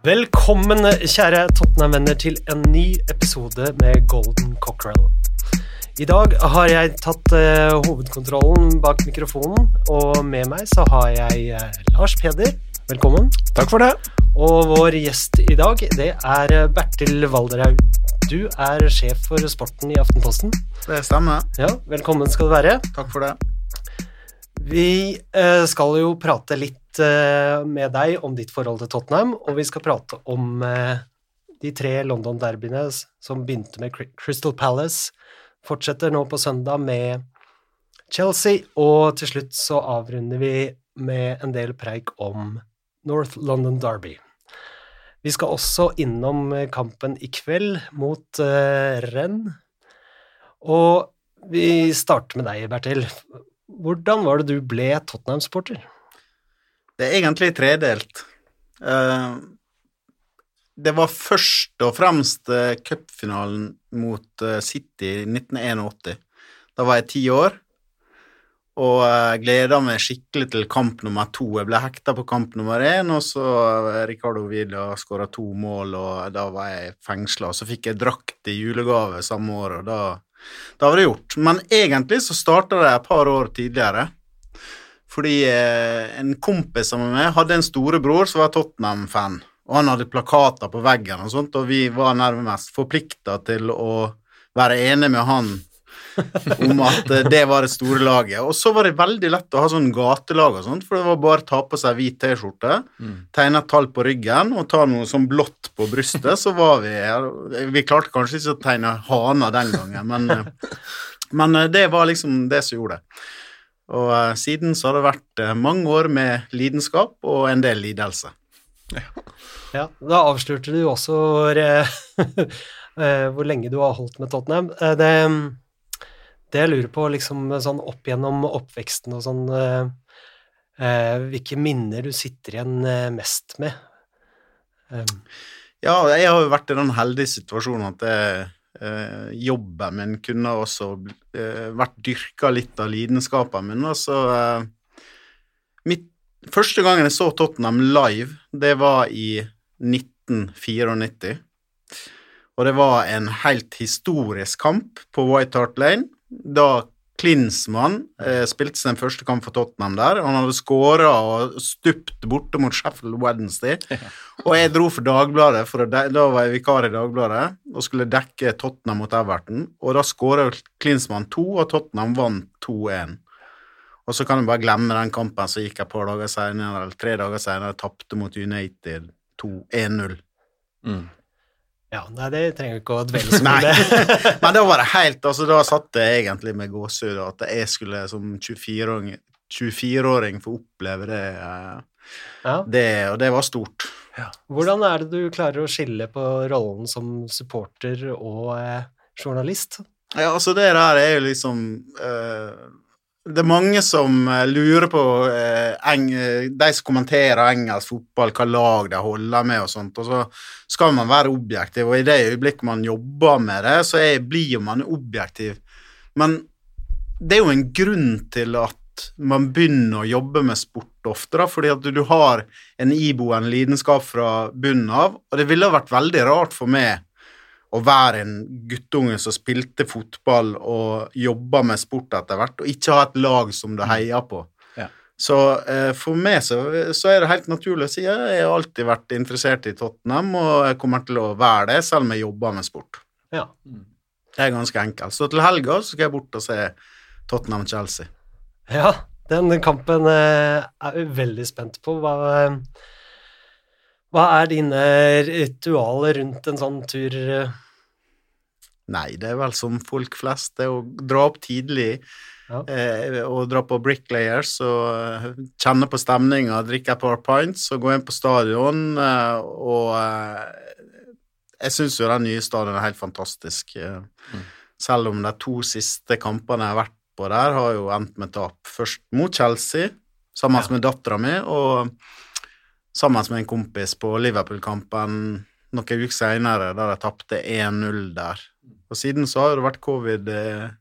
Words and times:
Velkommen, 0.00 0.80
kjære 1.04 1.42
Tottenham-venner, 1.52 2.14
til 2.16 2.38
en 2.48 2.62
ny 2.72 2.94
episode 3.12 3.66
med 3.82 4.06
Golden 4.08 4.54
Cockerel. 4.64 5.10
I 6.00 6.06
dag 6.08 6.32
har 6.54 6.70
jeg 6.72 6.94
tatt 7.04 7.34
eh, 7.36 7.74
hovedkontrollen 7.84 8.78
bak 8.80 9.04
mikrofonen, 9.04 9.68
og 9.92 10.22
med 10.24 10.48
meg 10.48 10.64
så 10.72 10.86
har 10.88 11.10
jeg 11.18 11.52
eh, 11.52 11.84
Lars 11.98 12.16
Peder. 12.16 12.56
Velkommen. 12.88 13.28
Takk 13.52 13.68
for 13.68 13.84
det. 13.84 13.92
Og 14.40 14.72
vår 14.72 14.96
gjest 15.02 15.42
i 15.44 15.60
dag, 15.60 15.84
det 16.00 16.14
er 16.16 16.56
eh, 16.62 16.66
Bertil 16.72 17.28
Valderhaug. 17.28 17.84
Du 18.32 18.48
er 18.56 18.88
sjef 18.88 19.28
for 19.28 19.52
sporten 19.52 19.92
i 19.92 20.00
Aftenposten. 20.00 20.48
Det 20.88 21.04
stemmer. 21.04 21.44
Ja, 21.60 21.74
velkommen 21.92 22.32
skal 22.32 22.48
du 22.48 22.56
være. 22.56 22.78
Takk 22.96 23.12
for 23.12 23.28
det. 23.28 23.36
Vi 24.60 25.16
eh, 25.32 25.64
skal 25.64 25.94
jo 26.00 26.10
prate 26.20 26.56
litt 26.58 27.00
eh, 27.00 27.62
med 27.64 27.94
deg 27.94 28.24
om 28.26 28.34
ditt 28.36 28.52
forhold 28.52 28.82
til 28.82 28.90
Tottenham, 28.92 29.32
og 29.40 29.56
vi 29.56 29.64
skal 29.64 29.82
prate 29.84 30.18
om 30.28 30.60
eh, 30.66 31.00
de 31.64 31.72
tre 31.76 31.94
London-derbyene 32.04 32.84
som 32.92 33.46
begynte 33.48 33.80
med 33.80 33.96
Crystal 34.20 34.52
Palace, 34.56 35.14
fortsetter 35.64 36.12
nå 36.12 36.26
på 36.28 36.40
søndag 36.40 36.80
med 36.84 37.24
Chelsea, 38.12 38.66
og 38.76 39.16
til 39.20 39.32
slutt 39.32 39.56
så 39.56 39.80
avrunder 39.80 40.40
vi 40.40 40.54
med 41.00 41.44
en 41.44 41.56
del 41.56 41.72
preik 41.78 42.12
om 42.20 42.58
North 43.08 43.40
London 43.40 43.80
Derby. 43.80 44.16
Vi 45.24 45.32
skal 45.32 45.56
også 45.56 45.90
innom 46.00 46.52
kampen 46.72 47.16
i 47.20 47.28
kveld 47.32 47.76
mot 47.92 48.40
uh, 48.40 48.96
Renn, 49.12 49.44
og 50.64 51.12
vi 51.52 51.92
starter 51.96 52.40
med 52.40 52.48
deg, 52.48 52.68
Bertil. 52.72 53.04
Hvordan 53.78 54.26
var 54.26 54.40
det 54.40 54.50
du 54.50 54.66
ble 54.66 54.90
Tottenham-sporter? 55.06 55.80
Det 56.98 57.06
er 57.06 57.20
egentlig 57.20 57.54
tredelt. 57.56 58.24
Eh, 58.82 59.38
det 60.80 60.92
var 60.96 61.12
først 61.12 61.82
og 61.84 61.92
fremst 61.96 62.48
uh, 62.48 62.72
cupfinalen 62.80 63.66
mot 64.00 64.44
eh, 64.46 64.60
City 64.64 65.10
i 65.22 65.26
1981. 65.26 66.16
Da 66.78 66.86
var 66.88 67.00
jeg 67.00 67.10
ti 67.12 67.22
år, 67.34 67.58
og 68.80 69.02
gleda 69.42 69.80
meg 69.84 70.00
skikkelig 70.00 70.46
til 70.54 70.64
kamp 70.72 71.02
nummer 71.04 71.28
to. 71.36 71.50
Jeg 71.58 71.68
ble 71.68 71.80
hekta 71.82 72.14
på 72.16 72.24
kamp 72.24 72.54
nummer 72.56 72.80
én, 72.80 73.10
og 73.12 73.20
så 73.26 73.44
Ricardo 74.08 74.46
Villa 74.48 74.86
skåra 74.96 75.26
to 75.28 75.44
mål, 75.52 75.92
og 75.98 76.32
da 76.32 76.46
var 76.54 76.70
jeg 76.72 76.94
fengsla. 77.04 77.50
Så 77.52 77.68
fikk 77.68 77.90
jeg 77.90 78.00
drakt 78.00 78.48
i 78.48 78.56
julegave 78.56 79.20
samme 79.26 79.58
år, 79.66 79.80
og 79.82 79.90
da, 79.90 80.00
da 80.80 80.88
var 80.88 80.96
det 80.96 81.06
gjort. 81.08 81.36
Men 81.36 81.60
egentlig 81.70 82.22
så 82.22 82.36
starta 82.36 82.80
det 82.80 82.90
et 82.94 83.08
par 83.08 83.28
år 83.28 83.52
tidligere. 83.56 84.08
Fordi 85.10 85.36
eh, 85.50 86.18
en 86.20 86.34
kompis 86.42 86.92
av 86.94 87.02
meg 87.02 87.32
hadde 87.34 87.58
en 87.58 87.66
storebror 87.66 88.30
som 88.30 88.44
var 88.44 88.52
Tottenham-fan. 88.54 89.40
Og 89.70 89.76
han 89.78 89.90
hadde 89.90 90.08
plakater 90.10 90.70
på 90.70 90.82
veggen, 90.82 91.22
og 91.22 91.30
sånt, 91.30 91.54
og 91.58 91.68
vi 91.70 91.84
var 91.94 92.16
nærmest 92.18 92.72
forplikta 92.74 93.36
til 93.46 93.70
å 93.70 94.10
være 94.58 94.78
enige 94.90 95.12
med 95.14 95.26
han 95.28 95.50
om 96.66 96.80
at 96.84 97.10
eh, 97.10 97.26
det 97.30 97.42
var 97.48 97.64
det 97.64 97.72
store 97.72 98.02
laget. 98.04 98.40
Og 98.42 98.54
så 98.56 98.72
var 98.74 98.86
det 98.86 98.96
veldig 98.98 99.30
lett 99.32 99.56
å 99.56 99.64
ha 99.64 99.70
sånn 99.72 99.90
gatelag 99.94 100.60
og 100.60 100.66
sånt, 100.66 100.86
for 100.86 100.98
det 100.98 101.06
var 101.06 101.20
bare 101.22 101.44
å 101.44 101.48
ta 101.50 101.60
på 101.66 101.80
seg 101.80 101.98
hvit 101.98 102.18
T-skjorte, 102.22 102.80
tegne 103.36 103.62
et 103.62 103.70
tall 103.70 103.90
på 103.94 104.04
ryggen 104.06 104.54
og 104.56 104.68
ta 104.70 104.84
noe 104.88 105.08
sånn 105.08 105.28
blått 105.30 105.72
på 105.76 105.88
brystet, 105.90 106.32
så 106.38 106.54
var 106.56 106.82
vi 106.84 106.94
Vi 107.74 107.84
klarte 107.86 108.12
kanskje 108.14 108.40
ikke 108.40 108.56
å 108.56 108.62
tegne 108.62 108.94
haner 109.08 109.54
den 109.54 109.72
gangen, 109.76 110.10
men, 110.10 110.30
eh, 110.30 110.74
men 111.36 111.56
eh, 111.56 111.70
det 111.70 111.86
var 111.92 112.10
liksom 112.10 112.48
det 112.50 112.64
som 112.66 112.78
gjorde 112.78 112.98
det. 113.00 113.22
Og 113.90 114.10
siden 114.38 114.76
så 114.78 114.88
har 114.88 114.98
det 115.00 115.06
vært 115.08 115.40
mange 115.58 115.90
år 115.90 116.06
med 116.06 116.52
lidenskap 116.54 117.16
og 117.26 117.48
en 117.50 117.62
del 117.64 117.80
lidelse. 117.82 118.30
Ja, 119.74 119.88
da 119.98 120.20
avslørte 120.28 120.70
du 120.70 120.84
også 120.86 121.16
hvor, 121.18 121.58
hvor 123.34 123.48
lenge 123.50 123.70
du 123.72 123.80
har 123.82 123.96
holdt 123.98 124.20
med 124.22 124.30
Tottenham. 124.30 124.70
Det, 124.78 125.10
det 126.52 126.64
jeg 126.64 126.72
lurer 126.72 126.90
på, 126.92 127.06
liksom 127.14 127.48
sånn 127.62 127.80
opp 127.82 128.08
gjennom 128.08 128.44
oppveksten 128.48 129.16
og 129.16 129.24
sånn 129.24 129.44
eh, 129.54 129.90
eh, 130.80 131.16
Hvilke 131.30 131.58
minner 131.60 132.06
du 132.06 132.12
sitter 132.16 132.58
igjen 132.58 132.78
eh, 132.84 133.08
mest 133.14 133.58
med? 133.62 133.76
Um. 134.90 135.20
Ja, 135.80 135.96
jeg 136.12 136.26
har 136.28 136.42
jo 136.42 136.50
vært 136.52 136.72
i 136.72 136.76
den 136.76 136.90
heldige 136.96 137.30
situasjonen 137.38 137.86
at 137.94 138.02
jeg, 138.04 138.48
eh, 138.84 139.30
jobben 139.46 139.96
min 139.96 140.16
kunne 140.24 140.52
også 140.64 140.90
eh, 141.32 141.70
vært 141.76 141.96
dyrka 142.04 142.50
litt 142.52 142.80
av 142.82 142.90
lidenskapen 142.92 143.70
min. 143.70 143.86
Altså, 143.88 144.20
eh, 144.36 145.04
mitt, 145.88 146.06
Første 146.40 146.80
gangen 146.80 147.04
jeg 147.04 147.12
så 147.12 147.26
Tottenham 147.36 147.82
live, 147.92 148.32
det 148.56 148.78
var 148.80 149.10
i 149.12 149.42
1994. 149.76 151.34
Og 152.56 152.64
det 152.64 152.72
var 152.78 153.10
en 153.12 153.28
helt 153.42 153.76
historisk 153.76 154.62
kamp 154.64 155.02
på 155.12 155.26
White 155.28 155.60
Hart 155.60 155.76
Lane, 155.80 156.08
da 156.30 156.70
Klinsmann 157.20 157.98
eh, 158.22 158.46
spilte 158.48 158.80
sin 158.80 158.96
første 158.96 159.26
kamp 159.28 159.44
for 159.44 159.52
Tottenham 159.52 159.96
der. 159.98 160.22
Han 160.24 160.38
hadde 160.38 160.56
skåra 160.56 161.10
og 161.20 161.58
stupt 161.60 162.14
borte 162.24 162.60
mot 162.62 162.72
Sheffield 162.72 163.18
Wednesday. 163.20 163.76
Og 164.46 164.54
jeg 164.56 164.72
dro 164.72 164.86
for 164.88 165.04
Dagbladet, 165.04 165.66
for 165.68 165.84
da 165.90 166.06
var 166.32 166.46
jeg 166.46 166.54
vikar 166.54 166.88
i 166.88 166.92
Dagbladet, 166.94 167.58
og 167.74 167.84
skulle 167.84 168.08
dekke 168.08 168.54
Tottenham 168.60 169.02
mot 169.02 169.16
Everton. 169.16 169.66
Og 169.84 169.98
da 169.98 170.06
skåra 170.06 170.48
Klinsmann 170.80 171.28
to, 171.32 171.44
og 171.60 171.68
Tottenham 171.74 172.16
vant 172.16 172.48
2-1. 172.64 173.18
Og 174.08 174.16
så 174.16 174.24
kan 174.26 174.40
du 174.40 174.48
bare 174.48 174.62
glemme 174.62 174.96
den 174.96 175.12
kampen, 175.14 175.50
så 175.50 175.62
gikk 175.62 175.84
et 175.84 175.92
par 175.92 176.08
dager 176.08 176.30
senere, 176.30 176.86
eller 176.86 176.96
tre 176.98 177.18
dager 177.20 177.42
senere, 177.42 177.76
tapte 177.78 178.16
mot 178.18 178.34
United 178.34 179.12
2-1-0. 179.42 180.16
Ja, 181.90 182.04
nei, 182.14 182.28
det 182.30 182.42
trenger 182.58 182.76
vi 182.78 182.82
ikke 182.84 182.98
å 183.00 183.06
dvele 183.08 183.38
så 183.38 183.42
mye 183.42 183.62
ved. 183.66 184.10
men 184.44 184.54
da 184.56 184.62
var 184.68 184.78
det 184.82 184.88
helt 184.92 185.26
altså 185.26 185.46
Da 185.48 185.56
satt 185.66 185.98
jeg 185.98 186.20
egentlig 186.24 186.52
med 186.58 186.70
gåsehud 186.70 187.18
at 187.24 187.46
jeg 187.50 187.70
skulle 187.72 188.04
som 188.12 188.36
24-åring 188.38 189.16
24 189.50 190.40
få 190.44 190.54
oppleve 190.60 191.08
det, 191.10 191.24
eh, 191.34 191.80
Ja. 192.46 192.56
det, 192.66 192.86
og 193.10 193.18
det 193.18 193.30
var 193.34 193.42
stort. 193.46 193.88
Hvordan 194.50 194.82
er 194.86 195.02
det 195.02 195.10
du 195.10 195.30
klarer 195.34 195.64
å 195.64 195.70
skille 195.70 196.06
på 196.12 196.22
rollen 196.50 196.86
som 196.90 197.26
supporter 197.30 198.06
og 198.14 198.52
eh, 198.58 198.84
journalist? 199.18 199.80
Ja, 200.14 200.32
altså 200.34 200.54
det 200.54 200.68
der 200.74 200.98
er 200.98 201.12
jo 201.16 201.26
liksom 201.26 201.60
eh, 202.02 202.54
Det 203.20 203.42
er 203.42 203.44
mange 203.44 203.82
som 203.84 204.14
eh, 204.32 204.46
lurer 204.48 204.86
på 204.88 205.00
eh, 205.28 205.74
eh, 205.92 206.46
De 206.48 206.68
som 206.72 206.86
kommenterer 206.88 207.42
engelsk 207.50 207.92
fotball, 207.92 208.32
hva 208.32 208.46
lag 208.48 208.88
de 208.94 209.00
holder 209.04 209.44
med 209.50 209.64
og 209.66 209.68
sånt, 209.68 210.00
og 210.00 210.08
så 210.08 210.20
skal 210.70 210.94
man 210.96 211.10
være 211.10 211.32
objektiv, 211.32 211.90
og 211.90 211.98
i 211.98 212.06
det 212.06 212.16
øyeblikket 212.30 212.64
man 212.64 212.84
jobber 212.84 213.42
med 213.44 213.66
det, 213.68 213.76
så 213.84 214.00
er, 214.00 214.24
blir 214.24 214.64
man 214.64 214.80
objektiv. 214.86 215.58
Men 216.16 216.38
det 217.20 217.36
er 217.36 217.44
jo 217.44 217.52
en 217.52 217.66
grunn 217.76 218.08
til 218.32 218.56
at 218.56 219.04
man 219.20 219.50
begynner 219.52 220.00
å 220.00 220.08
jobbe 220.08 220.42
med 220.48 220.56
sport 220.56 221.12
ofte, 221.12 221.36
da, 221.42 221.48
fordi 221.48 221.74
at 221.74 221.84
du 221.92 222.02
har 222.08 222.46
en 222.80 222.96
iboende 222.96 223.52
lidenskap 223.52 224.04
fra 224.04 224.32
bunnen 224.52 224.88
av, 224.88 225.20
og 225.20 225.36
det 225.36 225.48
ville 225.48 225.68
vært 225.72 225.92
veldig 225.92 226.24
rart 226.28 226.56
for 226.56 226.72
meg 226.72 227.04
å 227.70 227.80
være 227.86 228.22
en 228.24 228.32
guttunge 228.70 229.18
som 229.22 229.34
spilte 229.34 229.86
fotball 229.88 230.56
og 230.58 231.18
jobba 231.18 231.62
med 231.70 231.78
sport 231.80 232.16
etter 232.18 232.40
hvert, 232.40 232.62
og 232.62 232.70
ikke 232.70 232.96
ha 232.96 233.04
et 233.06 233.20
lag 233.22 233.52
som 233.54 233.76
du 233.78 233.84
heier 233.86 234.24
på. 234.30 234.42
Ja. 234.78 234.88
Så 235.20 235.36
eh, 235.70 235.92
for 235.96 236.18
meg 236.18 236.40
så, 236.46 236.58
så 236.96 237.12
er 237.12 237.22
det 237.22 237.30
helt 237.30 237.50
naturlig 237.52 237.86
å 237.86 237.92
si 237.92 238.06
at 238.10 238.24
jeg 238.32 238.42
har 238.42 238.56
alltid 238.56 238.88
vært 238.90 239.14
interessert 239.14 239.70
i 239.70 239.76
Tottenham, 239.78 240.34
og 240.40 240.52
jeg 240.66 240.80
kommer 240.82 241.06
til 241.06 241.22
å 241.22 241.28
være 241.38 241.74
det 241.74 241.80
selv 241.86 242.08
om 242.08 242.14
jeg 242.16 242.24
jobber 242.24 242.58
med 242.58 242.66
sport. 242.66 243.02
Ja. 243.34 243.46
Det 244.30 244.46
er 244.46 244.54
ganske 244.54 244.82
enkelt. 244.82 245.14
Så 245.14 245.30
til 245.30 245.42
helga 245.44 245.78
så 245.78 245.92
skal 245.92 246.08
jeg 246.08 246.14
bort 246.16 246.38
og 246.38 246.42
se 246.42 246.58
Tottenham-Chelsea. 247.30 248.10
Ja, 248.70 248.94
den 249.30 249.52
kampen 249.62 250.10
eh, 250.10 250.66
er 250.66 250.98
jeg 250.98 251.12
veldig 251.14 251.46
spent 251.46 251.78
på. 251.86 252.00
Hva, 252.02 252.50
hva 254.10 254.24
er 254.40 254.50
dine 254.50 254.80
ritualer 255.26 256.18
rundt 256.20 256.48
en 256.50 256.58
sånn 256.60 256.80
tur? 256.90 257.14
eh? 257.14 257.52
Nei, 258.90 259.14
det 259.22 259.28
er 259.30 259.38
vel 259.38 259.52
som 259.54 259.78
folk 259.86 260.16
flest, 260.18 260.56
det 260.58 260.66
er 260.66 260.74
å 260.74 260.82
dra 260.84 261.28
opp 261.30 261.40
tidlig, 261.44 262.00
Ja. 262.50 262.64
Eh, 262.66 263.20
og 263.22 263.44
dra 263.46 263.60
på 263.62 263.76
Bricklayers 263.78 264.56
og 264.66 264.86
eh, 264.90 265.26
kjenne 265.62 265.86
på 265.86 266.00
stemninga, 266.02 266.56
drikke 266.66 266.96
et 266.96 266.98
par 267.04 267.20
pints 267.22 267.68
og 267.70 267.84
gå 267.84 267.92
inn 267.94 268.02
på 268.02 268.10
stadion. 268.10 268.80
eh, 268.98 269.36
og 269.38 269.92
eh, 269.94 270.48
jeg 271.60 271.76
syns 271.76 272.00
jo 272.00 272.08
den 272.10 272.26
nye 272.26 272.40
stadion 272.42 272.74
er 272.74 272.88
helt 272.88 272.98
fantastisk. 272.98 273.76
Mm. 273.78 274.42
Selv 274.82 275.12
om 275.12 275.22
de 275.22 275.30
to 275.38 275.60
siste 275.62 276.18
kampene 276.18 276.66
jeg 276.66 276.74
har 276.74 276.80
vært 276.80 276.96
på 277.14 277.28
der, 277.30 277.54
har 277.54 277.72
jo 277.76 277.86
endt 277.94 278.18
med 278.18 278.32
tap. 278.34 278.56
Først 278.66 279.04
mot 279.14 279.30
Chelsea, 279.30 279.92
sammen 280.34 280.66
med 280.74 280.82
dattera 280.82 281.20
mi, 281.22 281.36
og 281.46 281.92
sammen 283.00 283.24
med 283.32 283.42
en 283.42 283.48
kompis 283.48 283.96
på 283.96 284.12
Liverpool-kampen 284.20 285.14
noen 285.70 286.04
uker 286.04 286.14
senere, 286.14 286.72
der 286.74 286.92
jeg 286.94 287.02
tapte 287.04 287.40
1-0 287.40 288.00
der. 288.16 288.42
Og 288.90 288.98
siden 288.98 289.28
så 289.30 289.44
har 289.44 289.56
det 289.56 289.66
vært 289.66 289.82
covid 289.84 290.30
eh, 290.34 290.72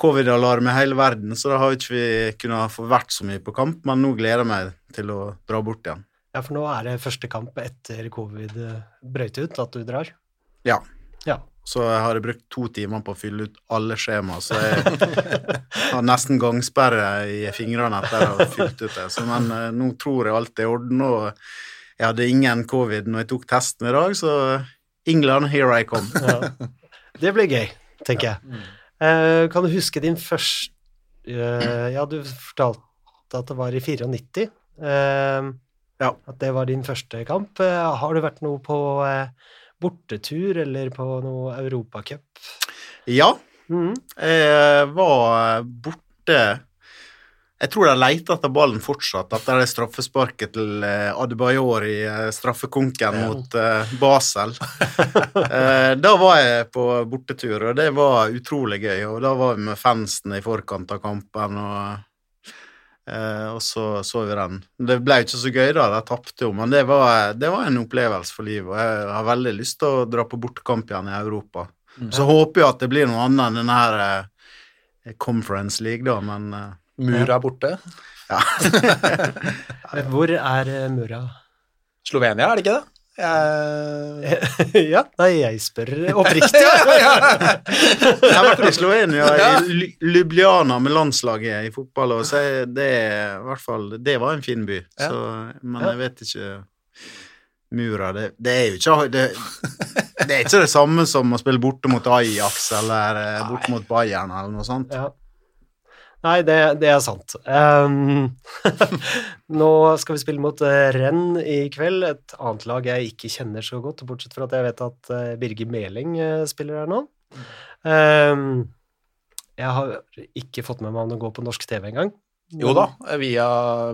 covid-alarm 0.00 0.66
i 0.66 0.74
hele 0.74 0.98
verden, 0.98 1.36
så 1.38 1.52
da 1.52 1.60
har 1.62 1.76
ikke 1.76 1.94
vi 1.94 2.06
kunnet 2.42 2.74
få 2.74 2.88
vært 2.90 3.14
så 3.14 3.26
mye 3.28 3.42
på 3.42 3.54
kamp, 3.54 3.84
men 3.86 4.02
nå 4.02 4.10
gleder 4.18 4.42
jeg 4.42 4.50
meg 4.50 4.72
til 4.96 5.12
å 5.14 5.20
dra 5.46 5.62
bort 5.62 5.86
igjen. 5.86 6.02
Ja, 6.34 6.42
for 6.42 6.56
nå 6.56 6.64
er 6.66 6.88
det 6.88 7.02
første 7.02 7.30
kamp 7.30 7.58
etter 7.62 8.08
covid 8.10 8.56
brøyt 8.58 9.14
brøt 9.14 9.38
ut, 9.38 9.60
at 9.62 9.76
du 9.76 9.84
drar. 9.86 10.10
Ja. 10.66 10.80
Ja. 11.28 11.38
Så 11.64 11.80
jeg 11.80 12.00
har 12.04 12.20
brukt 12.20 12.44
to 12.52 12.66
timer 12.76 13.00
på 13.04 13.14
å 13.14 13.18
fylle 13.18 13.46
ut 13.48 13.54
alle 13.72 13.96
skjema, 13.96 14.36
så 14.44 14.58
jeg 14.60 14.82
har 15.94 16.04
nesten 16.04 16.40
gangsperre 16.40 17.06
i 17.32 17.38
fingrene 17.56 18.02
etter 18.04 18.26
å 18.26 18.34
ha 18.36 18.46
fylt 18.52 18.82
ut 18.82 18.90
det. 18.92 19.06
Så, 19.12 19.24
men 19.28 19.48
eh, 19.48 19.70
nå 19.72 19.94
tror 20.00 20.28
jeg 20.28 20.36
alt 20.36 20.60
er 20.60 20.68
i 20.68 20.70
orden, 20.74 21.00
og 21.06 21.24
jeg 21.96 22.06
hadde 22.10 22.28
ingen 22.28 22.66
covid 22.68 23.08
når 23.08 23.24
jeg 23.24 23.30
tok 23.32 23.48
testen 23.48 23.88
i 23.88 23.96
dag, 23.96 24.16
så 24.18 24.36
England, 25.08 25.48
here 25.54 25.72
I 25.72 25.88
come. 25.88 26.08
Ja. 26.24 27.20
Det 27.22 27.30
blir 27.30 27.46
gøy, 27.46 27.68
tenker 28.02 28.32
jeg. 28.32 28.62
Uh, 28.98 29.46
kan 29.52 29.62
du 29.62 29.70
huske 29.70 30.00
din 30.02 30.16
første 30.18 30.72
uh, 31.30 31.86
Ja, 31.94 32.02
du 32.10 32.16
fortalte 32.26 33.38
at 33.38 33.46
det 33.46 33.54
var 33.56 33.76
i 33.76 33.82
94. 33.82 34.48
Uh, 34.82 35.54
Ja. 36.02 36.12
At 36.26 36.40
det 36.42 36.50
var 36.54 36.66
din 36.68 36.82
første 36.84 37.22
kamp. 37.28 37.60
Eh, 37.62 37.96
har 38.00 38.14
du 38.14 38.22
vært 38.24 38.42
noe 38.44 38.58
på 38.62 38.76
eh, 39.06 39.30
bortetur 39.84 40.62
eller 40.64 40.90
på 40.94 41.08
noe 41.24 41.58
Europacup? 41.62 42.46
Ja, 43.10 43.34
Mm. 43.70 43.94
Jeg 44.20 44.88
var 44.92 45.62
borte 45.64 46.34
Jeg 47.56 47.70
tror 47.72 47.86
de 47.88 47.94
leter 47.96 48.34
etter 48.36 48.50
ballen 48.52 48.82
fortsatt, 48.84 49.32
etter 49.32 49.62
det 49.62 49.70
straffesparket 49.70 50.52
til 50.52 50.84
eh, 50.84 51.14
Adebayor 51.16 51.86
i 51.88 51.94
straffekonken 52.34 53.16
ja. 53.16 53.22
mot 53.30 53.56
eh, 53.56 53.94
Basel. 54.00 54.52
Eh, 55.44 55.94
Da 55.96 56.12
var 56.20 56.36
jeg 56.42 56.66
på 56.74 56.84
bortetur, 57.08 57.70
og 57.70 57.78
det 57.78 57.88
var 57.96 58.34
utrolig 58.34 58.82
gøy. 58.82 59.06
Og 59.08 59.22
da 59.24 59.32
var 59.38 59.56
vi 59.56 59.64
med 59.70 59.78
fansen 59.80 60.34
i 60.36 60.42
forkant 60.44 60.92
av 60.92 61.00
kampen, 61.00 61.56
og, 61.62 61.78
eh, 61.94 62.04
og 63.04 63.58
så 63.60 64.00
så 64.06 64.22
vi 64.24 64.32
den. 64.38 64.62
Det 64.80 64.94
ble 65.04 65.18
jo 65.20 65.26
ikke 65.26 65.40
så 65.42 65.50
gøy, 65.52 65.72
da, 65.76 65.88
de 65.92 65.98
tapte 66.08 66.46
jo, 66.46 66.52
men 66.56 66.72
det 66.72 66.86
var, 66.88 67.34
det 67.36 67.50
var 67.52 67.66
en 67.68 67.82
opplevelse 67.82 68.32
for 68.32 68.48
livet, 68.48 68.70
og 68.72 68.78
jeg 68.80 69.10
har 69.12 69.26
veldig 69.28 69.52
lyst 69.58 69.78
til 69.82 69.98
å 69.98 70.06
dra 70.08 70.24
på 70.24 70.40
bortekamp 70.40 70.88
igjen 70.88 71.10
i 71.12 71.18
Europa. 71.18 71.66
Så 72.10 72.24
håper 72.26 72.62
jeg 72.62 72.68
at 72.68 72.80
det 72.82 72.90
blir 72.90 73.06
noe 73.10 73.26
annet 73.26 73.44
enn 73.46 73.60
denne 73.60 73.76
her 73.78 74.00
eh, 74.04 75.14
Conference 75.20 75.84
League, 75.84 76.06
da, 76.06 76.16
men 76.24 76.48
eh, 76.56 76.72
Mur 77.04 77.30
er 77.30 77.42
borte. 77.42 77.74
Ja. 78.30 78.40
Hvor 80.10 80.32
er 80.34 80.70
eh, 80.72 80.88
Mura? 80.92 81.22
Slovenia, 82.04 82.48
er 82.48 82.58
det 82.58 82.64
ikke 82.64 82.78
det? 82.80 82.93
Jeg... 83.14 84.38
ja, 84.94 85.04
nei, 85.20 85.28
jeg 85.38 85.60
spør 85.62 85.90
oppriktig. 86.18 86.62
jeg 86.64 87.04
har 87.06 88.48
vært 88.48 88.64
i 88.66 88.72
Slovenia, 88.74 89.28
i 89.70 89.88
Ljubljana 90.02 90.80
med 90.82 90.94
landslaget 90.96 91.68
i 91.68 91.72
fotball, 91.74 92.16
og 92.18 92.24
så 92.26 92.42
det 92.66 92.88
i 92.90 93.44
hvert 93.46 93.62
fall 93.62 93.86
Det 94.02 94.16
var 94.22 94.34
en 94.34 94.42
fin 94.42 94.66
by, 94.66 94.80
Ja. 94.98 95.08
så, 95.12 95.20
men 95.62 95.86
jeg 95.92 96.00
vet 96.02 96.24
ikke 96.26 96.48
Mura, 97.74 98.12
det, 98.14 98.28
det 98.38 98.52
er 98.54 98.66
jo 98.70 98.76
ikke 98.78 99.08
det, 99.10 99.24
det 100.28 100.34
er 100.36 100.44
ikke 100.44 100.60
det 100.62 100.70
samme 100.70 101.06
som 101.10 101.32
å 101.34 101.38
spille 101.40 101.58
borte 101.62 101.90
mot 101.90 102.06
Ajax 102.18 102.68
eller 102.78 103.18
eh, 103.18 103.40
borte 103.48 103.72
mot 103.72 103.86
Bayern 103.88 104.30
eller 104.30 104.52
noe 104.54 104.66
sånt. 104.66 104.94
Nei, 106.24 106.38
det, 106.46 106.56
det 106.80 106.88
er 106.88 107.00
sant. 107.04 107.34
Um, 107.44 108.30
nå 109.60 109.72
skal 110.00 110.16
vi 110.16 110.22
spille 110.22 110.40
mot 110.40 110.62
uh, 110.64 110.88
Renn 110.94 111.36
i 111.40 111.66
kveld, 111.72 112.06
et 112.08 112.36
annet 112.38 112.64
lag 112.70 112.88
jeg 112.88 113.10
ikke 113.12 113.32
kjenner 113.32 113.64
så 113.64 113.80
godt, 113.84 114.06
bortsett 114.08 114.36
fra 114.36 114.48
at 114.48 114.56
jeg 114.56 114.64
vet 114.64 114.80
at 114.86 115.12
uh, 115.12 115.34
Birger 115.40 115.68
Meling 115.68 116.16
eh, 116.16 116.46
spiller 116.48 116.80
her 116.80 116.88
nå. 116.90 117.02
Um, 117.84 118.46
jeg 119.54 119.76
har 119.76 119.98
ikke 120.32 120.64
fått 120.64 120.80
med 120.80 120.94
meg 120.94 121.04
om 121.04 121.12
det 121.12 121.20
går 121.20 121.34
på 121.36 121.44
norsk 121.44 121.68
TV 121.68 121.90
engang. 121.92 122.14
Jo 122.54 122.72
da, 122.76 122.88
via, 123.20 123.46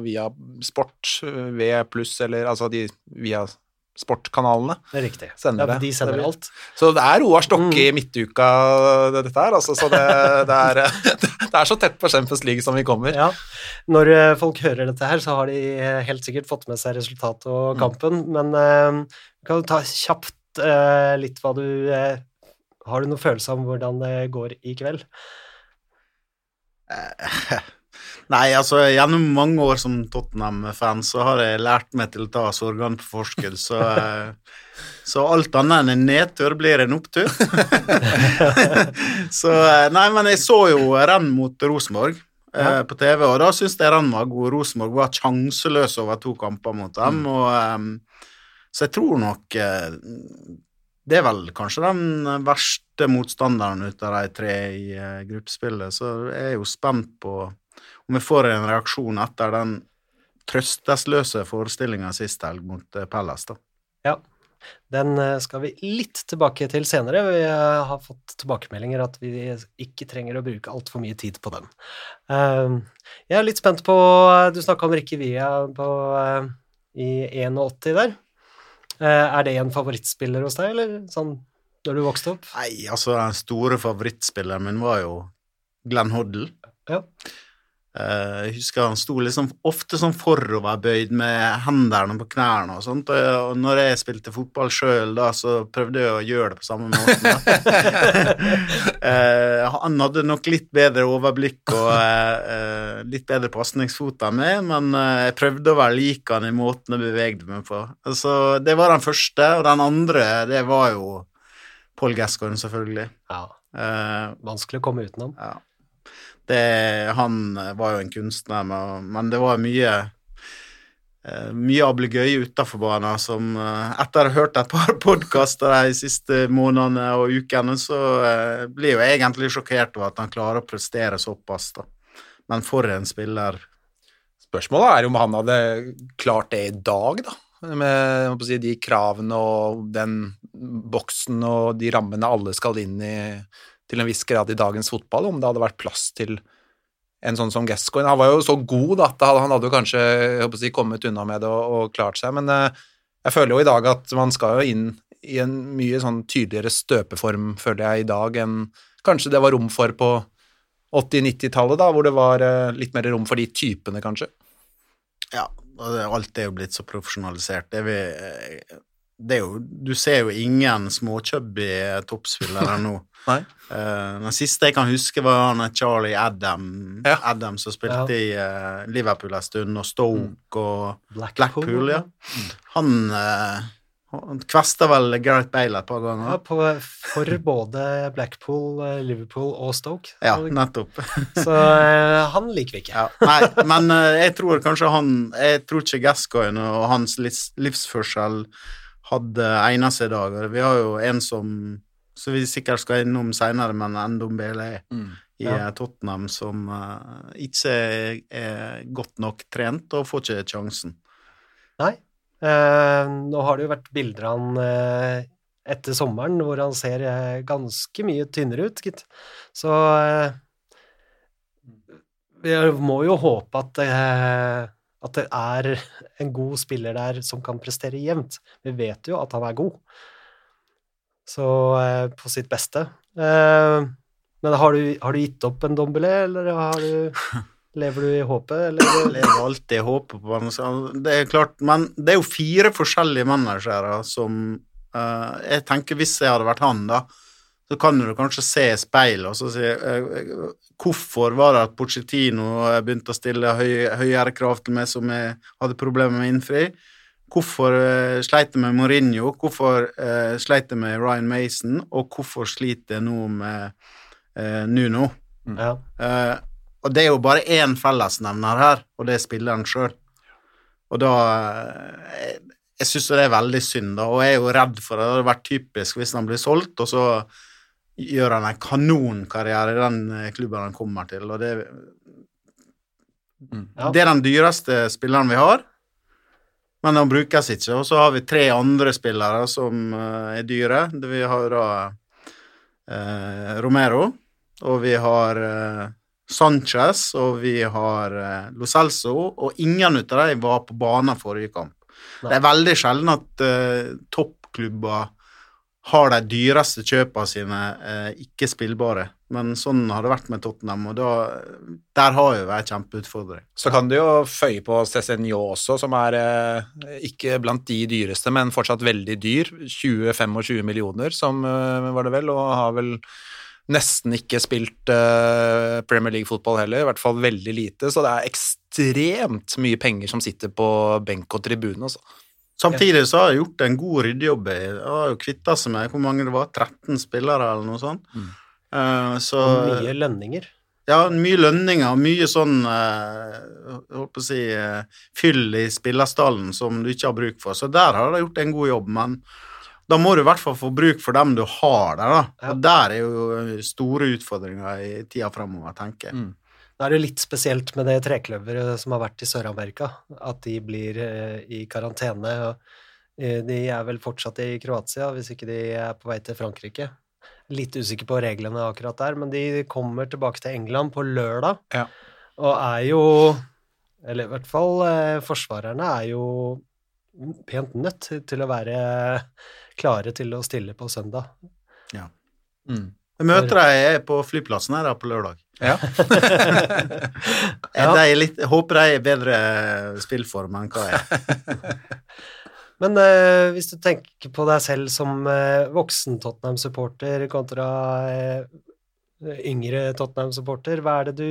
via 0.02 0.28
Sport, 0.66 1.20
V 1.24 1.72
pluss, 1.90 2.14
eller 2.22 2.46
altså 2.50 2.70
de 2.70 2.84
via 3.10 3.42
sportkanalene. 4.00 4.76
Det 4.90 4.98
er 4.98 5.04
riktig. 5.04 5.28
Sender 5.38 5.68
ja, 5.68 5.74
det. 5.76 5.80
De 5.84 5.90
sender 5.94 6.16
Det 6.18 6.24
alt. 6.26 6.48
Så 6.80 6.90
det 6.96 7.04
er 7.04 7.20
Roar 7.24 7.44
Stokke 7.44 7.68
Mm. 7.70 7.76
i 7.82 7.86
midtuka, 7.92 8.46
dette 9.14 9.32
her, 9.36 9.52
altså. 9.58 9.76
Så 9.76 9.90
det, 9.92 10.00
det, 10.48 10.56
er, 10.56 10.80
det 11.52 11.54
er 11.60 11.68
så 11.68 11.76
tett 11.80 11.98
på 12.00 12.08
Champions 12.10 12.42
League 12.48 12.64
som 12.64 12.74
vi 12.78 12.84
kommer. 12.88 13.12
Ja. 13.14 13.28
Når 13.92 14.10
eh, 14.16 14.34
folk 14.40 14.58
hører 14.64 14.88
dette 14.88 15.04
her, 15.10 15.20
så 15.20 15.36
har 15.40 15.52
de 15.52 15.58
eh, 15.76 16.00
helt 16.08 16.24
sikkert 16.24 16.48
fått 16.48 16.64
med 16.70 16.80
seg 16.80 16.96
resultatet 16.98 17.46
og 17.52 17.76
Mm. 17.76 17.80
kampen, 17.84 18.24
men 18.32 18.54
uh, 18.56 19.04
kan 19.46 19.60
du 19.60 19.66
ta 19.68 19.82
kjapt 19.86 20.34
uh, 20.64 21.14
litt 21.20 21.38
hva 21.44 21.52
du 21.56 21.62
uh, 21.92 22.16
Har 22.88 23.04
du 23.04 23.10
noen 23.12 23.20
følelse 23.20 23.52
om 23.54 23.62
hvordan 23.68 24.00
det 24.02 24.14
går 24.34 24.56
i 24.66 24.72
kveld? 24.80 25.04
Nei, 28.30 28.52
altså 28.54 28.84
gjennom 28.86 29.24
mange 29.34 29.58
år 29.66 29.78
som 29.82 29.96
Tottenham-fan 30.06 31.00
så 31.02 31.24
har 31.26 31.40
jeg 31.42 31.62
lært 31.64 31.88
meg 31.98 32.12
til 32.14 32.28
å 32.28 32.30
ta 32.30 32.44
sorgene 32.54 32.94
på 33.00 33.08
forskudd, 33.16 33.56
så, 33.58 33.80
eh, 33.82 34.28
så 35.02 35.24
alt 35.26 35.56
annet 35.58 35.82
enn 35.82 35.90
en 35.96 36.04
nedtur 36.06 36.54
blir 36.58 36.84
en 36.84 36.94
opptur. 36.94 37.26
så 39.40 39.50
eh, 39.66 39.88
Nei, 39.90 40.06
men 40.14 40.30
jeg 40.30 40.38
så 40.44 40.60
jo 40.70 40.94
renn 40.94 41.26
mot 41.34 41.58
Rosenborg 41.66 42.14
eh, 42.14 42.62
Ja. 42.62 42.84
på 42.86 42.94
TV, 43.02 43.26
og 43.26 43.40
da 43.42 43.50
syns 43.56 43.74
jeg 43.80 43.90
renn 43.90 44.14
var 44.14 44.30
god. 44.30 44.52
Rosenborg 44.54 44.94
var 45.02 45.10
sjanseløs 45.18 45.98
over 46.02 46.22
to 46.22 46.36
kamper 46.38 46.76
mot 46.76 46.94
dem, 46.94 47.24
og 47.26 47.50
eh, 47.50 47.78
så 48.70 48.86
jeg 48.86 48.94
tror 48.94 49.18
nok 49.18 49.56
det 51.10 51.16
er 51.18 51.24
vel 51.26 51.48
kanskje 51.50 51.82
den 51.82 52.28
verste 52.46 53.08
motstanderen 53.10 53.82
ut 53.88 54.02
av 54.06 54.14
de 54.20 54.28
tre 54.36 54.52
i 54.78 54.92
gruppespillet, 55.26 55.90
så 55.90 56.30
jeg 56.30 56.52
er 56.52 56.54
jo 56.54 56.62
spent 56.68 57.16
på 57.18 57.48
om 58.10 58.16
vi 58.18 58.22
får 58.26 58.48
en 58.50 58.66
reaksjon 58.66 59.20
etter 59.22 59.52
den 59.54 59.76
trøstesløse 60.50 61.44
forestillinga 61.46 62.10
sist 62.16 62.42
helg 62.42 62.64
mot 62.66 62.98
Pellas, 63.10 63.46
da. 63.46 63.56
Ja. 64.06 64.16
Den 64.92 65.14
eh, 65.16 65.38
skal 65.40 65.62
vi 65.62 65.70
litt 65.86 66.20
tilbake 66.28 66.66
til 66.68 66.84
senere. 66.88 67.22
Vi 67.30 67.38
eh, 67.46 67.84
har 67.88 68.00
fått 68.04 68.34
tilbakemeldinger 68.42 69.00
at 69.00 69.14
vi 69.22 69.30
ikke 69.80 70.08
trenger 70.10 70.36
å 70.36 70.42
bruke 70.44 70.72
altfor 70.74 71.00
mye 71.00 71.16
tid 71.16 71.38
på 71.40 71.52
den. 71.54 71.68
Eh, 72.28 72.74
Jeg 73.30 73.38
er 73.38 73.46
litt 73.46 73.62
spent 73.62 73.80
på 73.86 73.94
Du 74.52 74.60
snakka 74.60 74.88
om 74.88 74.96
Rikke 74.98 75.16
Via 75.22 75.48
på, 75.76 75.86
eh, 76.20 76.50
i 77.00 77.10
81 77.46 77.94
der. 77.96 78.16
Eh, 79.00 79.26
Er 79.38 79.46
det 79.48 79.56
en 79.62 79.72
favorittspiller 79.72 80.44
hos 80.44 80.58
deg, 80.60 80.74
eller 80.74 80.96
sånn 81.14 81.38
da 81.86 81.94
du 81.96 82.02
vokste 82.04 82.34
opp? 82.34 82.44
Nei, 82.58 82.84
altså, 82.92 83.14
den 83.16 83.38
store 83.38 83.78
favorittspilleren 83.80 84.66
min 84.66 84.82
var 84.84 85.00
jo 85.06 85.14
Glenn 85.88 86.12
Hoddle. 86.12 86.50
Ja. 86.90 87.00
Eh, 87.90 88.44
Jeg 88.46 88.52
husker 88.60 88.84
han 88.86 88.94
sto 88.98 89.16
liksom 89.18 89.48
ofte 89.66 89.98
sånn 89.98 90.12
foroverbøyd 90.14 91.10
med 91.10 91.64
hendene 91.64 92.14
på 92.20 92.28
knærne 92.36 92.76
og 92.78 92.84
sånt, 92.86 93.10
og 93.10 93.56
når 93.58 93.80
jeg 93.82 93.98
spilte 93.98 94.30
fotball 94.34 94.70
sjøl 94.70 95.16
da, 95.18 95.32
så 95.34 95.64
prøvde 95.66 96.04
jeg 96.04 96.12
å 96.14 96.20
gjøre 96.22 96.52
det 96.54 96.60
på 96.60 96.68
samme 96.68 96.90
måte. 96.94 97.34
Eh, 99.00 99.62
han 99.72 99.94
hadde 100.02 100.22
nok 100.28 100.44
litt 100.52 100.66
bedre 100.76 101.06
overblikk 101.08 101.72
og 101.72 101.88
eh, 101.96 102.98
litt 103.08 103.24
bedre 103.28 103.48
pasningsfot 103.52 104.20
enn 104.28 104.36
meg, 104.36 104.58
men 104.68 104.90
jeg 104.92 105.36
prøvde 105.38 105.72
å 105.72 105.78
være 105.78 105.96
lik 105.96 106.28
han 106.34 106.44
i 106.44 106.52
måten 106.54 106.94
jeg 106.96 107.02
bevegde 107.06 107.48
meg 107.48 107.64
på. 107.68 107.80
Så 108.12 108.34
det 108.60 108.74
var 108.78 108.92
den 108.92 109.02
første, 109.04 109.46
og 109.56 109.64
den 109.66 109.82
andre, 109.86 110.26
det 110.50 110.60
var 110.68 110.92
jo 110.92 111.08
Paul 111.96 112.14
Gascoigne, 112.18 112.60
selvfølgelig. 112.60 113.08
Ja, 113.32 113.42
vanskelig 114.44 114.82
å 114.82 114.86
komme 114.90 115.08
utenom. 115.08 115.32
ja. 115.40 115.56
Det, 116.50 117.12
han 117.14 117.54
var 117.78 117.94
jo 117.94 118.00
en 118.02 118.10
kunstner, 118.10 118.64
men, 118.66 119.28
det 119.30 119.38
var 119.38 119.60
mye 119.62 119.92
eh, 121.22 121.50
mye 121.54 121.86
ablegøye 121.86 122.40
utafor 122.48 122.82
banen 122.82 123.20
som 123.22 123.52
eh, 123.54 124.00
Etter 124.02 124.26
å 124.26 124.32
ha 124.32 124.38
hørt 124.40 124.58
et 124.58 124.72
par 124.72 124.96
podkaster 125.04 125.76
de 125.86 125.94
siste 125.94 126.42
månedene 126.50 127.06
og 127.20 127.36
ukene, 127.38 127.76
så 127.78 128.00
eh, 128.26 128.64
blir 128.66 128.98
jeg 128.98 129.20
egentlig 129.20 129.52
sjokkert 129.54 129.94
over 130.00 130.10
at 130.10 130.18
han 130.24 130.32
klarer 130.32 130.64
å 130.64 130.66
prestere 130.66 131.20
såpass, 131.22 131.70
da. 131.78 131.86
Men 132.50 132.66
for 132.66 132.88
en 132.90 133.06
spiller. 133.06 133.60
Spørsmålet 134.42 134.90
er 134.90 135.06
om 135.06 135.20
han 135.20 135.38
hadde 135.38 135.60
klart 136.18 136.50
det 136.50 136.64
i 136.66 136.74
dag, 136.74 137.22
da. 137.28 137.36
Med 137.60 138.42
si, 138.42 138.56
de 138.56 138.72
kravene 138.80 139.36
og 139.36 139.84
den 139.92 140.22
boksen 140.90 141.42
og 141.44 141.76
de 141.78 141.90
rammene 141.92 142.26
alle 142.26 142.54
skal 142.56 142.80
inn 142.80 142.96
i 143.04 143.18
til 143.90 144.02
en 144.02 144.08
viss 144.08 144.22
grad 144.28 144.50
i 144.52 144.58
dagens 144.58 144.90
fotball, 144.92 145.28
om 145.30 145.40
det 145.40 145.50
hadde 145.50 145.62
vært 145.62 145.80
plass 145.80 146.10
til 146.16 146.38
en 147.26 147.36
sånn 147.36 147.52
som 147.52 147.66
Gascoigne. 147.68 148.08
Han 148.08 148.20
var 148.20 148.32
jo 148.32 148.44
så 148.44 148.56
god 148.56 149.02
at 149.04 149.22
han 149.26 149.52
hadde 149.52 149.68
jo 149.68 149.74
kanskje 149.74 150.02
si, 150.56 150.72
kommet 150.72 151.04
unna 151.08 151.26
med 151.28 151.42
det 151.44 151.50
og, 151.50 151.76
og 151.76 151.94
klart 151.96 152.20
seg, 152.20 152.32
men 152.38 152.48
eh, 152.52 152.82
jeg 153.26 153.36
føler 153.36 153.54
jo 153.54 153.62
i 153.64 153.68
dag 153.68 153.88
at 153.90 154.14
man 154.16 154.32
skal 154.32 154.60
jo 154.60 154.72
inn 154.72 154.84
i 155.20 155.36
en 155.42 155.52
mye 155.76 156.00
sånn 156.00 156.22
tydeligere 156.30 156.72
støpeform, 156.72 157.52
føler 157.60 157.84
jeg, 157.84 158.04
i 158.04 158.08
dag 158.08 158.38
enn 158.40 158.60
kanskje 159.04 159.32
det 159.34 159.42
var 159.44 159.52
rom 159.52 159.68
for 159.72 159.92
på 159.96 160.12
80-90-tallet, 160.96 161.78
da, 161.78 161.90
hvor 161.94 162.06
det 162.06 162.14
var 162.16 162.42
eh, 162.44 162.76
litt 162.76 162.94
mer 162.96 163.10
rom 163.12 163.26
for 163.28 163.38
de 163.38 163.46
typene, 163.52 164.00
kanskje. 164.02 164.30
Ja, 165.30 165.44
og 165.80 166.16
alt 166.16 166.40
er 166.40 166.48
jo 166.48 166.54
blitt 166.56 166.74
så 166.74 166.82
profesjonalisert. 166.88 167.68
Det 167.70 167.82
vi, 167.86 167.94
eh, 167.94 168.80
jo 169.20 169.58
Du 169.60 169.94
ser 169.94 170.24
jo 170.24 170.30
ingen 170.32 170.90
småchubby 170.90 171.70
toppspillere 172.08 172.78
nå. 172.82 172.98
Nei. 173.28 173.40
Uh, 173.70 174.20
den 174.24 174.34
siste 174.34 174.70
jeg 174.70 174.76
kan 174.76 174.88
huske, 174.90 175.22
var 175.24 175.50
han 175.52 175.74
Charlie 175.76 176.16
Adam, 176.18 177.02
Ja. 177.06 177.18
Adam 177.32 177.58
som 177.60 177.74
spilte 177.74 178.16
i 178.16 178.30
uh, 178.34 178.86
Liverpool 178.90 179.34
en 179.36 179.44
stund, 179.44 179.76
og 179.78 179.86
Stoke 179.86 180.62
og 180.62 181.12
Blackpool, 181.14 181.66
Blackpool, 181.68 181.92
ja. 181.92 182.00
Han, 182.74 182.96
uh, 183.12 183.68
han 184.16 184.42
kvesta 184.50 184.88
vel 184.90 185.20
Gareth 185.22 185.52
Bale 185.52 185.84
et 185.84 185.86
par 185.86 186.08
Ja, 186.08 186.40
på, 186.42 186.58
for 186.80 187.30
både 187.44 187.84
Blackpool, 188.16 188.82
Liverpool 189.06 189.52
og 189.52 189.76
Stoke. 189.78 190.16
Ja, 190.24 190.38
nettopp. 190.40 190.98
Så 191.44 191.54
han 192.34 192.50
liker 192.56 192.78
vi 192.78 192.84
ikke. 192.86 193.04
Ja, 193.04 193.06
nei, 193.22 193.68
men 193.70 193.94
jeg 194.18 194.34
tror 194.40 194.64
kanskje 194.64 194.90
han 194.90 195.14
Jeg 195.38 195.62
tror 195.70 195.86
ikke 195.86 196.02
Gascoigne 196.08 196.66
og 196.80 196.88
hans 196.90 197.20
livs, 197.22 197.50
livsførsel 197.60 198.46
hadde 199.10 199.46
eneste 199.70 200.04
seg 200.04 200.10
i 200.10 200.14
dag. 200.14 200.36
Vi 200.52 200.62
har 200.64 200.78
jo 200.80 200.98
en 201.02 201.20
som 201.24 201.54
som 202.20 202.34
vi 202.36 202.42
sikkert 202.44 202.82
skal 202.82 203.06
innom 203.06 203.30
seinere, 203.32 203.72
men 203.72 203.94
Endom 203.96 204.36
Bele 204.36 204.66
i 205.40 205.46
Ja. 205.46 205.54
eh, 205.56 205.70
Tottenham, 205.72 206.26
som 206.28 206.66
uh, 206.68 207.30
ikke 207.32 207.70
er, 207.72 208.18
er 208.28 208.82
godt 208.92 209.16
nok 209.22 209.46
trent 209.48 209.94
og 209.96 210.04
får 210.10 210.20
ikke 210.26 210.52
sjansen. 210.52 210.92
Nei. 211.80 211.94
Eh, 212.40 213.08
nå 213.08 213.40
har 213.44 213.56
det 213.56 213.64
jo 213.66 213.70
vært 213.72 213.88
bilder 213.92 214.26
av 214.28 214.38
han 214.40 214.60
eh, 214.64 215.24
etter 215.72 215.96
sommeren 215.96 216.38
hvor 216.44 216.60
han 216.60 216.76
ser 216.76 217.00
eh, 217.04 217.40
ganske 217.44 218.04
mye 218.04 218.24
tynnere 218.32 218.68
ut, 218.68 218.80
gitt. 218.84 219.06
Så 219.56 219.72
eh, 220.00 220.36
vi 222.44 222.54
må 222.80 223.02
jo 223.04 223.16
håpe 223.20 223.64
at, 223.64 223.80
eh, 223.84 224.68
at 225.00 225.16
det 225.16 225.26
er 225.32 225.70
en 226.20 226.32
god 226.34 226.58
spiller 226.60 226.96
der 226.96 227.20
som 227.24 227.40
kan 227.44 227.60
prestere 227.62 228.00
jevnt. 228.00 228.38
Vi 228.64 228.74
vet 228.76 229.08
jo 229.08 229.20
at 229.20 229.32
han 229.36 229.46
er 229.48 229.56
god, 229.56 229.78
så 231.28 231.46
eh, 231.80 232.06
på 232.16 232.32
sitt 232.32 232.50
beste. 232.50 232.84
Eh, 233.16 233.86
men 234.40 234.56
har 234.56 234.76
du, 234.76 234.82
har 235.00 235.12
du 235.12 235.20
gitt 235.20 235.46
opp 235.48 235.64
en 235.64 235.76
Dombelé, 235.76 236.12
eller 236.26 236.50
har 236.56 236.80
du, 236.80 237.40
lever 237.80 238.06
du 238.06 238.10
i 238.16 238.26
håpet, 238.26 238.66
eller? 238.70 238.92
Jeg 239.04 239.14
lever 239.18 239.44
alltid 239.44 239.76
i 239.78 239.86
håpet 239.86 240.24
på 240.24 240.40
så 240.54 240.70
Det 240.96 241.16
er 241.16 241.30
klart, 241.30 241.56
men 241.64 241.88
det 241.96 242.14
er 242.14 242.20
jo 242.20 242.26
fire 242.26 242.72
forskjellige 242.74 243.28
managere 243.28 244.00
som 244.06 244.38
uh, 244.96 245.32
Jeg 245.44 245.66
tenker 245.68 246.00
hvis 246.00 246.16
jeg 246.22 246.32
hadde 246.32 246.48
vært 246.48 246.64
han, 246.64 246.86
da, 246.90 247.04
så 247.70 247.78
kan 247.78 247.98
du 247.98 248.10
kanskje 248.18 248.42
se 248.42 248.66
i 248.72 248.78
speilet 248.80 249.30
og 249.30 249.38
så 249.38 249.50
si 249.54 249.62
eh, 249.62 250.40
Hvorfor 250.80 251.34
var 251.36 251.52
det 251.54 251.64
at 251.68 251.74
Pochettino 251.76 252.64
eh, 252.70 252.80
begynte 252.82 253.12
å 253.12 253.16
stille 253.16 253.52
høy, 253.58 253.90
høyere 254.00 254.32
krav 254.34 254.62
til 254.64 254.74
meg 254.78 254.88
som 254.90 255.12
jeg 255.12 255.36
hadde 255.60 255.78
problemer 255.78 256.16
med 256.16 256.26
å 256.26 256.32
innfri? 256.34 256.64
Hvorfor 257.30 257.76
uh, 257.76 258.16
sleit 258.26 258.56
jeg 258.56 258.58
med 258.58 258.74
Mourinho? 258.74 259.28
Hvorfor 259.38 259.84
uh, 259.86 260.34
sleit 260.42 260.72
jeg 260.72 260.80
med 260.82 260.96
Ryan 260.98 261.28
Mason? 261.30 261.76
Og 261.94 262.08
hvorfor 262.10 262.48
sliter 262.50 262.96
jeg 262.96 263.04
nå 263.06 263.28
med 263.30 263.76
eh, 264.34 264.66
Nuno? 264.66 265.10
Ja. 265.56 265.74
Eh, 265.98 266.36
og 266.80 266.94
det 266.94 267.04
er 267.04 267.10
jo 267.10 267.20
bare 267.22 267.44
én 267.44 267.76
fellesnevner 267.78 268.62
her, 268.62 268.82
og 268.98 269.08
det 269.08 269.16
er 269.16 269.22
spilleren 269.22 269.66
sjøl. 269.68 269.94
Og 270.90 271.02
da 271.02 271.12
eh, 271.20 272.18
Jeg, 272.20 272.40
jeg 272.80 272.88
syns 272.88 273.10
det 273.12 273.24
er 273.26 273.34
veldig 273.34 273.62
synd, 273.64 273.94
da, 273.98 274.08
og 274.08 274.22
jeg 274.24 274.34
er 274.34 274.40
jo 274.40 274.52
redd 274.56 274.82
for 274.82 274.96
det. 274.96 275.06
Det 275.06 275.14
hadde 275.14 275.30
vært 275.30 275.46
typisk 275.48 276.00
hvis 276.00 276.14
han 276.16 276.28
blir 276.28 276.40
solgt, 276.40 276.80
og 276.80 276.88
så 276.88 277.04
gjør 278.00 278.36
han 278.36 278.46
en 278.48 278.60
kanonkarriere 278.60 279.74
i 279.74 279.80
den 279.80 279.98
eh, 280.18 280.30
klubben 280.36 280.68
han 280.68 280.76
kommer 280.76 281.08
til, 281.10 281.26
og 281.30 281.40
det 281.42 281.54
Ja. 283.40 283.88
Det 283.88 284.02
er 284.02 284.04
den 284.10 284.20
dyreste 284.20 284.82
spilleren 284.92 285.30
vi 285.32 285.36
har, 285.40 285.62
men 286.84 286.96
han 286.96 287.08
brukes 287.08 287.48
ikke. 287.54 287.78
Og 287.78 287.86
så 287.88 287.96
har 287.96 288.10
vi 288.12 288.20
tre 288.28 288.50
andre 288.52 288.92
spillere 288.92 289.46
som 289.48 289.94
eh, 289.96 290.40
er 290.40 290.44
dyre. 290.44 290.82
Vi 290.92 291.22
har 291.24 291.48
da 291.54 291.64
eh, 292.84 293.54
Romero, 293.64 294.10
og 294.60 294.82
vi 294.84 294.92
har 294.92 295.40
eh, 295.40 295.86
Sanchez, 296.30 297.14
og 297.18 297.40
vi 297.42 297.62
har 297.64 298.14
eh, 298.20 298.50
Lo 298.52 298.68
Celso, 298.68 299.16
og 299.16 299.56
ingen 299.56 299.96
av 299.96 300.28
dem 300.28 300.44
var 300.44 300.66
på 300.68 300.76
banen 300.76 301.16
forrige 301.18 301.54
kamp. 301.54 301.74
Nei. 302.20 302.28
Det 302.28 302.36
er 302.36 302.44
veldig 302.44 302.76
sjelden 302.76 303.14
at 303.14 303.44
eh, 303.44 303.94
toppklubber 304.12 305.08
har 305.88 306.10
de 306.12 306.18
dyreste 306.28 306.82
kjøpene 306.84 307.28
sine 307.28 307.58
eh, 307.80 308.10
ikke 308.26 308.48
spillbare, 308.50 309.06
men 309.32 309.54
sånn 309.56 309.86
har 309.88 310.04
det 310.04 310.12
vært 310.12 310.28
med 310.32 310.42
Tottenham, 310.44 310.90
og 310.90 310.98
da, 310.98 311.08
der 311.96 312.16
har 312.18 312.36
jo 312.36 312.46
vært 312.50 312.72
kjempeutfordring. 312.74 313.46
Så 313.56 313.72
kan 313.72 313.88
du 313.88 313.96
jo 313.96 314.06
føye 314.28 314.60
på 314.66 314.82
Cézinho 314.90 315.40
også, 315.54 315.78
som 315.80 315.96
er 315.96 316.18
eh, 316.20 317.00
ikke 317.08 317.40
blant 317.40 317.64
de 317.70 317.80
dyreste, 317.88 318.32
men 318.34 318.52
fortsatt 318.52 318.84
veldig 318.84 319.16
dyr. 319.24 319.52
20-25 319.64 320.60
millioner, 320.68 321.16
som 321.16 321.40
eh, 321.48 321.90
var 321.96 322.08
det 322.08 322.16
vel, 322.18 322.32
og 322.34 322.42
har 322.52 322.76
vel 322.76 322.94
nesten 323.72 324.18
ikke 324.18 324.40
spilt 324.42 324.92
eh, 324.92 325.80
Premier 325.88 326.18
League-fotball 326.18 326.60
heller, 326.60 326.84
i 326.84 326.90
hvert 326.90 327.00
fall 327.00 327.22
veldig 327.24 327.56
lite, 327.56 327.88
så 327.88 328.04
det 328.04 328.12
er 328.18 328.28
ekstremt 328.28 329.56
mye 329.64 329.80
penger 329.80 330.12
som 330.12 330.20
sitter 330.20 330.52
på 330.52 330.68
benk 331.06 331.38
og 331.38 331.48
tribune, 331.48 331.88
altså. 331.88 332.04
Samtidig 332.60 333.06
så 333.08 333.22
har 333.22 333.30
jeg 333.30 333.40
gjort 333.40 333.64
en 333.64 333.76
god 333.80 334.04
ryddejobb. 334.04 334.48
Jeg 334.52 334.78
har 334.84 335.12
jo 335.12 335.18
kvitta 335.20 335.56
seg 335.56 335.72
med 335.72 335.92
hvor 335.92 336.02
mange 336.04 336.26
det 336.26 336.34
var, 336.34 336.50
13 336.52 337.00
spillere 337.00 337.52
eller 337.54 337.68
noe 337.68 337.80
sånt. 337.80 338.02
Mm. 338.12 338.30
Uh, 338.70 339.14
så 339.24 339.40
Og 339.40 339.78
mye 339.80 339.94
lønninger. 339.96 340.48
Ja, 340.90 341.04
mye 341.14 341.38
lønninger, 341.38 341.94
mye 342.00 342.26
sånn 342.30 342.64
uh, 342.66 343.36
holdt 343.94 344.12
på 344.16 344.22
å 344.22 344.26
si 344.26 344.40
uh, 344.52 344.82
fyll 345.16 345.54
i 345.56 345.68
spillerstallen 345.72 346.50
som 346.56 346.82
du 346.82 346.90
ikke 346.92 347.08
har 347.08 347.16
bruk 347.16 347.38
for. 347.42 347.56
Så 347.56 347.70
der 347.72 347.96
har 347.96 348.12
de 348.12 348.24
gjort 348.24 348.42
en 348.42 348.52
god 348.56 348.72
jobb, 348.72 348.90
men 348.98 349.16
da 349.90 349.98
må 349.98 350.14
du 350.14 350.22
i 350.22 350.26
hvert 350.26 350.42
fall 350.42 350.56
få 350.58 350.70
bruk 350.74 351.00
for 351.02 351.16
dem 351.16 351.32
du 351.38 351.42
har 351.46 351.96
der, 351.98 352.12
da. 352.12 352.20
Ja. 352.42 352.52
Og 352.52 352.60
der 352.66 352.94
er 352.94 353.00
jo 353.00 353.62
store 353.66 354.12
utfordringer 354.16 354.84
i 354.84 354.92
tida 355.10 355.30
framover, 355.34 355.74
tenker 355.78 356.10
jeg. 356.10 356.20
Mm. 356.20 356.34
Nå 356.80 356.86
er 356.86 356.94
det 356.94 357.02
litt 357.02 357.20
spesielt 357.20 357.74
med 357.76 357.90
det 357.90 357.98
trekløveret 358.06 358.80
som 358.80 358.94
har 358.94 359.02
vært 359.02 359.20
i 359.20 359.26
Sør-Amerika, 359.28 359.90
at 360.16 360.38
de 360.46 360.54
blir 360.64 360.96
eh, 361.04 361.42
i 361.52 361.66
karantene. 361.68 362.30
og 362.46 363.20
eh, 363.20 363.42
De 363.44 363.58
er 363.68 363.82
vel 363.84 363.98
fortsatt 364.00 364.40
i 364.40 364.54
Kroatia, 364.62 365.10
hvis 365.12 365.28
ikke 365.34 365.48
de 365.50 365.58
er 365.76 365.98
på 366.00 366.08
vei 366.08 366.16
til 366.24 366.38
Frankrike. 366.38 366.86
Litt 367.52 367.76
usikker 367.76 368.08
på 368.08 368.22
reglene 368.24 368.64
akkurat 368.64 368.96
der, 368.96 369.18
men 369.20 369.28
de 369.28 369.60
kommer 369.68 370.08
tilbake 370.08 370.40
til 370.40 370.56
England 370.56 370.94
på 370.94 371.04
lørdag. 371.04 371.60
Ja. 371.76 371.84
Og 372.40 372.56
er 372.56 372.88
jo 372.88 373.04
Eller 374.00 374.24
i 374.24 374.32
hvert 374.32 374.48
fall 374.48 374.80
eh, 374.86 375.18
forsvarerne 375.20 375.84
er 375.84 376.06
jo 376.14 376.24
pent 377.44 377.74
nødt 377.76 378.08
til 378.24 378.40
å 378.40 378.48
være 378.48 378.78
klare 379.76 380.16
til 380.16 380.32
å 380.32 380.40
stille 380.40 380.72
på 380.72 380.88
søndag. 380.88 381.28
Ja. 381.92 382.06
Mm. 382.64 382.94
Jeg 383.20 383.28
møter 383.28 383.58
deg 383.60 383.98
på 384.08 384.22
flyplassen 384.24 384.78
her 384.78 384.86
på 384.96 385.10
lørdag. 385.10 385.36
Ja. 385.60 385.74
Er 387.76 388.16
litt, 388.16 388.38
jeg 388.40 388.48
håper 388.48 388.74
de 388.78 388.82
er 388.82 388.94
i 388.96 389.04
bedre 389.04 389.34
spillform 390.00 390.56
enn 390.56 390.70
hva 390.72 390.82
jeg 390.88 390.96
er. 390.96 391.04
Men 392.80 392.96
eh, 392.96 393.52
hvis 393.52 393.68
du 393.74 393.76
tenker 393.82 394.30
på 394.32 394.46
deg 394.48 394.60
selv 394.64 394.88
som 394.92 395.26
eh, 395.28 395.68
voksen 395.72 396.18
Tottenham-supporter 396.22 397.26
kontra 397.28 397.66
eh, 398.08 398.44
yngre 399.50 399.94
Tottenham-supporter, 399.98 400.80
hva 400.80 401.04
det 401.10 401.14
du 401.20 401.30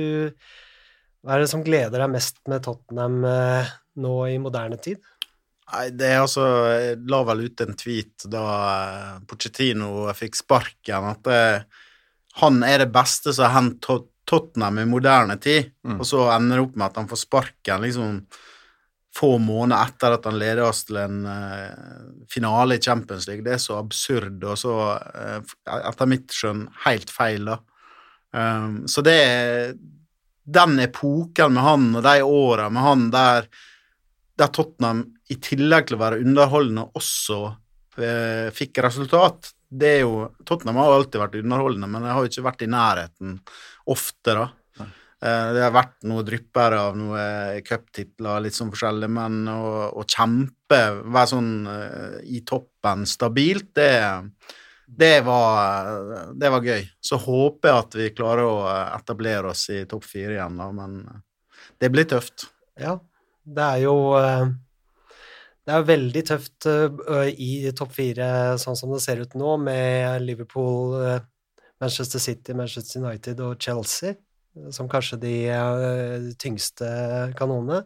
Hva 1.20 1.30
er 1.34 1.40
det 1.42 1.50
som 1.50 1.64
gleder 1.66 1.98
deg 1.98 2.10
mest 2.14 2.38
med 2.48 2.62
Tottenham 2.64 3.24
eh, 3.26 3.66
nå 3.98 4.14
i 4.30 4.38
moderne 4.38 4.78
tid? 4.78 5.02
Nei, 5.70 5.90
det 5.94 6.06
er 6.06 6.22
altså 6.22 6.44
Jeg 6.70 7.02
la 7.10 7.20
vel 7.26 7.44
ut 7.46 7.60
en 7.62 7.76
tweet 7.78 8.26
da 8.30 8.44
eh, 8.60 9.18
Pochettino 9.26 10.06
fikk 10.18 10.34
sparken, 10.38 11.10
at 11.12 11.22
eh, 11.34 11.79
han 12.40 12.62
er 12.66 12.84
det 12.84 12.92
beste 12.94 13.32
som 13.36 13.48
har 13.48 13.56
hendt 13.58 13.88
Tottenham 14.30 14.78
i 14.78 14.86
moderne 14.86 15.36
tid, 15.42 15.72
Mm. 15.86 15.98
og 16.00 16.06
så 16.06 16.26
ender 16.36 16.56
det 16.60 16.64
opp 16.68 16.76
med 16.76 16.86
at 16.86 16.96
han 17.00 17.08
får 17.10 17.20
sparken 17.24 17.82
liksom 17.82 18.26
få 19.16 19.38
måneder 19.42 19.88
etter 19.88 20.14
at 20.14 20.26
han 20.28 20.38
leder 20.38 20.62
oss 20.68 20.84
til 20.86 21.00
en 21.00 21.24
uh, 21.26 21.72
finale 22.30 22.76
i 22.76 22.82
Champions 22.82 23.26
League. 23.26 23.42
Det 23.42 23.56
er 23.56 23.62
så 23.62 23.78
absurd 23.80 24.44
og 24.46 24.58
så, 24.60 24.74
uh, 24.94 25.40
etter 25.90 26.06
mitt 26.06 26.30
skjønn, 26.30 26.68
helt 26.84 27.10
feil, 27.10 27.50
da. 27.50 27.56
Um, 28.30 28.86
så 28.86 29.02
det 29.02 29.16
er 29.18 29.72
den 30.46 30.78
epoken 30.84 31.56
med 31.56 31.66
han 31.66 31.88
og 31.98 32.04
de 32.06 32.22
åra 32.22 32.68
med 32.70 32.82
han 32.86 33.10
der 33.10 33.50
der 34.38 34.48
Tottenham 34.54 35.02
i 35.28 35.36
tillegg 35.42 35.88
til 35.88 35.98
å 35.98 36.04
være 36.04 36.20
underholdende 36.22 36.86
også 36.96 37.40
uh, 37.50 38.46
fikk 38.54 38.78
resultat. 38.86 39.50
Det 39.70 39.90
er 39.96 40.00
jo 40.02 40.14
Tottenham 40.44 40.80
har 40.82 40.96
alltid 40.96 41.20
vært 41.22 41.36
underholdende, 41.38 41.88
men 41.90 42.02
det 42.02 42.14
har 42.14 42.24
jo 42.24 42.30
ikke 42.32 42.46
vært 42.48 42.64
i 42.66 42.70
nærheten 42.70 43.36
ofte, 43.90 44.34
da. 44.34 44.48
Eh, 45.22 45.52
Det 45.54 45.62
har 45.62 45.74
vært 45.74 45.98
noen 46.08 46.24
drypper 46.26 46.74
av 46.78 46.96
noen 46.98 47.60
cuptitler, 47.66 48.40
litt 48.40 48.56
sånn 48.56 48.72
forskjellig, 48.72 49.10
men 49.12 49.44
å, 49.52 49.90
å 49.94 50.04
kjempe, 50.08 50.80
være 51.04 51.30
sånn 51.34 51.52
eh, 51.70 52.16
i 52.38 52.40
toppen 52.48 53.04
stabilt, 53.06 53.70
det, 53.76 53.92
det, 54.86 55.20
var, 55.26 56.32
det 56.34 56.50
var 56.50 56.66
gøy. 56.66 56.88
Så 57.04 57.20
håper 57.20 57.70
jeg 57.70 57.84
at 57.84 57.98
vi 58.00 58.08
klarer 58.16 58.48
å 58.48 58.56
etablere 58.96 59.52
oss 59.52 59.68
i 59.70 59.84
topp 59.86 60.08
fire 60.08 60.34
igjen, 60.38 60.58
da, 60.58 60.70
men 60.74 61.04
det 61.78 61.92
blir 61.92 62.08
tøft. 62.10 62.48
Ja, 62.80 62.96
det 63.44 63.68
er 63.76 63.84
jo 63.84 63.94
eh, 64.18 64.48
Det 65.70 65.76
er 65.76 65.84
veldig 65.86 66.20
tøft 66.26 66.66
eh, 66.66 67.28
i 67.38 67.70
topp 67.78 67.92
fire 67.94 68.26
sånn 68.58 68.74
som 68.78 68.90
det 68.90 69.04
ser 69.04 69.20
ut 69.22 69.36
nå, 69.38 69.52
med 69.62 70.24
Liverpool, 70.24 70.96
eh, 70.98 71.20
Manchester 71.78 72.18
City, 72.18 72.56
Manchester 72.58 73.04
United 73.04 73.42
og 73.46 73.54
Chelsea 73.62 74.16
som 74.74 74.88
kanskje 74.90 75.20
de 75.22 75.34
eh, 75.54 76.26
tyngste 76.42 76.88
kanonene. 77.38 77.84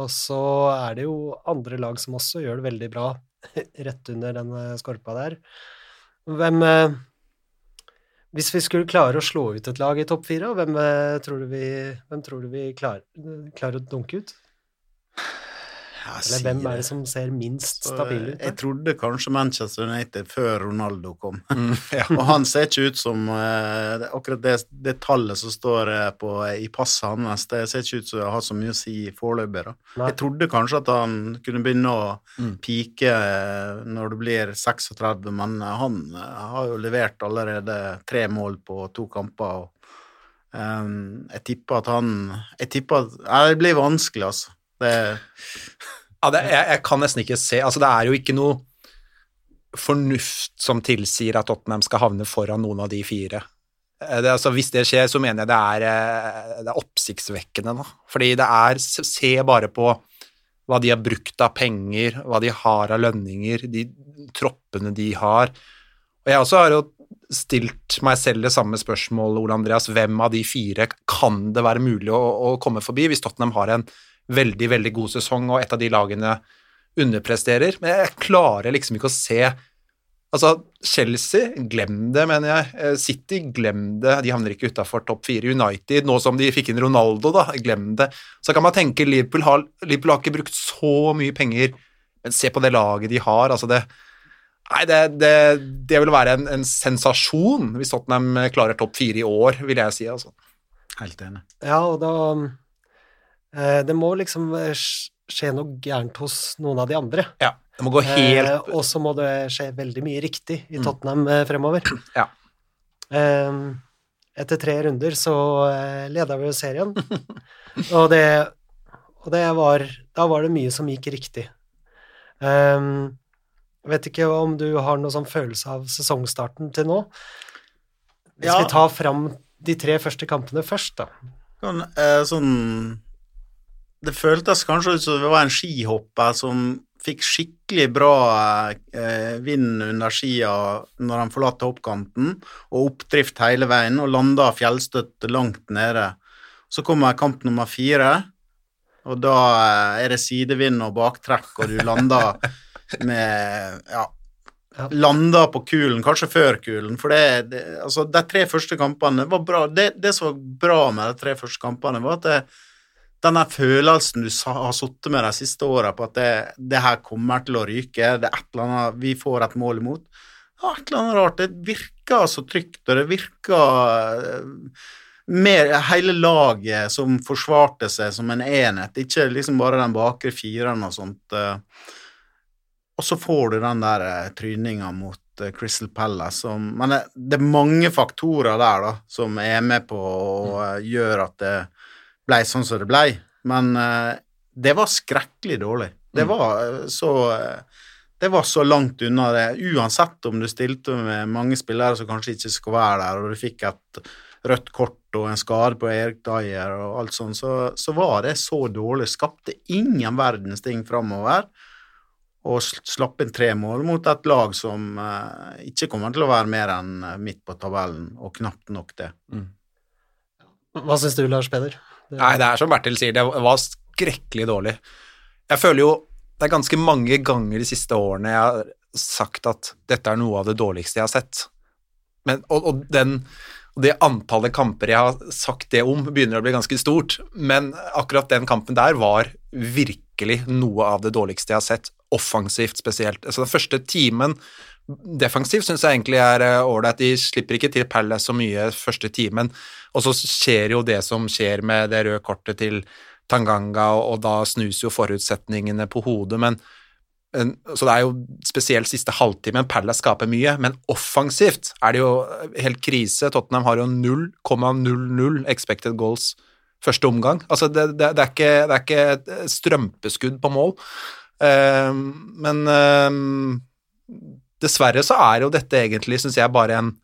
Og 0.00 0.08
så 0.12 0.38
er 0.78 0.96
det 0.96 1.04
jo 1.04 1.34
andre 1.44 1.76
lag 1.82 2.00
som 2.00 2.16
også 2.16 2.40
gjør 2.40 2.62
det 2.62 2.66
veldig 2.70 2.88
bra 2.94 3.10
rett 3.90 4.12
under 4.14 4.40
den 4.40 4.56
skorpa 4.80 5.18
der. 5.18 5.36
Hvem 6.24 6.64
Hvis 8.32 8.48
vi 8.54 8.64
skulle 8.64 8.88
klare 8.88 9.20
å 9.20 9.28
slå 9.28 9.50
ut 9.58 9.68
et 9.68 9.82
lag 9.82 10.00
i 10.00 10.08
topp 10.08 10.24
fire, 10.24 10.54
hvem 10.56 10.72
tror 11.20 11.44
du 11.44 11.52
vi, 11.52 11.68
tror 12.24 12.40
du 12.40 12.48
vi 12.48 12.70
klarer, 12.80 13.04
klarer 13.60 13.82
å 13.82 13.88
dunke 13.92 14.24
ut? 14.24 14.36
Eller 16.16 16.42
hvem 16.46 16.60
er 16.70 16.80
det 16.80 16.86
som 16.86 17.02
ser 17.08 17.30
minst 17.34 17.84
stabil 17.88 18.30
ut? 18.32 18.40
Jeg 18.40 18.56
trodde 18.60 18.94
kanskje 19.00 19.32
Manchester 19.34 19.86
United 19.88 20.28
før 20.30 20.64
Ronaldo 20.68 21.14
kom. 21.20 21.40
Mm, 21.50 21.74
ja. 21.98 22.06
Og 22.16 22.22
han 22.28 22.46
ser 22.48 22.68
ikke 22.68 22.90
ut 22.92 23.00
som 23.00 23.28
uh, 23.28 24.06
akkurat 24.14 24.42
det, 24.44 24.56
det 24.70 24.96
tallet 25.04 25.38
som 25.40 25.52
står 25.52 25.92
eh, 25.94 26.10
på, 26.20 26.32
i 26.62 26.68
passet 26.72 27.08
hans, 27.10 27.46
det 27.50 27.64
ser 27.70 27.84
ikke 27.84 28.00
ut 28.02 28.10
som 28.12 28.20
det 28.22 28.32
har 28.36 28.44
så 28.46 28.56
mye 28.58 28.74
å 28.74 28.78
si 28.78 28.96
foreløpig. 29.16 29.64
da. 29.68 29.76
Jeg 30.06 30.18
trodde 30.22 30.50
kanskje 30.52 30.82
at 30.82 30.92
han 30.94 31.16
kunne 31.44 31.64
begynne 31.66 31.92
å 31.92 32.04
Mm. 32.36 32.58
pike 32.60 33.08
eh, 33.08 33.78
når 33.88 34.10
det 34.12 34.16
blir 34.20 34.50
36, 34.52 35.30
men 35.32 35.54
eh, 35.64 35.76
han 35.80 35.94
eh, 36.12 36.42
har 36.52 36.66
jo 36.68 36.76
levert 36.76 37.22
allerede 37.24 37.76
tre 38.04 38.26
mål 38.28 38.58
på 38.66 38.90
to 38.92 39.06
kamper. 39.08 39.62
og 39.62 39.72
Um, 40.56 41.26
Jeg 41.34 41.42
tipper 41.44 41.82
at 41.82 41.88
han 41.90 42.06
Jeg 42.60 42.70
tipper 42.72 43.02
at 43.02 43.16
Nei, 43.26 43.40
det 43.50 43.58
blir 43.60 43.74
vanskelig, 43.76 44.24
altså. 44.30 44.54
Det, 44.82 44.94
Ja, 46.22 46.30
det, 46.32 46.42
jeg, 46.50 46.64
jeg 46.72 46.82
kan 46.84 47.02
nesten 47.04 47.22
ikke 47.22 47.38
se 47.38 47.60
Altså, 47.64 47.80
det 47.82 47.90
er 47.90 48.08
jo 48.08 48.16
ikke 48.16 48.34
noe 48.36 48.56
fornuft 49.76 50.54
som 50.62 50.80
tilsier 50.84 51.36
at 51.36 51.50
Tottenham 51.50 51.82
skal 51.84 52.00
havne 52.00 52.24
foran 52.28 52.62
noen 52.64 52.80
av 52.80 52.88
de 52.88 53.02
fire. 53.04 53.42
Eh, 54.00 54.20
Det, 54.24 54.30
altså, 54.32 54.52
hvis 54.54 54.70
det 54.72 54.86
skjer, 54.88 55.04
så 55.12 55.20
mener 55.20 55.44
jeg 55.44 55.50
det 55.50 55.58
er, 55.58 55.84
eh, 55.90 56.62
det 56.64 56.72
er 56.72 56.80
oppsiktsvekkende, 56.80 57.76
da. 57.82 57.84
Fordi 58.08 58.30
det 58.40 58.46
er 58.46 58.80
Se 58.80 59.32
bare 59.44 59.68
på 59.68 59.90
hva 60.66 60.80
de 60.82 60.90
har 60.90 60.98
brukt 60.98 61.40
av 61.44 61.54
penger, 61.54 62.22
hva 62.24 62.40
de 62.42 62.50
har 62.50 62.90
av 62.90 63.00
lønninger, 63.00 63.68
de 63.70 63.84
troppene 64.34 64.90
de 64.94 65.12
har. 65.14 65.52
Og 66.26 66.32
jeg 66.32 66.40
også 66.40 66.58
har 66.58 66.70
jo 66.74 66.80
stilt 67.30 68.00
meg 68.02 68.18
selv 68.18 68.42
det 68.42 68.50
samme 68.54 68.78
spørsmålet, 68.78 69.38
Ole 69.42 69.54
Andreas. 69.54 69.86
Hvem 69.86 70.18
av 70.24 70.32
de 70.32 70.42
fire 70.46 70.88
kan 71.06 71.52
det 71.54 71.62
være 71.62 71.84
mulig 71.84 72.10
å, 72.10 72.18
å 72.18 72.56
komme 72.58 72.82
forbi 72.82 73.06
hvis 73.12 73.22
Tottenham 73.22 73.54
har 73.54 73.76
en 73.76 73.86
veldig, 74.32 74.70
veldig 74.74 74.92
god 74.96 75.14
sesong 75.16 75.50
og 75.52 75.60
et 75.60 75.72
av 75.72 75.80
de 75.80 75.90
lagene 75.92 76.36
underpresterer? 76.98 77.78
Men 77.82 77.92
jeg 77.92 78.14
klarer 78.28 78.74
liksom 78.74 78.98
ikke 78.98 79.10
å 79.10 79.16
se 79.16 79.40
Altså, 80.34 80.50
Chelsea, 80.84 81.52
glem 81.70 82.10
det, 82.12 82.24
mener 82.28 82.50
jeg. 82.50 82.64
Eh, 82.76 82.96
City, 83.00 83.38
glem 83.54 84.00
det. 84.02 84.18
De 84.26 84.32
havner 84.34 84.52
ikke 84.52 84.68
utafor 84.72 85.04
topp 85.06 85.22
fire. 85.28 85.52
United, 85.54 86.04
nå 86.04 86.18
som 86.20 86.36
de 86.36 86.50
fikk 86.52 86.72
inn 86.72 86.80
Ronaldo, 86.82 87.30
da, 87.32 87.46
glem 87.62 87.92
det. 87.96 88.10
Så 88.44 88.52
kan 88.52 88.64
man 88.66 88.74
tenke 88.76 89.06
Liverpool 89.06 89.46
har, 89.46 89.64
Liverpool 89.86 90.12
har 90.12 90.20
ikke 90.20 90.34
brukt 90.34 90.52
så 90.56 91.14
mye 91.16 91.32
penger, 91.36 91.72
men 92.26 92.34
se 92.34 92.50
på 92.52 92.60
det 92.60 92.74
laget 92.74 93.14
de 93.14 93.22
har. 93.22 93.54
altså 93.54 93.70
det 93.70 93.84
Nei, 94.66 94.80
det, 94.90 94.96
det, 95.22 95.34
det 95.86 96.00
vil 96.02 96.10
være 96.10 96.32
en, 96.34 96.48
en 96.56 96.64
sensasjon 96.66 97.76
hvis 97.78 97.92
Tottenham 97.92 98.48
klarer 98.50 98.74
topp 98.74 98.96
fire 98.98 99.20
i 99.20 99.22
år, 99.22 99.60
vil 99.62 99.78
jeg 99.78 99.94
si. 99.94 100.08
altså. 100.10 100.32
helt 100.98 101.20
enig. 101.22 101.44
Ja, 101.62 101.84
og 101.86 102.00
da 102.02 102.10
Det 103.56 103.94
må 103.96 104.10
liksom 104.20 104.50
eh, 104.58 104.74
skje 105.32 105.52
noe 105.56 105.78
gærent 105.82 106.16
hos 106.20 106.34
noen 106.62 106.78
av 106.82 106.88
de 106.90 106.96
andre. 106.98 107.24
Ja, 107.40 107.54
det 107.78 107.84
må 107.86 107.90
gå 107.94 108.02
helt 108.04 108.48
Eh, 108.50 108.70
og 108.76 108.82
så 108.84 109.00
må 109.00 109.14
det 109.16 109.30
skje 109.54 109.70
veldig 109.76 110.02
mye 110.04 110.20
riktig 110.24 110.58
i 110.68 110.76
Mm. 110.78 110.84
Tottenham 110.84 111.26
eh, 111.28 111.44
fremover. 111.48 111.82
Ja. 112.14 112.26
Eh, 113.10 113.58
etter 114.36 114.60
tre 114.60 114.74
runder 114.84 115.16
så 115.16 115.34
eh, 115.70 116.08
leda 116.12 116.36
vi 116.36 116.50
jo 116.50 116.52
serien, 116.56 116.90
og 117.96 118.10
det, 118.12 118.24
og 119.24 119.30
det 119.32 119.44
var 119.56 119.84
Da 120.14 120.26
var 120.28 120.42
det 120.44 120.52
mye 120.52 120.70
som 120.74 120.86
gikk 120.92 121.08
riktig. 121.14 121.46
Eh, 122.44 122.90
jeg 123.86 123.90
vet 123.94 124.06
ikke 124.10 124.26
om 124.28 124.56
du 124.60 124.68
har 124.82 124.98
noen 124.98 125.14
sånn 125.14 125.28
følelse 125.30 125.70
av 125.78 125.84
sesongstarten 125.88 126.72
til 126.74 126.88
nå? 126.90 127.00
Hvis 128.36 128.50
Ja. 128.52 128.58
vi 128.60 128.68
tar 128.68 128.88
fram 128.92 129.28
de 129.62 129.74
tre 129.80 129.96
første 130.02 130.26
kampene 130.28 130.60
først, 130.66 130.96
da. 130.98 131.06
Sånn, 131.62 131.80
eh, 131.96 132.22
sånn 132.28 133.00
Det 134.06 134.14
føltes 134.14 134.62
kanskje 134.68 134.96
ut 134.96 135.02
som 135.02 135.22
det 135.22 135.30
var 135.32 135.46
en 135.46 135.52
skihopper 135.52 136.36
som 136.38 136.66
fikk 137.06 137.22
skikkelig 137.22 137.86
bra 137.94 138.12
eh, 138.72 139.36
vind 139.44 139.82
under 139.84 140.10
skia 140.14 140.52
når 140.98 141.20
han 141.22 141.32
forlot 141.34 141.62
hoppkanten, 141.66 142.32
og 142.74 142.88
oppdrift 142.92 143.38
hele 143.44 143.68
veien, 143.70 144.00
og 144.02 144.10
landa 144.10 144.48
fjellstøtt 144.56 145.28
langt 145.30 145.70
nede. 145.74 146.08
Så 146.70 146.82
kommer 146.86 147.14
kamp 147.18 147.44
nummer 147.46 147.68
fire, 147.70 148.10
og 149.06 149.20
da 149.22 149.36
eh, 149.60 150.04
er 150.04 150.14
det 150.14 150.20
sidevind 150.22 150.82
og 150.86 150.96
baktrekk, 150.98 151.52
og 151.62 151.70
du 151.70 151.78
lander 151.86 152.38
med 153.06 153.82
ja, 153.90 154.06
Ja. 154.76 154.90
landa 154.92 155.46
på 155.48 155.62
kulen, 155.64 156.02
kanskje 156.04 156.26
før 156.28 156.58
kulen, 156.60 156.98
for 157.00 157.08
det, 157.14 157.48
det 157.48 157.62
altså 157.80 158.02
de 158.12 158.20
tre 158.28 158.42
første 158.50 158.76
kampene 158.76 159.24
var 159.30 159.40
bra. 159.46 159.62
Det, 159.72 159.94
det 159.96 160.12
som 160.12 160.26
var 160.28 160.40
bra 160.66 160.80
med 160.92 161.14
de 161.14 161.22
tre 161.22 161.32
første 161.38 161.62
kampene, 161.62 162.02
var 162.04 162.18
at 162.18 162.26
det, 162.26 162.40
denne 163.24 163.42
følelsen 163.50 164.26
du 164.26 164.30
har 164.46 164.74
sittet 164.76 165.10
med 165.12 165.24
de 165.24 165.32
siste 165.34 165.64
åra 165.64 165.92
på 165.96 166.06
at 166.06 166.14
det, 166.18 166.30
det 166.58 166.82
her 166.84 167.00
kommer 167.04 167.44
til 167.46 167.58
å 167.60 167.66
ryke, 167.68 168.16
det 168.20 168.28
er 168.28 168.38
et 168.38 168.48
eller 168.52 168.66
annet 168.66 169.00
vi 169.02 169.14
får 169.18 169.46
et 169.46 169.56
mål 169.60 169.82
imot 169.82 170.04
ja, 170.62 170.72
Et 170.72 170.88
eller 170.88 171.02
annet 171.02 171.18
rart. 171.18 171.36
Det 171.42 171.66
virker 171.66 172.30
så 172.32 172.42
trygt, 172.48 172.80
og 172.88 172.96
det 172.96 173.04
virker 173.10 174.30
eh, 174.30 174.80
mer 175.26 175.72
hele 175.90 176.14
laget 176.16 176.92
som 176.94 177.18
forsvarte 177.26 177.90
seg 177.92 178.14
som 178.14 178.30
en 178.32 178.40
enhet, 178.40 179.02
ikke 179.04 179.28
liksom 179.32 179.58
bare 179.60 179.80
den 179.82 179.96
bakre 179.96 180.32
fireren 180.32 180.86
og 180.86 180.94
sånt. 180.96 181.36
eh. 181.36 181.58
Og 182.96 183.04
så 183.04 183.18
får 183.20 183.50
du 183.52 183.58
den 183.60 183.84
der 183.84 184.06
eh, 184.06 184.32
tryninga 184.38 184.92
mot 184.96 185.20
Crystal 185.36 185.90
Palace 185.92 186.46
som 186.46 186.70
Men 186.78 186.94
det, 186.94 187.02
det 187.12 187.36
er 187.36 187.44
mange 187.44 187.90
faktorer 187.92 188.56
der 188.56 188.86
da 188.86 188.92
som 189.06 189.36
er 189.42 189.60
med 189.60 189.84
på 189.88 189.98
å 190.00 190.62
eh, 190.64 190.86
gjøre 190.88 191.26
at 191.26 191.36
det 191.42 191.56
ble 192.26 192.40
sånn 192.48 192.64
som 192.66 192.80
det 192.82 192.88
blei. 192.90 193.08
Men 193.46 193.72
eh, 193.78 194.14
det 194.56 194.72
var 194.78 194.90
skrekkelig 194.90 195.60
dårlig. 195.62 195.90
Det 196.16 196.24
Mm. 196.24 196.30
var 196.32 196.62
eh, 196.64 196.86
så 196.88 197.10
eh, 197.34 197.60
det 198.18 198.30
var 198.32 198.42
så 198.48 198.62
langt 198.64 199.02
unna 199.04 199.26
det. 199.32 199.46
Uansett 199.74 200.24
om 200.26 200.40
du 200.40 200.46
stilte 200.48 200.94
med 200.96 201.28
mange 201.28 201.56
spillere 201.60 201.96
som 201.98 202.06
kanskje 202.08 202.32
ikke 202.34 202.50
skulle 202.54 202.78
være 202.80 203.02
der, 203.02 203.18
og 203.20 203.30
du 203.34 203.36
fikk 203.36 203.62
et 203.68 204.00
rødt 204.46 204.70
kort 204.72 205.18
og 205.18 205.26
en 205.28 205.36
skade 205.36 205.76
på 205.80 205.88
Erik 205.90 206.22
Dyer 206.24 206.72
og 206.80 207.00
alt 207.02 207.12
sånt, 207.12 207.36
så, 207.36 207.72
så 207.76 207.92
var 207.96 208.22
det 208.24 208.36
så 208.40 208.62
dårlig. 208.72 209.08
Skapte 209.12 209.52
ingen 209.74 210.16
verdens 210.16 210.62
ting 210.64 210.84
framover. 210.88 211.44
Og 212.46 212.60
slapp 212.62 213.20
inn 213.24 213.32
tre 213.34 213.48
mål 213.58 213.82
mot 213.84 214.06
et 214.06 214.26
lag 214.30 214.52
som 214.54 214.96
eh, 215.02 215.64
ikke 215.72 215.88
kommer 215.92 216.12
til 216.14 216.22
å 216.24 216.30
være 216.30 216.46
mer 216.48 216.72
enn 216.78 216.92
midt 217.20 217.40
på 217.44 217.56
tabellen, 217.60 218.12
og 218.22 218.32
knapt 218.38 218.70
nok 218.72 218.94
det. 218.96 219.10
Hva 220.76 220.98
syns 221.00 221.16
du, 221.18 221.26
Lars 221.28 221.48
Peder? 221.52 221.76
Det- 222.10 222.18
Nei, 222.20 222.36
det 222.38 222.46
er 222.46 222.56
som 222.56 222.70
Bertil 222.70 222.96
sier, 222.98 223.12
det 223.12 223.24
var 223.24 223.56
skrekkelig 223.58 224.46
dårlig. 224.46 224.78
Jeg 225.50 225.58
føler 225.58 225.80
jo 225.80 225.92
det 226.38 226.44
er 226.46 226.52
ganske 226.52 226.76
mange 226.76 227.16
ganger 227.24 227.58
de 227.58 227.64
siste 227.64 227.96
årene 227.96 228.28
jeg 228.28 228.40
har 228.44 228.64
sagt 228.96 229.46
at 229.48 229.70
dette 229.88 230.10
er 230.12 230.16
noe 230.20 230.40
av 230.40 230.44
det 230.50 230.56
dårligste 230.60 231.00
jeg 231.00 231.06
har 231.06 231.12
sett. 231.14 231.46
Men, 232.28 232.42
og, 232.50 232.66
og, 232.66 232.82
den, 232.92 233.14
og 233.76 233.82
det 233.86 233.94
antallet 234.04 234.52
kamper 234.52 234.92
jeg 234.92 234.98
har 234.98 235.32
sagt 235.32 235.70
det 235.72 235.82
om, 235.86 236.04
begynner 236.10 236.40
å 236.40 236.44
bli 236.44 236.52
ganske 236.52 236.76
stort. 236.80 237.18
Men 237.34 237.70
akkurat 237.96 238.28
den 238.28 238.44
kampen 238.48 238.76
der 238.76 238.98
var 239.00 239.30
virkelig 239.52 240.42
noe 240.50 240.84
av 240.84 241.00
det 241.06 241.14
dårligste 241.16 241.54
jeg 241.54 241.60
har 241.60 241.64
sett, 241.64 241.90
offensivt 242.12 242.76
spesielt. 242.78 243.24
Altså 243.24 243.42
Den 243.46 243.50
første 243.54 243.80
timen 243.88 244.36
defensivt 244.86 245.66
syns 245.66 245.84
jeg 245.84 245.98
egentlig 245.98 246.20
er 246.22 246.44
eh, 246.46 246.62
ålreit. 246.62 247.00
De 247.00 247.10
slipper 247.20 247.58
ikke 247.58 247.72
til 247.74 247.88
Palace 247.90 248.28
så 248.28 248.36
mye 248.36 248.70
første 248.74 249.10
timen, 249.12 249.50
og 249.96 250.06
så 250.06 250.14
skjer 250.16 250.76
jo 250.76 250.84
det 250.86 251.02
som 251.06 251.28
skjer 251.30 251.64
med 251.66 251.90
det 251.94 252.06
røde 252.06 252.24
kortet 252.24 252.60
til 252.62 252.82
Tanganga, 253.30 253.90
og, 253.98 254.20
da 254.22 254.40
snus 254.46 254.84
jo 254.84 254.92
forutsetningene 254.92 255.88
på 255.90 256.04
hodet, 256.06 256.38
men 256.42 256.60
så 257.36 257.84
det 257.84 257.92
er 257.92 258.02
jo 258.04 258.12
spesielt 258.48 258.88
siste 258.88 259.12
halvtimen 259.12 259.66
Palace 259.68 260.00
skaper 260.00 260.30
mye, 260.30 260.54
men 260.62 260.76
offensivt 260.88 261.72
er 261.84 261.92
det 261.92 262.00
jo 262.00 262.12
helt 262.62 262.80
krise. 262.80 263.28
Tottenham 263.34 263.66
har 263.66 263.82
jo 263.82 263.84
0,00 263.90 265.42
expected 265.52 265.98
goals 266.00 266.30
første 266.80 267.10
omgang. 267.10 267.42
Altså, 267.50 267.68
det, 267.68 267.90
det, 267.98 268.14
det, 268.16 268.24
er, 268.24 268.32
ikke, 268.32 268.54
det 268.70 268.76
er 268.78 268.84
ikke 268.84 269.04
et 269.42 269.52
strømpeskudd 269.52 270.40
på 270.40 270.52
mål. 270.54 270.72
Eh, 271.44 271.92
men 272.46 272.62
eh, 272.72 273.20
dessverre 274.62 275.02
så 275.06 275.18
er 275.32 275.44
jo 275.44 275.52
dette 275.52 275.78
egentlig, 275.78 276.20
syns 276.22 276.38
jeg, 276.38 276.52
bare 276.52 276.78
en 276.80 276.94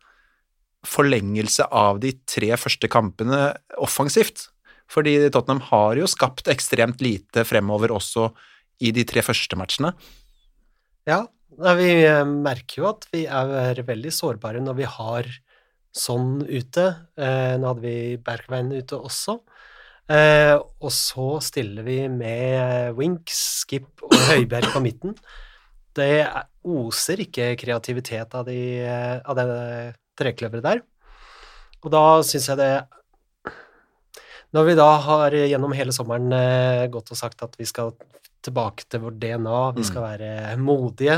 forlengelse 0.83 1.67
av 1.71 2.01
de 2.03 2.11
tre 2.27 2.51
første 2.59 2.89
kampene 2.91 3.53
offensivt. 3.81 4.49
Fordi 4.91 5.15
Tottenham 5.31 5.63
har 5.69 5.97
jo 6.01 6.09
skapt 6.09 6.49
ekstremt 6.51 7.01
lite 7.03 7.45
fremover 7.47 7.93
også 7.95 8.27
i 8.83 8.91
de 8.95 9.05
tre 9.07 9.23
første 9.25 9.57
matchene. 9.57 9.93
Ja, 11.07 11.23
vi 11.77 11.89
eh, 12.03 12.25
merker 12.25 12.81
jo 12.81 12.89
at 12.91 13.07
vi 13.13 13.25
er 13.25 13.79
veldig 13.85 14.11
sårbare 14.13 14.61
når 14.63 14.77
vi 14.81 14.89
har 14.89 15.29
sånn 15.93 16.41
ute. 16.49 16.85
Eh, 17.15 17.55
nå 17.61 17.69
hadde 17.69 17.85
vi 17.85 17.97
Bergveien 18.23 18.73
ute 18.73 18.97
også. 18.97 19.39
Eh, 20.11 20.55
og 20.57 20.91
så 20.91 21.37
stiller 21.45 21.85
vi 21.85 22.01
med 22.11 22.97
Winks, 22.97 23.39
Skip 23.63 24.03
og 24.03 24.15
Høiberg 24.27 24.73
på 24.73 24.83
midten. 24.83 25.15
Det 25.93 26.07
er- 26.23 26.47
oser 26.63 27.19
ikke 27.19 27.51
kreativitet 27.59 28.33
av, 28.39 28.45
de, 28.47 28.57
av 29.25 29.35
det 29.35 29.45
trekløveret 30.17 30.63
der. 30.63 30.81
Og 31.83 31.91
da 31.91 32.03
syns 32.23 32.47
jeg 32.47 32.57
det 32.61 32.71
Når 34.53 34.65
vi 34.69 34.75
da 34.77 34.87
har 35.01 35.31
gjennom 35.33 35.73
hele 35.73 35.91
sommeren 35.91 36.31
eh, 36.37 36.87
gått 36.93 37.09
og 37.11 37.17
sagt 37.17 37.41
at 37.41 37.55
vi 37.57 37.65
skal 37.65 37.91
tilbake 38.45 38.85
til 38.87 39.01
vårt 39.01 39.17
DNA, 39.19 39.71
vi 39.73 39.83
skal 39.87 40.03
være 40.05 40.57
modige, 40.61 41.15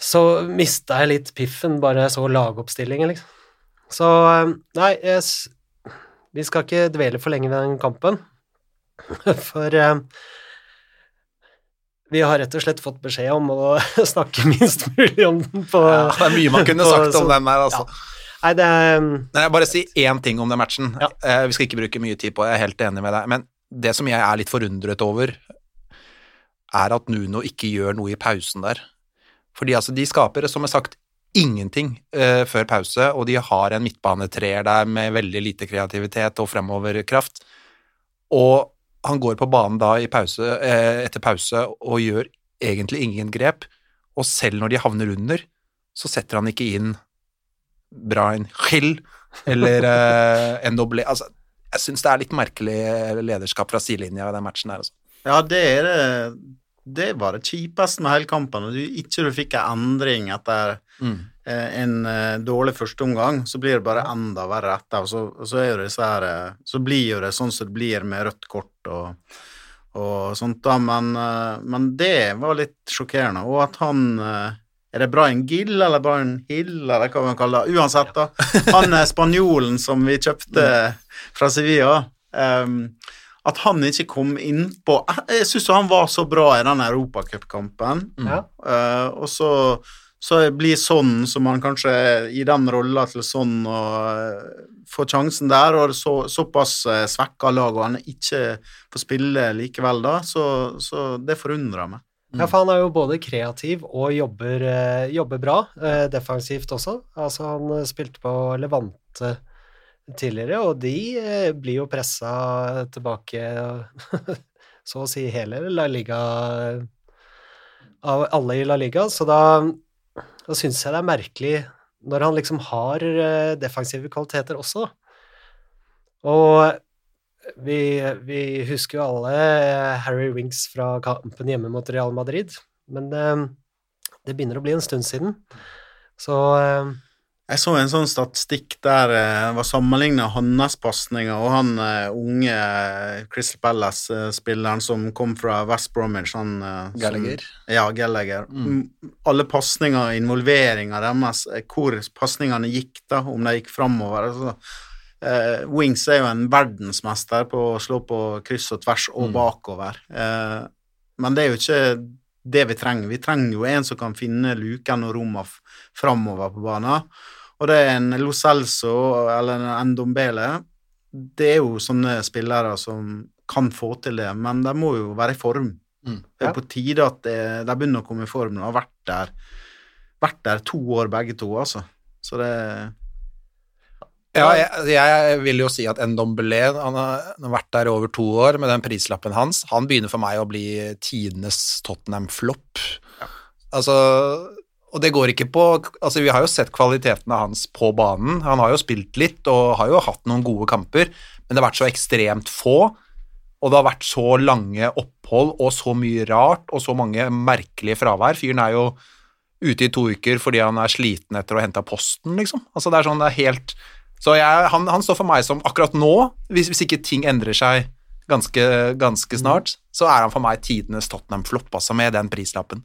så 0.00 0.46
mista 0.46 1.00
jeg 1.02 1.10
litt 1.10 1.32
piffen 1.34 1.80
bare 1.82 2.06
jeg 2.06 2.14
så 2.14 2.26
lagoppstillingen, 2.30 3.10
liksom. 3.10 3.26
Så 3.90 4.06
eh, 4.30 4.52
nei, 4.78 4.92
jeg, 5.02 5.24
vi 6.38 6.44
skal 6.46 6.62
ikke 6.64 6.86
dvele 6.94 7.18
for 7.18 7.34
lenge 7.34 7.50
ved 7.50 7.66
den 7.66 7.78
kampen, 7.82 8.20
for 9.50 9.74
eh, 9.74 10.04
vi 12.10 12.20
har 12.26 12.38
rett 12.42 12.54
og 12.58 12.62
slett 12.64 12.80
fått 12.82 13.00
beskjed 13.04 13.30
om 13.32 13.50
å 13.54 13.74
snakke 14.14 14.46
minst 14.50 14.86
mulig 14.96 15.26
om 15.28 15.40
den 15.44 15.66
på 15.70 15.82
Ja, 15.86 16.08
det 16.16 16.26
er 16.28 16.34
mye 16.36 16.54
man 16.56 16.66
kunne 16.68 16.84
på- 16.88 16.90
sagt 16.96 17.12
så- 17.14 17.22
om 17.24 17.30
den 17.30 17.46
der, 17.50 17.66
altså. 17.68 17.84
Nei, 18.40 18.52
det 18.56 18.64
er 18.66 19.00
Nei, 19.04 19.42
jeg 19.44 19.52
bare 19.52 19.66
si 19.68 19.82
én 20.00 20.20
ting 20.24 20.38
om 20.40 20.48
den 20.48 20.56
matchen. 20.58 20.94
Ja. 21.00 21.10
Eh, 21.22 21.42
vi 21.50 21.52
skal 21.58 21.66
ikke 21.68 21.80
bruke 21.82 22.00
mye 22.00 22.16
tid 22.16 22.32
på 22.34 22.42
det, 22.46 22.54
jeg 22.54 22.58
er 22.60 22.64
helt 22.66 22.84
enig 22.86 23.02
med 23.04 23.12
deg. 23.12 23.26
Men 23.28 23.44
det 23.70 23.92
som 23.98 24.08
jeg 24.08 24.16
er 24.18 24.38
litt 24.40 24.48
forundret 24.50 25.02
over, 25.04 25.34
er 26.72 26.94
at 26.96 27.10
Nuno 27.12 27.42
ikke 27.44 27.68
gjør 27.68 27.96
noe 27.98 28.12
i 28.14 28.18
pausen 28.20 28.64
der. 28.64 28.80
Fordi 29.58 29.74
altså, 29.76 29.92
de 29.92 30.06
skaper, 30.08 30.46
som 30.48 30.64
jeg 30.64 30.72
sagt, 30.72 30.96
ingenting 31.36 31.92
eh, 32.16 32.42
før 32.48 32.64
pause, 32.70 33.10
og 33.12 33.26
de 33.28 33.36
har 33.44 33.76
en 33.76 33.84
midtbanetreer 33.84 34.64
der 34.66 34.88
med 34.88 35.12
veldig 35.14 35.42
lite 35.44 35.68
kreativitet 35.70 36.40
og 36.42 36.48
fremoverkraft. 36.50 37.42
Og 38.34 38.70
han 39.06 39.20
går 39.22 39.38
på 39.40 39.48
banen 39.50 39.78
da 39.80 39.94
pause, 40.12 40.44
eh, 40.60 41.04
etter 41.06 41.22
pause 41.24 41.64
og 41.80 42.02
gjør 42.02 42.28
egentlig 42.60 43.02
ingen 43.06 43.30
grep. 43.32 43.64
Og 44.18 44.26
selv 44.28 44.60
når 44.60 44.72
de 44.72 44.82
havner 44.82 45.12
under, 45.14 45.44
så 45.96 46.10
setter 46.10 46.40
han 46.40 46.50
ikke 46.50 46.68
inn 46.76 46.94
Brian 47.90 48.48
Hill 48.68 48.98
eller 49.48 49.86
en 50.66 50.76
doble... 50.78 51.06
Altså, 51.08 51.30
jeg 51.70 51.84
syns 51.84 52.02
det 52.04 52.10
er 52.10 52.22
litt 52.24 52.34
merkelig 52.34 52.78
lederskap 53.22 53.70
fra 53.70 53.80
sidelinja 53.82 54.28
i 54.28 54.34
den 54.34 54.44
matchen 54.44 54.72
her. 54.74 54.82
Altså. 54.82 54.94
Ja, 55.24 55.40
det 55.46 55.60
er 55.60 55.86
det 55.86 55.98
Det 56.84 57.12
var 57.20 57.36
det 57.36 57.44
kjipeste 57.44 58.02
med 58.02 58.12
hele 58.14 58.28
kampen. 58.30 58.68
At 58.68 58.74
du 58.74 58.80
ikke 58.80 59.26
du 59.26 59.32
fikk 59.36 59.54
en 59.58 59.76
endring 59.78 60.30
etter 60.34 60.78
Mm. 61.00 61.18
eh, 61.46 61.80
en 61.80 62.06
eh, 62.06 62.38
dårlig 62.44 62.74
førsteomgang, 62.76 63.46
så 63.48 63.56
blir 63.58 63.78
det 63.78 63.84
bare 63.86 64.02
enda 64.10 64.46
verre 64.46 64.74
etter. 64.76 65.00
Og 65.00 65.08
så, 65.08 65.22
og 65.32 65.48
så, 65.48 65.56
er 65.62 65.86
her, 65.88 66.22
eh, 66.28 66.52
så 66.64 66.78
blir 66.78 67.06
jo 67.14 67.20
det 67.20 67.30
sånn 67.32 67.52
som 67.52 67.66
det 67.70 67.72
blir 67.72 68.04
med 68.04 68.26
rødt 68.26 68.48
kort 68.52 68.90
og, 68.92 69.14
og 69.96 70.36
sånt, 70.36 70.60
da. 70.62 70.76
Men, 70.78 71.16
eh, 71.16 71.62
men 71.64 71.96
det 71.96 72.36
var 72.36 72.58
litt 72.58 72.76
sjokkerende. 72.84 73.46
Og 73.48 73.62
at 73.64 73.80
han 73.80 74.20
Er 74.92 74.98
det 74.98 75.10
Brian 75.12 75.46
Gill 75.46 75.80
eller 75.80 76.00
Brian 76.00 76.44
Hill, 76.48 76.90
eller 76.90 77.08
hva 77.08 77.22
man 77.22 77.36
kaller 77.38 77.64
det? 77.64 77.78
Uansett, 77.78 78.12
da. 78.12 78.28
Han 78.74 78.92
er 78.92 79.06
spanjolen 79.06 79.78
som 79.78 80.04
vi 80.04 80.18
kjøpte 80.18 80.64
fra 81.32 81.48
Sevilla. 81.48 82.04
Um, 82.34 82.96
at 83.48 83.62
han 83.64 83.84
ikke 83.86 84.08
kom 84.10 84.34
inn 84.36 84.66
på 84.84 84.98
Jeg 85.30 85.46
syns 85.48 85.70
han 85.72 85.88
var 85.88 86.10
så 86.12 86.26
bra 86.28 86.52
i 86.58 86.64
den 86.66 86.82
europacupkampen. 86.84 88.02
Ja. 88.26 88.42
Uh, 88.60 89.22
og 89.22 89.30
så, 89.32 89.50
så 90.20 90.42
blir 90.52 90.76
sånn 90.80 91.24
som 91.30 91.48
han 91.48 91.62
kanskje 91.64 91.94
i 92.36 92.44
den 92.48 92.68
rolla 92.72 93.06
til 93.08 93.24
sånn 93.24 93.62
og 93.64 93.96
eh, 94.10 94.68
får 94.90 95.08
sjansen 95.14 95.48
der, 95.48 95.78
og 95.78 95.96
så, 95.96 96.14
såpass 96.28 96.82
uh, 96.90 97.06
svekka 97.08 97.52
lag, 97.54 97.72
og 97.78 97.86
han 97.86 97.98
ikke 98.02 98.58
får 98.92 99.04
spille 99.06 99.48
likevel 99.56 100.04
da, 100.04 100.18
så, 100.26 100.44
så 100.82 101.14
det 101.22 101.38
forundrer 101.40 101.94
meg. 101.94 102.04
Ja, 102.30 102.46
for 102.46 102.62
han 102.62 102.70
er 102.70 102.84
jo 102.84 102.92
både 102.94 103.18
kreativ 103.22 103.82
og 103.88 104.12
jobber, 104.14 104.62
eh, 104.62 105.10
jobber 105.14 105.40
bra, 105.42 105.56
eh, 105.82 106.06
defensivt 106.10 106.70
også. 106.70 107.00
Altså, 107.18 107.46
han 107.56 107.72
eh, 107.78 107.86
spilte 107.88 108.22
på 108.22 108.32
Levante 108.62 109.32
tidligere, 110.18 110.60
og 110.64 110.78
de 110.82 110.94
eh, 111.20 111.50
blir 111.56 111.80
jo 111.80 111.90
pressa 111.90 112.86
tilbake 112.92 113.42
så 114.90 115.04
å 115.04 115.10
si 115.10 115.26
hele 115.30 115.62
La 115.70 115.86
Liga 115.90 116.18
av 118.00 118.24
alle 118.32 118.60
i 118.60 118.66
La 118.66 118.78
Liga, 118.80 119.06
så 119.12 119.26
da, 119.28 119.40
da 120.16 120.56
syns 120.56 120.80
jeg 120.82 120.94
det 120.94 121.00
er 121.02 121.10
merkelig 121.10 121.54
når 122.10 122.24
han 122.24 122.36
liksom 122.38 122.60
har 122.70 123.04
eh, 123.04 123.56
defensive 123.60 124.08
kvaliteter 124.12 124.58
også. 124.58 124.86
Og 126.30 127.60
vi, 127.64 127.80
vi 128.24 128.40
husker 128.68 129.00
jo 129.00 129.06
alle 129.06 129.34
eh, 129.36 130.00
Harry 130.06 130.30
Winks 130.36 130.66
fra 130.72 130.94
kampen 131.04 131.52
hjemme 131.52 131.72
mot 131.72 131.92
Real 131.92 132.12
Madrid, 132.16 132.56
men 132.90 133.12
det, 133.12 133.26
det 134.24 134.36
begynner 134.36 134.60
å 134.60 134.64
bli 134.64 134.74
en 134.76 134.84
stund 134.84 135.06
siden. 135.06 135.36
Så 136.20 136.36
Jeg 137.50 137.58
så 137.58 137.72
en 137.74 137.88
sånn 137.90 138.06
statistikk 138.06 138.76
der 138.84 139.10
eh, 139.10 139.44
det 139.48 139.56
var 139.56 139.66
sammenligna 139.66 140.28
hans 140.30 140.76
pasninger 140.78 141.34
og 141.34 141.50
han 141.50 141.72
eh, 141.82 142.12
unge 142.14 142.52
eh, 142.54 143.24
Crystal 143.32 143.58
Palace-spilleren 143.64 144.82
som 144.84 145.08
kom 145.16 145.32
fra 145.38 145.64
West 145.66 145.90
Bromwich, 145.96 146.36
han 146.38 146.60
Gallagher. 146.94 147.42
som-. 147.42 147.72
Ja, 147.74 147.88
Gallagher. 147.96 148.46
Mm. 148.46 148.84
Alle 149.26 149.48
pasninger, 149.50 150.12
involveringa 150.20 151.02
deres, 151.02 151.42
hvor 151.66 151.98
pasningene 152.14 152.70
gikk, 152.70 153.02
da, 153.10 153.24
om 153.26 153.42
de 153.48 153.58
gikk 153.58 153.74
framover. 153.74 154.30
Altså, 154.30 154.56
Uh, 155.20 155.66
Wings 155.68 156.06
er 156.08 156.22
jo 156.22 156.28
en 156.30 156.46
verdensmester 156.48 157.42
på 157.50 157.58
å 157.74 157.80
slå 157.84 157.98
på 158.08 158.18
kryss 158.40 158.70
og 158.72 158.78
tvers 158.80 159.10
og 159.12 159.34
bakover. 159.34 159.98
Uh, 160.08 160.64
men 161.20 161.36
det 161.36 161.42
er 161.42 161.50
jo 161.50 161.58
ikke 161.58 161.80
det 162.54 162.62
vi 162.70 162.76
trenger. 162.80 163.10
Vi 163.10 163.18
trenger 163.20 163.52
jo 163.52 163.66
en 163.68 163.84
som 163.84 163.98
kan 164.00 164.16
finne 164.16 164.54
luken 164.56 165.04
og 165.04 165.12
rommene 165.18 165.44
framover 165.92 166.54
på 166.54 166.64
banen. 166.64 167.04
Og 167.60 167.68
det 167.68 167.76
er 167.76 167.90
en 167.98 168.10
Lo 168.22 168.32
Celso 168.32 168.94
eller 169.28 169.60
en 169.76 169.90
Ndombele. 169.92 170.46
Det 171.12 171.54
er 171.56 171.60
jo 171.60 171.80
sånne 171.82 172.18
spillere 172.24 172.76
som 172.80 173.26
kan 173.50 173.68
få 173.74 173.96
til 174.04 174.16
det, 174.22 174.30
men 174.38 174.62
de 174.64 174.72
må 174.78 174.94
jo 174.96 175.10
være 175.18 175.34
i 175.34 175.40
form. 175.40 175.72
Mm. 176.06 176.20
Det 176.22 176.46
er 176.46 176.48
Ja. 176.48 176.54
på 176.56 176.62
tide 176.70 177.04
at 177.04 177.20
de 177.22 177.74
begynner 177.76 178.00
å 178.00 178.06
komme 178.06 178.22
i 178.24 178.30
form. 178.30 178.54
De 178.54 178.62
har 178.62 178.72
vært 178.72 178.94
der, 179.10 179.32
vært 180.22 180.42
der 180.46 180.58
to 180.64 180.78
år 180.96 181.10
begge 181.12 181.36
to, 181.36 181.50
altså. 181.58 181.82
Så 182.22 182.38
det 182.38 182.94
Ja, 184.32 184.52
jeg, 184.54 184.86
jeg 184.94 185.40
vil 185.42 185.58
jo 185.58 185.68
si 185.68 185.88
at 185.90 185.98
Ndombele 185.98 186.60
han 186.78 186.94
har, 186.94 187.34
vært 187.42 187.70
der 187.74 187.88
over 187.90 188.06
to 188.06 188.22
år 188.38 188.60
med 188.62 188.70
den 188.70 188.80
prislappen 188.84 189.34
hans. 189.34 189.64
Han 189.72 189.88
begynner 189.90 190.08
for 190.08 190.22
meg 190.22 190.38
å 190.38 190.46
bli 190.46 190.94
tidenes 191.02 191.82
Tottenham-flopp. 191.82 192.78
Altså, 193.74 193.96
og 194.90 195.02
det 195.02 195.12
går 195.14 195.32
ikke 195.32 195.48
på 195.54 195.66
Altså, 196.00 196.22
vi 196.22 196.32
har 196.32 196.42
jo 196.42 196.50
sett 196.50 196.72
kvalitetene 196.74 197.38
hans 197.44 197.66
på 197.70 197.92
banen. 197.96 198.40
Han 198.46 198.62
har 198.62 198.72
jo 198.72 198.80
spilt 198.80 199.18
litt 199.20 199.46
og 199.50 199.76
har 199.80 199.92
jo 199.92 200.02
hatt 200.02 200.22
noen 200.28 200.42
gode 200.46 200.66
kamper, 200.70 201.10
men 201.10 201.54
det 201.54 201.60
har 201.60 201.68
vært 201.68 201.80
så 201.80 201.88
ekstremt 201.88 202.50
få. 202.50 202.90
Og 203.60 203.70
det 203.70 203.76
har 203.76 203.86
vært 203.90 204.06
så 204.08 204.34
lange 204.40 204.88
opphold 204.88 205.54
og 205.60 205.72
så 205.76 205.94
mye 205.96 206.24
rart 206.28 206.72
og 206.72 206.82
så 206.82 206.96
mange 206.96 207.28
merkelige 207.30 207.98
fravær. 208.00 208.38
Fyren 208.38 208.62
er 208.64 208.74
jo 208.74 208.84
ute 209.60 209.86
i 209.86 209.92
to 209.92 210.06
uker 210.08 210.40
fordi 210.40 210.62
han 210.64 210.80
er 210.80 210.92
sliten 210.92 211.36
etter 211.36 211.56
å 211.56 211.60
ha 211.60 211.66
henta 211.66 211.84
posten, 211.84 212.38
liksom. 212.40 212.64
Altså, 212.72 212.92
det 212.92 213.00
er 213.00 213.10
sånn, 213.10 213.20
det 213.20 213.28
er 213.28 213.38
helt 213.42 213.74
Så 214.20 214.34
jeg, 214.36 214.68
han, 214.72 214.88
han 214.88 215.04
står 215.04 215.16
for 215.16 215.28
meg 215.28 215.44
som 215.46 215.62
akkurat 215.68 215.94
nå, 215.96 216.14
hvis, 216.52 216.72
hvis 216.72 216.82
ikke 216.84 217.00
ting 217.04 217.22
endrer 217.28 217.56
seg 217.56 217.86
ganske, 218.30 218.64
ganske 219.00 219.38
snart, 219.40 219.76
så 219.96 220.08
er 220.08 220.24
han 220.24 220.32
for 220.32 220.44
meg 220.44 220.60
tidenes 220.64 221.08
Tottenham-flopp, 221.10 221.70
altså, 221.72 221.96
med 221.96 222.12
den 222.14 222.28
prislappen. 222.32 222.84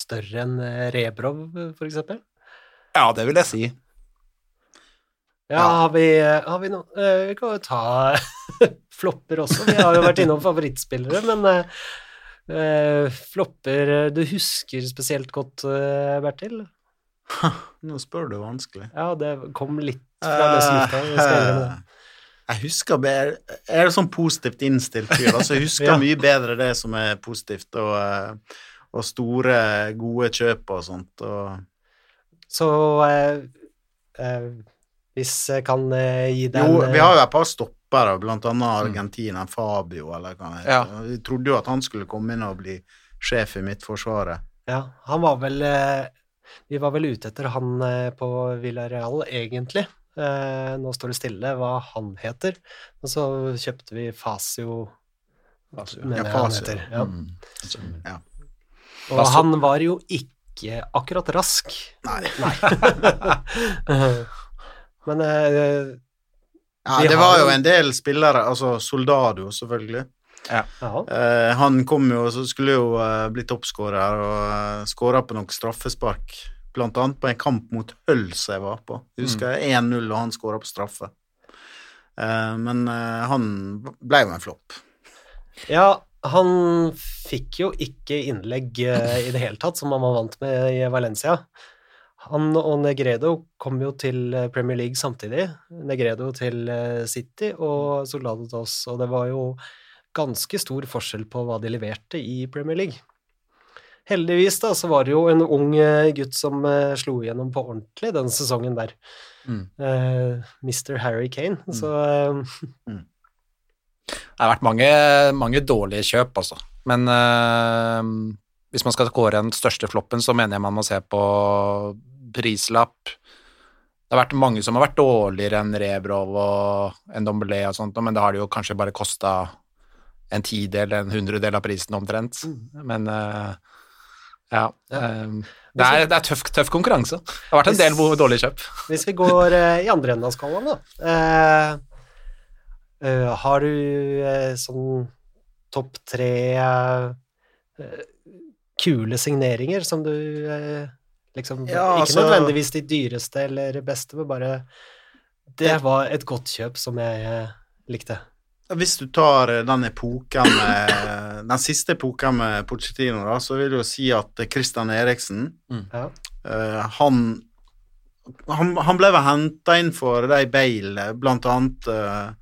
Større 0.00 0.44
enn 0.44 0.56
eh, 0.62 0.86
Rebrov, 0.94 1.42
for 1.78 1.88
eksempel. 1.88 2.22
Ja, 2.96 3.10
det 3.16 3.26
vil 3.28 3.40
jeg 3.42 3.48
si. 3.50 3.66
Ja, 5.46 5.62
har 5.62 5.92
vi, 5.94 6.06
har 6.20 6.58
vi 6.58 6.72
noe 6.72 6.88
eh, 6.98 7.28
Vi 7.28 7.34
kan 7.38 7.52
jo 7.54 7.60
ta 7.62 8.16
flopper 9.00 9.44
også. 9.44 9.66
Vi 9.68 9.76
har 9.78 9.94
jo 9.94 10.02
vært 10.02 10.22
innom 10.24 10.40
favorittspillere, 10.42 11.22
men 11.28 11.46
eh, 11.50 11.82
eh, 12.50 13.18
flopper 13.34 13.92
eh, 13.98 14.08
du 14.14 14.24
husker 14.26 14.82
spesielt 14.88 15.30
godt, 15.34 15.66
uh, 15.68 16.18
Bertil? 16.24 16.64
Nå 17.86 18.00
spør 18.02 18.30
du 18.32 18.38
vanskelig. 18.42 18.88
Ja, 18.94 19.12
det 19.18 19.36
kom 19.56 19.78
litt 19.82 20.02
fra 20.24 20.50
det 20.56 20.64
sluttet. 20.64 21.84
jeg 22.50 22.62
husker 22.62 23.00
bedre 23.02 23.58
Jeg 23.66 23.82
er 23.84 23.90
sånn 23.94 24.10
positivt 24.14 24.62
innstilt 24.66 25.10
fyr. 25.12 25.32
Altså, 25.34 25.56
jeg 25.56 25.68
husker 25.68 25.92
Ja. 25.92 26.00
mye 26.00 26.18
bedre 26.18 26.58
det 26.58 26.72
som 26.78 26.94
er 26.98 27.20
positivt, 27.22 27.70
og, 27.78 27.94
eh, 28.00 28.58
og 28.92 29.04
store, 29.04 29.92
gode 29.98 30.30
kjøp 30.30 30.70
og 30.76 30.84
sånt. 30.84 31.22
Og 31.26 31.58
Så 32.48 32.68
eh, 33.08 33.40
eh, 34.18 34.50
hvis 35.16 35.34
jeg 35.50 35.64
kan 35.66 35.86
eh, 35.96 36.28
gi 36.36 36.48
deg 36.52 36.68
jo, 36.68 36.80
vi 36.92 36.98
har 37.02 37.14
jo 37.16 37.22
et 37.24 37.32
par 37.32 37.44
stoppere, 37.48 38.18
blant 38.20 38.44
annet 38.44 38.66
Mm. 38.66 38.86
Argentina, 38.86 39.46
Fabio, 39.46 40.12
eller 40.16 40.34
hva 40.36 40.52
han 40.52 40.64
Ja. 40.66 40.80
Vi 41.06 41.18
trodde 41.24 41.50
jo 41.50 41.56
at 41.58 41.66
han 41.70 41.82
skulle 41.82 42.06
komme 42.06 42.32
inn 42.34 42.42
og 42.42 42.58
bli 42.58 42.78
sjef 43.18 43.56
i 43.56 43.62
Midtforsvaret. 43.62 44.40
Ja, 44.68 44.82
han 45.06 45.20
var 45.22 45.36
vel 45.38 45.62
eh, 45.62 46.06
Vi 46.68 46.78
var 46.78 46.90
vel 46.94 47.04
ute 47.12 47.28
etter 47.28 47.48
han 47.50 47.80
eh, 47.82 48.10
på 48.14 48.26
Villarreal, 48.62 49.22
egentlig. 49.26 49.86
Eh, 50.16 50.76
nå 50.78 50.92
står 50.94 51.08
det 51.12 51.16
stille 51.18 51.54
hva 51.58 51.80
han 51.92 52.14
heter. 52.22 52.54
Og 53.02 53.08
så 53.10 53.24
kjøpte 53.58 53.94
vi 53.96 54.06
Fasio, 54.12 54.88
mener 55.74 56.22
Ja, 56.22 56.24
Fasio. 56.24 56.30
han 56.30 56.50
Fasio. 56.50 56.66
heter. 56.66 56.86
Ja. 56.92 57.04
Mm. 57.04 58.22
Og 59.10 59.20
Fasio. 59.20 59.36
han 59.36 59.60
var 59.62 59.82
jo 59.84 59.98
ikke 60.08 60.80
akkurat 60.96 61.28
rask. 61.36 61.70
Nei. 62.06 62.24
Men 65.06 65.20
uh, 65.20 65.94
Ja, 66.86 67.00
det 67.08 67.16
var 67.18 67.38
jo- 67.40 67.48
en 67.50 67.62
del 67.66 67.92
spillere, 67.94 68.44
altså 68.46 68.76
Soldado 68.80 69.50
selvfølgelig. 69.52 70.04
ja. 70.50 70.62
Uh, 70.80 71.54
han 71.58 71.84
kom 71.86 72.10
jo, 72.10 72.28
så 72.30 72.44
skulle 72.46 72.76
jo 72.76 72.92
uh, 72.98 73.26
bli 73.34 73.42
toppskårer 73.46 74.20
og 74.22 74.36
uh, 74.82 74.84
skåra 74.86 75.22
på 75.26 75.34
noen 75.34 75.48
straffespark. 75.50 76.36
Blant 76.76 76.96
annet 77.00 77.18
på 77.20 77.28
en 77.30 77.38
kamp 77.40 77.70
mot 77.72 77.94
Hull 78.06 78.26
som 78.36 78.54
jeg 78.54 78.62
var 78.62 78.82
på. 78.86 79.00
Jeg 79.16 79.26
husker 79.26 79.56
1-0, 79.64 79.96
og 80.12 80.18
han 80.18 80.34
skåra 80.34 80.58
på 80.60 80.68
straffe. 80.68 81.08
Eh, 82.20 82.52
men 82.60 82.82
han 82.88 83.46
ble 83.80 84.20
jo 84.26 84.34
en 84.34 84.42
flopp. 84.44 84.76
Ja, 85.72 85.86
han 86.32 86.50
fikk 86.96 87.60
jo 87.60 87.70
ikke 87.72 88.18
innlegg 88.30 88.78
eh, 88.84 89.26
i 89.28 89.32
det 89.34 89.42
hele 89.42 89.60
tatt, 89.60 89.78
som 89.78 89.94
han 89.94 90.04
var 90.04 90.14
vant 90.18 90.36
med 90.42 90.76
i 90.76 90.84
Valencia. 90.92 91.38
Han 92.26 92.56
og 92.58 92.80
Negredo 92.82 93.32
kom 93.62 93.80
jo 93.82 93.92
til 93.98 94.34
eh, 94.34 94.48
Premier 94.52 94.80
League 94.80 94.98
samtidig. 94.98 95.48
Negredo 95.70 96.30
til 96.36 96.64
eh, 96.72 97.04
City 97.10 97.52
og 97.56 98.06
Soldado 98.10 98.48
til 98.50 98.64
oss, 98.64 98.78
og 98.90 99.02
det 99.02 99.10
var 99.12 99.28
jo 99.30 99.42
ganske 100.16 100.58
stor 100.62 100.86
forskjell 100.88 101.26
på 101.28 101.44
hva 101.44 101.60
de 101.60 101.74
leverte 101.74 102.20
i 102.20 102.46
Premier 102.52 102.78
League. 102.78 103.04
Heldigvis 104.06 104.60
da, 104.62 104.70
så 104.78 104.88
var 104.88 105.04
det 105.04 105.16
jo 105.16 105.24
en 105.28 105.42
ung 105.42 105.72
gutt 106.14 106.36
som 106.38 106.62
slo 106.94 107.16
igjennom 107.24 107.48
på 107.50 107.64
ordentlig 107.64 108.12
den 108.14 108.30
sesongen 108.30 108.76
der. 108.78 108.92
Mm. 109.46 109.68
Uh, 109.80 110.42
Mr. 110.62 110.96
Harry 110.98 111.28
Kane. 111.28 111.58
Så 111.72 111.90
eh, 111.90 112.42
Det 114.06 114.40
har 114.40 114.52
vært 114.54 114.66
mange, 114.66 114.88
mange 115.36 115.62
dårlige 115.66 116.06
kjøp, 116.12 116.36
altså. 116.42 116.58
Men 116.86 117.08
eh, 117.10 118.10
hvis 118.74 118.86
man 118.86 118.94
skal 118.94 119.12
kåre 119.14 119.40
den 119.40 119.54
største 119.54 119.90
floppen, 119.90 120.22
så 120.22 120.34
mener 120.36 120.56
jeg 120.56 120.66
man 120.66 120.76
må 120.76 120.84
se 120.86 121.00
på 121.02 121.22
prislapp. 122.36 123.14
Det 124.06 124.14
har 124.14 124.22
vært 124.22 124.36
mange 124.38 124.62
som 124.62 124.76
har 124.78 124.86
vært 124.86 124.98
dårligere 125.00 125.62
enn 125.64 125.74
Rebrov 125.82 126.36
og 126.38 127.16
Ndombele 127.18 127.64
og 127.70 127.78
sånt, 127.78 127.98
men 127.98 128.14
da 128.14 128.22
har 128.22 128.34
det 128.34 128.44
jo 128.44 128.50
kanskje 128.52 128.78
bare 128.78 128.94
kosta 128.94 129.38
en 130.30 130.42
tidel, 130.46 130.92
en 130.94 131.10
hundredel 131.10 131.58
av 131.58 131.64
prisen 131.64 131.96
omtrent. 131.98 132.44
Men 132.86 133.10
eh, 133.10 133.74
ja. 134.54 134.68
Um, 134.94 135.40
det 135.76 135.84
er, 135.84 136.06
det 136.08 136.16
er 136.16 136.24
tøff, 136.24 136.44
tøff 136.54 136.70
konkurranse. 136.72 137.18
Det 137.18 137.50
har 137.50 137.60
vært 137.60 137.72
en 137.74 137.80
del 137.80 137.98
dårlige 138.20 138.46
kjøp. 138.46 138.62
Hvis 138.92 139.06
vi 139.08 139.16
går 139.18 139.56
uh, 139.56 139.82
i 139.82 139.90
andre 139.92 140.14
enden 140.14 140.28
av 140.28 140.34
skalaen, 140.34 140.70
da. 140.70 140.76
Eh, 141.12 141.95
eh, 143.02 143.34
har 143.42 143.60
du 143.60 143.72
uh, 144.22 144.54
sånn 144.56 145.06
topp 145.74 145.98
tre 146.08 146.30
uh, 146.58 147.12
kule 148.82 149.18
signeringer 149.18 149.80
som 149.84 150.02
du 150.04 150.12
liksom 151.36 151.66
Ja, 151.68 151.96
Ikke 151.96 152.06
altså- 152.06 152.22
nødvendigvis 152.22 152.70
de 152.72 152.80
dyreste 152.88 153.42
eller 153.44 153.80
beste, 153.84 154.16
men 154.16 154.26
bare 154.28 154.62
Det 155.58 155.80
var 155.82 156.06
et 156.06 156.24
godt 156.24 156.44
kjøp 156.48 156.76
som 156.76 156.96
jeg 156.98 157.48
likte. 157.88 158.18
Hvis 158.74 158.96
du 158.98 159.06
tar 159.14 159.46
den 159.64 159.84
epoken 159.84 160.42
med 160.42 161.46
Den 161.50 161.58
siste 161.58 161.92
epoken 161.94 162.36
med 162.40 162.66
Pochettino, 162.66 163.20
da, 163.24 163.36
så 163.38 163.56
vil 163.56 163.70
du 163.70 163.76
jo 163.76 163.84
si 163.86 164.08
at 164.12 164.40
Christian 164.50 164.90
Eriksen 164.90 165.52
Ja. 165.92 166.08
eh, 166.44 166.80
han, 166.98 167.42
han 168.48 168.76
Han 168.76 168.96
ble 168.98 169.12
vel 169.12 169.22
henta 169.22 169.78
inn 169.78 169.92
for 169.92 170.26
de 170.26 170.46
Bale, 170.50 171.12
blant 171.14 171.46
annet 171.46 171.86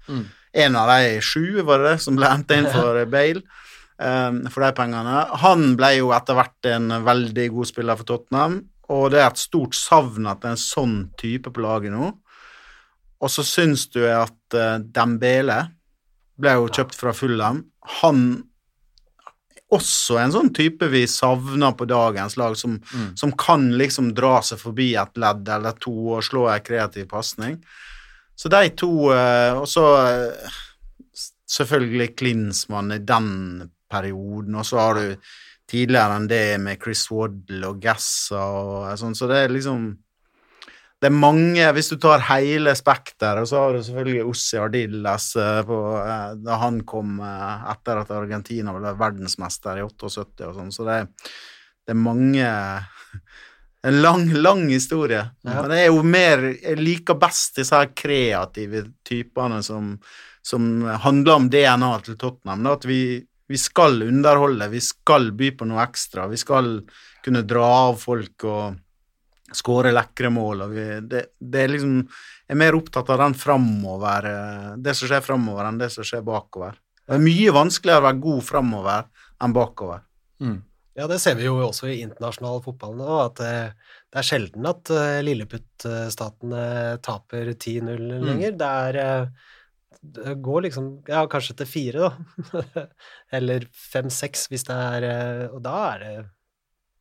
Mm. 0.08 0.24
En 0.54 0.76
av 0.78 0.88
de 0.92 1.20
sju, 1.24 1.62
var 1.66 1.82
det 1.82 1.92
det, 1.94 2.00
som 2.04 2.16
ble 2.18 2.28
hentet 2.30 2.60
inn 2.62 2.68
for 2.70 3.00
Bale. 3.14 3.42
um, 3.98 4.44
for 4.50 4.62
de 4.62 4.70
pengene. 4.76 5.16
Han 5.42 5.74
ble 5.78 5.92
jo 5.98 6.12
etter 6.14 6.34
hvert 6.38 6.68
en 6.70 6.88
veldig 7.06 7.48
god 7.56 7.66
spiller 7.70 7.98
for 7.98 8.08
Tottenham, 8.08 8.60
og 8.92 9.10
det 9.14 9.20
er 9.22 9.30
et 9.32 9.40
stort 9.40 9.74
savn 9.78 10.26
at 10.30 10.42
det 10.42 10.50
er 10.52 10.56
en 10.58 10.60
sånn 10.64 10.96
type 11.18 11.50
på 11.54 11.62
laget 11.64 11.94
nå. 11.94 12.12
Og 13.24 13.30
så 13.32 13.42
syns 13.46 13.86
du 13.94 14.02
at 14.06 14.36
uh, 14.58 14.78
Dembele 14.82 15.60
ble 16.38 16.56
jo 16.58 16.66
kjøpt 16.68 16.98
fra 16.98 17.12
Fulham. 17.16 17.62
Han 18.02 18.24
også 19.74 20.18
en 20.20 20.32
sånn 20.34 20.50
type 20.54 20.86
vi 20.92 21.04
savner 21.10 21.72
på 21.74 21.86
dagens 21.90 22.36
lag, 22.38 22.54
som, 22.58 22.76
Mm. 22.92 23.16
som 23.18 23.32
kan 23.32 23.70
liksom 23.78 24.12
dra 24.14 24.40
seg 24.42 24.58
forbi 24.60 24.92
et 25.00 25.16
ledd 25.18 25.48
eller 25.48 25.72
to 25.80 25.94
og 26.14 26.22
slå 26.22 26.44
en 26.52 26.60
kreativ 26.62 27.08
pasning. 27.10 27.56
Så 28.34 28.50
de 28.50 28.68
to 28.74 28.90
eh, 29.14 29.54
Og 29.54 29.68
så 29.70 29.84
eh, 30.02 30.60
selvfølgelig 31.54 32.14
Klinsmann 32.18 32.92
i 32.96 33.02
den 33.04 33.70
perioden, 33.90 34.56
og 34.58 34.66
så 34.66 34.80
har 34.80 34.98
du 34.98 35.34
tidligere 35.70 36.16
enn 36.18 36.26
det 36.28 36.46
med 36.60 36.80
Chris 36.82 37.04
Waddle 37.12 37.68
og 37.68 37.78
Gassa 37.82 38.40
og 38.42 38.88
sånn, 38.98 39.14
så 39.16 39.28
det 39.30 39.44
er 39.44 39.54
liksom 39.54 39.92
det 41.04 41.10
er 41.10 41.20
mange, 41.20 41.64
hvis 41.76 41.90
du 41.92 41.98
tar 42.00 42.22
hele 42.30 42.72
spekteret, 42.78 43.44
så 43.50 43.58
har 43.60 43.74
du 43.74 43.82
selvfølgelig 43.84 44.22
Ossi 44.30 44.56
Ardilles 44.56 45.26
eh, 45.36 45.72
eh, 45.74 46.30
da 46.40 46.56
han 46.62 46.78
kom 46.88 47.18
eh, 47.20 47.66
etter 47.74 48.00
at 48.00 48.12
Argentina 48.14 48.72
ble 48.72 48.94
verdensmester 48.96 49.82
i 49.82 49.84
78 49.84 50.48
og 50.48 50.54
sånn, 50.56 50.72
så 50.72 50.86
det, 50.88 50.98
det 51.84 51.92
er 51.92 52.00
mange 52.00 52.48
En 53.84 54.00
lang, 54.02 54.28
lang 54.32 54.68
historie. 54.72 55.20
Ja. 55.44 55.60
Men 55.60 55.70
det 55.70 55.80
er 55.82 55.90
jo 55.90 56.04
mer 56.08 56.44
Jeg 56.54 56.78
liker 56.80 57.18
best 57.20 57.58
disse 57.60 57.76
her 57.76 57.90
kreative 57.92 58.86
typene 59.04 59.60
som, 59.62 59.90
som 60.40 60.86
handler 61.04 61.34
om 61.34 61.50
DNA 61.52 61.90
til 62.06 62.16
Tottenham. 62.20 62.64
At 62.72 62.86
vi, 62.88 63.18
vi 63.48 63.60
skal 63.60 64.06
underholde, 64.06 64.70
vi 64.72 64.80
skal 64.80 65.34
by 65.36 65.52
på 65.58 65.68
noe 65.68 65.84
ekstra. 65.84 66.30
Vi 66.32 66.40
skal 66.40 66.78
kunne 67.24 67.44
dra 67.44 67.68
av 67.90 68.00
folk 68.00 68.48
og 68.48 68.80
skåre 69.54 69.92
lekre 69.92 70.32
mål. 70.32 70.64
Vi, 70.72 70.86
det, 71.04 71.26
det 71.38 71.64
er 71.66 71.74
liksom 71.76 71.98
Jeg 72.00 72.56
er 72.56 72.60
mer 72.60 72.76
opptatt 72.76 73.12
av 73.12 73.20
den 73.20 73.36
framover, 73.40 74.26
det 74.76 74.92
som 74.96 75.08
skjer 75.08 75.22
framover, 75.24 75.68
enn 75.68 75.78
det 75.80 75.92
som 75.92 76.04
skjer 76.04 76.24
bakover. 76.24 76.76
Det 77.04 77.16
er 77.16 77.22
mye 77.24 77.52
vanskeligere 77.52 78.00
å 78.00 78.04
være 78.08 78.20
god 78.24 78.44
framover 78.44 79.06
enn 79.44 79.54
bakover. 79.56 80.02
Mm. 80.44 80.58
Ja, 80.94 81.08
det 81.10 81.18
ser 81.18 81.34
vi 81.34 81.48
jo 81.48 81.56
også 81.58 81.88
i 81.90 81.96
internasjonal 82.04 82.60
fotball 82.62 82.94
nå, 83.00 83.08
at 83.24 83.40
eh, 83.42 83.72
det 84.14 84.20
er 84.20 84.26
sjelden 84.28 84.68
at 84.70 84.90
eh, 84.94 85.22
lilleputtstatene 85.26 86.66
taper 87.02 87.50
10-0 87.50 88.04
lenger. 88.22 88.54
Det 88.60 88.68
er 88.86 88.98
eh, 89.02 89.50
Det 90.04 90.34
går 90.44 90.66
liksom 90.68 90.88
Ja, 91.08 91.24
kanskje 91.26 91.56
til 91.58 91.66
fire, 91.66 92.10
da. 92.10 92.84
Eller 93.38 93.66
fem-seks, 93.72 94.46
hvis 94.52 94.66
det 94.68 94.74
er 94.76 95.06
eh, 95.08 95.44
Og 95.50 95.62
da 95.64 95.76
er 95.94 96.02
det 96.04 96.12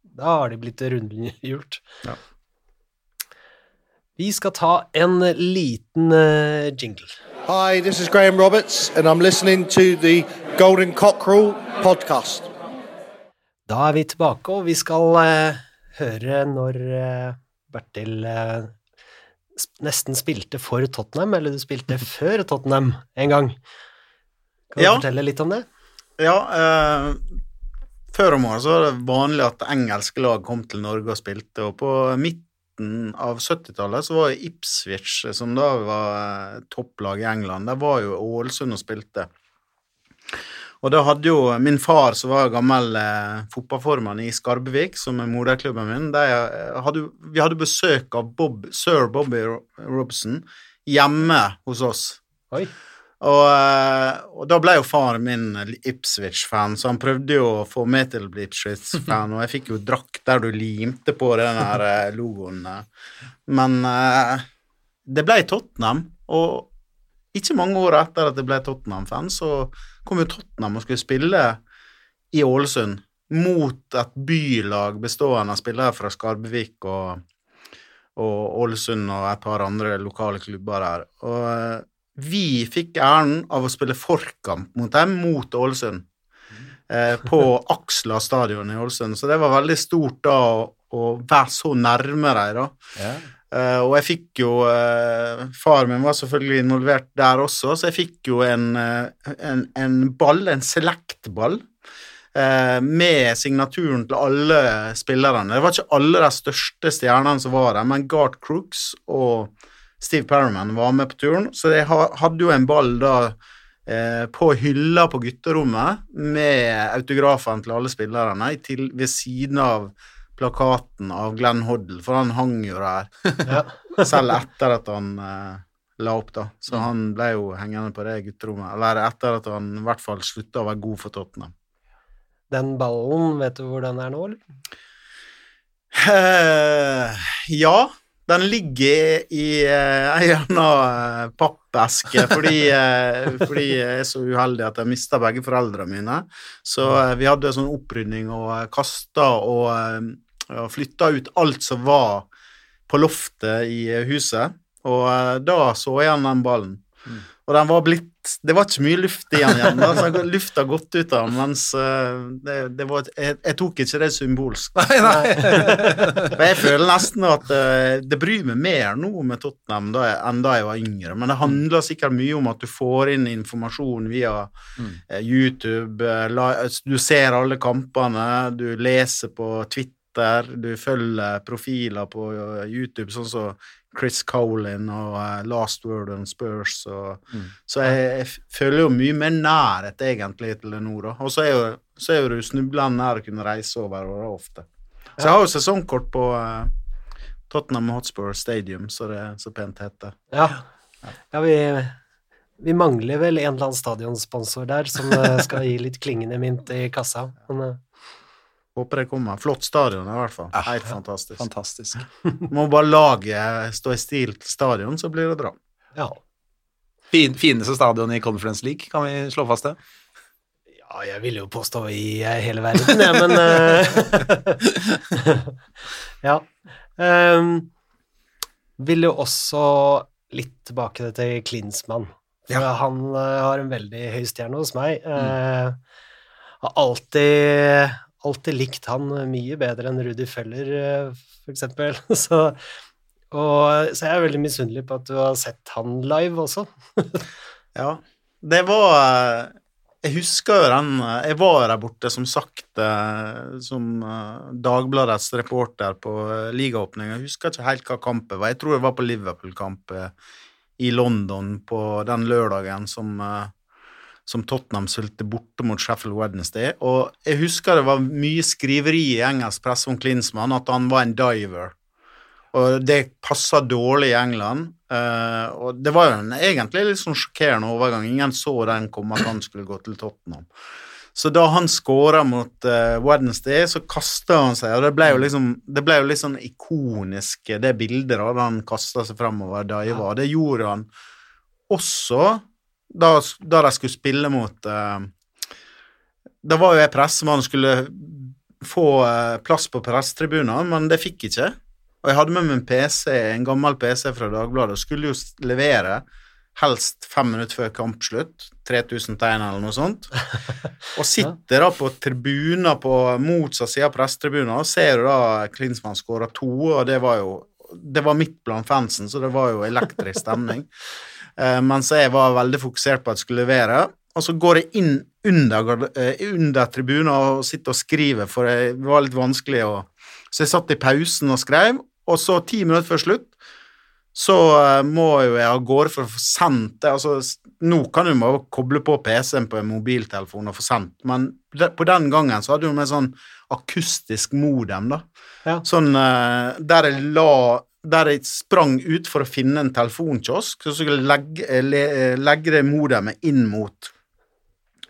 Da 0.01 0.37
har 0.39 0.49
de 0.49 0.57
blitt 0.61 0.81
rundhjult. 0.81 1.81
Ja. 2.07 2.15
Vi 4.17 4.31
skal 4.31 4.53
ta 4.53 4.73
en 4.93 5.19
liten 5.37 6.11
eh, 6.13 6.69
jingle. 6.73 7.09
Hi, 7.47 7.81
this 7.81 7.99
is 7.99 8.09
Graham 8.09 8.37
Roberts, 8.37 8.89
and 8.95 9.07
I'm 9.07 9.19
listening 9.19 9.65
to 9.69 9.95
the 9.97 10.23
Golden 10.57 10.93
Cockerel 10.93 11.53
podcast. 11.81 12.52
Da 13.73 13.87
er 13.89 13.95
vi 13.97 14.03
tilbake, 14.05 14.53
og 14.53 14.67
vi 14.67 14.75
skal 14.77 15.15
eh, 15.23 15.61
høre 15.97 16.43
når 16.45 16.77
eh, 16.93 17.29
Bertil 17.73 18.19
eh, 18.29 18.67
sp- 19.57 19.81
nesten 19.87 20.17
spilte 20.17 20.59
for 20.61 20.85
Tottenham, 20.93 21.33
eller 21.39 21.55
du 21.55 21.57
spilte 21.61 21.97
før 22.17 22.43
Tottenham 22.45 22.91
en 23.17 23.33
gang. 23.33 23.49
Kan 24.73 24.77
du 24.77 24.85
Ja. 24.85 24.93
fortelle 24.99 25.25
litt 25.25 25.41
om 25.41 25.55
det? 25.55 25.63
Ja, 26.21 26.35
eh, 26.53 27.09
før 28.13 28.35
om 28.37 28.45
året 28.51 28.61
så 28.67 28.75
var 28.75 28.85
det 28.91 29.03
vanlig 29.09 29.47
at 29.47 29.65
engelske 29.73 30.21
lag 30.21 30.45
kom 30.45 30.61
til 30.69 30.83
Norge 30.85 31.15
og 31.15 31.17
spilte, 31.17 31.65
og 31.71 31.77
på 31.81 31.89
midten 32.21 33.09
av 33.21 33.41
70-tallet 33.41 34.05
så 34.05 34.19
var 34.19 34.35
Ipswich, 34.37 35.23
som 35.33 35.55
da 35.57 35.71
var 35.81 36.11
eh, 36.19 36.59
topplag 36.73 37.25
i 37.25 37.29
England, 37.31 37.69
der 37.73 37.81
var 37.81 38.03
jo 38.05 38.19
Ålesund 38.21 38.77
og 38.77 38.81
spilte. 38.85 39.25
Og 40.83 40.91
da 40.91 40.99
hadde 41.07 41.29
jo 41.29 41.47
min 41.63 41.77
far, 41.79 42.15
som 42.19 42.33
var 42.33 42.49
gammel 42.51 42.95
eh, 42.99 43.43
fotballformann 43.53 44.19
i 44.19 44.31
Skarbevik, 44.35 44.97
som 44.99 45.21
er 45.23 45.29
moderklubben 45.31 45.87
min, 45.87 46.09
de, 46.11 46.23
eh, 46.27 46.79
hadde, 46.83 47.05
vi 47.31 47.39
hadde 47.39 47.59
besøk 47.59 48.17
av 48.19 48.33
Bob, 48.35 48.65
sir 48.75 49.07
Bobby 49.13 49.45
Robson 49.79 50.41
hjemme 50.89 51.39
hos 51.63 51.83
oss. 51.87 52.01
Oi. 52.51 52.65
Og, 53.23 53.45
eh, 53.47 54.17
og 54.35 54.49
da 54.51 54.57
ble 54.59 54.73
jo 54.81 54.83
far 54.83 55.21
min 55.23 55.55
Ipswich-fan, 55.79 56.75
så 56.75 56.91
han 56.91 56.99
prøvde 56.99 57.37
jo 57.39 57.47
å 57.61 57.67
få 57.69 57.85
meg 57.87 58.11
til 58.11 58.27
å 58.27 58.33
bli 58.33 58.43
Ipswich-fan, 58.49 59.37
og 59.37 59.45
jeg 59.45 59.53
fikk 59.53 59.71
jo 59.71 59.79
drakt 59.79 60.25
der 60.27 60.43
du 60.43 60.49
limte 60.51 61.15
på 61.15 61.31
den 61.39 61.63
eh, 61.63 62.11
logoen. 62.17 62.59
eh. 62.67 63.31
Men 63.55 63.79
det 65.07 65.23
ble 65.27 65.39
Tottenham, 65.47 66.03
og 66.35 66.72
ikke 67.33 67.57
mange 67.57 67.81
år 67.81 67.97
etter 67.97 68.29
at 68.29 68.37
det 68.37 68.45
ble 68.45 68.59
Tottenham-fan, 68.63 69.29
så 69.33 69.67
kom 70.05 70.21
jo 70.21 70.29
Tottenham 70.35 70.77
og 70.77 70.85
skulle 70.85 71.01
spille 71.01 71.43
i 72.33 72.43
Ålesund 72.45 73.01
mot 73.33 73.97
et 73.97 74.15
bylag 74.27 74.99
bestående 75.01 75.55
av 75.55 75.61
spillere 75.61 75.95
fra 75.95 76.11
Skarbevik 76.13 76.85
og, 76.85 77.23
og 78.21 78.59
Ålesund 78.65 79.09
og 79.09 79.27
et 79.31 79.41
par 79.43 79.63
andre 79.65 79.95
lokale 80.01 80.41
klubber 80.43 80.85
der. 80.85 81.05
Og 81.25 81.47
eh, 81.49 81.77
vi 82.21 82.45
fikk 82.69 82.99
æren 83.01 83.39
av 83.49 83.65
å 83.65 83.71
spille 83.73 83.97
forkamp 83.97 84.75
mot 84.77 84.91
dem, 84.93 85.15
mot 85.23 85.57
Ålesund, 85.57 86.03
eh, 86.93 87.15
på 87.25 87.41
Aksla 87.77 88.19
stadion 88.21 88.69
i 88.69 88.77
Ålesund. 88.77 89.17
Så 89.17 89.29
det 89.31 89.39
var 89.41 89.55
veldig 89.57 89.79
stort 89.79 90.21
da 90.27 90.37
å, 90.53 90.67
å 90.93 91.15
være 91.17 91.53
så 91.53 91.73
nærme 91.73 92.35
dem, 92.37 92.59
da. 92.61 92.67
Ja. 93.01 93.15
Eh, 93.53 93.79
og 93.83 93.93
jeg 93.99 94.05
fikk 94.07 94.41
jo 94.41 94.53
uh, 94.65 95.43
Far 95.53 95.85
min 95.89 96.01
var 96.01 96.15
selvfølgelig 96.17 96.63
involvert 96.63 97.11
der 97.17 97.43
også, 97.43 97.75
så 97.77 97.89
jeg 97.89 97.97
fikk 97.99 98.31
jo 98.31 98.41
en, 98.45 98.71
uh, 98.73 99.33
en, 99.35 99.67
en 99.77 99.99
ball, 100.17 100.47
en 100.49 100.65
select-ball, 100.65 101.61
med 102.33 103.37
signaturen 103.37 104.07
til 104.09 104.15
alle 104.17 104.55
spillerne. 104.97 105.53
Det 105.53 105.61
var 105.61 105.75
ikke 105.75 105.93
alle 105.93 106.21
de 106.23 106.29
største 106.33 106.91
stjernene 106.95 107.43
som 107.43 107.53
var 107.53 107.75
der, 107.77 107.85
men 107.85 108.07
Gart 108.09 108.39
Crooks 108.41 108.95
og 109.05 109.51
Steve 110.01 110.25
Perriman 110.25 110.71
var 110.73 110.95
med 110.97 111.11
på 111.11 111.19
turen, 111.21 111.45
så 111.53 111.69
jeg 111.75 111.85
hadde 111.85 112.41
jo 112.41 112.49
en 112.49 112.65
ball 112.65 112.89
da 113.03 113.13
på 114.33 114.49
hylla 114.63 115.05
på 115.13 115.21
gutterommet 115.27 116.01
med 116.33 116.73
autografene 116.87 117.67
til 117.67 117.75
alle 117.77 117.93
spillerne 117.93 118.49
til, 118.65 118.87
ved 118.97 119.13
siden 119.13 119.61
av 119.61 119.91
plakaten 120.39 121.11
av 121.13 121.35
Glenn 121.37 121.61
Hoddle, 121.67 122.01
for 122.03 122.17
han 122.19 122.33
hang 122.37 122.57
jo 122.65 122.79
der 122.81 123.09
Ja. 123.47 123.63
selv 124.09 124.33
etter 124.39 124.77
at 124.79 124.87
han 124.89 125.11
eh, 125.21 125.57
la 126.03 126.15
opp, 126.17 126.31
da. 126.35 126.47
Så 126.63 126.79
han 126.81 127.11
ble 127.17 127.33
jo 127.35 127.51
hengende 127.57 127.93
på 127.95 128.05
det 128.07 128.15
gutterommet. 128.25 128.71
Eller 128.73 129.03
etter 129.05 129.37
at 129.37 129.49
han 129.51 129.69
i 129.77 129.83
hvert 129.85 130.01
fall 130.01 130.23
slutta 130.25 130.63
å 130.63 130.69
være 130.71 130.81
god 130.83 131.03
for 131.03 131.13
Tottenham. 131.13 131.53
Den 132.53 132.73
ballen, 132.81 133.37
vet 133.41 133.57
du 133.57 133.67
hvor 133.69 133.85
den 133.85 134.01
er 134.01 134.11
nå, 134.13 134.25
eller? 134.29 134.79
Eh, 136.09 137.27
ja, 137.53 137.77
den 138.29 138.45
ligger 138.47 139.23
i 139.35 139.47
eh, 139.67 140.09
ei 140.15 140.29
eh, 140.31 140.43
annen 140.45 141.33
pappeske 141.39 142.23
fordi, 142.31 142.69
eh, 142.71 143.33
fordi 143.47 143.65
jeg 143.73 143.99
er 143.99 144.07
så 144.07 144.23
uheldig 144.23 144.67
at 144.69 144.79
jeg 144.79 144.91
mista 144.93 145.19
begge 145.21 145.43
foreldrene 145.43 145.91
mine. 145.91 146.19
Så 146.63 146.87
eh, 147.01 147.15
vi 147.19 147.27
hadde 147.27 147.51
sånn 147.55 147.71
opprydning 147.71 148.31
og 148.31 148.47
eh, 148.55 148.69
kasta 148.73 149.27
og, 149.43 149.65
eh, 149.73 150.55
og 150.55 150.71
flytta 150.71 151.11
ut 151.17 151.33
alt 151.43 151.65
som 151.65 151.83
var 151.87 152.23
på 152.87 153.01
loftet 153.01 153.67
i 153.67 153.83
eh, 153.91 154.07
huset. 154.07 154.55
Og 154.87 155.03
eh, 155.11 155.35
da 155.43 155.73
så 155.75 155.97
jeg 155.99 156.07
igjen 156.07 156.29
den 156.29 156.47
ballen. 156.47 156.79
Og 157.43 157.55
den 157.57 157.67
var 157.67 157.81
blitt 157.83 158.09
Det 158.47 158.53
var 158.55 158.63
ikke 158.69 158.83
mye 158.85 158.99
luft 159.01 159.33
i 159.35 159.41
den 159.41 159.57
igjen. 159.59 159.81
Altså, 159.83 160.23
lufta 160.23 160.61
har 160.61 160.67
gått 160.69 160.95
ut 160.95 161.11
av 161.11 161.25
den, 161.27 161.33
mens 161.35 161.63
eh, 161.75 162.21
det, 162.45 162.55
det 162.79 162.85
var, 162.87 163.09
jeg, 163.19 163.35
jeg 163.43 163.57
tok 163.59 163.81
ikke 163.83 163.99
det 163.99 164.09
symbolsk. 164.15 164.79
Nei, 164.79 164.99
nei. 165.03 165.33
For 166.37 166.43
jeg 166.45 166.59
føler 166.61 166.85
nesten 166.87 167.27
at 167.27 167.51
eh, 167.51 167.97
det 167.99 168.19
bryr 168.21 168.47
meg 168.47 168.61
mer 168.63 168.95
nå 169.01 169.11
med 169.27 169.43
Tottenham 169.43 169.91
da 169.91 170.05
jeg, 170.07 170.21
enn 170.29 170.39
da 170.45 170.55
jeg 170.55 170.69
var 170.69 170.85
yngre. 170.85 171.17
Men 171.19 171.33
det 171.33 171.39
handler 171.41 171.83
sikkert 171.83 172.15
mye 172.15 172.39
om 172.39 172.47
at 172.53 172.63
du 172.63 172.69
får 172.71 173.11
inn 173.17 173.27
informasjon 173.33 174.07
via 174.13 174.37
eh, 174.47 175.19
YouTube. 175.19 176.15
du 176.87 176.97
ser 177.09 177.35
alle 177.35 177.59
kampene, 177.59 178.29
du 178.55 178.69
leser 178.79 179.35
på 179.35 179.51
Twitter, 179.67 180.47
du 180.47 180.77
følger 180.79 181.43
profiler 181.43 182.07
på 182.07 182.31
YouTube, 182.71 183.11
sånn 183.11 183.27
som 183.27 183.71
Chris 183.97 184.23
Colin 184.25 184.89
og 184.89 185.15
uh, 185.15 185.39
Last 185.47 185.85
Word 185.85 186.09
on 186.13 186.25
Spurs. 186.29 186.79
Og, 186.89 187.23
Så 187.69 187.85
jeg, 187.85 188.03
jeg 188.19 188.27
føler 188.53 188.85
jo 188.85 188.91
mye 188.93 189.15
mer 189.17 189.33
nærhet 189.35 190.01
egentlig 190.01 190.57
til 190.61 190.75
det 190.75 190.83
nå, 190.83 190.99
da. 191.05 191.15
Og 191.21 191.33
så 191.33 191.45
er 191.45 191.51
jo, 191.51 191.65
så 191.97 192.15
er 192.15 192.23
jo 192.23 192.31
du 192.33 192.45
snublende 192.45 192.99
nær 192.99 193.21
å 193.21 193.25
kunne 193.25 193.45
reise 193.45 193.81
over 193.81 194.07
og 194.09 194.15
det 194.17 194.29
er 194.29 194.37
ofte. 194.37 194.67
Så 195.13 195.27
jeg 195.27 195.35
har 195.35 195.43
jo 195.43 195.51
sesongkort 195.51 196.07
på 196.13 196.29
uh, 196.33 196.63
Tottenham 197.53 197.89
Hotspur 197.93 198.33
Stadium, 198.33 198.89
så 198.89 199.07
det 199.07 199.35
så 199.37 199.51
pent 199.53 199.79
heter. 199.79 200.15
Ja. 200.33 200.49
ja 201.31 201.41
vi, 201.43 201.53
vi 202.57 202.73
mangler 202.73 203.21
vel 203.21 203.37
en 203.37 203.53
eller 203.53 203.67
annen 203.67 203.77
stadionsponsor 203.77 204.65
der 204.65 204.89
som 204.89 205.11
eh, 205.13 205.37
skal 205.45 205.67
gi 205.67 205.75
litt 205.81 205.99
klingende 206.01 206.39
mynt 206.41 206.71
i 206.73 206.87
kassa. 206.93 207.27
Men 207.49 207.61
eh, 207.67 207.75
Håper 208.75 209.03
det 209.03 209.05
kommer. 209.11 209.37
Flott 209.37 209.63
stadion 209.63 210.07
i 210.09 210.17
hvert 210.17 210.33
fall. 210.33 210.49
Ja. 210.53 210.61
Helt 210.71 210.87
fantastisk. 210.89 211.37
Fantastisk. 211.37 211.97
Må 212.55 212.67
bare 212.71 212.89
laget 212.89 213.75
stå 213.77 213.93
i 213.93 213.99
stil 214.01 214.33
til 214.39 214.49
stadion, 214.49 214.97
så 214.97 215.11
blir 215.13 215.33
det 215.33 215.41
bra. 215.43 215.53
ja. 215.99 216.11
Fin, 217.13 217.35
fineste 217.37 217.75
stadion 217.77 218.09
i 218.09 218.17
Conference 218.21 218.65
League, 218.65 218.89
kan 218.89 219.03
vi 219.05 219.29
slå 219.29 219.43
fast 219.45 219.67
det? 219.67 219.75
Ja, 220.93 221.03
jeg 221.05 221.21
vil 221.21 221.35
jo 221.43 221.45
påstå 221.49 221.83
i 221.93 222.23
eh, 222.25 222.39
hele 222.41 222.63
verden, 222.65 223.01
jeg, 223.01 223.13
men 223.21 223.31
uh, 223.37 223.85
Ja. 226.29 226.39
Um, 226.97 227.51
vil 228.81 229.05
jo 229.05 229.13
også 229.21 229.61
litt 230.33 230.55
tilbake 230.65 231.11
til 231.17 231.41
Klinsmann. 231.45 232.09
Ja. 232.49 232.73
han 232.81 232.99
uh, 233.13 233.21
har 233.45 233.61
en 233.61 233.69
veldig 233.71 234.03
høy 234.15 234.25
stjerne 234.29 234.57
hos 234.57 234.73
meg. 234.77 235.05
Uh, 235.05 235.73
har 236.65 236.73
alltid, 236.81 237.93
alltid 238.27 238.57
likt 238.57 238.87
han 238.91 239.11
mye 239.31 239.57
bedre 239.59 239.91
enn 239.91 240.01
Rudi 240.05 240.27
Feller, 240.29 240.73
f.eks. 241.11 241.43
for 241.43 241.55
eksempel. 241.55 241.97
Så, 242.23 242.39
så 243.33 244.05
jeg 244.05 244.11
er 244.13 244.23
veldig 244.27 244.43
misunnelig 244.43 244.83
på 244.85 244.99
at 244.99 245.07
du 245.09 245.15
har 245.17 245.37
sett 245.39 245.71
han 245.73 246.01
live 246.05 246.47
også. 246.47 246.67
Ja. 247.73 247.95
Det 248.43 248.59
var 248.67 248.91
eh, 248.99 249.45
Jeg 250.03 250.17
husker 250.19 250.59
jo 250.59 250.69
den 250.69 250.89
eh, 251.01 251.29
Jeg 251.31 251.37
var 251.39 251.63
der 251.71 251.79
borte, 251.81 252.11
som 252.13 252.27
sagt, 252.29 252.67
eh, 252.77 253.57
som 253.63 254.03
eh, 254.03 254.51
Dagbladets 254.65 255.31
reporter 255.39 255.95
på 255.97 256.13
ligaåpninga. 256.53 257.15
Jeg 257.15 257.31
husker 257.31 257.49
ikke 257.49 257.65
helt 257.65 257.89
hva 257.89 257.97
kampet 258.03 258.37
var. 258.37 258.51
Jeg 258.53 258.59
tror 258.61 258.75
det 258.75 258.83
var 258.83 258.93
på 258.97 259.07
Liverpool-kamp 259.07 259.95
eh, 259.97 260.11
i 260.85 260.91
London 260.91 261.55
på 261.65 261.79
den 262.07 262.27
lørdagen 262.29 262.85
som 262.91 263.15
eh, 263.23 263.47
som 264.25 264.43
Tottenham 264.47 264.87
sulte 264.87 265.25
borte 265.27 265.65
mot 265.67 265.81
Sheffield 265.81 266.15
Wednesday. 266.15 266.71
Og 266.79 267.11
jeg 267.27 267.41
husker 267.41 267.79
det 267.79 267.87
var 267.87 268.03
mye 268.03 268.43
skriveri 268.45 269.03
i 269.17 269.23
engelsk 269.25 269.63
presse 269.65 269.89
om 269.91 269.99
Klinsmann, 269.99 270.55
at 270.55 270.71
han 270.71 270.87
var 270.91 271.03
en 271.03 271.15
diver. 271.17 271.73
Og 272.53 272.85
det 272.85 273.17
passa 273.25 273.63
dårlig 273.65 274.13
i 274.13 274.17
England. 274.17 274.73
eh, 274.93 275.47
og 275.57 275.81
det 275.83 275.91
var 275.93 276.09
jo 276.09 276.17
en 276.21 276.33
egentlig 276.37 276.85
litt 276.85 277.01
sånn 277.01 277.17
sjokkerende 277.17 277.71
overgang. 277.73 278.05
Ingen 278.05 278.31
så 278.31 278.53
den 278.69 278.91
komme 278.93 279.17
at 279.17 279.25
han 279.25 279.41
skulle 279.41 279.65
gå 279.65 279.79
til 279.81 279.97
Tottenham. 279.97 280.45
Så 281.13 281.29
da 281.29 281.45
han 281.53 281.67
skåra 281.69 282.23
mot 282.25 282.65
eh, 282.65 282.97
Wednesday, 283.01 283.67
så 283.69 283.83
kasta 283.85 284.39
han 284.47 284.55
seg, 284.57 284.77
og 284.77 284.85
det 284.85 284.93
ble 284.97 285.11
jo 285.11 285.19
liksom 285.21 285.49
Det 285.61 285.83
ble 285.85 285.99
jo 285.99 286.07
litt 286.09 286.21
sånn 286.21 286.39
ikonisk, 286.41 287.51
det 287.61 287.73
bildet 287.77 288.17
da, 288.17 288.31
da 288.33 288.47
han 288.47 288.63
kasta 288.65 289.05
seg 289.05 289.19
fremover 289.19 289.61
og 289.61 289.69
diva. 289.69 290.13
Det 290.17 290.25
gjorde 290.29 290.71
han 290.71 290.87
også 291.73 292.23
da, 292.93 293.17
da 293.41 293.61
de 293.65 293.73
skulle 293.73 293.93
spille 293.93 294.29
mot 294.29 294.65
eh, 294.69 295.05
Da 296.43 296.59
var 296.61 296.75
jo 296.75 296.83
jeg 296.83 296.93
pressemann 296.93 297.41
og 297.41 297.47
skulle 297.47 297.75
få 298.63 298.87
eh, 299.07 299.37
plass 299.43 299.67
på 299.71 299.81
pressetribunen, 299.83 300.69
men 300.69 300.89
det 300.91 301.01
fikk 301.03 301.25
jeg 301.25 301.33
ikke. 301.33 301.51
Og 302.03 302.11
jeg 302.11 302.19
hadde 302.19 302.35
med 302.35 302.47
meg 302.47 302.57
en 302.57 302.67
PC, 302.67 303.07
en 303.15 303.47
gammel 303.47 303.77
PC 303.79 304.11
fra 304.15 304.29
Dagbladet, 304.31 304.75
og 304.75 304.81
skulle 304.81 305.11
jo 305.11 305.47
levere 305.47 306.01
helst 306.61 307.07
fem 307.09 307.31
minutter 307.33 307.63
før 307.63 307.71
kampslutt. 307.73 308.49
3000 308.67 309.17
tegn 309.19 309.43
eller 309.43 309.63
noe 309.63 309.73
sånt. 309.75 310.05
Og 310.99 311.07
sitter 311.07 311.65
da 311.65 311.71
på 311.73 311.89
tribuner 312.03 312.77
på 312.79 312.93
motsatt 313.19 313.71
side 313.71 313.87
av 313.87 313.95
pressetribunen, 313.95 314.53
og 314.53 314.67
ser 314.69 315.01
du 315.01 315.07
da 315.07 315.47
Klinsmann 315.51 315.97
skåra 315.97 316.29
to, 316.31 316.51
og 316.69 316.85
det 316.87 316.99
var 317.03 317.17
jo 317.23 317.33
det 317.73 318.03
var 318.05 318.13
midt 318.13 318.35
blant 318.45 318.67
fansen, 318.69 319.07
så 319.09 319.17
det 319.23 319.31
var 319.33 319.49
jo 319.49 319.63
elektrisk 319.65 320.21
stemning. 320.21 320.67
Eh, 321.39 321.59
mens 321.65 321.89
jeg 321.93 322.11
var 322.13 322.35
veldig 322.37 322.61
fokusert 322.61 323.03
på 323.03 323.11
at 323.11 323.19
jeg 323.19 323.25
skulle 323.25 323.45
levere. 323.45 323.87
Og 324.13 324.25
så 324.25 324.35
går 324.37 324.59
jeg 324.59 324.69
inn 324.81 324.93
under, 325.25 325.89
eh, 325.97 326.21
under 326.29 326.69
tribunen 326.69 327.09
og 327.09 327.45
sitter 327.47 327.73
og 327.73 327.79
skriver, 327.79 328.29
for 328.29 328.45
det 328.45 328.77
var 328.77 329.05
litt 329.05 329.17
vanskelig 329.17 329.65
å 329.65 329.73
Så 330.33 330.41
jeg 330.41 330.49
satt 330.49 330.71
i 330.73 330.75
pausen 330.81 331.29
og 331.29 331.37
skrev, 331.37 331.77
og 332.09 332.17
så 332.17 332.39
ti 332.43 332.63
minutter 332.63 332.87
før 332.89 332.97
slutt 332.97 333.27
så 334.13 334.35
eh, 334.57 334.83
må 334.85 335.21
jo 335.25 335.35
jeg 335.37 335.45
av 335.45 335.61
gårde 335.61 335.91
for 335.93 336.05
å 336.05 336.09
få 336.09 336.21
sendt 336.21 336.79
det. 336.81 336.89
Altså, 336.89 337.19
nå 337.61 337.79
kan 337.93 338.05
du 338.05 338.13
bare 338.17 338.41
koble 338.49 338.81
på 338.81 338.97
PC-en 339.05 339.45
på 339.49 339.59
en 339.59 339.69
mobiltelefon 339.69 340.49
og 340.49 340.57
få 340.57 340.65
sendt, 340.65 340.95
men 341.05 341.31
på 341.53 341.85
den 341.85 342.09
gangen 342.09 342.41
så 342.41 342.55
hadde 342.55 342.65
du 342.65 342.73
med 342.73 342.89
sånn 342.89 343.11
akustisk 343.53 344.33
modem, 344.33 344.89
da. 344.89 345.03
Ja. 345.45 345.59
Sånn 345.65 345.91
der 345.93 346.89
jeg 346.89 347.13
la 347.13 347.61
der 347.83 348.13
jeg 348.13 348.23
sprang 348.27 348.77
ut 348.79 349.09
for 349.11 349.23
å 349.23 349.27
finne 349.27 349.59
en 349.59 349.73
telefonkiosk, 349.75 350.63
så 350.63 350.75
skulle 350.75 351.01
jeg 351.01 351.09
legge, 351.09 351.47
eh, 351.49 351.63
le, 351.63 351.83
eh, 351.83 352.15
legge 352.19 352.55
det 352.55 352.63
modemet 352.67 353.19
inn 353.27 353.43
mot 353.49 353.91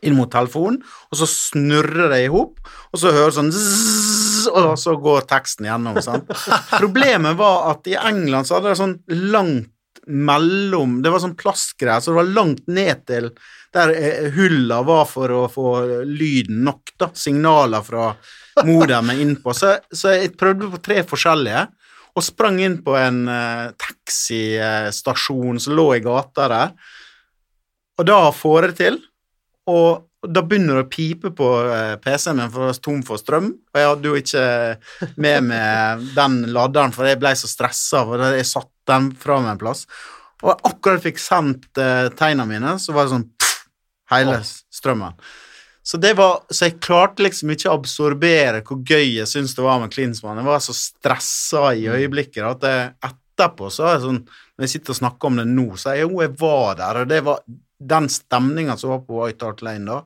inn 0.03 0.17
mot 0.17 0.27
telefonen, 0.31 0.81
og 0.83 1.15
så 1.15 1.27
snurrer 1.29 2.11
det 2.11 2.23
i 2.25 2.31
hop, 2.31 2.57
og 2.91 2.99
så 2.99 3.13
hører 3.15 3.35
sånn 3.37 3.53
zzz, 3.55 4.49
og 4.51 4.73
så 4.79 4.97
går 4.99 5.27
teksten 5.29 5.69
gjennom. 5.69 5.99
Sant? 6.03 6.27
Problemet 6.81 7.37
var 7.39 7.69
at 7.71 7.87
i 7.87 7.95
England 7.95 8.49
så 8.49 8.57
hadde 8.57 8.73
det 8.73 8.81
sånn 8.81 8.97
langt 9.31 9.69
mellom 10.03 10.97
Det 10.99 11.13
var 11.13 11.21
sånn 11.23 11.37
plastgreier, 11.39 12.01
så 12.03 12.11
det 12.11 12.17
var 12.17 12.31
langt 12.35 12.65
ned 12.67 13.05
til 13.07 13.29
der 13.73 13.93
eh, 13.95 14.25
hulla 14.35 14.81
var 14.83 15.05
for 15.07 15.31
å 15.31 15.45
få 15.47 15.69
lyden 16.03 16.59
nok, 16.67 16.91
da. 16.99 17.07
Signaler 17.15 17.85
fra 17.87 18.09
modemet 18.67 19.21
innpå. 19.23 19.55
Så, 19.55 19.77
så 19.87 20.17
jeg 20.17 20.33
prøvde 20.35 20.67
på 20.73 20.81
tre 20.83 20.99
forskjellige, 21.07 21.63
og 22.13 22.25
sprang 22.25 22.59
inn 22.61 22.79
på 22.85 22.95
en 22.99 23.23
uh, 23.25 23.73
taxistasjon 23.79 25.61
som 25.61 25.77
lå 25.77 25.87
i 25.97 26.03
gata 26.05 26.49
der. 26.51 26.73
Og 27.99 28.09
da 28.09 28.19
får 28.33 28.57
jeg 28.59 28.73
det 28.73 28.79
til, 28.79 28.99
og 29.69 30.09
da 30.23 30.43
begynner 30.45 30.79
det 30.79 30.85
å 30.85 30.91
pipe 30.91 31.33
på 31.35 31.47
eh, 31.67 31.95
PC-en 31.99 32.37
min 32.39 32.51
for 32.51 32.63
å 32.63 32.67
være 32.69 32.81
tom 32.83 33.01
for 33.03 33.19
strøm. 33.19 33.49
Og 33.51 33.79
jeg 33.79 33.89
hadde 33.89 34.07
jo 34.07 34.19
ikke 34.19 34.45
med 35.19 35.49
meg 35.49 36.05
den 36.15 36.37
laderen, 36.55 36.93
for 36.95 37.07
jeg 37.09 37.19
ble 37.19 37.33
så 37.35 37.49
stressa, 37.51 38.05
for 38.07 38.23
jeg 38.23 38.47
satt 38.47 38.71
den 38.89 39.09
fra 39.19 39.41
meg 39.43 39.55
en 39.55 39.61
plass. 39.65 39.83
Og 40.43 40.53
akkurat 40.55 41.03
fikk 41.03 41.19
sendt 41.21 41.67
uh, 41.79 42.07
tegna 42.15 42.47
mine, 42.47 42.77
så 42.79 42.95
var 42.95 43.07
det 43.07 43.15
sånn 43.17 43.27
pff, 43.35 43.59
hele 44.15 44.39
strømmen. 44.47 45.19
Så, 45.83 45.99
det 45.99 46.13
var, 46.15 46.45
så 46.47 46.69
jeg 46.69 46.79
klarte 46.79 47.25
liksom 47.25 47.51
ikke 47.51 47.67
å 47.67 47.75
absorbere 47.75 48.61
hvor 48.63 48.79
gøy 48.87 49.17
jeg 49.17 49.27
syntes 49.27 49.55
det 49.57 49.65
var 49.65 49.81
med 49.81 49.91
Klinsmann. 49.91 50.39
Jeg 50.39 50.47
var 50.47 50.63
så 50.63 50.75
stressa 50.77 51.73
i 51.75 51.89
øyeblikket 51.91 52.45
at 52.47 52.63
jeg, 52.69 52.93
etterpå 53.09 53.67
så 53.73 53.89
er 53.89 53.97
det 53.97 54.05
sånn 54.05 54.23
Når 54.23 54.63
jeg 54.63 54.71
sitter 54.75 54.93
og 54.93 54.99
snakker 55.01 55.29
om 55.29 55.41
det 55.41 55.47
nå, 55.49 55.67
så 55.81 55.91
er 55.91 55.99
jeg 55.99 56.07
jo, 56.07 56.21
jeg 56.21 56.33
var 56.39 56.75
der, 56.79 57.01
og 57.01 57.07
det 57.09 57.19
var 57.25 57.39
den 57.83 58.07
stemninga 58.13 58.75
som 58.79 58.93
var 58.93 58.99
på 59.07 59.17
White 59.17 59.47
Hart 59.49 59.63
Lane 59.65 59.89
da, 59.89 59.99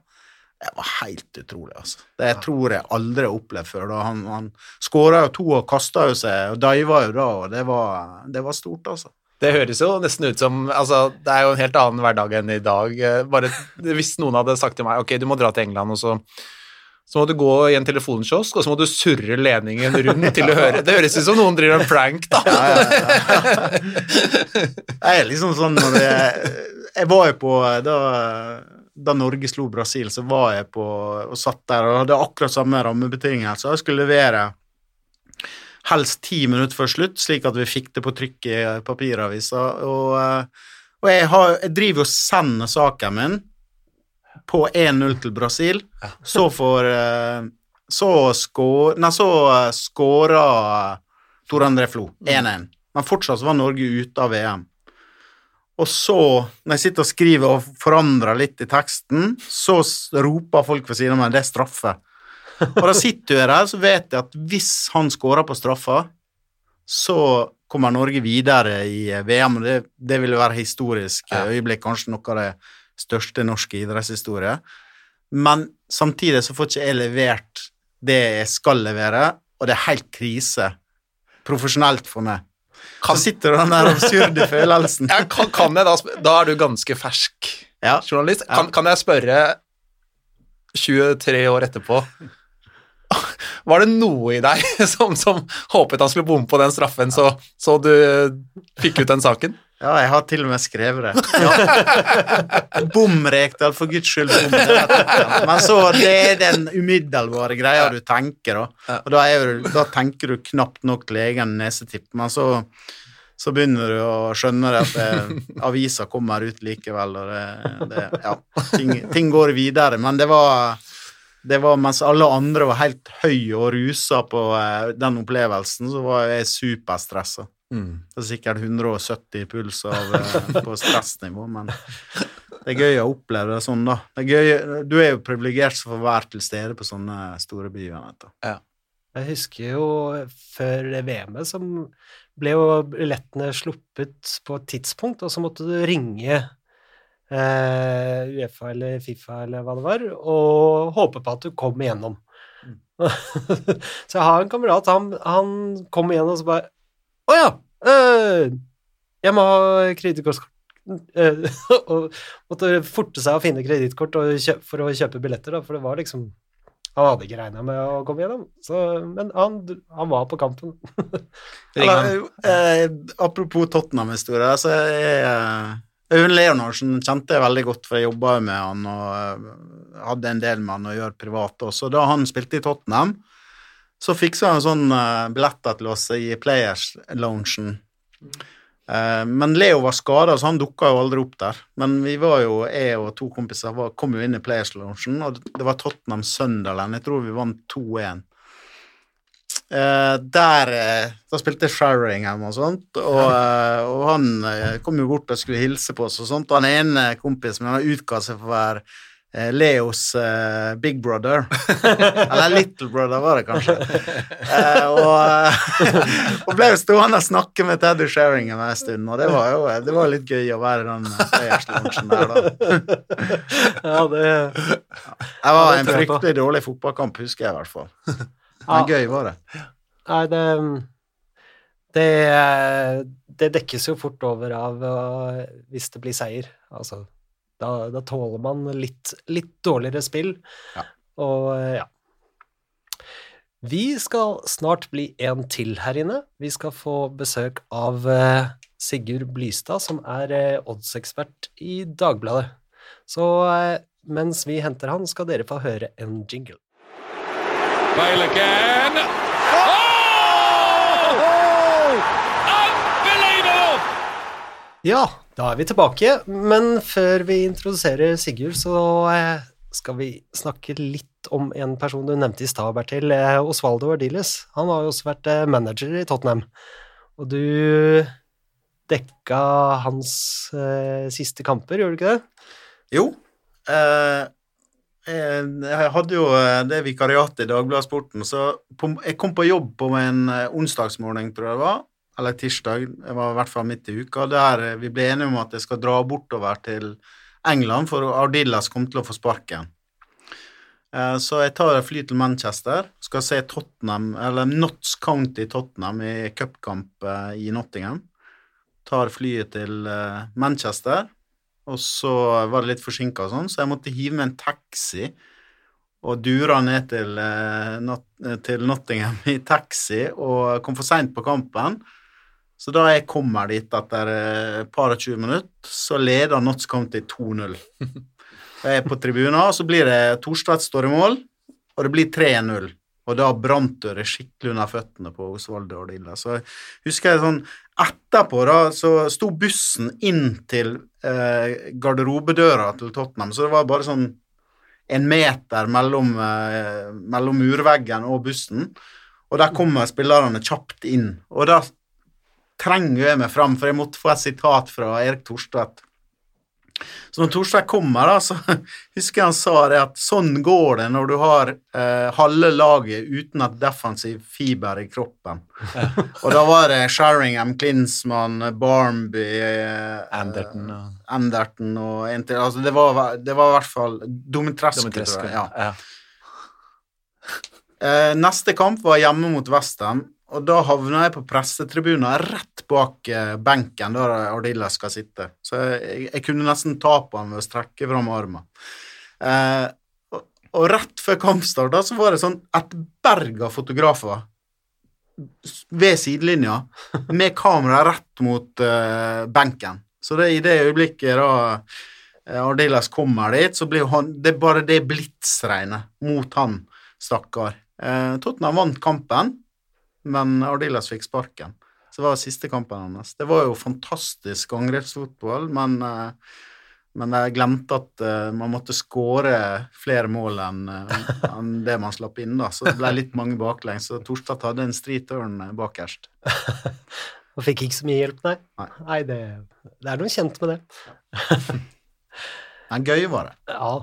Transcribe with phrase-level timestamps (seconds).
[0.58, 2.00] det var helt utrolig, altså.
[2.18, 3.84] Det jeg tror jeg aldri har opplevd før.
[3.92, 3.98] da.
[4.08, 4.48] Han, han
[4.82, 8.42] skåra jo to og kasta jo seg, og diva jo da, og det var, det
[8.48, 9.12] var stort, altså.
[9.38, 12.54] Det høres jo nesten ut som altså, Det er jo en helt annen hverdag enn
[12.56, 12.94] i dag.
[12.98, 13.52] Eh, Bare
[13.86, 16.16] Hvis noen hadde sagt til meg ok, du må dra til England, og så,
[17.08, 20.50] så må du gå i en telefonkiosk, og så må du surre ledningen rundt til
[20.50, 22.42] å høre Det høres ut som noen driver en prank, da.
[25.08, 26.52] Jeg er liksom sånn når jeg,
[26.98, 27.52] jeg var jo på
[27.86, 27.98] da,
[29.08, 30.84] da Norge slo Brasil, så var jeg på
[31.28, 33.76] og satt der og hadde akkurat samme rammebetingelser.
[33.76, 34.48] Jeg skulle levere
[35.88, 39.64] helst ti minutter før slutt, slik at vi fikk det på trykk i papiravisa.
[39.88, 40.72] Og, eh,
[41.04, 43.38] og jeg, har, jeg driver og sender saken min
[44.48, 45.82] på 1-0 til Brasil.
[46.24, 47.52] Så får eh,
[47.90, 48.98] Så skår...
[49.00, 50.48] Nei, så eh, skåra
[51.48, 52.68] Tor André Flo 1-1.
[52.98, 54.66] Men fortsatt var Norge ute av VM.
[55.78, 56.20] Og så,
[56.66, 59.78] når jeg sitter og skriver og forandrer litt i teksten, så
[60.26, 61.94] roper folk ved siden av meg 'det er straffe'.
[62.66, 66.04] Og da sitter jeg der, så vet jeg at hvis han scorer på straffa,
[66.88, 67.18] så
[67.68, 71.44] kommer Norge videre i eh, VM, det, det vil være historisk ja.
[71.52, 72.50] øyeblikk, kanskje noe av det
[72.98, 74.56] største norske idrettshistorie.
[75.36, 77.66] Men samtidig så får ikke jeg levert
[78.08, 79.26] det jeg skal levere,
[79.60, 80.70] og det er helt krise
[81.48, 82.46] profesjonelt for meg.
[83.04, 85.10] Kan- Så sitter du den der absurde følelsen.
[85.12, 87.52] Ja, kan, kan jeg da Da er du ganske fersk
[87.84, 88.00] Ja.
[88.02, 88.42] journalist.
[88.50, 89.38] Kan, kan jeg spørre
[90.78, 92.00] 23 år etterpå
[93.70, 95.44] Var det noe i deg som, som
[95.74, 97.94] håpet han skulle bomme på den straffen, så, så du
[98.82, 99.56] fikk ut den saken?
[99.78, 101.42] Ja, jeg har til og med skrevet det.
[101.44, 102.86] Ja.
[102.96, 104.56] Bom, Rekdal, for guds skyld, bom.
[105.46, 108.96] Men så, det er den umiddelbare greia du tenker, da.
[109.04, 112.48] Og da, er da tenker du knapt nok til egen nesetipp, men så,
[113.38, 117.46] så begynner du å skjønne at det, avisa kommer ut likevel, og det,
[117.94, 118.34] det Ja,
[118.74, 120.02] ting, ting går videre.
[120.02, 120.82] Men det var
[121.44, 126.02] det var mens alle andre var helt høye og rusa på eh, den opplevelsen, så
[126.06, 127.48] var jeg superstressa.
[128.16, 133.10] Det er sikkert 170 i puls av, eh, på stressnivå, men det er gøy å
[133.14, 134.00] oppleve det sånn, da.
[134.16, 137.72] Det er gøy, du er jo privilegert som får være til stede på sånne store
[137.74, 138.34] begivenheter.
[139.18, 139.86] Jeg husker jo
[140.54, 141.60] før VM-et, så
[142.38, 146.44] ble jo billettene sluppet på et tidspunkt, og så måtte du ringe
[147.32, 152.18] eh, Uefa eller Fifa eller hva det var, og håpe på at du kom igjennom.
[154.10, 155.50] så jeg har en kamerat, han, han
[155.94, 156.70] kom igjennom og så bare
[157.30, 157.50] Å ja!
[157.86, 158.56] Øh,
[159.26, 160.46] jeg må ha kredittkort.
[160.88, 161.42] Eh,
[161.92, 162.14] og
[162.48, 164.14] måtte forte seg å finne kredittkort
[164.64, 166.30] for å kjøpe billetter, da, for det var liksom
[166.98, 169.60] han hadde ikke regna med å komme gjennom, så, men han,
[169.94, 170.72] han var på kampen.
[171.78, 172.88] Eller, eh,
[173.22, 175.28] apropos Tottenham-historie, så jeg
[176.14, 179.48] Øyvind Leonardsen kjente jeg veldig godt, for jeg jobba med han og eh,
[180.08, 181.90] hadde en del med han å gjøre privat også.
[181.92, 183.18] Da han spilte i Tottenham,
[184.00, 187.80] så fiksa han sånn uh, billetter til oss i Players-loungen.
[188.92, 191.60] Eh, men Leo var skada, så han dukka jo aldri opp der.
[191.82, 195.42] Men vi var jo, jeg og to kompiser var, kom jo inn i Players-loungen, og
[195.50, 197.00] det var Tottenham Sunderland.
[197.00, 198.24] Jeg tror vi vant 2-1.
[199.68, 205.34] Eh, der eh, Da spilte Sheringham og sånt, og, eh, og han kom jo bort
[205.34, 208.40] og skulle hilse på oss og sånt, og han ene kompisen min han utga seg
[208.40, 208.88] for å være
[209.52, 210.16] Leos
[210.80, 211.44] big brother.
[211.84, 213.76] Eller little brother, var det kanskje.
[214.48, 219.28] Eh, og, og ble jo stående og snakke med Teddy Sheringham en stund, og det
[219.30, 221.68] var jo det var litt gøy å være i den eh,
[222.16, 222.40] der, da.
[223.84, 227.92] ja, det Det var en fryktelig dårlig fotballkamp, husker jeg i hvert fall.
[228.68, 228.78] Ja.
[228.82, 229.36] Men gøy var det.
[230.08, 230.46] Nei, det
[231.96, 232.10] Det,
[233.40, 236.50] det dekkes jo fort over av øh, hvis det blir seier.
[236.70, 237.06] Altså,
[237.64, 240.36] da, da tåler man litt, litt dårligere spill.
[240.76, 240.84] Ja.
[241.24, 241.88] Og øh, ja.
[243.66, 246.22] Vi skal snart bli en til her inne.
[246.38, 252.52] Vi skal få besøk av øh, Sigurd Blystad, som er oddsekspert i Dagbladet.
[253.10, 253.26] Så
[254.06, 256.60] mens vi henter han, skal dere få høre en jingle.
[257.98, 258.98] Bale again.
[259.58, 259.88] Oh!
[262.54, 263.80] Unbelievable!
[264.86, 265.00] Ja,
[265.34, 268.76] da er vi tilbake, men før vi introduserer Sigurd, så
[269.10, 269.42] eh,
[269.74, 273.10] skal vi snakke litt om en person du nevnte i stad, Bertil.
[273.16, 274.36] Eh, Osvaldo Ardiles.
[274.60, 276.46] Han har jo også vært eh, manager i Tottenham,
[277.18, 277.42] og du
[278.94, 279.42] dekka
[279.90, 280.14] hans
[280.54, 282.22] eh, siste kamper, gjorde du ikke det?
[282.94, 283.10] Jo.
[283.66, 284.24] Eh,
[285.08, 288.50] jeg hadde jo eh, det vikariatet i Dagbladet Sporten, så
[289.06, 291.80] jeg kom på jobb på en eh, onsdagsmorgen, tror jeg det var,
[292.18, 295.32] eller tirsdag, det var i hvert fall midt i uka, der eh, vi ble enige
[295.32, 296.92] om at jeg skal dra bortover til
[297.48, 299.72] England, for Ardillas kom til å få sparken.
[300.96, 306.02] Eh, Så jeg tar et fly til Manchester, skal se Tottenham, eller Notts County Tottenham
[306.02, 308.02] i cupkamp eh, i Nottingham.
[308.88, 311.08] Tar flyet til eh, Manchester,
[311.68, 312.12] og så
[312.48, 315.10] var det litt forsinka og sånn, så jeg måtte hive med en taxi
[316.08, 321.24] og dura ned til, eh, eh, til Nottingham i taxi og kom for seint på
[321.26, 321.82] kampen.
[322.58, 326.66] Så da jeg kommer dit etter eh, et par og 20 minutter, så leder Notts
[326.66, 327.58] County 2-0.
[328.64, 331.20] Jeg er på tribunen, og så blir det Torstvedt står i mål,
[331.78, 332.72] og det blir 3-0.
[333.08, 336.16] Og da brant det skikkelig under føttene på Osvaldo Ordilla.
[336.18, 336.44] Så jeg
[336.90, 337.38] husker jeg sånn
[337.78, 340.74] Etterpå da, så sto bussen inn til
[341.06, 344.08] eh, garderobedøra til Tottenham, så det var bare sånn
[344.88, 348.72] en meter mellom, eh, mellom murveggen og bussen.
[349.28, 351.10] Og der kommer spillerne kjapt inn.
[351.36, 351.60] Og da
[352.58, 355.84] trenger jeg meg fram, for jeg måtte få et sitat fra Erik Torstvedt.
[357.12, 358.36] Så når Torstein kommer, da, så
[358.98, 363.08] husker jeg han sa det at sånn går det når du har eh, halve laget
[363.10, 365.42] uten et defensiv fiber i kroppen.
[366.24, 372.62] og da var det Sheringham, Klinsmann, Barmby eh, Anderton og Anderton og en til altså
[372.62, 375.34] det, var, det var i hvert fall Domitrescu, tror jeg.
[375.34, 375.48] Ja.
[375.58, 375.72] Ja.
[377.78, 383.08] Eh, neste kamp var hjemme mot Westham, og da havna jeg på pressetribunen rett bak
[383.08, 385.30] eh, benken der Ardilla skal sitte.
[385.40, 388.44] Så jeg, jeg kunne nesten ta på han ved å strekke fram armen.
[389.24, 389.68] Eh,
[390.12, 392.76] og, og rett før kampstart da, så var det sånn et
[393.06, 394.26] berg av fotografer
[395.70, 396.60] ved sidelinja
[397.10, 399.80] med kamera rett mot eh, benken.
[400.02, 401.32] Så det, i det øyeblikket da
[402.28, 406.62] eh, Ardillas kommer dit, så blir han Det er bare det blitsregnet mot han,
[407.00, 407.58] stakkar.
[407.82, 409.38] Eh, Tottenham vant kampen,
[410.08, 411.56] men Ardiles fikk sparken.
[411.92, 413.16] Så det var siste kampen hans.
[413.18, 416.36] Det var jo fantastisk angrepsfotball, men, eh,
[416.98, 419.38] men jeg glemte at eh, man måtte skåre
[419.74, 422.52] flere mål enn en det man slapp inn, da.
[422.54, 423.90] Så det ble litt mange baklengs.
[423.90, 426.12] Så Torstad hadde en eh, bakerst.
[427.38, 428.38] Og fikk ikke så mye hjelp, nei.
[428.62, 429.02] Nei.
[429.06, 429.20] det,
[429.82, 431.58] det er noe kjent med det.
[432.70, 433.58] Men gøy var det.
[433.58, 433.74] Ja.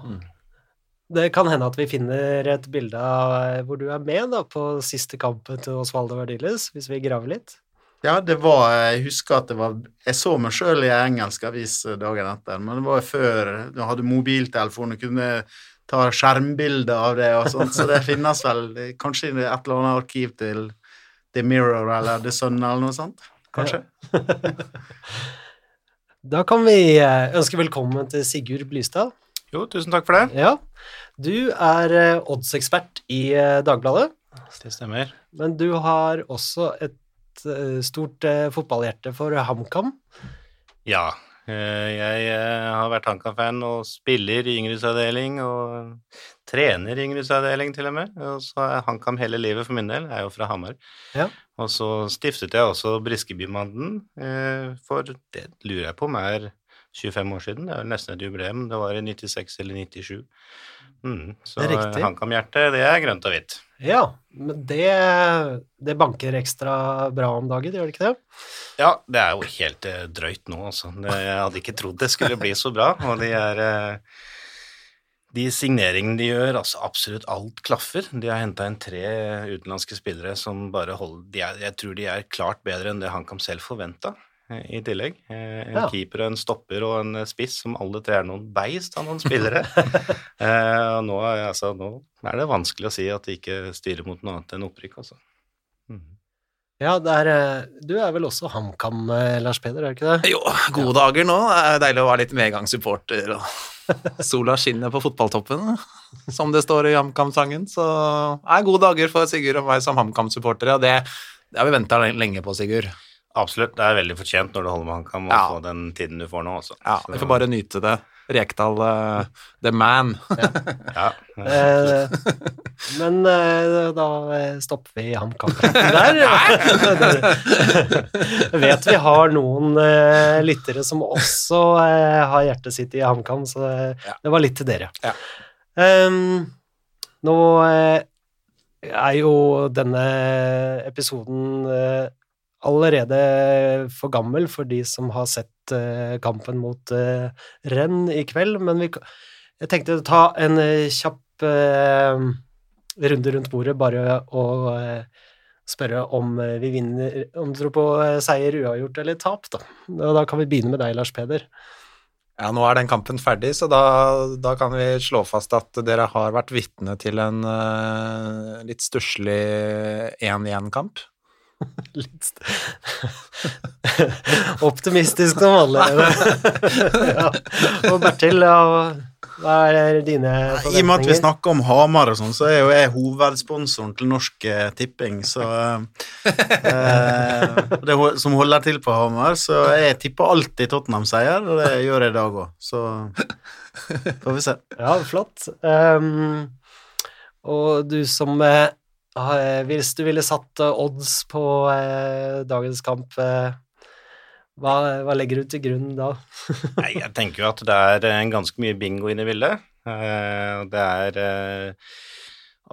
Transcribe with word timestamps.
Det 1.13 1.29
kan 1.35 1.49
hende 1.51 1.67
at 1.69 1.77
vi 1.77 1.87
finner 1.89 2.47
et 2.49 2.65
bilde 2.73 2.97
av 2.97 3.35
eh, 3.43 3.61
hvor 3.67 3.77
du 3.81 3.91
er 3.93 4.01
med 4.01 4.33
da, 4.33 4.41
på 4.49 4.79
siste 4.85 5.19
kampen 5.21 5.61
til 5.61 5.83
Osvaldo 5.83 6.17
Verdiles, 6.17 6.71
hvis 6.73 6.89
vi 6.89 7.03
graver 7.05 7.35
litt. 7.37 7.59
Ja, 8.05 8.19
det 8.21 8.37
var 8.45 8.69
Jeg 8.73 9.05
husker 9.07 9.39
at 9.39 9.47
det 9.49 9.55
var 9.57 9.79
Jeg 10.05 10.17
så 10.19 10.35
meg 10.37 10.53
sjøl 10.53 10.85
i 10.85 10.91
en 10.93 11.15
engelsk 11.15 11.47
avis 11.49 11.79
dagen 12.01 12.27
etter, 12.29 12.59
men 12.61 12.81
det 12.81 12.85
var 12.85 13.07
før 13.07 13.53
du 13.73 13.81
hadde 13.85 14.05
mobiltelefon 14.05 14.97
og 14.97 15.01
kunne 15.01 15.29
ta 15.89 16.09
skjermbilde 16.13 16.97
av 16.97 17.17
det 17.17 17.31
og 17.37 17.49
sånt, 17.53 17.75
så 17.77 17.87
det 17.89 18.03
finnes 18.05 18.41
vel 18.45 18.63
kanskje 19.01 19.35
et 19.35 19.45
eller 19.45 19.79
annet 19.79 20.03
arkiv 20.03 20.33
til 20.41 20.67
The 21.37 21.45
Mirror 21.45 21.91
eller 21.99 22.25
The 22.25 22.33
Sun 22.33 22.61
eller 22.61 22.85
noe 22.85 22.97
sånt. 22.97 23.25
Kanskje. 23.55 23.85
Da 26.25 26.41
kan 26.49 26.63
vi 26.65 26.97
eh, 26.97 27.35
ønske 27.37 27.59
velkommen 27.61 28.07
til 28.09 28.23
Sigurd 28.25 28.63
Blystad. 28.71 29.11
Jo, 29.55 29.69
tusen 29.71 29.93
takk 29.95 30.07
for 30.09 30.17
det. 30.19 30.35
Ja, 30.35 30.57
du 31.23 31.53
er 31.53 31.93
eh, 31.95 32.23
oddsekspert 32.33 33.05
i 33.13 33.29
eh, 33.39 33.61
Dagbladet, 33.63 34.11
Det 34.65 34.73
stemmer. 34.75 35.13
men 35.31 35.55
du 35.57 35.77
har 35.79 36.25
også 36.27 36.73
et 36.83 37.45
eh, 37.47 37.79
stort 37.87 38.27
fotballhjerte 38.57 39.13
for 39.15 39.31
HamKam. 39.31 39.93
Ja, 40.91 41.13
jeg 41.47 42.33
har 42.33 42.89
vært 42.89 43.07
HamKam-fan 43.07 43.61
og 43.69 43.85
spiller 43.87 44.47
i 44.49 44.57
yngresavdeling 44.63 45.39
og 45.45 46.19
trener 46.49 46.97
i 46.99 47.05
yngresavdeling 47.05 47.75
til 47.77 47.91
og 47.91 47.95
med. 48.01 48.15
Og 48.17 48.43
så 48.43 48.65
er 48.65 48.85
HamKam 48.89 49.21
hele 49.21 49.39
livet 49.39 49.69
for 49.69 49.77
min 49.77 49.91
del. 49.93 50.09
Jeg 50.09 50.19
er 50.19 50.25
jo 50.27 50.33
fra 50.35 50.49
Hamar. 50.51 50.75
Ja. 51.15 51.29
Og 51.61 51.69
så 51.71 52.09
stiftet 52.13 52.57
jeg 52.57 52.65
også 52.65 52.97
Briskebymanden, 53.05 54.01
for 54.89 55.05
det 55.37 55.47
lurer 55.69 55.91
jeg 55.91 55.99
på 56.01 56.09
om 56.09 56.17
er 56.19 56.49
25 56.95 57.35
år 57.37 57.45
siden. 57.45 57.69
Det 57.69 57.77
er 57.77 57.89
nesten 57.91 58.15
et 58.15 58.25
jubileum. 58.25 58.67
Det 58.71 58.79
var 58.81 58.97
i 58.97 59.03
96 59.05 59.61
eller 59.65 59.79
97. 59.85 60.25
Mm, 61.05 61.35
så 61.45 61.61
riktig. 61.61 62.01
HamKam-hjertet, 62.01 62.71
det 62.73 62.81
er 62.81 63.01
grønt 63.05 63.27
og 63.29 63.35
hvitt. 63.35 63.59
Ja, 63.85 64.03
men 64.33 64.63
det, 64.65 64.87
det 65.85 65.97
banker 66.01 66.37
ekstra 66.39 67.11
bra 67.13 67.33
om 67.37 67.51
dagen, 67.51 67.75
gjør 67.77 67.91
det 67.91 67.93
ikke 67.93 68.07
det? 68.07 68.39
Ja, 68.81 68.93
det 69.05 69.21
er 69.21 69.35
jo 69.35 69.51
helt 69.59 69.89
eh, 69.91 70.05
drøyt 70.09 70.49
nå, 70.49 70.63
altså. 70.71 70.93
Jeg 71.05 71.35
hadde 71.43 71.61
ikke 71.61 71.77
trodd 71.77 71.99
det 72.01 72.09
skulle 72.13 72.39
bli 72.41 72.55
så 72.57 72.73
bra. 72.73 72.95
Og 73.11 73.21
de 73.21 73.29
er 73.37 73.61
eh, 73.67 74.23
De 75.35 75.49
signeringene 75.53 76.17
de 76.21 76.31
gjør, 76.31 76.61
altså 76.63 76.81
absolutt 76.87 77.29
alt 77.29 77.61
klaffer. 77.67 78.09
De 78.13 78.31
har 78.31 78.41
henta 78.41 78.69
inn 78.71 78.81
tre 78.81 79.05
utenlandske 79.51 79.99
spillere 79.99 80.37
som 80.41 80.71
bare 80.73 80.97
holder 80.97 81.27
de 81.35 81.45
er, 81.45 81.65
Jeg 81.67 81.77
tror 81.83 81.99
de 81.99 82.09
er 82.09 82.29
klart 82.31 82.65
bedre 82.65 82.95
enn 82.95 83.03
det 83.05 83.13
HamKam 83.13 83.43
selv 83.43 83.67
forventa. 83.67 84.15
I 84.53 84.81
tillegg. 84.85 85.15
Eh, 85.33 85.63
En 85.71 85.73
Ja. 85.79 85.87
keeper, 85.89 86.21
en 86.27 86.37
stopper 86.37 86.83
og 86.85 86.99
en 87.01 87.17
eh, 87.17 87.25
spiss 87.25 87.63
som 87.63 87.77
alle 87.81 88.03
tre 88.05 88.19
er 88.21 88.25
noen 88.29 88.43
beist 88.53 88.99
av 89.01 89.07
noen 89.07 89.19
spillere. 89.23 89.63
eh, 90.39 90.89
og 90.99 91.05
nå, 91.09 91.17
er- 91.25 91.47
altså, 91.49 91.71
nå 91.77 92.03
er 92.29 92.37
det 92.43 92.49
vanskelig 92.51 92.91
å 92.91 92.93
si 92.93 93.07
at 93.09 93.25
de 93.25 93.39
ikke 93.39 93.73
styrer 93.75 94.05
mot 94.07 94.21
noe 94.23 94.35
annet 94.37 94.53
enn 94.53 94.67
opprykk, 94.69 94.99
altså. 95.01 95.17
Mm. 95.89 96.03
Ja, 96.83 96.99
det 96.99 97.13
er, 97.23 97.31
eh, 97.33 97.67
du 97.89 97.95
er 97.97 98.13
vel 98.13 98.27
også 98.29 98.51
HamKam, 98.53 99.07
eh, 99.17 99.39
Lars 99.41 99.61
Peder, 99.65 99.85
er 99.89 99.95
du 99.95 99.97
ikke 100.03 100.13
det? 100.21 100.31
Jo, 100.35 100.41
gode 100.77 100.93
dager 100.99 101.25
nå. 101.25 101.39
Det 101.49 101.63
er 101.77 101.79
deilig 101.87 102.03
å 102.05 102.09
være 102.11 102.23
litt 102.27 102.37
medgangssupporter. 102.37 103.33
og 103.39 103.49
Sola 104.29 104.57
skinner 104.61 104.91
på 104.93 105.01
fotballtoppen, 105.05 105.79
som 106.33 106.53
det 106.53 106.63
står 106.67 106.91
i 106.93 106.95
HamKam-sangen. 106.99 107.65
Så 107.71 107.81
det 108.45 108.59
er 108.59 108.69
gode 108.69 108.85
dager 108.85 109.09
for 109.13 109.25
Sigurd 109.31 109.61
og 109.63 109.69
meg 109.73 109.81
som 109.85 109.97
HamKam-supportere, 109.97 110.77
og 110.77 110.85
det, 110.85 110.95
det 111.53 111.61
har 111.63 111.69
vi 111.69 111.77
venta 111.79 111.99
lenge 112.13 112.45
på, 112.45 112.55
Sigurd. 112.57 112.91
Absolutt. 113.35 113.75
Det 113.77 113.83
er 113.83 113.97
veldig 113.99 114.17
fortjent 114.21 114.55
når 114.55 114.63
du 114.63 114.71
holder 114.71 114.87
med 114.87 114.95
HamKam 115.01 115.25
og 115.29 115.33
Ja. 115.35 115.45
få 115.51 115.63
den 115.65 115.93
tiden 115.99 116.19
du 116.23 116.27
får 116.31 116.45
nå 116.47 116.53
også. 116.61 116.77
Ja, 116.85 117.01
Vi 117.11 117.19
får 117.19 117.27
bare 117.33 117.47
nyte 117.51 117.81
det. 117.83 117.97
Rekdal, 118.31 118.79
uh, 118.81 119.25
the 119.61 119.71
man. 119.71 120.15
ja. 120.97 121.11
Eh, 121.37 122.09
men 122.99 123.19
eh, 123.29 123.91
da 123.93 124.07
stopper 124.65 124.95
vi 124.97 125.11
HamKam-praten 125.13 125.93
der. 125.93 126.17
Vet 128.65 128.87
vi 128.89 128.95
har 129.05 129.29
noen 129.35 129.77
eh, 129.77 130.41
lyttere 130.47 130.85
som 130.89 131.03
også 131.05 131.61
eh, 131.85 132.23
har 132.33 132.47
hjertet 132.49 132.73
sitt 132.79 132.97
i 132.97 133.05
HamKam, 133.05 133.45
så 133.51 133.61
det, 133.67 133.77
Ja. 134.09 134.17
det 134.25 134.33
var 134.33 134.41
litt 134.41 134.57
til 134.57 134.67
dere. 134.73 134.89
Ja. 135.05 135.13
Ehm, 135.85 136.47
nå 137.29 137.37
eh, 137.69 138.01
er 138.89 139.15
jo 139.21 139.35
denne 139.75 140.07
episoden 140.89 141.67
eh, 141.69 142.07
allerede 142.69 143.19
for 143.95 144.13
gammel 144.13 144.49
for 144.51 144.69
de 144.69 144.81
som 144.89 145.11
har 145.15 145.29
sett 145.31 145.75
uh, 145.75 146.17
kampen 146.25 146.59
mot 146.61 146.95
uh, 146.95 147.29
Renn 147.73 148.09
i 148.13 148.25
kveld, 148.29 148.61
men 148.65 148.83
vi, 148.85 148.91
jeg 149.63 149.71
tenkte 149.73 149.99
å 150.01 150.07
ta 150.07 150.25
en 150.41 150.61
uh, 150.61 150.89
kjapp 150.93 151.21
runde 153.05 153.31
rundt 153.35 153.49
bordet, 153.51 153.73
bare 153.77 154.21
å 154.31 154.43
spørre 155.69 156.05
om 156.15 156.37
vi 156.63 156.69
vinner 156.77 157.17
Om 157.43 157.51
du 157.51 157.59
tror 157.59 157.73
på 157.75 157.85
seier, 158.23 158.55
uavgjort 158.63 159.01
eller 159.03 159.19
tap, 159.19 159.49
da. 159.51 159.59
Og 159.91 160.15
da 160.15 160.23
kan 160.31 160.39
vi 160.41 160.47
begynne 160.49 160.71
med 160.73 160.81
deg, 160.81 160.95
Lars 160.95 161.11
Peder. 161.13 161.43
Ja, 162.35 162.49
nå 162.51 162.65
er 162.67 162.79
den 162.79 162.89
kampen 162.91 163.19
ferdig, 163.23 163.53
så 163.55 163.69
da, 163.71 163.81
da 164.43 164.55
kan 164.59 164.73
vi 164.75 164.87
slå 165.03 165.25
fast 165.27 165.53
at 165.55 165.83
dere 165.87 166.09
har 166.11 166.33
vært 166.35 166.55
vitne 166.55 166.97
til 167.03 167.21
en 167.23 167.45
uh, 167.47 168.63
litt 168.67 168.83
stusslig 168.83 169.43
1-1-kamp. 170.19 171.03
Litt 171.95 172.31
Optimistisk 174.69 175.39
som 175.39 175.55
vanlig. 175.55 175.83
ja. 177.19 177.29
Og 177.91 177.99
Bertil, 178.03 178.43
hva 178.43 179.55
er 179.71 180.01
dine 180.07 180.33
I 180.71 180.81
og 180.81 180.87
med 180.89 180.95
at 180.97 181.09
vi 181.09 181.17
snakker 181.19 181.55
om 181.55 181.63
Hamar 181.67 182.13
og 182.13 182.19
sånn, 182.19 182.35
så 182.37 182.49
er 182.51 182.59
jo 182.61 182.73
jeg 182.75 182.93
hovedsponsoren 182.95 183.95
til 183.99 184.11
Norsk 184.11 184.47
eh, 184.51 184.69
Tipping, 184.79 185.23
så 185.27 185.47
eh, 186.27 187.63
det, 187.83 187.99
Som 188.23 188.39
holder 188.39 188.65
til 188.67 188.81
på 188.85 188.95
Hamar, 188.95 189.39
så 189.41 189.67
jeg 189.79 189.99
tipper 190.03 190.35
alltid 190.37 190.73
Tottenham-seier, 190.73 191.43
og 191.43 191.63
det 191.63 191.73
gjør 191.87 192.07
jeg 192.07 192.15
i 192.15 192.19
dag 192.19 192.41
òg, 192.45 192.53
så 192.63 192.85
får 194.23 194.37
vi 194.37 194.45
se. 194.45 194.59
Ja, 194.79 194.99
flott. 195.07 195.49
Um, 195.61 196.47
og 197.45 197.91
du 197.91 198.01
som 198.09 198.41
eh, 198.45 198.71
Hvis 199.69 199.93
du 199.95 200.03
ville 200.09 200.23
satt 200.27 200.61
eh, 200.65 200.81
odds 200.85 201.21
på 201.31 201.43
eh, 201.71 202.41
dagens 202.51 202.81
kamp, 202.83 203.15
eh, 203.23 203.53
hva, 204.59 204.75
hva 205.07 205.15
legger 205.15 205.43
du 205.43 205.51
til 205.55 205.63
grunn 205.63 205.93
da? 205.99 206.13
Nei, 206.81 206.97
jeg 206.99 207.13
tenker 207.15 207.45
jo 207.45 207.53
at 207.53 207.63
det 207.67 207.77
er 207.95 208.09
eh, 208.11 208.25
ganske 208.33 208.59
mye 208.63 208.75
bingo 208.79 209.11
inne 209.13 209.23
i 209.27 209.31
bildet. 209.31 209.63
Eh, 209.87 210.65
Det 210.73 210.83
er 210.83 211.19
eh, 211.23 211.95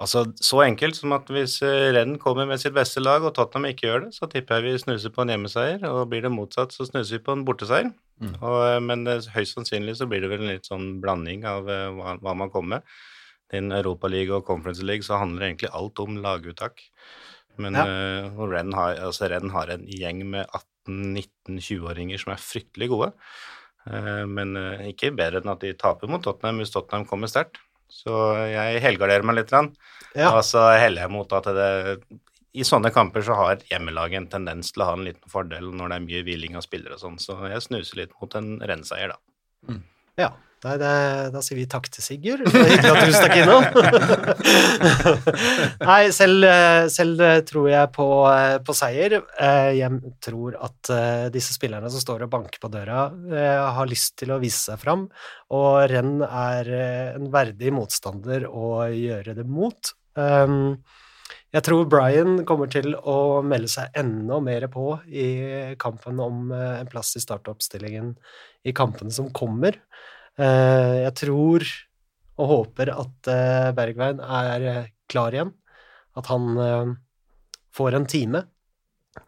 altså 0.02 0.24
så 0.42 0.62
enkelt 0.64 0.96
som 0.98 1.14
at 1.14 1.30
hvis 1.30 1.58
eh, 1.62 1.90
Renn 1.94 2.16
kommer 2.22 2.46
med 2.50 2.58
sitt 2.62 2.74
beste 2.74 3.02
lag, 3.04 3.22
og 3.22 3.34
Tottenham 3.36 3.70
ikke 3.70 3.86
gjør 3.86 4.06
det, 4.08 4.12
så 4.18 4.26
tipper 4.30 4.58
jeg 4.58 4.66
vi 4.66 4.82
snuser 4.82 5.14
på 5.14 5.22
en 5.22 5.34
hjemmeseier, 5.34 5.86
og 5.90 6.08
blir 6.10 6.26
det 6.26 6.32
motsatt, 6.34 6.74
så 6.74 6.86
snuser 6.88 7.18
vi 7.18 7.24
på 7.26 7.36
en 7.38 7.46
borteseier. 7.46 7.92
Og, 8.38 8.58
eh, 8.66 8.80
men 8.82 9.06
eh, 9.10 9.22
høyst 9.34 9.56
sannsynlig 9.58 9.96
så 9.98 10.06
blir 10.10 10.22
det 10.22 10.30
vel 10.30 10.42
en 10.44 10.52
litt 10.54 10.66
sånn 10.70 11.00
blanding 11.02 11.46
av 11.46 11.70
eh, 11.70 11.88
hva, 11.96 12.18
hva 12.22 12.34
man 12.38 12.50
kommer 12.54 12.76
med. 12.80 12.94
I 13.52 13.60
en 13.60 13.72
Europaliga 13.76 14.38
og 14.38 14.46
Conference 14.48 14.84
League 14.84 15.04
så 15.06 15.18
handler 15.20 15.50
egentlig 15.50 15.72
alt 15.76 16.00
om 16.02 16.16
laguttak. 16.24 16.80
Men 17.60 17.76
Ja. 17.76 17.84
uh, 17.84 18.44
Renn 18.48 18.72
har, 18.72 18.96
altså 18.96 19.28
Renn 19.28 19.52
har 19.52 19.68
en 19.74 19.84
gjeng 19.86 20.22
med 20.30 20.46
18-19-20-åringer 20.88 22.22
som 22.22 22.32
er 22.32 22.40
fryktelig 22.40 22.88
gode. 22.88 23.12
Uh, 23.86 24.24
Men 24.26 24.56
uh, 24.56 24.80
ikke 24.88 25.12
bedre 25.14 25.42
enn 25.42 25.52
at 25.52 25.60
de 25.60 25.74
taper 25.76 26.08
mot 26.08 26.22
Tottenham 26.24 26.62
hvis 26.62 26.72
Tottenham 26.72 27.04
kommer 27.08 27.28
sterkt. 27.28 27.60
Så 27.92 28.12
jeg 28.48 28.80
helgarderer 28.80 29.24
meg 29.28 29.36
litt. 29.36 29.52
Ja. 30.16 30.30
Og 30.32 30.40
så 30.48 30.62
heller 30.80 31.04
jeg 31.04 31.12
mot 31.12 31.32
at 31.36 31.44
det 31.52 31.70
i 32.52 32.64
sånne 32.68 32.92
kamper 32.92 33.24
så 33.24 33.36
har 33.36 33.60
hjemmelaget 33.70 34.18
en 34.18 34.30
tendens 34.32 34.72
til 34.72 34.84
å 34.84 34.90
ha 34.90 34.96
en 34.96 35.04
liten 35.06 35.32
fordel 35.32 35.70
når 35.72 35.88
det 35.92 35.96
er 35.96 36.06
mye 36.06 36.24
hviling 36.26 36.56
av 36.58 36.64
spillere 36.66 36.98
og 36.98 37.00
sånn, 37.00 37.18
så 37.20 37.36
jeg 37.48 37.64
snuser 37.64 38.02
litt 38.02 38.12
mot 38.20 38.34
en 38.36 38.58
rennseier, 38.60 39.14
da. 39.14 39.78
Ja, 40.20 40.28
nei, 40.62 40.74
det, 40.78 40.90
da 41.34 41.40
sier 41.42 41.58
vi 41.58 41.64
takk 41.70 41.88
til 41.90 42.04
Sigurd. 42.04 42.44
Hyggelig 42.46 42.90
at 42.92 43.08
du 43.08 43.14
stakk 43.16 43.34
innom. 43.40 43.64
Nei, 45.88 46.02
selv, 46.14 46.46
eh, 46.46 46.86
selv 46.92 47.22
eh, 47.26 47.40
tror 47.48 47.66
jeg 47.72 47.90
på, 47.96 48.06
eh, 48.30 48.56
på 48.62 48.76
seier. 48.76 49.18
Jeg 49.74 49.98
tror 50.22 50.56
at 50.62 50.92
disse 51.34 51.56
spillerne 51.56 51.90
som 51.90 52.02
står 52.02 52.26
og 52.26 52.32
banker 52.32 52.62
på 52.62 52.70
døra, 52.72 53.08
har 53.76 53.90
lyst 53.90 54.14
til 54.22 54.34
å 54.34 54.40
vise 54.42 54.60
seg 54.70 54.78
fram, 54.82 55.08
og 55.54 55.82
Renn 55.90 56.22
er 56.26 56.72
en 57.16 57.26
verdig 57.32 57.72
motstander 57.74 58.46
å 58.48 58.86
gjøre 58.86 59.34
det 59.38 59.46
mot. 59.48 59.94
Um, 60.14 60.76
jeg 61.52 61.64
tror 61.66 61.88
Brian 61.90 62.44
kommer 62.48 62.70
til 62.72 62.94
å 62.96 63.42
melde 63.44 63.70
seg 63.72 63.96
enda 63.98 64.38
mer 64.44 64.68
på 64.72 64.94
i 65.08 65.26
kampen 65.80 66.20
om 66.22 66.52
en 66.54 66.90
plass 66.92 67.16
i 67.18 67.24
startoppstillingen 67.24 68.14
i 68.68 68.74
kampene 68.76 69.12
som 69.12 69.30
kommer. 69.34 69.76
Eh, 70.40 70.96
Jeg 71.04 71.14
tror 71.20 71.66
og 72.40 72.48
håper 72.48 72.88
at 72.94 73.28
eh, 73.28 73.70
Bergveien 73.76 74.20
er 74.24 74.64
eh, 74.70 74.86
klar 75.12 75.34
igjen, 75.36 75.52
at 76.16 76.28
han 76.32 76.96
får 77.72 77.96
en 77.96 78.06
time, 78.08 78.40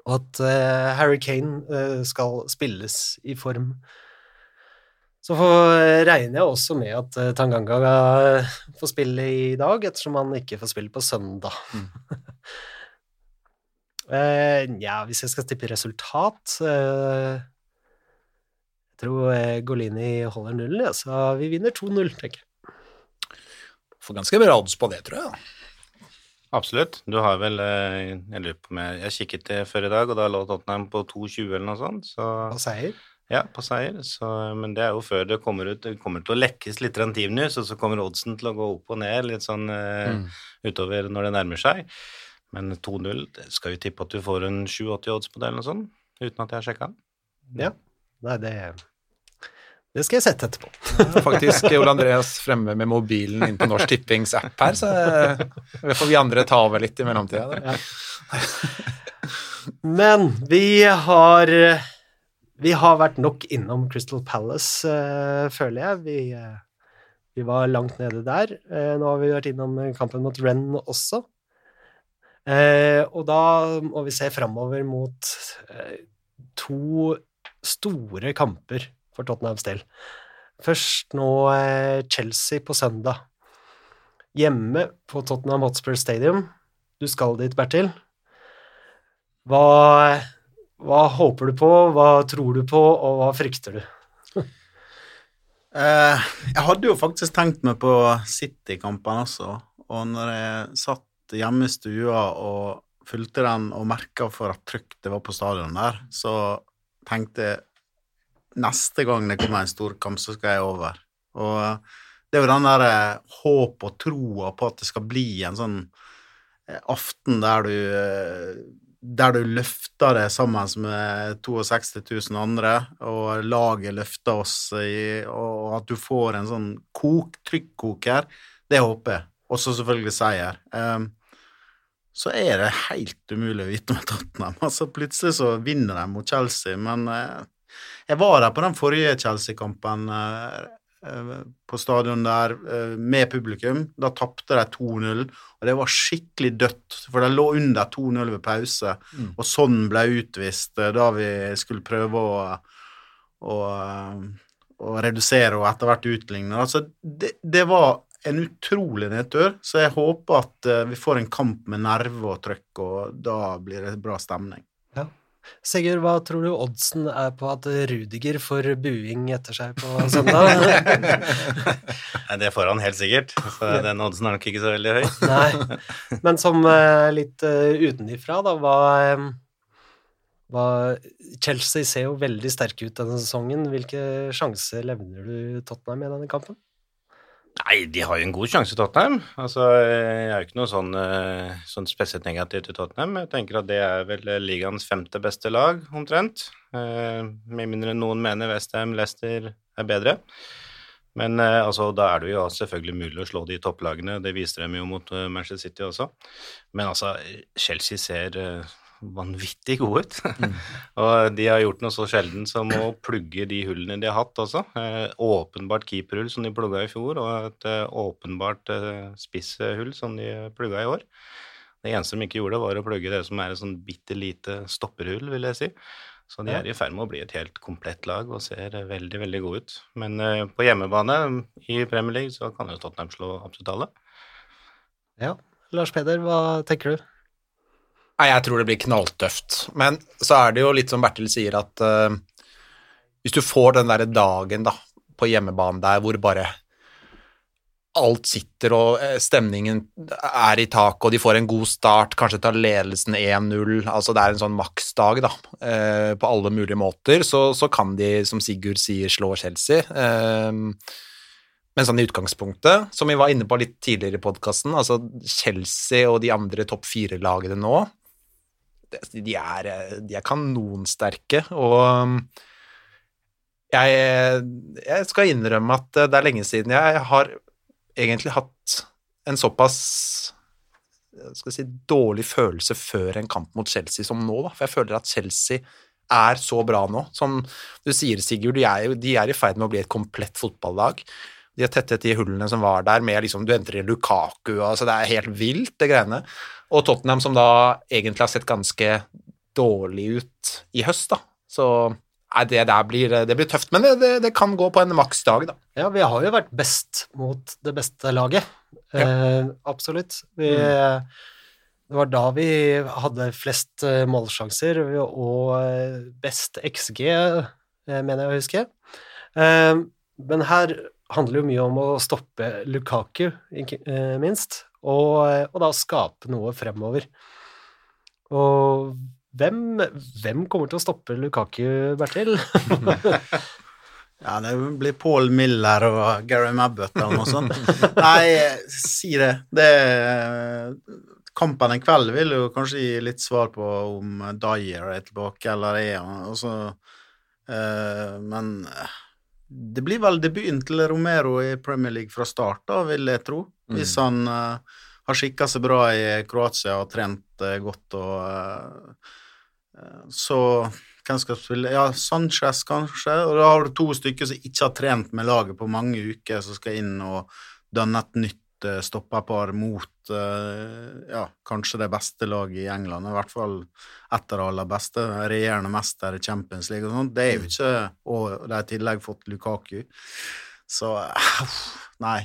og 0.05 0.15
at 0.17 0.41
Harry 0.99 1.17
Kane 1.21 2.05
skal 2.05 2.43
spilles 2.53 2.97
i 3.25 3.35
form. 3.37 3.71
Så 5.25 5.37
regner 5.37 6.41
jeg 6.41 6.45
også 6.45 6.77
med 6.77 6.93
at 6.93 7.17
Tanganga 7.37 7.79
får 8.81 8.93
spille 8.93 9.25
i 9.33 9.57
dag, 9.61 9.85
ettersom 9.89 10.17
han 10.21 10.33
ikke 10.41 10.59
får 10.61 10.73
spille 10.75 10.93
på 10.93 11.05
søndag. 11.05 11.57
Ja, 14.05 14.99
hvis 15.09 15.23
jeg 15.25 15.31
skal 15.33 15.47
tippe 15.49 15.69
resultat 15.71 16.59
Jeg 18.95 19.09
tror 19.09 19.33
eh, 19.35 19.61
Golini 19.67 20.23
holder 20.31 20.55
nullen, 20.55 20.85
ja, 20.87 20.93
så 20.95 21.35
vi 21.41 21.49
vinner 21.51 21.75
2-0, 21.75 22.13
tenker 22.15 22.39
jeg. 22.39 22.75
Får 24.05 24.21
ganske 24.21 24.39
bra 24.39 24.55
odds 24.61 24.77
på 24.79 24.87
det, 24.93 25.01
tror 25.09 25.19
jeg. 25.19 25.41
Absolutt. 26.55 27.01
Du 27.11 27.17
har 27.19 27.41
vel 27.43 27.59
eh, 27.59 28.13
Jeg 28.15 28.43
lurer 28.45 28.61
på 28.63 28.71
om 28.71 28.79
jeg 28.79 29.01
Jeg 29.01 29.15
kikket 29.17 29.49
det 29.49 29.57
før 29.67 29.89
i 29.89 29.91
dag, 29.91 30.13
og 30.13 30.19
da 30.21 30.29
lå 30.31 30.45
Tottenham 30.47 30.87
på 30.93 31.03
2,20 31.11 31.49
eller 31.49 31.67
noe 31.67 31.81
sånt, 31.81 32.07
så 32.07 32.29
På 32.53 32.61
seier. 32.63 32.95
Ja, 33.33 33.41
på 33.51 33.65
seier. 33.65 33.97
Så, 34.07 34.29
men 34.61 34.77
det 34.77 34.85
er 34.85 34.93
jo 34.95 35.03
før 35.03 35.25
det 35.27 35.41
kommer 35.43 35.73
ut 35.73 35.83
Det 35.83 35.97
kommer 35.99 36.23
til 36.23 36.37
å 36.37 36.39
lekkes 36.39 36.79
litt 36.85 36.95
grann 36.95 37.17
Team 37.17 37.35
News, 37.35 37.59
og 37.59 37.67
så 37.67 37.79
kommer 37.81 38.05
oddsen 38.05 38.39
til 38.39 38.53
å 38.53 38.55
gå 38.55 38.69
opp 38.77 38.95
og 38.95 39.01
ned 39.03 39.33
litt 39.33 39.43
sånn 39.43 39.67
mm. 39.67 40.23
utover 40.71 41.11
når 41.11 41.27
det 41.27 41.35
nærmer 41.41 41.65
seg. 41.65 41.83
Men 42.55 42.77
2-0 42.79 43.25
det 43.35 43.49
skal 43.51 43.75
vi 43.75 43.81
tippe 43.83 44.07
at 44.07 44.15
du 44.15 44.21
får 44.23 44.47
en 44.47 44.63
7-80 44.69 45.17
odds 45.17 45.33
på 45.33 45.41
det 45.41 45.49
eller 45.49 45.59
noe 45.59 45.67
sånt, 45.67 45.91
uten 46.21 46.45
at 46.45 46.53
jeg 46.53 46.61
har 46.61 46.69
sjekka. 46.69 46.91
Ja. 47.59 47.73
Nei, 48.25 48.39
det 48.41 48.53
Det 49.95 50.03
skal 50.07 50.19
jeg 50.19 50.25
sette 50.25 50.49
etterpå. 50.49 50.71
Faktisk 51.29 51.69
Ole 51.71 51.93
Andreas 51.93 52.39
fremme 52.43 52.75
med 52.79 52.89
mobilen 52.91 53.45
inn 53.47 53.59
på 53.61 53.69
Norsk 53.69 53.91
Tippings 53.91 54.33
app 54.39 54.59
her, 54.65 54.79
så 54.79 54.91
eh, 54.91 55.43
det 55.83 55.97
får 55.99 56.11
vi 56.11 56.17
andre 56.19 56.45
ta 56.49 56.63
over 56.67 56.83
litt 56.83 56.99
i 57.01 57.07
mellomtida. 57.07 57.61
Ja. 57.61 57.77
Men 59.81 60.33
vi 60.51 60.85
har 60.85 61.51
Vi 62.65 62.73
har 62.79 62.99
vært 63.01 63.17
nok 63.19 63.45
innom 63.53 63.89
Crystal 63.91 64.21
Palace, 64.25 64.87
uh, 64.87 65.51
føler 65.51 65.81
jeg. 65.83 66.03
Vi, 66.05 66.19
uh, 66.39 66.55
vi 67.35 67.43
var 67.45 67.67
langt 67.67 67.99
nede 67.99 68.23
der. 68.25 68.53
Uh, 68.71 68.95
nå 69.01 69.09
har 69.09 69.19
vi 69.21 69.33
vært 69.33 69.49
innom 69.51 69.75
kampen 69.99 70.23
mot 70.23 70.39
Renn 70.41 70.77
også. 70.81 71.25
Og 72.45 73.23
da 73.27 73.43
må 73.83 74.05
vi 74.05 74.13
se 74.13 74.29
framover 74.31 74.83
mot 74.87 75.31
to 76.61 77.17
store 77.67 78.35
kamper 78.37 78.89
for 79.15 79.27
Tottenhams 79.27 79.65
del. 79.67 79.83
Først 80.65 81.17
nå 81.19 81.29
eh, 81.53 82.05
Chelsea 82.11 82.63
på 82.65 82.77
søndag. 82.77 83.25
Hjemme 84.39 84.89
på 85.11 85.23
Tottenham 85.27 85.67
Hotspur 85.67 85.97
Stadium. 85.99 86.45
Du 87.03 87.07
skal 87.11 87.37
dit, 87.39 87.55
Bertil. 87.59 87.91
Hva, 89.45 90.21
hva 90.81 91.03
håper 91.19 91.51
du 91.51 91.59
på, 91.59 91.71
hva 91.95 92.09
tror 92.29 92.57
du 92.57 92.63
på, 92.67 92.81
og 92.81 93.21
hva 93.23 93.33
frykter 93.37 93.81
du? 93.81 93.85
Eh, 95.75 96.27
jeg 96.53 96.63
hadde 96.69 96.87
jo 96.87 96.95
faktisk 96.95 97.35
tenkt 97.35 97.65
meg 97.67 97.81
på 97.83 97.91
City-kampene 98.31 99.25
også, 99.25 99.57
og 99.91 100.05
når 100.07 100.29
jeg 100.31 100.79
satt 100.79 101.35
hjemme 101.35 101.67
i 101.67 101.73
stua 101.73 102.21
og 102.39 103.09
fulgte 103.11 103.43
den 103.43 103.73
og 103.75 103.89
merka 103.91 104.29
for 104.31 104.55
at 104.55 104.63
trykk 104.71 104.95
det 105.03 105.11
var 105.11 105.25
på 105.27 105.35
stadion 105.35 105.75
der, 105.75 105.99
så 106.15 106.35
tenkte 107.09 107.57
neste 108.61 109.05
gang 109.09 109.27
det 109.29 109.39
kommer 109.41 109.65
en 109.65 109.71
storkamp, 109.71 110.21
så 110.21 110.37
skal 110.37 110.57
jeg 110.57 110.67
over. 110.67 111.01
Og 111.41 111.59
eh, 111.63 112.01
det 112.31 112.39
er 112.39 112.47
jo 112.47 112.53
den 112.53 112.69
der 112.69 112.87
eh, 112.87 113.37
håp 113.43 113.87
og 113.87 113.99
troa 114.03 114.55
på 114.57 114.71
at 114.71 114.81
det 114.83 114.89
skal 114.91 115.07
bli 115.11 115.29
en 115.47 115.59
sånn 115.59 115.77
eh, 116.71 116.81
aften 116.93 117.43
der 117.45 117.69
du 117.69 117.77
der 119.05 119.35
du 119.37 119.43
løfter 119.45 120.15
det 120.17 120.29
sammen 120.33 120.65
med 120.81 121.43
62 121.45 122.01
000 122.31 122.39
andre, 122.41 122.73
og 123.05 123.45
laget 123.45 123.93
løfter 123.93 124.41
oss, 124.41 124.55
i, 124.73 125.21
og 125.29 125.75
at 125.77 125.91
du 125.91 125.99
får 126.01 126.39
en 126.39 126.49
sånn 126.49 126.71
kok, 126.97 127.37
trykkoker, 127.45 128.25
det 128.73 128.81
håper 128.81 129.19
jeg. 129.19 129.27
Og 129.53 129.61
så 129.61 129.75
selvfølgelig 129.77 130.15
seier. 130.17 130.57
Um, 130.73 131.11
så 132.15 132.31
er 132.31 132.61
det 132.63 132.71
helt 132.85 133.33
umulig 133.35 133.65
å 133.65 133.73
vite 133.73 133.97
med 133.97 134.07
Tottenham. 134.07 134.55
Altså, 134.69 134.87
plutselig 134.95 135.35
så 135.41 135.57
vinner 135.65 135.99
de 135.99 136.07
mot 136.13 136.29
Chelsea, 136.31 136.79
men 136.79 137.09
eh, 137.11 137.43
jeg 138.07 138.21
var 138.21 138.41
der 138.45 138.55
på 138.55 138.63
den 138.63 138.77
forrige 138.79 139.17
Chelsea-kampen 139.19 140.05
uh, 140.13 140.61
uh, 141.09 141.33
på 141.67 141.81
stadion 141.81 142.23
der 142.23 142.55
med 143.01 143.33
publikum. 143.33 143.81
Da 143.99 144.13
tapte 144.15 144.55
de 144.61 144.63
2-0, 144.77 145.25
og 145.25 145.67
det 145.67 145.75
var 145.81 145.91
skikkelig 145.91 146.53
dødt, 146.61 147.01
for 147.11 147.25
de 147.25 147.33
lå 147.33 147.49
under 147.59 147.91
2-0 147.91 148.31
ved 148.37 148.43
pause, 148.45 148.95
Mm. 149.15 149.33
og 149.35 149.45
sånn 149.49 149.81
ble 149.91 150.05
utvist 150.21 150.79
da 150.95 151.11
vi 151.17 151.29
skulle 151.59 151.83
prøve 151.87 152.23
å, 152.23 152.47
å, 153.43 153.59
å 154.85 154.97
redusere 155.03 155.59
og 155.59 155.67
etter 155.73 155.91
hvert 155.91 156.11
utligne. 156.15 156.63
Altså, 156.63 156.85
det, 157.03 157.35
det 157.43 157.67
var 157.71 158.05
en 158.29 158.45
utrolig 158.45 159.11
nedtur, 159.13 159.59
så 159.65 159.83
jeg 159.83 159.95
håper 159.97 160.41
at 160.41 160.71
eh, 160.71 160.85
vi 160.91 160.99
får 160.99 161.21
en 161.21 161.33
kamp 161.33 161.69
med 161.71 161.85
nerve 161.85 162.31
og 162.35 162.41
trøkk, 162.45 162.85
og 162.85 163.19
da 163.25 163.57
blir 163.63 163.85
det 163.87 163.99
bra 164.03 164.19
stemning. 164.23 164.65
Sigurd, 165.65 166.01
hva 166.05 166.15
tror 166.25 166.45
du 166.45 166.51
oddsen 166.53 167.07
er 167.11 167.33
på 167.37 167.49
at 167.53 167.67
Rudiger 167.91 168.39
får 168.43 168.71
buing 168.81 169.29
etter 169.35 169.57
seg 169.57 169.77
på 169.81 169.93
søndag? 170.15 170.61
Nei, 172.29 172.39
Det 172.41 172.53
får 172.55 172.71
han 172.73 172.83
helt 172.85 172.99
sikkert, 172.99 173.35
så 173.59 173.77
den 173.85 174.03
oddsen 174.05 174.29
er 174.29 174.37
nok 174.37 174.49
ikke 174.51 174.63
så 174.63 174.75
veldig 174.75 174.97
høy. 174.99 175.07
Nei. 175.33 175.81
Men 176.25 176.41
som 176.41 176.61
eh, 176.69 177.09
litt 177.17 177.45
uh, 177.47 177.73
utenifra, 177.77 178.41
da, 178.47 178.57
eh, 179.13 179.27
hva 180.55 180.67
Chelsea 181.45 181.89
ser 181.89 182.09
jo 182.09 182.19
veldig 182.21 182.53
sterke 182.53 182.89
ut 182.89 182.97
denne 183.01 183.19
sesongen. 183.21 183.67
Hvilke 183.73 184.31
sjanser 184.37 184.85
levner 184.87 185.25
du 185.27 185.65
Tottenham 185.67 186.05
i 186.05 186.13
denne 186.13 186.31
kampen? 186.31 186.59
Nei, 187.55 187.85
de 187.87 188.03
har 188.03 188.19
jo 188.19 188.27
en 188.27 188.33
god 188.35 188.51
sjanse, 188.51 188.75
Tottenham. 188.79 189.21
Altså, 189.39 189.63
jeg 189.79 190.25
er 190.27 190.33
jo 190.41 190.47
ikke 190.49 190.59
noe 190.59 190.71
sånn, 190.71 190.91
eh, 190.99 191.53
sånn 191.71 191.87
spesielt 191.87 192.27
negativ 192.27 192.65
til 192.67 192.75
Tottenham. 192.75 193.15
Jeg 193.23 193.31
tenker 193.31 193.61
at 193.61 193.69
det 193.69 193.79
er 193.79 194.03
vel 194.09 194.27
ligaens 194.43 194.87
femte 194.89 195.21
beste 195.23 195.53
lag, 195.55 195.79
omtrent. 195.95 196.49
Eh, 196.75 197.23
Med 197.47 197.71
mindre 197.71 197.95
noen 197.95 198.21
mener 198.25 198.51
Westham, 198.51 198.97
Leicester 198.99 199.53
er 199.55 199.87
bedre. 199.87 200.19
Men 201.15 201.39
eh, 201.39 201.61
altså, 201.63 201.93
da 201.95 202.09
er 202.17 202.25
det 202.25 202.33
jo 202.33 202.49
selvfølgelig 202.51 202.97
mulig 202.99 203.23
å 203.23 203.29
slå 203.31 203.45
de 203.47 203.61
topplagene. 203.63 204.19
Det 204.23 204.35
viser 204.35 204.65
dem 204.67 204.75
jo 204.81 204.89
mot 204.91 205.15
eh, 205.15 205.29
Manchester 205.31 205.69
City 205.69 205.87
også. 205.87 206.09
Men 206.75 206.91
altså, 206.91 207.15
Chelsea 207.55 208.03
ser 208.03 208.35
eh, 208.41 208.75
vanvittig 209.01 209.79
gode 209.81 210.05
ut. 210.05 210.19
og 211.03 211.35
de 211.39 211.49
har 211.51 211.63
gjort 211.65 211.85
noe 211.85 211.95
så 211.95 212.07
sjelden 212.11 212.47
som 212.51 212.71
å 212.77 212.93
plugge 213.05 213.49
de 213.51 213.63
hullene 213.69 213.99
de 214.03 214.11
har 214.11 214.19
hatt 214.21 214.45
også. 214.45 214.65
Eh, 214.81 215.09
åpenbart 215.23 215.89
keeperhull 215.91 216.31
som 216.33 216.47
de 216.47 216.55
plugga 216.55 216.85
i 216.85 216.91
fjor, 216.93 217.21
og 217.23 217.51
et 217.51 217.69
eh, 217.71 217.85
åpenbart 218.05 218.75
eh, 218.75 219.05
spisshull 219.21 219.93
som 219.97 220.17
de 220.21 220.31
plugga 220.57 220.85
i 220.85 220.91
år. 220.97 221.05
Det 221.85 221.93
eneste 221.93 222.17
de 222.17 222.25
ikke 222.25 222.41
gjorde, 222.41 222.63
var 222.63 222.81
å 222.81 222.87
plugge 222.87 223.13
det 223.13 223.25
som 223.29 223.41
er 223.45 223.53
et 223.53 223.61
sånn 223.61 223.77
bitte 223.85 224.17
lite 224.17 224.63
stopperhull, 224.73 225.29
vil 225.35 225.51
jeg 225.51 225.61
si. 225.61 225.73
Så 226.31 226.43
de 226.47 226.55
er 226.57 226.67
i 226.67 226.75
ferd 226.75 226.95
med 226.97 227.05
å 227.05 227.11
bli 227.11 227.21
et 227.23 227.35
helt 227.37 227.59
komplett 227.63 228.09
lag 228.09 228.31
og 228.33 228.43
ser 228.43 228.75
eh, 228.75 228.87
veldig, 228.89 229.21
veldig 229.23 229.41
gode 229.45 229.63
ut. 229.63 229.75
Men 230.01 230.17
eh, 230.23 230.45
på 230.49 230.67
hjemmebane 230.67 231.19
i 231.69 231.83
Premier 231.91 232.17
League 232.17 232.35
så 232.35 232.51
kan 232.57 232.73
jo 232.73 232.81
Tottenham 232.81 233.13
slå 233.13 233.35
absolutt 233.45 233.73
alle. 233.75 233.91
Ja. 235.21 235.35
Lars 235.75 235.93
Peder, 235.95 236.23
hva 236.25 236.39
tenker 236.67 236.95
du? 236.95 237.05
Nei, 238.15 238.29
jeg 238.31 238.45
tror 238.47 238.61
det 238.61 238.69
blir 238.69 238.83
knalltøft. 238.85 239.57
Men 239.79 239.99
så 240.23 240.39
er 240.39 240.55
det 240.55 240.63
jo 240.63 240.75
litt 240.77 240.93
som 240.93 241.03
Bertil 241.03 241.31
sier, 241.31 241.57
at 241.59 241.83
uh, 241.83 242.15
hvis 243.25 243.35
du 243.35 243.43
får 243.43 243.81
den 243.81 243.91
derre 243.91 244.07
dagen 244.07 244.67
da, 244.67 244.75
på 245.19 245.31
hjemmebane 245.31 245.83
der 245.83 246.03
hvor 246.03 246.19
bare 246.23 246.47
alt 247.95 248.27
sitter 248.27 248.73
og 248.75 248.97
eh, 248.99 249.21
stemningen 249.23 249.85
er 250.27 250.59
i 250.59 250.67
taket, 250.67 251.07
og 251.07 251.13
de 251.15 251.21
får 251.23 251.39
en 251.39 251.47
god 251.47 251.69
start, 251.71 252.17
kanskje 252.19 252.41
tar 252.43 252.57
ledelsen 252.59 253.15
1-0, 253.15 253.85
altså 253.87 254.11
det 254.11 254.25
er 254.25 254.35
en 254.35 254.41
sånn 254.41 254.57
maksdag 254.59 255.21
da, 255.23 255.31
uh, 255.63 256.13
på 256.19 256.31
alle 256.31 256.51
mulige 256.55 256.79
måter, 256.79 257.23
så, 257.23 257.47
så 257.55 257.71
kan 257.71 257.95
de, 257.99 258.17
som 258.27 258.43
Sigurd 258.43 258.83
sier, 258.83 259.13
slå 259.13 259.31
Chelsea. 259.39 259.87
Uh, 259.95 260.75
men 261.75 261.87
sånn 261.87 262.03
i 262.03 262.07
utgangspunktet, 262.07 262.91
som 262.95 263.11
vi 263.11 263.19
var 263.19 263.31
inne 263.31 263.47
på 263.51 263.59
litt 263.63 263.79
tidligere 263.83 264.19
i 264.19 264.23
podkasten, 264.27 264.75
altså 264.79 264.99
Chelsea 265.23 266.11
og 266.11 266.21
de 266.23 266.35
andre 266.35 266.67
topp 266.71 266.87
fire-lagene 266.91 267.59
nå, 267.59 267.79
de 269.15 269.37
er, 269.39 269.71
de 270.05 270.19
er 270.19 270.25
kanonsterke, 270.27 271.45
og 271.53 271.79
um, 272.05 272.19
jeg, 273.75 274.45
jeg 274.85 275.09
skal 275.11 275.33
innrømme 275.33 275.81
at 275.81 276.05
det 276.07 276.19
er 276.19 276.27
lenge 276.29 276.45
siden 276.47 276.75
jeg 276.77 277.01
har 277.11 277.33
egentlig 277.99 278.35
hatt 278.37 278.77
en 279.27 279.39
såpass 279.41 279.79
skal 281.15 281.51
jeg 281.51 281.57
si, 281.57 281.65
dårlig 281.89 282.25
følelse 282.27 282.77
før 282.77 283.21
en 283.21 283.31
kamp 283.31 283.53
mot 283.59 283.69
Chelsea 283.71 284.07
som 284.07 284.23
nå, 284.27 284.41
da. 284.47 284.53
For 284.55 284.67
jeg 284.67 284.75
føler 284.75 284.97
at 284.99 285.11
Chelsea 285.11 285.63
er 286.13 286.41
så 286.41 286.61
bra 286.67 286.85
nå. 286.91 287.07
Som 287.17 287.39
du 287.85 287.93
sier, 287.95 288.21
Sigurd, 288.25 288.59
de 288.59 288.67
er, 288.69 288.97
de 289.01 289.15
er 289.21 289.31
i 289.31 289.37
ferd 289.37 289.61
med 289.61 289.69
å 289.69 289.73
bli 289.73 289.83
et 289.83 289.91
komplett 289.91 290.41
fotballag. 290.41 291.05
De 291.55 291.65
har 291.65 291.71
tettet 291.73 292.03
de 292.03 292.17
hullene 292.19 292.49
som 292.51 292.63
var 292.65 292.87
der, 292.87 293.05
med 293.07 293.23
liksom, 293.25 293.47
du 293.47 293.55
entrer 293.55 293.83
i 293.83 293.87
Lukaku, 293.87 294.57
altså 294.59 294.89
det 294.89 294.97
er 294.97 295.13
helt 295.13 295.35
vilt, 295.39 295.77
det 295.79 295.91
greiene. 295.93 296.25
Og 296.75 296.83
Tottenham, 296.87 297.21
som 297.23 297.37
da 297.37 297.47
egentlig 297.93 298.25
har 298.25 298.33
sett 298.33 298.49
ganske 298.49 298.97
dårlig 299.55 300.09
ut 300.19 300.55
i 300.75 300.83
høst, 300.87 301.13
da. 301.13 301.21
Så 301.51 301.67
nei, 301.93 302.45
det 302.51 302.65
der 302.67 302.89
blir, 302.89 303.13
det 303.29 303.37
blir 303.39 303.47
tøft, 303.51 303.71
men 303.75 303.85
det, 303.85 303.93
det, 304.01 304.13
det 304.25 304.33
kan 304.35 304.57
gå 304.59 304.67
på 304.75 304.83
en 304.83 304.95
maksdag, 304.99 305.47
da. 305.53 305.55
Ja, 305.79 305.91
vi 305.95 306.03
har 306.03 306.25
jo 306.27 306.33
vært 306.35 306.51
best 306.55 307.05
mot 307.19 307.55
det 307.63 307.75
beste 307.77 308.11
laget. 308.15 308.49
Eh, 308.95 309.47
absolutt. 309.71 310.21
Vi, 310.39 310.51
Det 311.85 311.99
var 311.99 312.09
da 312.11 312.25
vi 312.35 312.49
hadde 313.05 313.29
flest 313.37 313.85
eh, 313.87 314.03
målsjanser 314.11 314.81
og 315.05 315.55
eh, 315.61 315.99
best 316.23 316.59
XG, 316.65 317.01
eh, 317.11 318.01
mener 318.01 318.25
jeg 318.25 318.31
å 318.31 318.39
huske. 318.39 318.65
Eh, 319.39 319.83
men 320.25 320.47
her 320.49 320.75
handler 321.15 321.43
jo 321.43 321.49
mye 321.51 321.67
om 321.67 321.81
å 321.83 321.89
stoppe 322.03 322.65
Lukaku, 322.67 323.29
ikke 323.53 323.79
minst, 324.23 324.65
og, 324.85 325.11
eh, 325.31 325.45
og 325.51 325.65
da 325.65 325.73
skape 325.75 326.31
noe 326.33 326.53
fremover. 326.57 327.09
Og 328.35 328.95
hvem, 329.35 329.61
hvem 330.23 330.47
kommer 330.51 330.71
til 330.71 330.79
å 330.79 330.85
stoppe 330.85 331.19
Lukaku, 331.19 331.67
Bertil? 332.01 332.37
Ja, 334.25 334.39
det 334.41 334.55
blir 334.81 334.95
Paul 334.97 335.27
Miller 335.35 335.85
og 335.85 336.29
Gary 336.29 336.53
Mabbott 336.57 336.95
eller 336.97 337.19
noe 337.19 337.29
sånt. 337.29 337.53
Nei, 337.99 338.39
si 338.73 339.11
det. 339.21 339.33
det. 339.53 339.67
Kampen 341.37 341.75
en 341.75 341.83
kveld 341.83 342.15
vil 342.15 342.33
jo 342.33 342.47
kanskje 342.55 342.81
gi 342.81 343.03
litt 343.05 343.21
svar 343.21 343.51
på 343.53 343.67
om 343.99 344.23
Dyer 344.41 344.95
er 344.95 345.05
tilbake 345.05 345.51
eller 345.53 345.77
er 345.81 345.99
han. 345.99 346.23
og 346.31 346.39
så, 346.41 346.55
eh, 347.51 348.15
men 348.23 348.55
det 349.55 349.85
blir 349.87 350.01
vel 350.03 350.19
debuten 350.23 350.59
til 350.67 350.83
Romero 350.91 351.37
i 351.43 351.55
Premier 351.63 351.95
League 351.95 352.11
fra 352.11 352.27
start, 352.27 352.65
da, 352.67 352.81
vil 352.89 353.07
jeg 353.07 353.23
tro. 353.27 353.45
Hvis 353.71 353.95
han 354.01 354.25
uh, 354.27 354.59
har 355.07 355.19
skikka 355.19 355.47
seg 355.51 355.63
bra 355.65 355.85
i 355.95 356.07
Kroatia 356.29 356.81
og 356.83 356.91
trent 356.93 357.45
uh, 357.45 357.55
godt 357.63 357.97
og 357.97 358.17
eh, 359.79 360.03
Så 360.13 360.39
hvem 361.05 361.21
skal 361.21 361.39
spille? 361.39 361.73
Ja, 361.75 361.87
Sanchez, 361.93 362.63
kanskje. 362.67 363.15
Og 363.29 363.37
da 363.39 363.49
har 363.51 363.65
du 363.65 363.75
to 363.77 363.91
stykker 363.97 364.29
som 364.31 364.41
ikke 364.41 364.67
har 364.67 364.75
trent 364.77 365.13
med 365.13 365.29
laget 365.29 365.59
på 365.59 365.69
mange 365.71 366.01
uker, 366.01 366.43
som 366.45 366.57
skal 366.59 366.81
inn 366.81 366.97
og 367.05 367.31
danne 367.75 368.01
et 368.01 368.21
nytt 368.27 368.44
eh, 368.69 368.81
stopperpar 368.85 369.53
mot 369.57 370.11
eh, 370.11 371.11
ja, 371.11 371.25
kanskje 371.47 371.81
det 371.85 371.91
beste 371.93 372.29
laget 372.29 372.65
i 372.65 372.69
England. 372.73 373.09
I 373.09 373.17
hvert 373.17 373.33
fall 373.33 373.59
et 373.65 374.37
av 374.37 374.41
de 374.41 374.47
aller 374.47 374.69
beste. 374.71 375.05
Regjerende 375.33 375.73
mester 375.73 376.19
i 376.19 376.23
Champions 376.23 376.71
League 376.73 376.89
og 376.89 376.97
sånt. 376.99 377.15
Det 377.17 377.27
er 377.27 377.35
jo 377.39 377.51
ikke 377.51 377.73
Og 378.15 378.47
de 378.47 378.55
har 378.57 378.65
i 378.65 378.71
tillegg 378.75 379.05
fått 379.05 379.29
Lukaku. 379.33 379.83
Så 380.71 380.95
nei. 382.05 382.21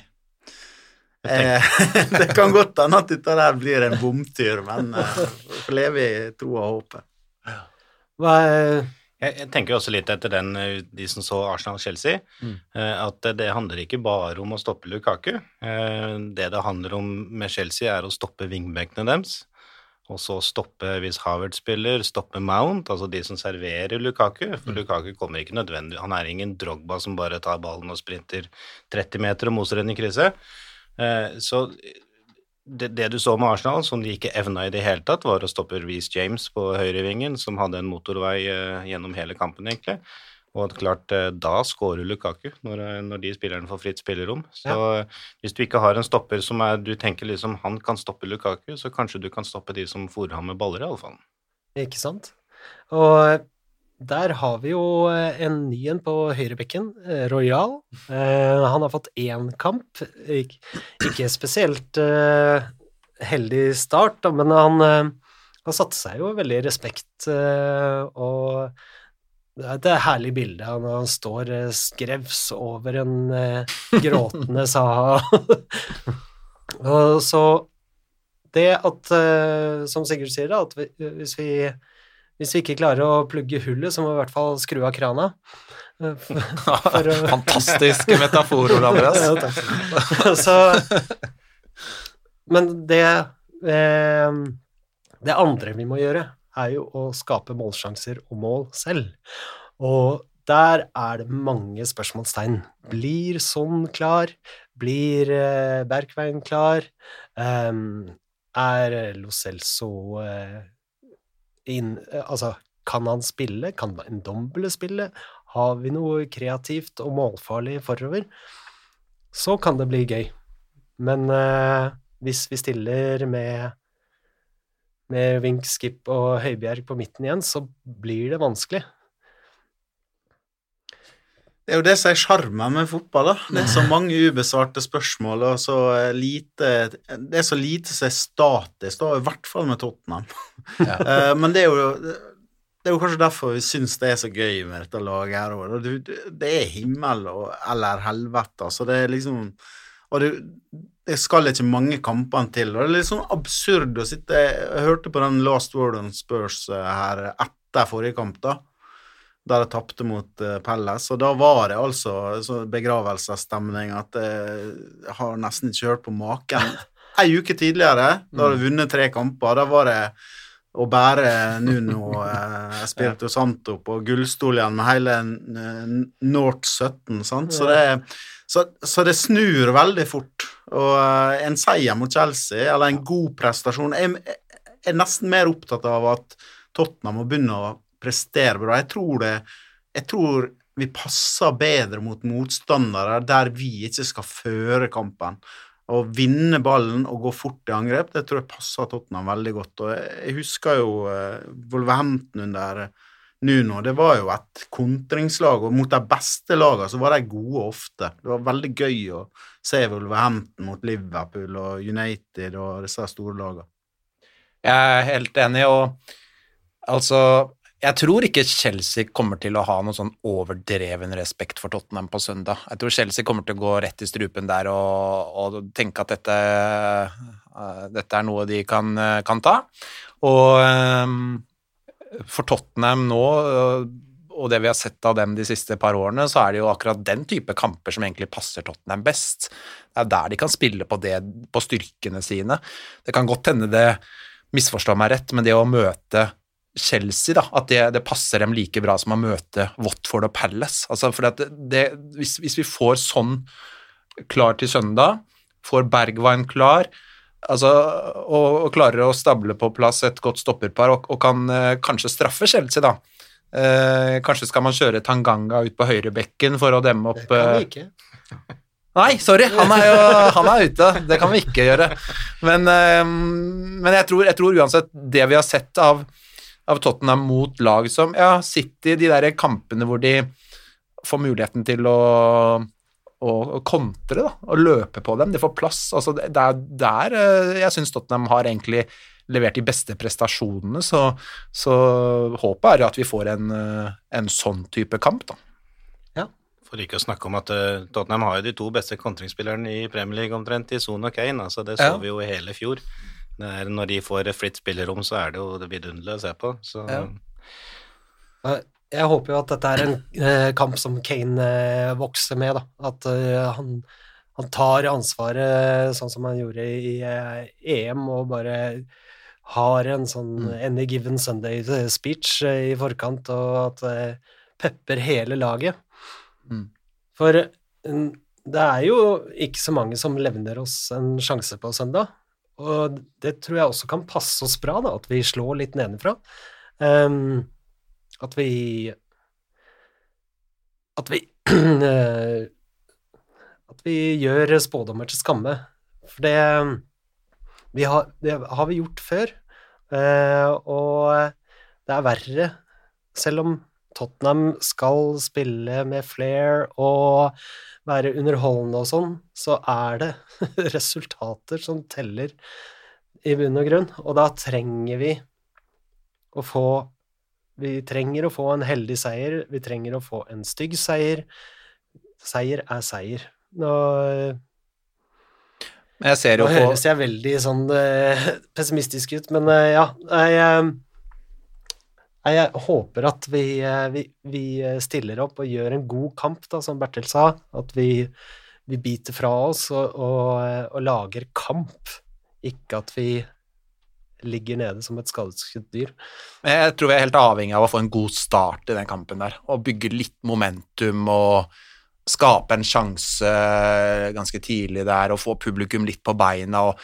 Eh, 1.27 1.63
det 2.19 2.31
kan 2.35 2.51
godt 2.55 2.79
hende 2.79 3.01
at 3.01 3.11
dette 3.11 3.35
der 3.35 3.57
blir 3.59 3.83
en 3.89 3.97
bomtur, 3.99 4.63
men 4.67 4.93
eh, 4.95 5.17
vi 5.49 5.65
får 5.65 5.75
leve 5.75 6.05
i 6.05 6.31
troa 6.39 6.63
og 6.63 6.79
håpet. 6.79 7.05
Hva 8.19 8.39
er 8.43 8.81
Jeg, 9.19 9.35
jeg 9.41 9.49
tenker 9.51 9.75
også 9.75 9.91
litt 9.91 10.09
etter 10.11 10.31
den, 10.31 10.53
eh, 10.55 10.79
de 10.95 11.07
som 11.11 11.23
så 11.25 11.41
Arsenal-Chelsea, 11.51 12.21
mm. 12.39 12.55
at 12.79 13.29
det, 13.35 13.49
handler 13.51 13.83
ikke 13.83 13.99
bare 14.03 14.39
om 14.39 14.55
å 14.55 14.59
stoppe 14.61 14.91
Lukaku. 14.91 15.35
Eh, 15.35 16.15
Det 16.35 16.49
det 16.53 16.63
handler 16.63 16.95
om 16.99 17.09
med 17.29 17.51
Chelsea, 17.51 17.91
er 17.91 18.07
å 18.07 18.13
stoppe 18.13 18.47
wingbackene 18.47 19.07
deres. 19.09 19.45
og 20.09 20.17
så 20.17 20.39
stoppe 20.41 20.95
hvis 21.03 21.19
Havert 21.21 21.53
spiller, 21.53 22.01
stoppe 22.01 22.39
Mount, 22.41 22.89
altså 22.89 23.05
de 23.07 23.19
som 23.23 23.37
serverer 23.37 24.01
Lukaku. 24.01 24.57
For 24.57 24.73
Lukaku 24.73 25.13
kommer 25.13 25.43
ikke 25.43 25.53
nødvendig 25.53 25.99
Han 26.01 26.11
er 26.11 26.25
ingen 26.25 26.55
Drogba 26.57 26.97
som 26.99 27.15
bare 27.15 27.37
tar 27.39 27.59
ballen 27.61 27.91
og 27.93 27.99
sprinter 27.99 28.49
30 28.89 29.21
meter 29.21 29.51
og 29.51 29.53
moser 29.59 29.83
den 29.83 29.91
i. 29.93 30.31
Eh, 30.97 31.37
Så 31.37 31.69
det, 32.69 32.91
det 32.97 33.09
du 33.13 33.19
så 33.19 33.35
med 33.37 33.49
Arsenal, 33.49 33.83
som 33.83 34.03
de 34.03 34.13
ikke 34.13 34.31
evna 34.37 34.67
i 34.67 34.73
det 34.73 34.83
hele 34.85 35.03
tatt, 35.05 35.25
var 35.27 35.43
å 35.43 35.49
stoppe 35.49 35.81
Reece 35.81 36.13
James 36.15 36.47
på 36.53 36.69
høyrevingen, 36.77 37.37
som 37.41 37.59
hadde 37.61 37.81
en 37.81 37.89
motorvei 37.89 38.37
eh, 38.49 38.89
gjennom 38.89 39.15
hele 39.17 39.37
kampen, 39.37 39.69
egentlig. 39.69 39.99
Og 40.57 40.73
klart, 40.77 41.11
eh, 41.13 41.29
da 41.33 41.59
skårer 41.67 42.07
Lukaku, 42.07 42.51
når, 42.65 42.83
eh, 42.85 43.01
når 43.05 43.23
de 43.25 43.33
spillerne 43.35 43.69
får 43.69 43.81
fritt 43.83 44.01
spillerom. 44.01 44.43
Så 44.55 44.73
ja. 44.73 45.03
hvis 45.43 45.55
du 45.57 45.63
ikke 45.65 45.81
har 45.83 45.99
en 45.99 46.05
stopper 46.05 46.43
som 46.45 46.61
er, 46.65 46.81
du 46.81 46.95
tenker 46.99 47.29
liksom 47.29 47.59
han 47.63 47.79
kan 47.83 47.99
stoppe 47.99 48.29
Lukaku, 48.29 48.75
så 48.77 48.93
kanskje 48.93 49.21
du 49.25 49.29
kan 49.33 49.47
stoppe 49.47 49.75
de 49.77 49.87
som 49.89 50.09
fòrer 50.11 50.37
ham 50.37 50.51
med 50.51 50.59
baller, 50.61 50.85
i 50.85 50.89
alle 50.89 51.01
fall. 51.01 51.17
Ikke 51.79 52.01
sant? 52.01 52.33
Og 52.93 53.45
der 53.99 54.31
har 54.39 54.59
vi 54.63 54.71
jo 54.71 55.09
eh, 55.11 55.41
en 55.43 55.65
ny 55.67 55.79
en 55.91 55.99
på 56.03 56.13
høyrebekken, 56.35 56.91
eh, 57.03 57.25
Royal. 57.31 57.81
Eh, 58.07 58.63
han 58.63 58.85
har 58.85 58.91
fått 58.93 59.11
én 59.19 59.49
kamp. 59.59 59.99
Ik 60.25 60.55
ikke 61.03 61.27
spesielt 61.31 61.99
heldig 63.19 63.65
start, 63.75 64.23
men 64.31 64.53
han, 64.55 64.79
han 64.79 65.75
satte 65.75 65.97
seg 65.97 66.21
jo 66.21 66.31
veldig 66.37 66.61
i 66.61 66.63
respekt, 66.63 67.27
og 67.27 68.69
det 69.59 69.65
er 69.67 69.73
et 69.75 69.89
herlig 70.05 70.31
bilde 70.37 70.63
når 70.79 70.95
han 71.01 71.09
står 71.11 71.51
skrevs 71.75 72.45
over 72.55 73.01
en 73.01 73.17
gråtende 73.91 74.63
Saha. 74.73 75.19
og 76.95 77.19
så 77.25 77.43
det 78.55 78.69
at, 78.79 79.11
som 79.91 80.07
Sigurd 80.07 80.31
sier, 80.31 80.47
da, 80.47 80.63
at 80.63 80.79
vi, 80.79 80.87
hvis 81.19 81.35
vi 81.41 81.51
hvis 82.39 82.53
vi 82.55 82.61
ikke 82.63 82.77
klarer 82.79 83.03
å 83.05 83.25
plugge 83.29 83.59
hullet, 83.65 83.91
så 83.93 84.01
må 84.03 84.13
vi 84.13 84.17
i 84.17 84.21
hvert 84.23 84.33
fall 84.33 84.55
skru 84.61 84.81
av 84.87 84.93
krana. 84.95 85.25
Eh, 85.99 86.15
for- 86.15 86.39
for 86.95 87.11
å- 87.11 87.19
Fantastiske 87.35 88.17
metaforer, 88.23 88.79
Andreas. 88.89 89.19
Ja, 89.19 89.35
takk. 89.43 90.35
Så 90.39 90.55
Men 92.49 92.71
det 92.89 93.03
eh, 93.67 94.39
Det 95.19 95.35
andre 95.35 95.73
vi 95.77 95.85
må 95.87 95.99
gjøre, 95.99 96.23
er 96.59 96.71
jo 96.77 96.85
å 96.97 97.09
skape 97.15 97.53
målsjanser 97.55 98.21
og 98.31 98.39
mål 98.41 98.63
selv. 98.75 99.11
Og 99.79 100.23
der 100.49 100.87
er 100.97 101.21
det 101.21 101.27
mange 101.29 101.83
spørsmålstegn. 101.85 102.55
Blir 102.89 103.37
sånn 103.43 103.83
klar? 103.93 104.31
Blir 104.79 105.29
eh, 105.35 105.83
Bergveien 105.87 106.39
klar? 106.41 106.87
Um, 107.37 108.07
er 108.57 109.13
Lo 109.19 109.29
Celso 109.35 109.91
eh, 110.23 110.57
inn, 111.67 111.97
eh, 112.11 112.23
altså, 112.25 112.53
kan 112.89 113.07
han 113.07 113.21
spille? 113.25 113.73
Kan 113.77 113.97
en 114.05 114.23
dombele 114.25 114.71
spille? 114.73 115.09
Har 115.55 115.75
vi 115.81 115.91
noe 115.93 116.27
kreativt 116.31 117.01
og 117.03 117.13
målfarlig 117.17 117.79
forover? 117.85 118.25
Så 119.33 119.57
kan 119.61 119.77
det 119.77 119.89
bli 119.89 120.05
gøy. 120.09 120.29
Men 120.99 121.29
eh, 121.33 121.91
hvis 122.25 122.47
vi 122.51 122.59
stiller 122.59 123.25
med 123.29 123.75
med 125.09 125.41
Wink, 125.41 125.65
Skip 125.65 126.09
og 126.11 126.39
Høibjerg 126.43 126.85
på 126.85 126.93
midten 126.97 127.25
igjen, 127.25 127.41
så 127.41 127.63
blir 127.83 128.29
det 128.29 128.41
vanskelig. 128.43 128.83
Det 131.69 131.75
er 131.75 131.83
jo 131.83 131.85
det 131.85 131.99
som 132.01 132.09
er 132.09 132.17
sjarmen 132.17 132.73
med 132.79 132.87
fotball. 132.89 133.27
da. 133.29 133.35
Det 133.53 133.61
er 133.61 133.67
så 133.69 133.83
mange 133.93 134.17
ubesvarte 134.17 134.81
spørsmål, 134.81 135.43
og 135.51 135.59
så 135.61 135.75
eh, 135.99 136.15
lite 136.17 136.71
Det 136.97 137.37
er 137.37 137.45
så 137.45 137.57
lite 137.59 137.93
som 137.93 138.07
er 138.07 138.15
statisk, 138.15 139.03
da, 139.03 139.11
i 139.19 139.25
hvert 139.27 139.49
fall 139.49 139.69
med 139.69 139.81
Tottenham. 139.81 140.25
Ja. 140.85 141.33
Men 141.33 141.53
det 141.53 141.63
er 141.63 141.71
jo 141.71 141.93
det 141.99 142.91
er 142.91 142.93
jo 142.93 142.99
kanskje 143.01 143.19
derfor 143.19 143.55
vi 143.55 143.61
syns 143.63 143.95
det 143.97 144.11
er 144.11 144.17
så 144.21 144.29
gøy 144.29 144.59
med 144.69 144.83
dette 144.83 144.99
laget 145.01 145.39
her 145.39 145.55
òg. 145.55 145.87
Det 146.29 146.51
er 146.59 146.69
himmel 146.69 147.25
og, 147.31 147.47
eller 147.71 148.03
helvete, 148.05 148.67
altså. 148.67 148.85
Det 148.85 148.97
er 149.03 149.13
liksom 149.13 149.47
Og 150.09 150.21
det, 150.21 150.29
det 151.09 151.17
skal 151.21 151.49
ikke 151.49 151.65
mange 151.65 151.97
kampene 152.05 152.53
til. 152.53 152.75
Og 152.75 152.81
det 152.81 152.87
er 152.87 152.95
litt 152.97 153.09
sånn 153.09 153.25
absurd 153.33 153.97
å 153.97 154.07
sitte 154.09 154.41
Jeg 154.41 154.85
hørte 154.85 155.13
på 155.13 155.21
den 155.21 155.41
Last 155.45 155.73
Word 155.77 155.97
on 156.01 156.13
Spurs 156.13 156.67
eh, 156.69 156.85
her 156.85 157.31
etter 157.31 157.89
forrige 157.89 158.17
kamp, 158.17 158.41
da 158.41 158.59
der 159.49 159.65
jeg 159.65 159.71
tapte 159.73 160.07
mot 160.07 160.45
uh, 160.45 160.57
Pelles. 160.65 161.09
Og 161.13 161.19
da 161.21 161.33
var 161.37 161.71
det 161.71 161.79
altså 161.79 162.13
så 162.45 162.61
begravelsesstemning 162.69 163.93
at 163.97 164.19
jeg 164.19 165.15
har 165.19 165.39
nesten 165.41 165.73
ikke 165.73 165.93
hørt 165.93 166.05
på 166.07 166.15
maken. 166.15 166.75
Ei 167.19 167.33
uke 167.35 167.55
tidligere, 167.57 168.11
da 168.31 168.45
hadde 168.45 168.55
jeg 168.55 168.63
vunnet 168.67 168.91
tre 168.91 169.09
kamper, 169.11 169.57
da 169.59 169.65
var 169.67 169.89
det 169.89 170.01
å 170.77 170.85
bære 170.89 171.31
Nuno 171.65 172.11
eh, 172.25 172.83
Espirito 172.83 173.29
Santo 173.31 173.79
på 173.83 173.99
gullstol 174.05 174.59
igjen 174.59 174.77
med 174.77 174.89
hele 174.89 175.17
eh, 175.17 175.95
North 176.29 176.69
17, 176.69 177.23
sant. 177.27 177.55
Så 177.55 177.69
det, 177.69 177.81
så, 178.49 178.67
så 178.81 179.05
det 179.07 179.17
snur 179.17 179.73
veldig 179.75 180.05
fort. 180.09 180.47
Og 180.71 180.93
eh, 180.93 181.47
en 181.47 181.57
seier 181.59 181.97
mot 181.97 182.11
Chelsea, 182.11 182.67
eller 182.69 182.91
en 182.91 183.03
god 183.05 183.33
prestasjon 183.39 183.97
jeg 183.97 184.15
er 184.87 184.95
nesten 184.95 185.31
mer 185.31 185.49
opptatt 185.49 185.83
av 185.89 186.05
at 186.13 186.37
Tottenham 186.75 187.19
må 187.19 187.25
begynne 187.27 187.55
å 187.55 187.71
prestere 188.01 188.59
bra. 188.61 188.79
Jeg 188.79 188.89
tror 188.95 189.25
det 189.25 189.33
Jeg 189.97 190.05
tror 190.05 190.51
vi 190.79 190.87
passer 190.93 191.55
bedre 191.59 191.99
mot 192.03 192.21
motstandere 192.27 193.19
der 193.27 193.51
vi 193.55 193.87
ikke 193.87 194.05
skal 194.07 194.27
føre 194.27 194.87
kampen. 194.91 195.39
Å 195.89 196.03
vinne 196.05 196.59
ballen 196.61 197.07
og 197.09 197.25
gå 197.25 197.33
fort 197.33 197.71
i 197.71 197.73
angrep, 197.73 198.11
det 198.13 198.27
tror 198.29 198.43
jeg 198.43 198.51
passer 198.51 198.89
Tottenham 198.91 199.31
veldig 199.31 199.53
godt. 199.57 199.83
Og 199.83 199.93
jeg 199.95 200.35
husker 200.37 200.81
jo 200.83 200.91
eh, 201.09 201.39
Wolverhampton 201.73 202.45
under 202.45 202.83
Nuno. 203.41 203.79
Det 203.81 203.95
var 203.97 204.19
jo 204.19 204.29
et 204.33 204.65
kontringslag, 204.75 205.65
og 205.65 205.73
mot 205.73 205.89
de 205.89 205.99
beste 206.11 206.57
lagene 206.59 206.91
så 206.91 207.01
var 207.01 207.15
de 207.15 207.29
gode 207.31 207.65
ofte. 207.71 208.11
Det 208.21 208.31
var 208.35 208.45
veldig 208.51 208.71
gøy 208.75 209.01
å 209.17 209.23
se 209.65 209.81
Wolverhampton 209.89 210.69
mot 210.69 210.85
Liverpool 210.85 211.57
og 211.57 211.89
United 211.89 212.57
og 212.59 212.85
disse 212.85 213.09
store 213.09 213.37
lagene. 213.39 213.69
Jeg 214.59 214.93
er 214.99 215.07
helt 215.07 215.37
enig, 215.39 215.65
og 215.71 216.15
altså 216.91 217.21
Jeg 217.79 217.95
tror 217.95 218.25
ikke 218.27 218.43
Chelsea 218.43 219.07
kommer 219.15 219.39
til 219.39 219.55
å 219.55 219.63
ha 219.63 219.77
noen 219.79 219.95
sånn 219.95 220.09
overdreven 220.27 221.13
respekt 221.15 221.61
for 221.61 221.71
Tottenham 221.71 222.09
på 222.11 222.19
søndag. 222.19 222.65
Jeg 222.67 222.81
tror 222.81 222.91
Chelsea 222.91 223.27
kommer 223.27 223.45
til 223.47 223.55
å 223.55 223.61
gå 223.61 223.75
rett 223.85 224.03
i 224.03 224.09
strupen 224.09 224.49
der 224.49 224.67
og, 224.67 225.37
og 225.39 225.69
tenke 225.75 226.03
at 226.03 226.11
dette, 226.11 226.35
uh, 227.55 227.85
dette 227.93 228.17
er 228.19 228.25
noe 228.27 228.43
de 228.49 228.59
kan, 228.67 228.91
uh, 228.99 229.21
kan 229.23 229.39
ta. 229.45 229.53
Og 230.27 230.59
um, 230.59 231.37
for 232.27 232.49
Tottenham 232.51 233.05
nå, 233.07 233.21
uh, 233.47 233.87
og 234.35 234.51
det 234.51 234.59
vi 234.59 234.67
har 234.67 234.75
sett 234.75 235.07
av 235.07 235.15
dem 235.15 235.37
de 235.37 235.45
siste 235.47 235.79
par 235.79 235.95
årene, 235.95 236.27
så 236.27 236.41
er 236.43 236.57
det 236.57 236.61
jo 236.61 236.67
akkurat 236.71 236.99
den 237.07 237.23
type 237.31 237.55
kamper 237.55 237.95
som 237.95 238.03
egentlig 238.03 238.27
passer 238.33 238.67
Tottenham 238.67 239.07
best. 239.07 239.47
Det 239.87 240.03
er 240.03 240.11
der 240.17 240.33
de 240.33 240.41
kan 240.43 240.51
spille 240.51 240.83
på, 240.83 240.99
det, 240.99 241.15
på 241.47 241.63
styrkene 241.63 242.19
sine. 242.27 242.59
Det 243.07 243.15
kan 243.15 243.27
godt 243.29 243.53
hende 243.53 243.71
det 243.71 243.87
misforstår 244.55 244.99
meg 244.99 245.13
rett, 245.13 245.31
men 245.31 245.47
det 245.47 245.55
å 245.55 245.63
møte 245.67 246.27
Chelsea, 246.77 247.33
da, 247.37 247.45
at 247.57 247.67
det, 247.71 247.81
det 247.95 248.05
passer 248.05 248.43
dem 248.43 248.53
like 248.55 248.81
bra 248.83 248.95
som 249.01 249.15
å 249.15 249.19
møte 249.19 249.69
Watford 249.81 250.29
og 250.29 250.33
Palace. 250.37 250.85
Altså, 250.91 251.11
for 251.15 251.29
det, 251.29 251.49
det, 251.71 251.83
hvis, 252.17 252.37
hvis 252.43 252.59
vi 252.61 252.67
får 252.67 252.99
sånn 253.01 253.39
klar 254.31 254.57
til 254.59 254.69
søndag, 254.71 255.23
får 255.65 255.87
Bergwijn 255.91 256.45
klar, 256.49 256.89
altså, 257.47 257.71
og, 258.25 258.65
og 258.67 258.73
klarer 258.75 259.07
å 259.07 259.15
stable 259.15 259.55
på 259.59 259.71
plass 259.75 260.03
et 260.07 260.21
godt 260.23 260.41
stopperpar, 260.41 260.93
og, 260.93 261.09
og 261.11 261.21
kan 261.23 261.49
eh, 261.53 261.73
kanskje 261.83 262.13
straffe 262.13 262.49
Chelsea, 262.49 262.83
da. 262.85 262.97
Eh, 263.49 264.19
kanskje 264.25 264.45
skal 264.51 264.61
man 264.61 264.75
kjøre 264.77 265.01
Tanganga 265.01 265.63
ut 265.65 265.73
på 265.73 265.87
høyrebekken 265.89 266.59
for 266.61 266.75
å 266.77 266.83
demme 266.85 267.09
opp 267.09 267.23
Det 267.23 267.29
kan 267.33 267.55
vi 267.55 267.63
eh, 267.63 267.65
ikke. 267.65 268.57
Nei, 268.99 269.13
sorry, 269.21 269.47
han 269.53 269.71
er 269.73 269.85
jo 269.87 269.97
han 270.35 270.49
er 270.51 270.65
ute. 270.69 270.87
Det 271.09 271.17
kan 271.21 271.31
vi 271.33 271.41
ikke 271.43 271.65
gjøre. 271.65 271.89
Men, 272.45 272.67
eh, 272.69 273.03
men 273.05 273.95
jeg, 274.01 274.07
tror, 274.11 274.25
jeg 274.29 274.37
tror 274.37 274.59
uansett 274.61 274.89
det 274.93 275.25
vi 275.31 275.37
har 275.37 275.45
sett 275.45 275.81
av, 275.81 276.03
av 276.69 276.81
Tottenham 276.83 277.25
mot 277.27 277.59
lag 277.63 277.89
som 277.91 278.13
ja, 278.17 278.39
City, 278.45 278.95
de 278.99 279.09
der 279.09 279.31
kampene 279.37 279.87
hvor 279.89 280.01
de 280.01 280.19
får 281.07 281.21
muligheten 281.23 281.65
til 281.65 281.87
å, 281.89 281.99
å, 282.59 283.35
å 283.57 283.61
kontre, 283.65 284.25
da, 284.25 284.33
og 284.49 284.61
løpe 284.61 285.03
på 285.05 285.15
dem. 285.19 285.33
De 285.33 285.41
får 285.41 285.55
plass. 285.57 285.83
Altså, 285.97 286.13
det 286.19 286.29
er 286.29 286.59
der 286.59 287.15
eh, 287.17 287.53
jeg 287.63 287.75
syns 287.77 287.93
Tottenham 287.95 288.27
har 288.31 288.49
egentlig 288.49 288.85
levert 289.29 289.57
de 289.57 289.63
beste 289.65 289.93
prestasjonene, 289.97 290.81
så, 290.81 291.03
så 291.53 291.73
håpet 292.41 292.71
er 292.71 292.83
jo 292.83 292.89
at 292.89 292.97
vi 292.97 293.05
får 293.05 293.29
en, 293.35 293.53
eh, 293.53 293.93
en 294.17 294.29
sånn 294.33 294.65
type 294.73 294.97
kamp, 295.01 295.27
da. 295.29 295.37
For 296.69 296.81
ikke 296.81 296.99
å 296.99 297.01
snakke 297.01 297.25
om 297.25 297.37
at 297.39 297.49
uh, 297.49 297.85
Tottenham 297.89 298.27
har 298.27 298.39
jo 298.39 298.45
de 298.45 298.53
to 298.57 298.67
beste 298.73 298.97
kontringsspillerne 299.01 299.71
i 299.73 299.87
Premier 299.89 300.21
League 300.21 300.37
omtrent, 300.37 300.75
i 300.75 300.81
Son 300.81 301.07
og 301.07 301.15
Kane. 301.15 301.47
Altså, 301.47 301.65
det 301.65 301.79
så 301.79 301.95
Ja. 301.95 301.97
vi 301.97 302.11
jo 302.11 302.19
i 302.21 302.29
hele 302.29 302.53
fjor. 302.53 302.83
Det 303.39 303.47
er, 303.61 303.69
når 303.71 303.87
de 303.93 304.01
får 304.03 304.29
fritt 304.35 304.59
spillerom, 304.59 304.99
så 305.05 305.15
er 305.21 305.31
det 305.35 305.39
jo 305.39 305.55
det 305.61 305.69
vidunderlig 305.71 306.17
å 306.17 306.23
se 306.25 306.33
på. 306.35 306.53
Så 306.65 306.83
Ja. 306.89 307.05
Eh, 308.49 308.61
Jeg 308.91 309.05
håper 309.05 309.33
jo 309.35 309.39
at 309.43 309.51
dette 309.51 309.69
er 309.69 309.81
en 309.83 309.91
eh, 310.17 310.51
kamp 310.57 310.73
som 310.81 310.95
Kane 311.05 311.37
eh, 311.45 311.91
vokser 311.93 312.39
med, 312.41 312.55
da. 312.57 312.63
At 312.89 313.05
eh, 313.05 313.51
han, 313.53 313.83
han 314.39 314.47
tar 314.49 314.87
ansvaret 314.89 315.93
sånn 315.93 316.09
som 316.09 316.25
han 316.25 316.39
gjorde 316.39 316.65
i 316.65 316.95
eh, 317.05 317.51
EM, 317.61 318.07
og 318.09 318.31
bare 318.31 318.55
har 319.53 319.85
en 319.93 320.07
sånn 320.09 320.49
Any 320.57 320.87
Given 320.89 321.21
Sunday-speech 321.21 322.39
i 322.49 322.73
forkant, 322.81 323.29
og 323.29 323.53
at 323.61 323.83
det 323.85 324.01
pepper 324.59 325.03
hele 325.05 325.37
laget. 325.37 325.77
Mm. 326.49 326.65
For 327.17 327.37
mm, 327.85 328.09
det 328.49 328.65
er 328.65 328.83
jo 328.89 328.99
ikke 329.37 329.61
så 329.61 329.73
mange 329.77 330.01
som 330.01 330.17
levner 330.17 330.57
oss 330.65 330.89
en 330.97 331.19
sjanse 331.21 331.61
på 331.61 331.69
søndag, 331.77 332.09
og 332.59 332.99
det 333.23 333.37
tror 333.43 333.57
jeg 333.57 333.71
også 333.71 333.89
kan 333.89 334.05
passe 334.09 334.43
oss 334.45 334.57
bra, 334.61 334.77
da, 334.83 334.93
at 334.99 335.07
vi 335.11 335.21
slår 335.25 335.61
litt 335.61 335.77
nedenfra. 335.79 336.17
Um, 336.79 337.47
at 338.23 338.35
vi 338.39 338.91
At 340.99 341.09
vi 341.11 341.19
eh, 341.51 342.45
At 343.71 343.83
vi 343.83 343.97
gjør 344.19 344.57
spådommer 344.59 345.07
til 345.07 345.19
skamme. 345.19 345.55
For 346.09 346.23
det, 346.23 346.35
vi 347.75 347.85
har, 347.87 348.09
det 348.23 348.39
har 348.39 348.67
vi 348.69 348.79
gjort 348.81 349.03
før, 349.03 349.35
Uh, 349.89 350.53
og 350.69 351.33
det 351.89 351.95
er 351.95 352.03
verre. 352.05 352.47
Selv 353.17 353.41
om 353.41 353.55
Tottenham 353.99 354.53
skal 354.63 355.17
spille 355.19 355.83
med 355.89 356.07
flair 356.07 356.69
og 356.79 357.35
være 357.89 358.13
underholdende 358.19 358.83
og 358.83 358.87
sånn, 358.87 359.15
så 359.35 359.59
er 359.67 359.99
det 360.03 360.11
resultater 360.75 361.61
som 361.63 361.83
teller 361.91 362.31
i 363.27 363.35
bunn 363.35 363.59
og 363.59 363.67
grunn, 363.67 363.89
og 364.05 364.15
da 364.15 364.29
trenger 364.39 365.01
vi 365.01 365.13
å 366.39 366.45
få 366.45 366.69
Vi 367.59 367.81
trenger 367.83 368.23
å 368.23 368.29
få 368.31 368.45
en 368.53 368.61
heldig 368.63 368.95
seier, 368.95 369.33
vi 369.51 369.59
trenger 369.59 369.97
å 369.97 369.99
få 369.99 370.21
en 370.31 370.45
stygg 370.47 370.77
seier. 370.79 371.25
Seier 372.15 372.61
er 372.63 372.85
seier. 372.87 373.25
Nå, 373.59 373.71
jeg 375.99 376.19
ser 376.21 376.39
jo 376.39 376.47
på 376.47 376.53
høres 376.55 376.85
jeg 376.85 376.95
veldig 376.99 377.33
sånn 377.43 377.65
eh, 377.75 378.27
pessimistisk 378.57 379.17
ut, 379.17 379.27
men 379.35 379.49
eh, 379.51 379.73
ja 379.73 379.85
jeg, 380.31 380.69
jeg 382.27 382.51
håper 382.67 383.07
at 383.07 383.27
vi, 383.31 383.45
eh, 383.63 383.87
vi, 383.93 384.03
vi 384.27 384.43
stiller 384.83 385.21
opp 385.23 385.39
og 385.39 385.49
gjør 385.49 385.75
en 385.75 385.87
god 385.87 386.13
kamp, 386.19 386.45
da, 386.51 386.61
som 386.63 386.79
Bertil 386.81 387.07
sa. 387.07 387.31
At 387.55 387.73
vi, 387.77 388.03
vi 388.69 388.79
biter 388.81 389.15
fra 389.15 389.31
oss 389.47 389.69
og, 389.71 389.95
og, 389.95 390.71
og 390.73 390.83
lager 390.83 391.29
kamp, 391.33 391.95
ikke 392.45 392.81
at 392.83 392.95
vi 392.97 393.09
ligger 394.27 394.59
nede 394.59 394.83
som 394.83 394.99
et 394.99 395.07
skadeskutt 395.07 395.69
dyr. 395.71 395.93
Jeg 396.43 396.75
tror 396.75 396.91
vi 396.91 396.95
er 396.97 397.05
helt 397.05 397.15
avhengig 397.15 397.55
av 397.55 397.65
å 397.65 397.71
få 397.71 397.79
en 397.79 397.91
god 397.93 398.11
start 398.11 398.71
i 398.71 398.75
den 398.75 398.87
kampen 398.89 399.23
der, 399.23 399.37
og 399.47 399.63
bygge 399.63 399.93
litt 399.93 400.17
momentum 400.27 401.07
og 401.11 401.59
skape 402.09 402.57
en 402.57 402.65
sjanse 402.65 403.29
ganske 404.15 404.41
tidlig 404.43 404.83
der 404.87 405.13
og 405.13 405.21
få 405.21 405.37
publikum 405.39 405.85
litt 405.87 406.01
på 406.03 406.15
beina. 406.19 406.65
og 406.71 406.81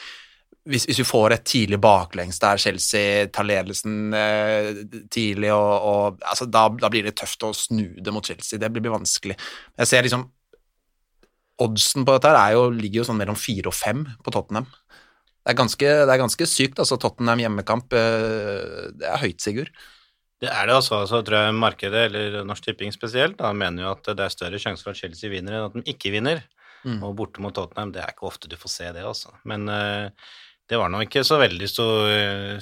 hvis, 0.66 0.88
hvis 0.90 1.00
vi 1.02 1.06
får 1.08 1.36
et 1.36 1.46
tidlig 1.46 1.78
baklengs 1.82 2.40
der 2.42 2.62
Chelsea 2.62 3.28
tar 3.34 3.46
ledelsen 3.46 4.14
eh, 4.18 4.72
tidlig, 5.14 5.52
og, 5.54 5.74
og 5.90 6.26
altså, 6.26 6.48
da, 6.50 6.66
da 6.82 6.90
blir 6.94 7.06
det 7.06 7.16
tøft 7.20 7.46
å 7.46 7.52
snu 7.56 8.00
det 8.02 8.14
mot 8.14 8.26
Chelsea. 8.26 8.60
Det 8.62 8.72
blir, 8.74 8.86
blir 8.86 8.96
vanskelig. 8.96 9.38
Jeg 9.78 9.92
ser 9.92 10.08
liksom 10.08 10.32
Oddsen 11.64 12.04
på 12.04 12.12
dette 12.12 12.28
her 12.28 12.36
er 12.36 12.56
jo, 12.58 12.64
ligger 12.76 13.00
jo 13.00 13.04
sånn 13.08 13.20
mellom 13.22 13.38
fire 13.40 13.70
og 13.72 13.76
fem 13.78 14.02
på 14.26 14.32
Tottenham. 14.36 14.66
Det 15.46 15.54
er 15.54 15.56
ganske, 15.56 15.92
det 16.04 16.12
er 16.12 16.20
ganske 16.20 16.48
sykt, 16.52 16.82
altså. 16.84 16.98
Tottenham 17.00 17.40
hjemmekamp, 17.40 17.94
eh, 17.96 18.90
det 19.00 19.08
er 19.08 19.22
høyt, 19.22 19.40
Sigurd. 19.40 19.70
Det 20.44 20.50
er 20.52 20.68
det 20.68 20.76
altså. 20.76 21.00
Så 21.08 21.22
tror 21.24 21.46
jeg 21.46 21.56
markedet, 21.56 22.02
eller 22.10 22.42
Norsk 22.44 22.66
Tipping 22.66 22.92
spesielt, 22.92 23.38
da, 23.40 23.54
mener 23.56 23.86
jo 23.86 23.94
at 23.94 24.10
det 24.10 24.26
er 24.26 24.34
større 24.34 24.60
sjanse 24.60 24.84
for 24.84 24.92
at 24.92 25.00
Chelsea 25.00 25.32
vinner 25.32 25.56
enn 25.56 25.70
at 25.70 25.78
de 25.78 25.86
ikke 25.96 26.12
vinner. 26.18 26.44
Mm. 26.84 27.00
Og 27.06 27.16
borte 27.22 27.42
mot 27.42 27.56
Tottenham, 27.56 27.94
det 27.96 28.04
er 28.04 28.12
ikke 28.12 28.28
ofte 28.28 28.52
du 28.52 28.58
får 28.60 28.74
se 28.74 28.92
det, 28.98 29.06
altså. 29.08 29.32
Men 29.48 29.70
eh, 29.72 30.34
det 30.70 30.80
var 30.82 30.90
nå 30.90 31.04
ikke 31.06 31.22
så 31.28 31.38
veldig 31.38 31.68
stor, 31.70 32.10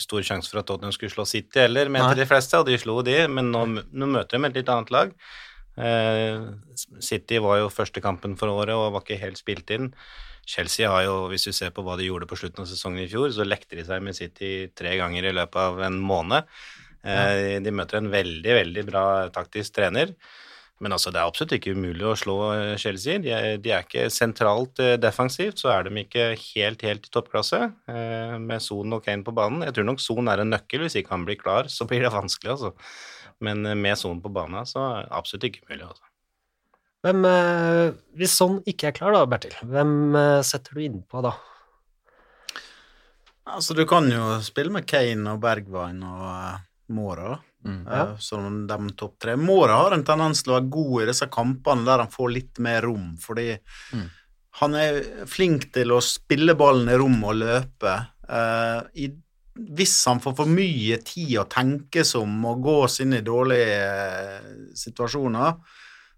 stor 0.01 0.25
sjanse 0.27 0.51
for 0.51 0.59
at 0.59 0.67
Tottenham 0.67 0.91
skulle 0.95 1.13
slå 1.13 1.23
City 1.29 1.61
heller, 1.63 1.87
mente 1.93 2.17
de 2.19 2.27
fleste, 2.27 2.59
og 2.59 2.67
de 2.67 2.75
slo 2.81 2.97
de, 3.05 3.15
men 3.31 3.51
nå, 3.53 3.63
nå 3.91 4.09
møter 4.11 4.37
de 4.39 4.49
et 4.49 4.59
litt 4.59 4.71
annet 4.73 4.91
lag. 4.91 5.13
Eh, 5.79 6.43
City 7.01 7.39
var 7.41 7.61
jo 7.63 7.71
første 7.73 8.03
kampen 8.03 8.35
for 8.37 8.51
året 8.51 8.75
og 8.75 8.91
var 8.93 9.05
ikke 9.05 9.21
helt 9.23 9.39
spilt 9.39 9.71
inn. 9.73 9.89
Chelsea 10.45 10.89
har 10.91 11.05
jo, 11.07 11.15
hvis 11.31 11.47
du 11.47 11.53
ser 11.55 11.71
på 11.71 11.85
hva 11.85 11.95
de 11.95 12.09
gjorde 12.09 12.27
på 12.27 12.35
slutten 12.35 12.65
av 12.65 12.67
sesongen 12.67 13.05
i 13.05 13.07
fjor, 13.07 13.31
så 13.31 13.47
lekte 13.47 13.79
de 13.79 13.85
seg 13.87 14.03
med 14.03 14.17
City 14.17 14.53
tre 14.75 14.97
ganger 14.99 15.29
i 15.29 15.35
løpet 15.39 15.55
av 15.55 15.79
en 15.87 15.99
måned. 16.03 16.49
Eh, 17.03 17.59
De 17.63 17.71
møter 17.71 18.01
en 18.01 18.11
veldig, 18.11 18.53
veldig 18.59 18.83
bra 18.91 19.05
taktisk 19.31 19.79
trener. 19.79 20.11
Men 20.83 20.95
altså, 20.95 21.13
det 21.13 21.21
er 21.21 21.29
absolutt 21.29 21.55
ikke 21.55 21.73
umulig 21.77 22.05
å 22.09 22.15
slå 22.19 22.37
eh, 22.51 22.75
Chelsea. 22.81 23.21
De 23.23 23.31
er, 23.31 23.49
de 23.63 23.71
er 23.71 23.85
ikke 23.85 24.09
sentralt 24.11 24.81
eh, 24.83 24.97
defensivt, 24.99 25.61
så 25.63 25.71
er 25.71 25.87
de 25.87 26.03
ikke 26.03 26.33
helt, 26.35 26.83
helt 26.83 27.07
i 27.07 27.13
toppklasse 27.13 27.61
eh, 27.63 28.37
med 28.43 28.63
Son 28.65 28.97
og 28.97 29.05
Kane 29.05 29.23
på 29.23 29.35
banen. 29.35 29.63
Jeg 29.67 29.77
tror 29.77 29.87
nok 29.87 30.03
Son 30.03 30.31
er 30.31 30.43
en 30.43 30.51
nøkkel. 30.51 30.83
Hvis 30.83 30.99
ikke 30.99 31.15
han 31.15 31.27
blir 31.29 31.39
klar, 31.39 31.71
så 31.71 31.87
blir 31.87 32.03
det 32.03 32.11
vanskelig, 32.13 32.57
altså. 32.57 32.73
Men 33.43 33.63
med 33.79 33.95
Son 33.99 34.19
på 34.23 34.31
banen, 34.31 34.67
så 34.67 34.83
er 34.89 35.07
det 35.07 35.15
absolutt 35.15 35.47
ikke 35.49 35.63
umulig. 35.67 35.87
Altså. 35.87 36.09
Hvem, 37.03 37.25
eh, 37.27 37.89
hvis 38.15 38.33
sånn 38.39 38.61
ikke 38.69 38.87
er 38.87 38.93
klar, 38.95 39.11
da, 39.11 39.25
Bertil, 39.27 39.55
hvem 39.67 40.15
eh, 40.15 40.41
setter 40.47 40.77
du 40.77 40.85
innpå 40.85 41.23
da? 41.25 41.33
Altså, 43.43 43.75
du 43.75 43.83
kan 43.83 44.07
jo 44.07 44.37
spille 44.39 44.71
med 44.71 44.87
Kane 44.87 45.33
og 45.33 45.41
Bergwijn 45.43 45.99
og 46.07 46.21
uh, 46.23 46.61
Mora. 46.95 47.35
Mm. 47.63 47.85
Ja. 47.87 48.17
som 48.19 48.67
de 48.67 48.89
topp 48.99 49.13
tre. 49.23 49.35
Mora 49.39 49.77
har 49.79 49.93
en 49.95 50.03
tendens 50.03 50.43
til 50.43 50.51
å 50.51 50.57
være 50.59 50.69
god 50.69 51.03
i 51.03 51.05
disse 51.13 51.27
kampene 51.31 51.85
der 51.87 52.03
han 52.03 52.11
får 52.11 52.31
litt 52.33 52.59
mer 52.59 52.81
rom, 52.83 53.13
fordi 53.17 53.57
Mm. 53.93 54.09
han 54.59 54.75
er 54.75 54.97
flink 55.25 55.71
til 55.73 55.91
å 55.95 56.01
spille 56.03 56.55
ballen 56.59 56.89
i 56.89 56.97
rom 56.99 57.23
og 57.23 57.35
løpe. 57.39 57.93
Eh, 58.29 58.81
i, 59.05 59.07
hvis 59.55 59.95
han 60.07 60.19
får 60.19 60.35
for 60.35 60.45
mye 60.45 60.97
tid 61.05 61.37
å 61.39 61.47
tenke 61.49 62.03
som 62.05 62.45
og 62.45 62.61
gå 62.63 62.75
oss 62.83 62.99
inn 62.99 63.13
i 63.13 63.21
dårlige 63.21 63.79
eh, 63.79 64.51
situasjoner, 64.75 65.55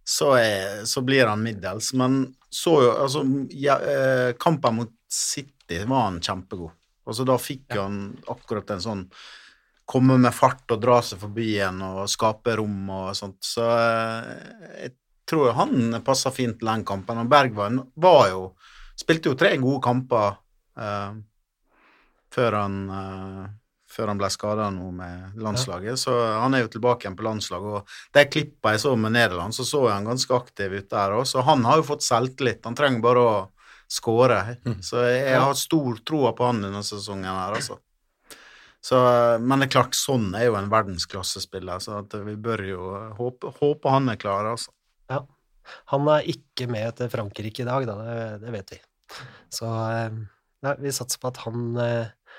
så, 0.06 0.34
er, 0.38 0.84
så 0.86 1.02
blir 1.02 1.26
han 1.28 1.42
middels. 1.44 1.94
Men 1.94 2.36
så 2.50 2.76
jo 2.84 2.92
Altså, 3.04 3.24
ja, 3.52 3.78
eh, 3.82 4.34
kampen 4.40 4.76
mot 4.76 4.92
City 5.10 5.84
var 5.86 6.10
han 6.10 6.20
kjempegod. 6.22 6.72
Altså, 7.08 7.26
da 7.26 7.38
fikk 7.38 7.74
han 7.78 8.18
akkurat 8.28 8.70
en 8.72 8.82
sånn 8.82 9.04
komme 9.86 10.18
med 10.18 10.34
fart 10.34 10.72
og 10.74 10.82
dra 10.82 11.00
seg 11.06 11.22
forbi 11.22 11.56
en 11.64 11.82
og 11.86 12.06
skape 12.10 12.58
rom 12.60 12.90
og 12.90 13.12
sånt. 13.18 13.40
Så 13.46 13.66
eh, 13.66 14.32
jeg 14.82 14.96
tror 15.30 15.54
han 15.58 16.00
passer 16.06 16.34
fint 16.34 16.58
til 16.60 16.72
den 16.72 16.86
kampen. 16.88 17.22
Og 17.22 17.30
Bergvann 17.32 17.84
var 17.96 18.30
jo 18.34 18.48
Spilte 18.96 19.28
jo 19.28 19.36
tre 19.36 19.50
gode 19.60 19.82
kamper 19.84 20.38
eh, 20.80 21.16
før 22.32 22.56
han 22.56 22.78
eh, 22.88 23.42
før 23.96 24.12
han 24.12 24.20
ble 24.20 24.30
skada 24.34 24.68
nå 24.74 24.90
med 24.96 25.36
landslaget, 25.40 26.00
så 26.00 26.14
han 26.42 26.56
er 26.56 26.66
jo 26.66 26.72
tilbake 26.74 27.06
igjen 27.06 27.16
på 27.16 27.26
landslaget. 27.28 27.80
Og 27.80 28.16
de 28.18 28.24
klippa 28.28 28.74
jeg 28.76 28.84
så 28.84 28.94
med 29.00 29.16
Nederland, 29.16 29.56
så 29.56 29.66
så 29.68 29.86
jeg 29.86 29.96
han 29.96 30.10
ganske 30.10 30.36
aktiv 30.36 30.76
ut 30.76 30.90
der 30.92 31.16
òg, 31.16 31.24
så 31.30 31.46
han 31.48 31.64
har 31.68 31.80
jo 31.80 31.88
fått 31.92 32.04
selvtillit. 32.08 32.64
Han 32.68 32.76
trenger 32.76 33.04
bare 33.06 33.24
å 33.24 33.36
skåre. 33.92 34.40
Så 34.84 35.06
jeg 35.06 35.40
har 35.40 35.56
stor 35.60 36.02
tro 36.08 36.26
på 36.36 36.50
han 36.50 36.64
denne 36.66 36.84
sesongen 36.84 37.30
her, 37.30 37.56
altså. 37.56 37.80
Så, 38.86 38.98
men 39.42 39.62
det 39.62 39.70
er 39.70 39.76
klart, 39.80 39.98
sånn 39.98 40.28
er 40.38 40.50
jo 40.50 40.58
en 40.60 40.70
verdensklassespiller, 40.70 41.82
så 41.82 42.04
at 42.04 42.14
vi 42.28 42.36
bør 42.38 42.62
jo 42.70 42.92
håpe, 43.18 43.50
håpe 43.58 43.94
han 43.94 44.12
er 44.14 44.20
klar, 44.22 44.46
altså. 44.52 44.70
Ja. 45.10 45.24
Han 45.90 46.06
er 46.14 46.28
ikke 46.30 46.68
med 46.70 46.94
til 47.00 47.10
Frankrike 47.10 47.64
i 47.64 47.66
dag, 47.66 47.88
da, 47.90 47.96
det, 48.06 48.20
det 48.44 48.54
vet 48.54 48.76
vi. 48.76 48.80
Så 49.54 49.66
ja, 49.66 50.76
vi 50.78 50.94
satser 50.94 51.22
på 51.22 51.32
at 51.32 51.42
han, 51.48 51.66
eh, 51.82 52.38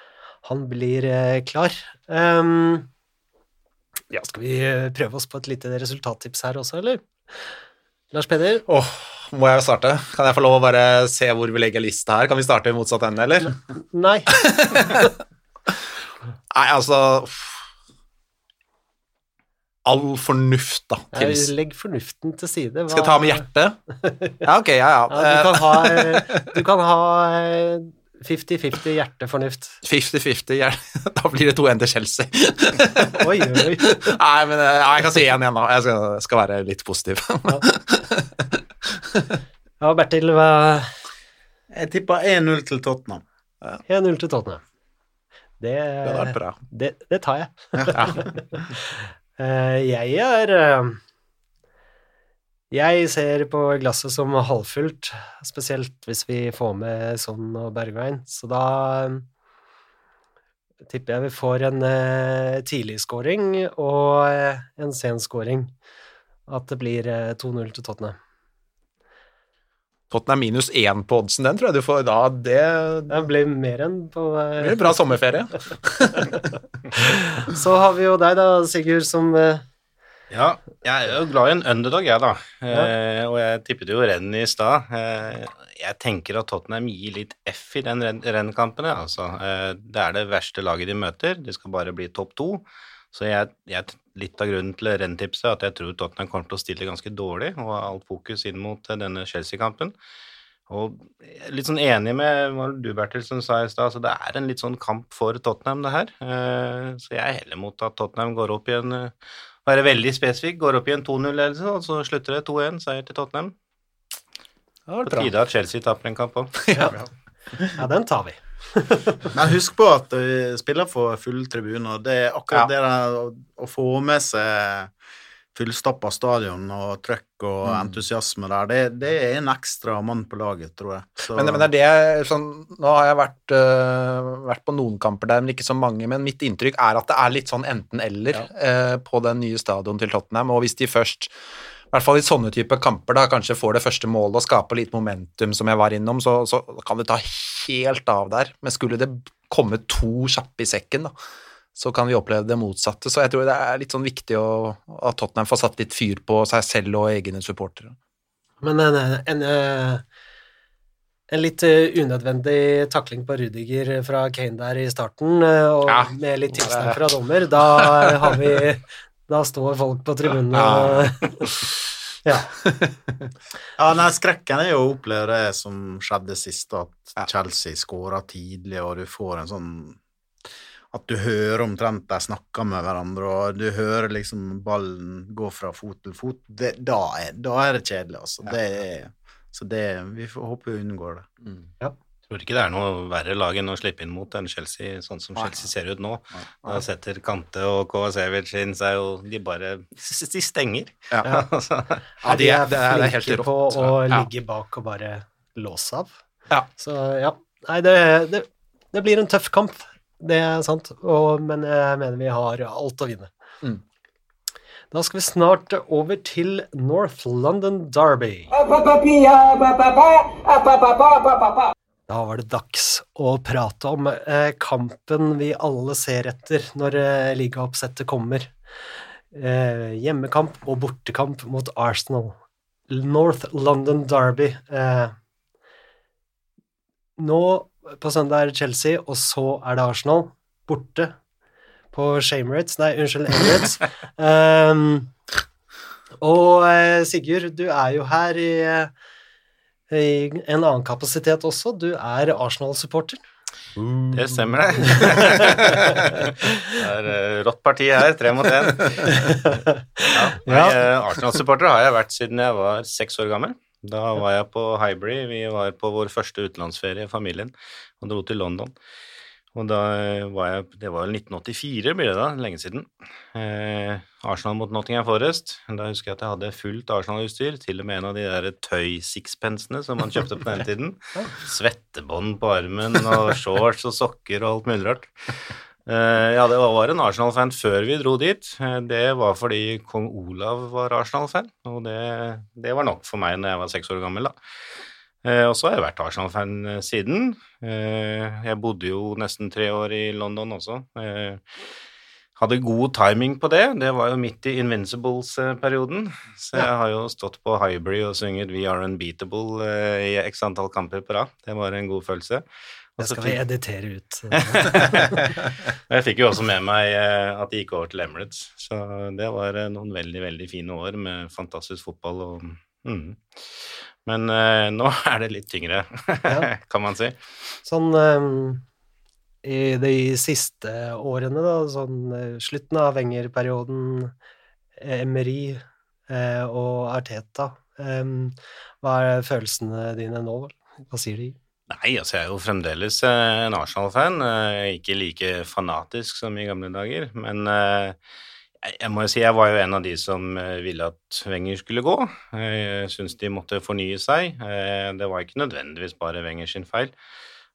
han 0.53 0.65
blir 0.71 1.07
eh, 1.11 1.43
klar. 1.47 1.75
Um, 2.07 2.87
ja, 4.15 4.23
skal 4.23 4.45
vi 4.45 4.57
eh, 4.63 4.89
prøve 4.95 5.19
oss 5.19 5.27
på 5.31 5.43
et 5.43 5.51
lite 5.51 5.75
resultattips 5.75 6.47
her 6.47 6.63
også, 6.63 6.79
eller? 6.79 7.03
Lars 8.15 8.31
Peder? 8.31 8.63
Åh, 8.71 8.97
må 9.35 9.51
jeg 9.51 9.67
starte? 9.67 9.97
Kan 10.15 10.31
jeg 10.31 10.39
få 10.39 10.47
lov 10.47 10.61
å 10.61 10.63
bare 10.63 10.83
se 11.11 11.27
hvor 11.35 11.51
vi 11.51 11.63
legger 11.67 11.83
lista 11.83 12.21
her? 12.21 12.31
Kan 12.31 12.39
vi 12.39 12.47
starte 12.47 12.71
i 12.71 12.77
motsatt 12.77 13.09
ende, 13.11 13.27
eller? 13.27 13.51
Nei. 13.91 14.21
Nei, 16.57 16.69
altså. 16.73 16.99
All 19.87 20.17
fornuft, 20.19 20.87
da. 20.91 20.97
Tils. 21.21 21.45
Legg 21.55 21.75
fornuften 21.79 22.33
til 22.41 22.49
side. 22.51 22.81
Hva- 22.83 22.91
Skal 22.91 23.05
jeg 23.05 23.07
ta 23.07 23.19
med 23.23 23.31
hjertet? 23.31 24.41
Ja, 24.43 24.57
ok, 24.59 24.73
ja, 24.75 24.89
ja. 24.97 25.05
Ja, 25.23 25.37
du 25.37 25.45
kan 25.47 25.61
ha, 25.63 25.75
eh, 25.93 26.41
du 26.57 26.63
kan 26.67 26.83
ha 26.83 26.97
eh, 27.45 27.77
50-50 28.27 28.97
hjertefornuft. 28.97 29.69
50-50, 29.87 30.57
ja. 30.59 30.73
da 31.21 31.31
blir 31.31 31.53
det 31.53 31.55
2-1 31.61 31.85
til 31.85 31.93
Chelsea. 31.93 32.27
Oi, 33.29 33.39
oi. 33.39 33.77
Nei, 33.77 34.41
men 34.51 34.57
eh, 34.59 34.75
ja, 34.81 34.91
jeg 34.97 35.07
kan 35.07 35.15
si 35.15 35.23
1 35.29 35.47
igjen, 35.47 35.61
da. 35.61 35.69
Jeg 35.77 35.87
skal, 35.87 36.19
skal 36.27 36.43
være 36.43 36.59
litt 36.67 36.83
positiv. 36.89 37.23
Ja, 39.77 39.93
Bertil, 39.95 40.33
hva 40.35 40.49
Jeg 41.77 41.91
tippa 41.95 42.19
1-0 42.27 42.63
til 42.67 42.83
Tottenham. 42.83 43.23
1-0 43.87 44.19
til 44.25 44.33
Tottenham. 44.33 44.66
Det, 45.63 45.73
Det 45.73 46.33
bra. 46.37 46.51
det, 46.71 46.91
det 47.11 47.23
tar 47.25 47.45
jeg. 47.45 47.49
Ja. 47.73 48.07
Eh, 49.37 49.83
jeg 49.85 50.15
er 50.17 50.49
eh, 50.57 50.87
Jeg 52.73 53.09
ser 53.13 53.43
på 53.53 53.59
glasset 53.83 54.15
som 54.15 54.33
halvfullt, 54.33 55.11
spesielt 55.45 56.09
hvis 56.09 56.23
vi 56.25 56.39
får 56.57 56.73
med 56.81 57.21
Sonn 57.21 57.51
og 57.61 57.75
Bergveien, 57.77 58.23
så 58.25 58.49
da 58.49 58.63
tipper 60.89 61.19
jeg 61.19 61.27
vi 61.27 61.33
får 61.37 61.67
en 61.69 61.85
eh, 61.85 62.59
tidlig 62.65 62.97
scoring 63.05 63.55
og 63.67 64.25
eh, 64.31 64.65
en 64.81 64.97
sen 64.97 65.21
scoring. 65.21 65.67
At 66.49 66.69
det 66.73 66.81
blir 66.81 67.05
eh, 67.11 67.35
2-0 67.37 67.73
til 67.77 67.85
Tottenham. 67.85 68.17
Tottenham 70.13 70.39
minus 70.45 70.69
én 70.71 71.01
på 71.03 71.19
oddsen, 71.23 71.47
den 71.49 71.59
tror 71.59 71.73
jeg 71.73 71.81
du 71.81 71.83
får 71.85 72.05
da. 72.07 72.19
Det 72.31 72.61
Det 73.11 73.23
blir 73.27 73.49
mer 73.51 73.81
enn 73.89 73.97
på 74.13 74.29
Det 74.39 74.63
blir 74.69 74.79
bra 74.85 74.93
sommerferie. 74.95 75.43
Så 77.63 77.75
har 77.81 77.97
vi 77.97 78.07
jo 78.07 78.15
deg 78.21 78.37
da, 78.39 78.47
Sigurd, 78.71 79.07
som 79.09 79.33
eh, 79.35 79.59
Ja, 80.31 80.53
jeg 80.87 81.09
er 81.09 81.13
jo 81.21 81.27
glad 81.31 81.49
i 81.51 81.55
en 81.57 81.65
underdog, 81.75 82.07
jeg, 82.07 82.23
da. 82.23 82.33
Eh, 82.63 83.23
og 83.27 83.37
jeg 83.41 83.63
tippet 83.67 83.91
jo 83.91 84.01
renn 84.03 84.33
i 84.35 84.47
stad. 84.51 84.89
Eh, 84.95 85.45
jeg 85.77 85.99
tenker 86.03 86.39
at 86.41 86.49
Tottenham 86.51 86.89
gir 86.91 87.15
litt 87.19 87.35
F 87.51 87.77
i 87.79 87.85
den 87.87 88.03
rennkampen. 88.23 88.89
ja, 88.89 88.97
Altså. 89.03 89.27
Eh, 89.43 89.73
det 89.79 90.03
er 90.03 90.17
det 90.17 90.27
verste 90.31 90.63
laget 90.63 90.91
de 90.91 90.99
møter. 90.99 91.39
De 91.43 91.55
skal 91.55 91.75
bare 91.75 91.95
bli 91.95 92.09
topp 92.15 92.35
to. 92.39 92.49
Så 93.15 93.27
jeg, 93.29 93.51
jeg, 93.71 93.85
litt 94.17 94.41
av 94.41 94.49
grunnen 94.51 94.75
til 94.79 94.93
renntipset 95.01 95.51
at 95.51 95.67
jeg 95.67 95.77
tror 95.79 95.97
Tottenham 95.97 96.31
kommer 96.33 96.49
til 96.51 96.59
å 96.59 96.63
stille 96.63 96.89
ganske 96.89 97.13
dårlig, 97.13 97.53
og 97.61 97.73
har 97.75 97.91
alt 97.91 98.07
fokus 98.09 98.47
inn 98.49 98.59
mot 98.61 98.91
eh, 98.91 98.99
denne 99.01 99.27
Chelsea-kampen. 99.29 99.93
Og 100.75 100.97
litt 101.55 101.69
sånn 101.69 101.79
enig 101.79 102.17
med 102.19 102.57
hva 102.57 102.71
du, 102.75 102.89
Bertil, 102.97 103.23
som 103.23 103.43
sa 103.45 103.61
i 103.63 103.69
stad, 103.71 103.93
så 103.95 104.01
det 104.03 104.11
er 104.11 104.39
en 104.41 104.49
litt 104.51 104.63
sånn 104.65 104.75
kamp 104.83 105.13
for 105.15 105.39
Tottenham, 105.39 105.85
det 105.87 105.93
her. 105.95 106.15
Eh, 106.25 106.89
Så 107.03 107.13
jeg 107.15 107.23
er 107.23 107.39
heller 107.43 107.61
mot 107.61 107.87
at 107.87 107.95
Tottenham 107.99 108.35
går 108.35 108.55
opp 108.57 108.73
i 108.73 108.79
en 108.81 108.97
eh, 108.97 109.37
være 109.67 109.85
veldig 109.87 110.15
spesifikk, 110.15 110.59
går 110.63 110.81
opp 110.81 110.89
i 110.91 110.97
en 110.97 111.05
2-0-ledelse, 111.07 111.71
og 111.71 111.87
så 111.87 112.01
slutter 112.07 112.39
det 112.39 112.47
2-1, 112.49 112.83
seier 112.83 113.07
til 113.07 113.19
Tottenham. 113.19 113.53
På 114.87 115.03
tide 115.11 115.41
at 115.43 115.51
Chelsea 115.51 115.83
taper 115.83 116.13
en 116.13 116.19
kamp 116.19 116.43
òg. 116.43 116.51
Ja, 117.79 117.87
den 117.87 118.03
tar 118.07 118.25
vi. 118.27 118.33
Men 119.37 119.53
husk 119.53 119.77
på 119.79 119.87
at 119.93 120.13
vi 120.17 120.57
spiller 120.61 120.89
for 120.91 121.17
fulle 121.21 121.47
tribuner. 121.51 122.03
Det 122.03 122.19
er 122.27 122.37
akkurat 122.37 122.71
det 122.71 122.83
der 122.83 123.17
å, 123.21 123.25
å 123.63 123.71
få 123.71 123.89
med 124.05 124.25
seg 124.25 124.93
fullstappa 125.57 126.11
stadion 126.13 126.65
og 126.75 127.01
trøkk 127.05 127.45
og 127.49 127.69
entusiasme 127.77 128.49
der, 128.51 128.69
det, 128.71 128.81
det 129.01 129.13
er 129.25 129.39
en 129.39 129.51
ekstra 129.53 129.99
mann 130.05 130.25
på 130.29 130.39
laget, 130.41 130.75
tror 130.79 130.97
jeg. 130.99 131.05
Men, 131.37 131.53
men 131.55 131.65
det 131.73 131.83
er 131.85 132.21
det 132.21 132.29
sånn, 132.29 132.47
Nå 132.77 132.93
har 132.93 133.11
jeg 133.11 133.19
vært, 133.21 133.55
øh, 133.57 134.31
vært 134.51 134.65
på 134.67 134.75
noen 134.77 134.99
kamper 135.03 135.33
der, 135.33 135.45
men 135.45 135.55
ikke 135.55 135.67
så 135.67 135.77
mange. 135.77 136.09
Men 136.11 136.25
mitt 136.25 136.45
inntrykk 136.45 136.79
er 136.83 137.01
at 137.01 137.09
det 137.11 137.17
er 137.23 137.33
litt 137.35 137.53
sånn 137.53 137.67
enten-eller 137.69 138.43
øh, 138.43 138.97
på 139.07 139.23
den 139.25 139.43
nye 139.45 139.61
stadion 139.61 140.01
til 140.01 140.13
Tottenham. 140.13 140.53
Og 140.55 140.65
hvis 140.65 140.77
de 140.81 140.89
først, 140.91 141.31
i 141.87 141.95
hvert 141.95 142.05
fall 142.05 142.21
i 142.21 142.27
sånne 142.27 142.53
type 142.55 142.81
kamper, 142.83 143.17
da 143.17 143.27
kanskje 143.33 143.57
får 143.59 143.79
det 143.79 143.85
første 143.87 144.11
målet 144.11 144.41
og 144.41 144.47
skaper 144.47 144.81
litt 144.81 144.93
momentum, 144.97 145.57
som 145.57 145.73
jeg 145.73 145.81
var 145.81 145.97
innom, 145.97 146.21
så, 146.25 146.43
så 146.49 146.63
kan 146.85 147.01
det 147.01 147.09
ta 147.09 147.21
helt 147.69 148.09
av 148.09 148.31
der. 148.33 148.53
Men 148.63 148.75
skulle 148.75 148.99
det 149.01 149.11
komme 149.53 149.79
to 149.87 150.27
kjappe 150.31 150.65
i 150.65 150.69
sekken, 150.69 151.07
da, 151.09 151.13
så 151.77 151.93
kan 151.95 152.09
vi 152.09 152.17
oppleve 152.17 152.47
det 152.49 152.57
motsatte. 152.59 153.11
Så 153.13 153.21
jeg 153.23 153.31
tror 153.35 153.45
det 153.47 153.55
er 153.67 153.79
litt 153.83 153.93
sånn 153.95 154.07
viktig 154.07 154.39
å, 154.41 154.47
at 155.03 155.19
Tottenham 155.21 155.47
får 155.51 155.61
satt 155.61 155.79
litt 155.83 155.95
fyr 155.95 156.23
på 156.27 156.41
seg 156.49 156.65
selv 156.67 157.03
og 157.03 157.11
egne 157.13 157.43
supportere. 157.45 157.93
Men 158.65 158.81
en, 158.81 158.97
en, 159.29 159.43
en 161.29 161.43
litt 161.43 161.63
unødvendig 161.67 162.89
takling 162.95 163.27
på 163.29 163.37
Rudiger 163.43 163.91
fra 164.07 164.25
Kane 164.33 164.57
der 164.61 164.81
i 164.81 164.87
starten, 164.91 165.43
og 165.45 165.91
Ja. 165.91 166.05
med 166.17 166.41
litt 166.41 166.55
tilstand 166.57 166.95
fra 166.97 167.11
dommer, 167.13 167.47
da 167.51 167.65
har 168.25 168.39
vi 168.41 168.55
Da 169.29 169.41
står 169.43 169.75
folk 169.75 170.05
på 170.07 170.15
tribunene 170.15 170.61
og 170.63 171.41
Ja. 172.27 172.41
Ja, 173.79 173.93
nei, 173.95 174.09
skrekken 174.15 174.63
er 174.63 174.71
jo 174.73 174.81
å 174.81 174.93
oppleve 174.95 175.27
det 175.31 175.53
som 175.55 175.99
skjedde 176.03 176.37
sist, 176.39 176.73
at 176.75 177.29
Chelsea 177.31 177.77
skåra 177.79 178.23
tidlig, 178.27 178.81
og 178.83 178.97
du 178.99 179.05
får 179.11 179.43
en 179.43 179.51
sånn 179.51 179.69
At 180.97 181.05
du 181.11 181.17
hører 181.21 181.65
omtrent 181.67 182.07
de 182.09 182.19
snakker 182.25 182.65
med 182.65 182.83
hverandre, 182.87 183.29
og 183.29 183.61
du 183.61 183.67
hører 183.77 184.09
liksom 184.17 184.63
ballen 184.65 185.27
gå 185.37 185.51
fra 185.53 185.73
fot 185.77 186.01
til 186.07 186.15
fot. 186.17 186.41
Det, 186.47 186.77
da, 186.81 187.01
er, 187.21 187.37
da 187.37 187.59
er 187.67 187.77
det 187.77 187.85
kjedelig, 187.85 188.23
altså. 188.23 188.47
Det 188.49 188.65
er, 188.81 189.11
så 189.53 189.69
det 189.69 189.85
Vi 190.17 190.29
får 190.31 190.51
håpe 190.55 190.73
vi 190.73 190.81
unngår 190.87 191.21
det. 191.21 191.27
Tror 192.27 192.43
ikke 192.43 192.57
det 192.57 192.63
er 192.65 192.73
noe 192.75 193.05
verre 193.07 193.37
lag 193.39 193.55
enn 193.61 193.69
å 193.71 193.77
slippe 193.79 194.03
inn 194.03 194.11
mot 194.11 194.33
enn 194.35 194.49
Chelsea, 194.51 194.97
sånn 195.05 195.21
som 195.23 195.37
Chelsea 195.39 195.69
ser 195.71 195.87
ut 195.93 196.01
nå. 196.03 196.17
Da 196.67 196.81
setter 196.83 197.21
Kante 197.23 197.63
og 197.63 197.85
Kovacevic 197.93 198.51
inn 198.59 198.75
seg, 198.75 198.99
og 198.99 199.29
de 199.31 199.39
bare 199.39 199.77
De 199.95 200.43
stenger. 200.43 200.91
Ja. 201.13 201.23
Altså, 201.55 201.79
Ja, 202.25 202.35
de 202.35 202.45
det 202.45 202.51
er 202.51 202.63
er- 202.65 202.67
det 202.67 202.81
er 203.07 203.15
helt 203.15 203.25
flinke 203.29 203.45
på 203.47 203.57
å 203.71 204.09
Ja. 204.09 204.25
ligge 204.25 204.43
bak 204.47 204.77
og 204.79 204.85
bare 204.89 205.13
låse 205.57 205.95
av. 206.03 206.11
Ja. 206.51 206.65
Så 206.77 206.97
ja. 207.23 207.31
Nei, 207.69 207.81
det, 207.81 207.95
det, 208.35 208.43
det 208.93 209.03
blir 209.07 209.19
en 209.23 209.27
tøff 209.31 209.47
kamp, 209.55 209.73
det 210.21 210.37
er 210.43 210.63
sant, 210.67 210.91
og, 211.03 211.41
men 211.43 211.63
jeg 211.63 211.99
mener 211.99 212.17
vi 212.19 212.27
har 212.31 212.61
alt 212.67 213.03
å 213.03 213.07
vinne. 213.07 213.31
Mm. 213.63 213.81
Da 214.95 215.03
skal 215.03 215.19
vi 215.19 215.25
snart 215.27 215.73
over 215.91 216.17
til 216.23 216.61
North 216.75 217.23
London 217.27 217.89
Derby. 217.91 218.47
Da 222.07 222.21
var 222.23 222.39
det 222.39 222.51
dags 222.53 223.01
å 223.19 223.33
prate 223.43 223.91
om 223.91 224.07
eh, 224.07 224.53
kampen 224.63 225.35
vi 225.41 225.51
alle 225.59 225.97
ser 225.99 226.29
etter 226.31 226.63
når 226.79 226.97
eh, 227.01 227.31
ligaoppsettet 227.39 228.07
kommer. 228.07 228.47
Eh, 229.35 229.97
hjemmekamp 229.99 230.61
og 230.71 230.79
bortekamp 230.85 231.43
mot 231.51 231.73
Arsenal. 231.75 232.31
North 232.95 233.51
London 233.51 234.05
Derby. 234.07 234.53
Eh, 234.71 235.09
nå 237.27 237.41
på 238.03 238.15
søndag 238.15 238.39
er 238.45 238.53
det 238.53 238.61
Chelsea, 238.61 239.03
og 239.03 239.19
så 239.19 239.59
er 239.67 239.79
det 239.79 239.89
Arsenal. 239.91 240.29
Borte 240.67 241.11
på 241.95 242.07
Shamerates 242.23 242.79
Nei, 242.79 242.93
unnskyld, 243.01 243.27
Emirates. 243.33 243.79
um, 244.19 245.09
og 246.31 246.67
eh, 246.71 247.03
Sigurd, 247.09 247.51
du 247.59 247.67
er 247.67 247.97
jo 247.99 248.07
her 248.11 248.39
i, 248.39 248.51
i 249.95 250.31
en 250.47 250.63
annen 250.65 250.85
kapasitet 250.87 251.45
også. 251.47 251.73
Du 251.79 251.93
er 251.95 252.33
Arsenal-supporter. 252.35 253.19
det 254.17 254.27
stemmer, 254.33 254.59
det. 254.67 254.75
det 256.73 256.83
er 256.89 257.09
eh, 257.13 257.37
rått 257.47 257.61
parti 257.65 257.87
her, 257.93 258.15
tre 258.19 258.33
mot 258.37 258.47
én. 258.49 258.73
Ja, 258.75 259.77
Ja. 260.57 260.67
eh, 260.67 260.97
Arsenal-supporter 261.11 261.69
har 261.71 261.85
jeg 261.87 261.95
vært 261.97 262.15
siden 262.17 262.43
jeg 262.43 262.57
var 262.59 262.83
seks 262.89 263.19
år 263.23 263.31
gammel. 263.35 263.55
Da 263.87 264.15
var 264.19 264.33
jeg 264.41 264.49
på 264.55 264.63
Highbury. 264.81 265.19
Vi 265.31 265.43
var 265.53 265.71
på 265.79 265.91
vår 265.95 266.09
første 266.11 266.49
utenlandsferie 266.49 267.05
i 267.07 267.11
familien 267.13 267.53
og 268.03 268.11
dro 268.11 268.23
til 268.27 268.41
London. 268.43 268.73
Og 269.57 269.65
da 269.71 269.79
var 270.35 270.51
jeg 270.51 270.65
Det 270.83 270.91
var 270.93 271.07
vel 271.07 271.17
1984, 271.17 271.95
blir 271.97 272.11
det 272.11 272.17
da, 272.19 272.27
lenge 272.37 272.59
siden. 272.61 272.83
Eh, 273.39 273.97
Arsenal 274.27 274.57
mot 274.59 274.73
Nottingham 274.75 275.07
Forest. 275.09 275.55
Da 275.69 275.87
husker 275.89 276.11
jeg 276.13 276.19
at 276.19 276.25
jeg 276.27 276.33
hadde 276.35 276.51
fullt 276.59 276.91
Arsenal-utstyr, 276.93 277.57
til 277.63 277.81
og 277.81 277.87
med 277.89 278.03
en 278.03 278.09
av 278.11 278.17
de 278.19 278.27
der 278.27 278.51
tøy-sixpensene 278.67 279.81
som 279.87 279.97
man 280.03 280.13
kjøpte 280.13 280.37
på 280.43 280.51
den 280.51 280.65
tiden. 280.69 280.91
Svettebånd 281.49 282.37
på 282.43 282.51
armen 282.53 282.99
og 283.05 283.33
shorts 283.39 283.87
og 283.89 283.97
sokker 283.97 284.45
og 284.45 284.51
alt 284.51 284.69
mulig 284.73 284.87
rart. 284.91 285.09
Eh, 285.87 286.33
ja, 286.35 286.45
det 286.51 286.59
var 286.59 286.73
var 286.75 286.91
en 286.93 287.01
Arsenal-fan 287.05 287.53
før 287.55 287.87
vi 287.87 287.97
dro 288.03 288.17
dit. 288.21 288.49
Eh, 288.61 288.81
Det 288.91 289.05
var 289.17 289.37
fordi 289.39 289.79
kong 289.87 290.11
Olav 290.27 290.67
var 290.75 290.97
Arsenal-fan, 291.01 291.49
og 291.71 291.85
det, 291.87 291.97
det 292.59 292.75
var 292.77 292.85
nok 292.89 293.07
for 293.07 293.23
meg 293.23 293.39
når 293.39 293.55
jeg 293.55 293.63
var 293.63 293.73
seks 293.77 293.93
år 293.95 294.03
gammel, 294.03 294.27
da. 294.29 294.35
Eh, 295.27 295.47
Og 295.49 295.57
så 295.59 295.69
har 295.69 295.77
jeg 295.77 295.87
vært 295.89 296.05
Arsenal-fan 296.05 296.55
eh, 296.77 296.85
siden. 296.85 297.35
Eh, 297.65 298.47
Jeg 298.47 298.61
bodde 298.63 298.93
jo 298.93 299.17
nesten 299.19 299.51
tre 299.51 299.73
år 299.75 299.95
i 299.97 300.05
London 300.15 300.57
også. 300.59 300.85
Eh, 301.01 301.39
Hadde 302.37 302.59
god 302.61 302.93
timing 302.93 303.39
på 303.41 303.49
det. 303.49 303.65
Det 303.81 303.95
var 303.97 304.11
jo 304.13 304.17
midt 304.21 304.45
i 304.45 304.59
Invincibles-perioden. 304.61 306.11
Så 306.37 306.59
jeg 306.61 306.75
har 306.83 306.91
jo 306.93 307.07
stått 307.09 307.39
på 307.41 307.55
Highbury 307.57 308.03
og 308.05 308.13
sunget 308.19 308.53
We 308.53 308.67
Are 308.69 308.85
Unbeatable 308.85 309.65
i 310.05 310.19
x 310.21 310.45
antall 310.45 310.69
kamper 310.69 311.01
på 311.01 311.17
rad. 311.17 311.33
Det 311.47 311.57
var 311.57 311.73
en 311.73 311.89
god 311.89 312.05
følelse. 312.05 312.43
Det 312.93 313.07
skal 313.09 313.25
vi 313.25 313.33
editere 313.41 313.95
ut. 313.97 314.21
jeg 315.97 316.05
fikk 316.11 316.21
jo 316.21 316.29
også 316.29 316.45
med 316.45 316.61
meg 316.69 316.93
at 316.93 317.49
de 317.55 317.63
gikk 317.63 317.73
over 317.73 317.89
til 317.89 318.05
Emirates, 318.05 318.51
så 318.61 318.83
det 319.17 319.33
var 319.33 319.57
noen 319.73 319.97
veldig, 319.97 320.23
veldig 320.29 320.51
fine 320.53 320.77
år 320.77 321.01
med 321.01 321.33
fantastisk 321.33 321.89
fotball 321.89 322.21
og 322.27 322.45
mm. 322.85 323.17
Men 324.07 324.29
eh, 324.31 324.69
nå 324.75 324.87
er 325.13 325.25
det 325.25 325.33
litt 325.35 325.49
tyngre, 325.51 325.85
Ja. 326.23 326.57
kan 326.73 326.85
man 326.85 326.97
si. 326.99 327.09
Sånn 327.67 327.91
ehm, 327.99 328.29
i 329.47 329.77
de 329.83 329.95
siste 330.19 330.73
årene, 330.99 331.43
da, 331.45 331.57
sånn 331.71 331.99
eh, 332.15 332.37
slutten 332.43 332.79
av 332.83 332.95
Wenger-perioden, 332.99 334.05
Emery 334.83 335.41
eh, 335.57 336.45
og 336.47 336.91
Arteta, 336.93 337.51
ehm, 337.81 338.31
hva 338.85 338.97
er 339.17 339.27
følelsene 339.27 339.91
dine 339.99 340.23
nå? 340.27 340.39
Hva 340.87 340.99
sier 341.01 341.17
de? 341.23 341.31
Nei, 341.73 341.97
altså 341.99 342.15
jeg 342.19 342.27
er 342.27 342.31
jo 342.31 342.39
fremdeles 342.39 343.01
eh, 343.09 343.47
en 343.49 343.57
Arsenal-fan. 343.59 344.21
eh, 344.23 344.77
Ikke 344.77 344.95
like 344.95 345.31
fanatisk 345.51 346.21
som 346.21 346.37
i 346.39 346.45
gamle 346.47 346.71
dager, 346.75 347.09
men 347.19 347.43
eh, 347.51 347.89
jeg 348.81 348.91
må 348.93 349.05
jo 349.05 349.11
si 349.13 349.21
jeg 349.23 349.35
var 349.37 349.51
jo 349.53 349.61
en 349.63 349.77
av 349.79 349.85
de 349.85 349.93
som 350.01 350.37
eh, 350.41 350.59
ville 350.65 350.89
at 350.93 351.21
Wenger 351.31 351.61
skulle 351.61 351.85
gå. 351.87 351.97
Jeg 352.37 352.91
syns 352.95 353.17
de 353.21 353.31
måtte 353.33 353.63
fornye 353.65 353.99
seg. 354.03 354.41
Eh, 354.43 354.91
Det 354.99 355.09
var 355.11 355.25
ikke 355.25 355.41
nødvendigvis 355.45 355.97
bare 356.01 356.25
Wenger 356.27 356.51
sin 356.51 356.67
feil. 356.69 356.93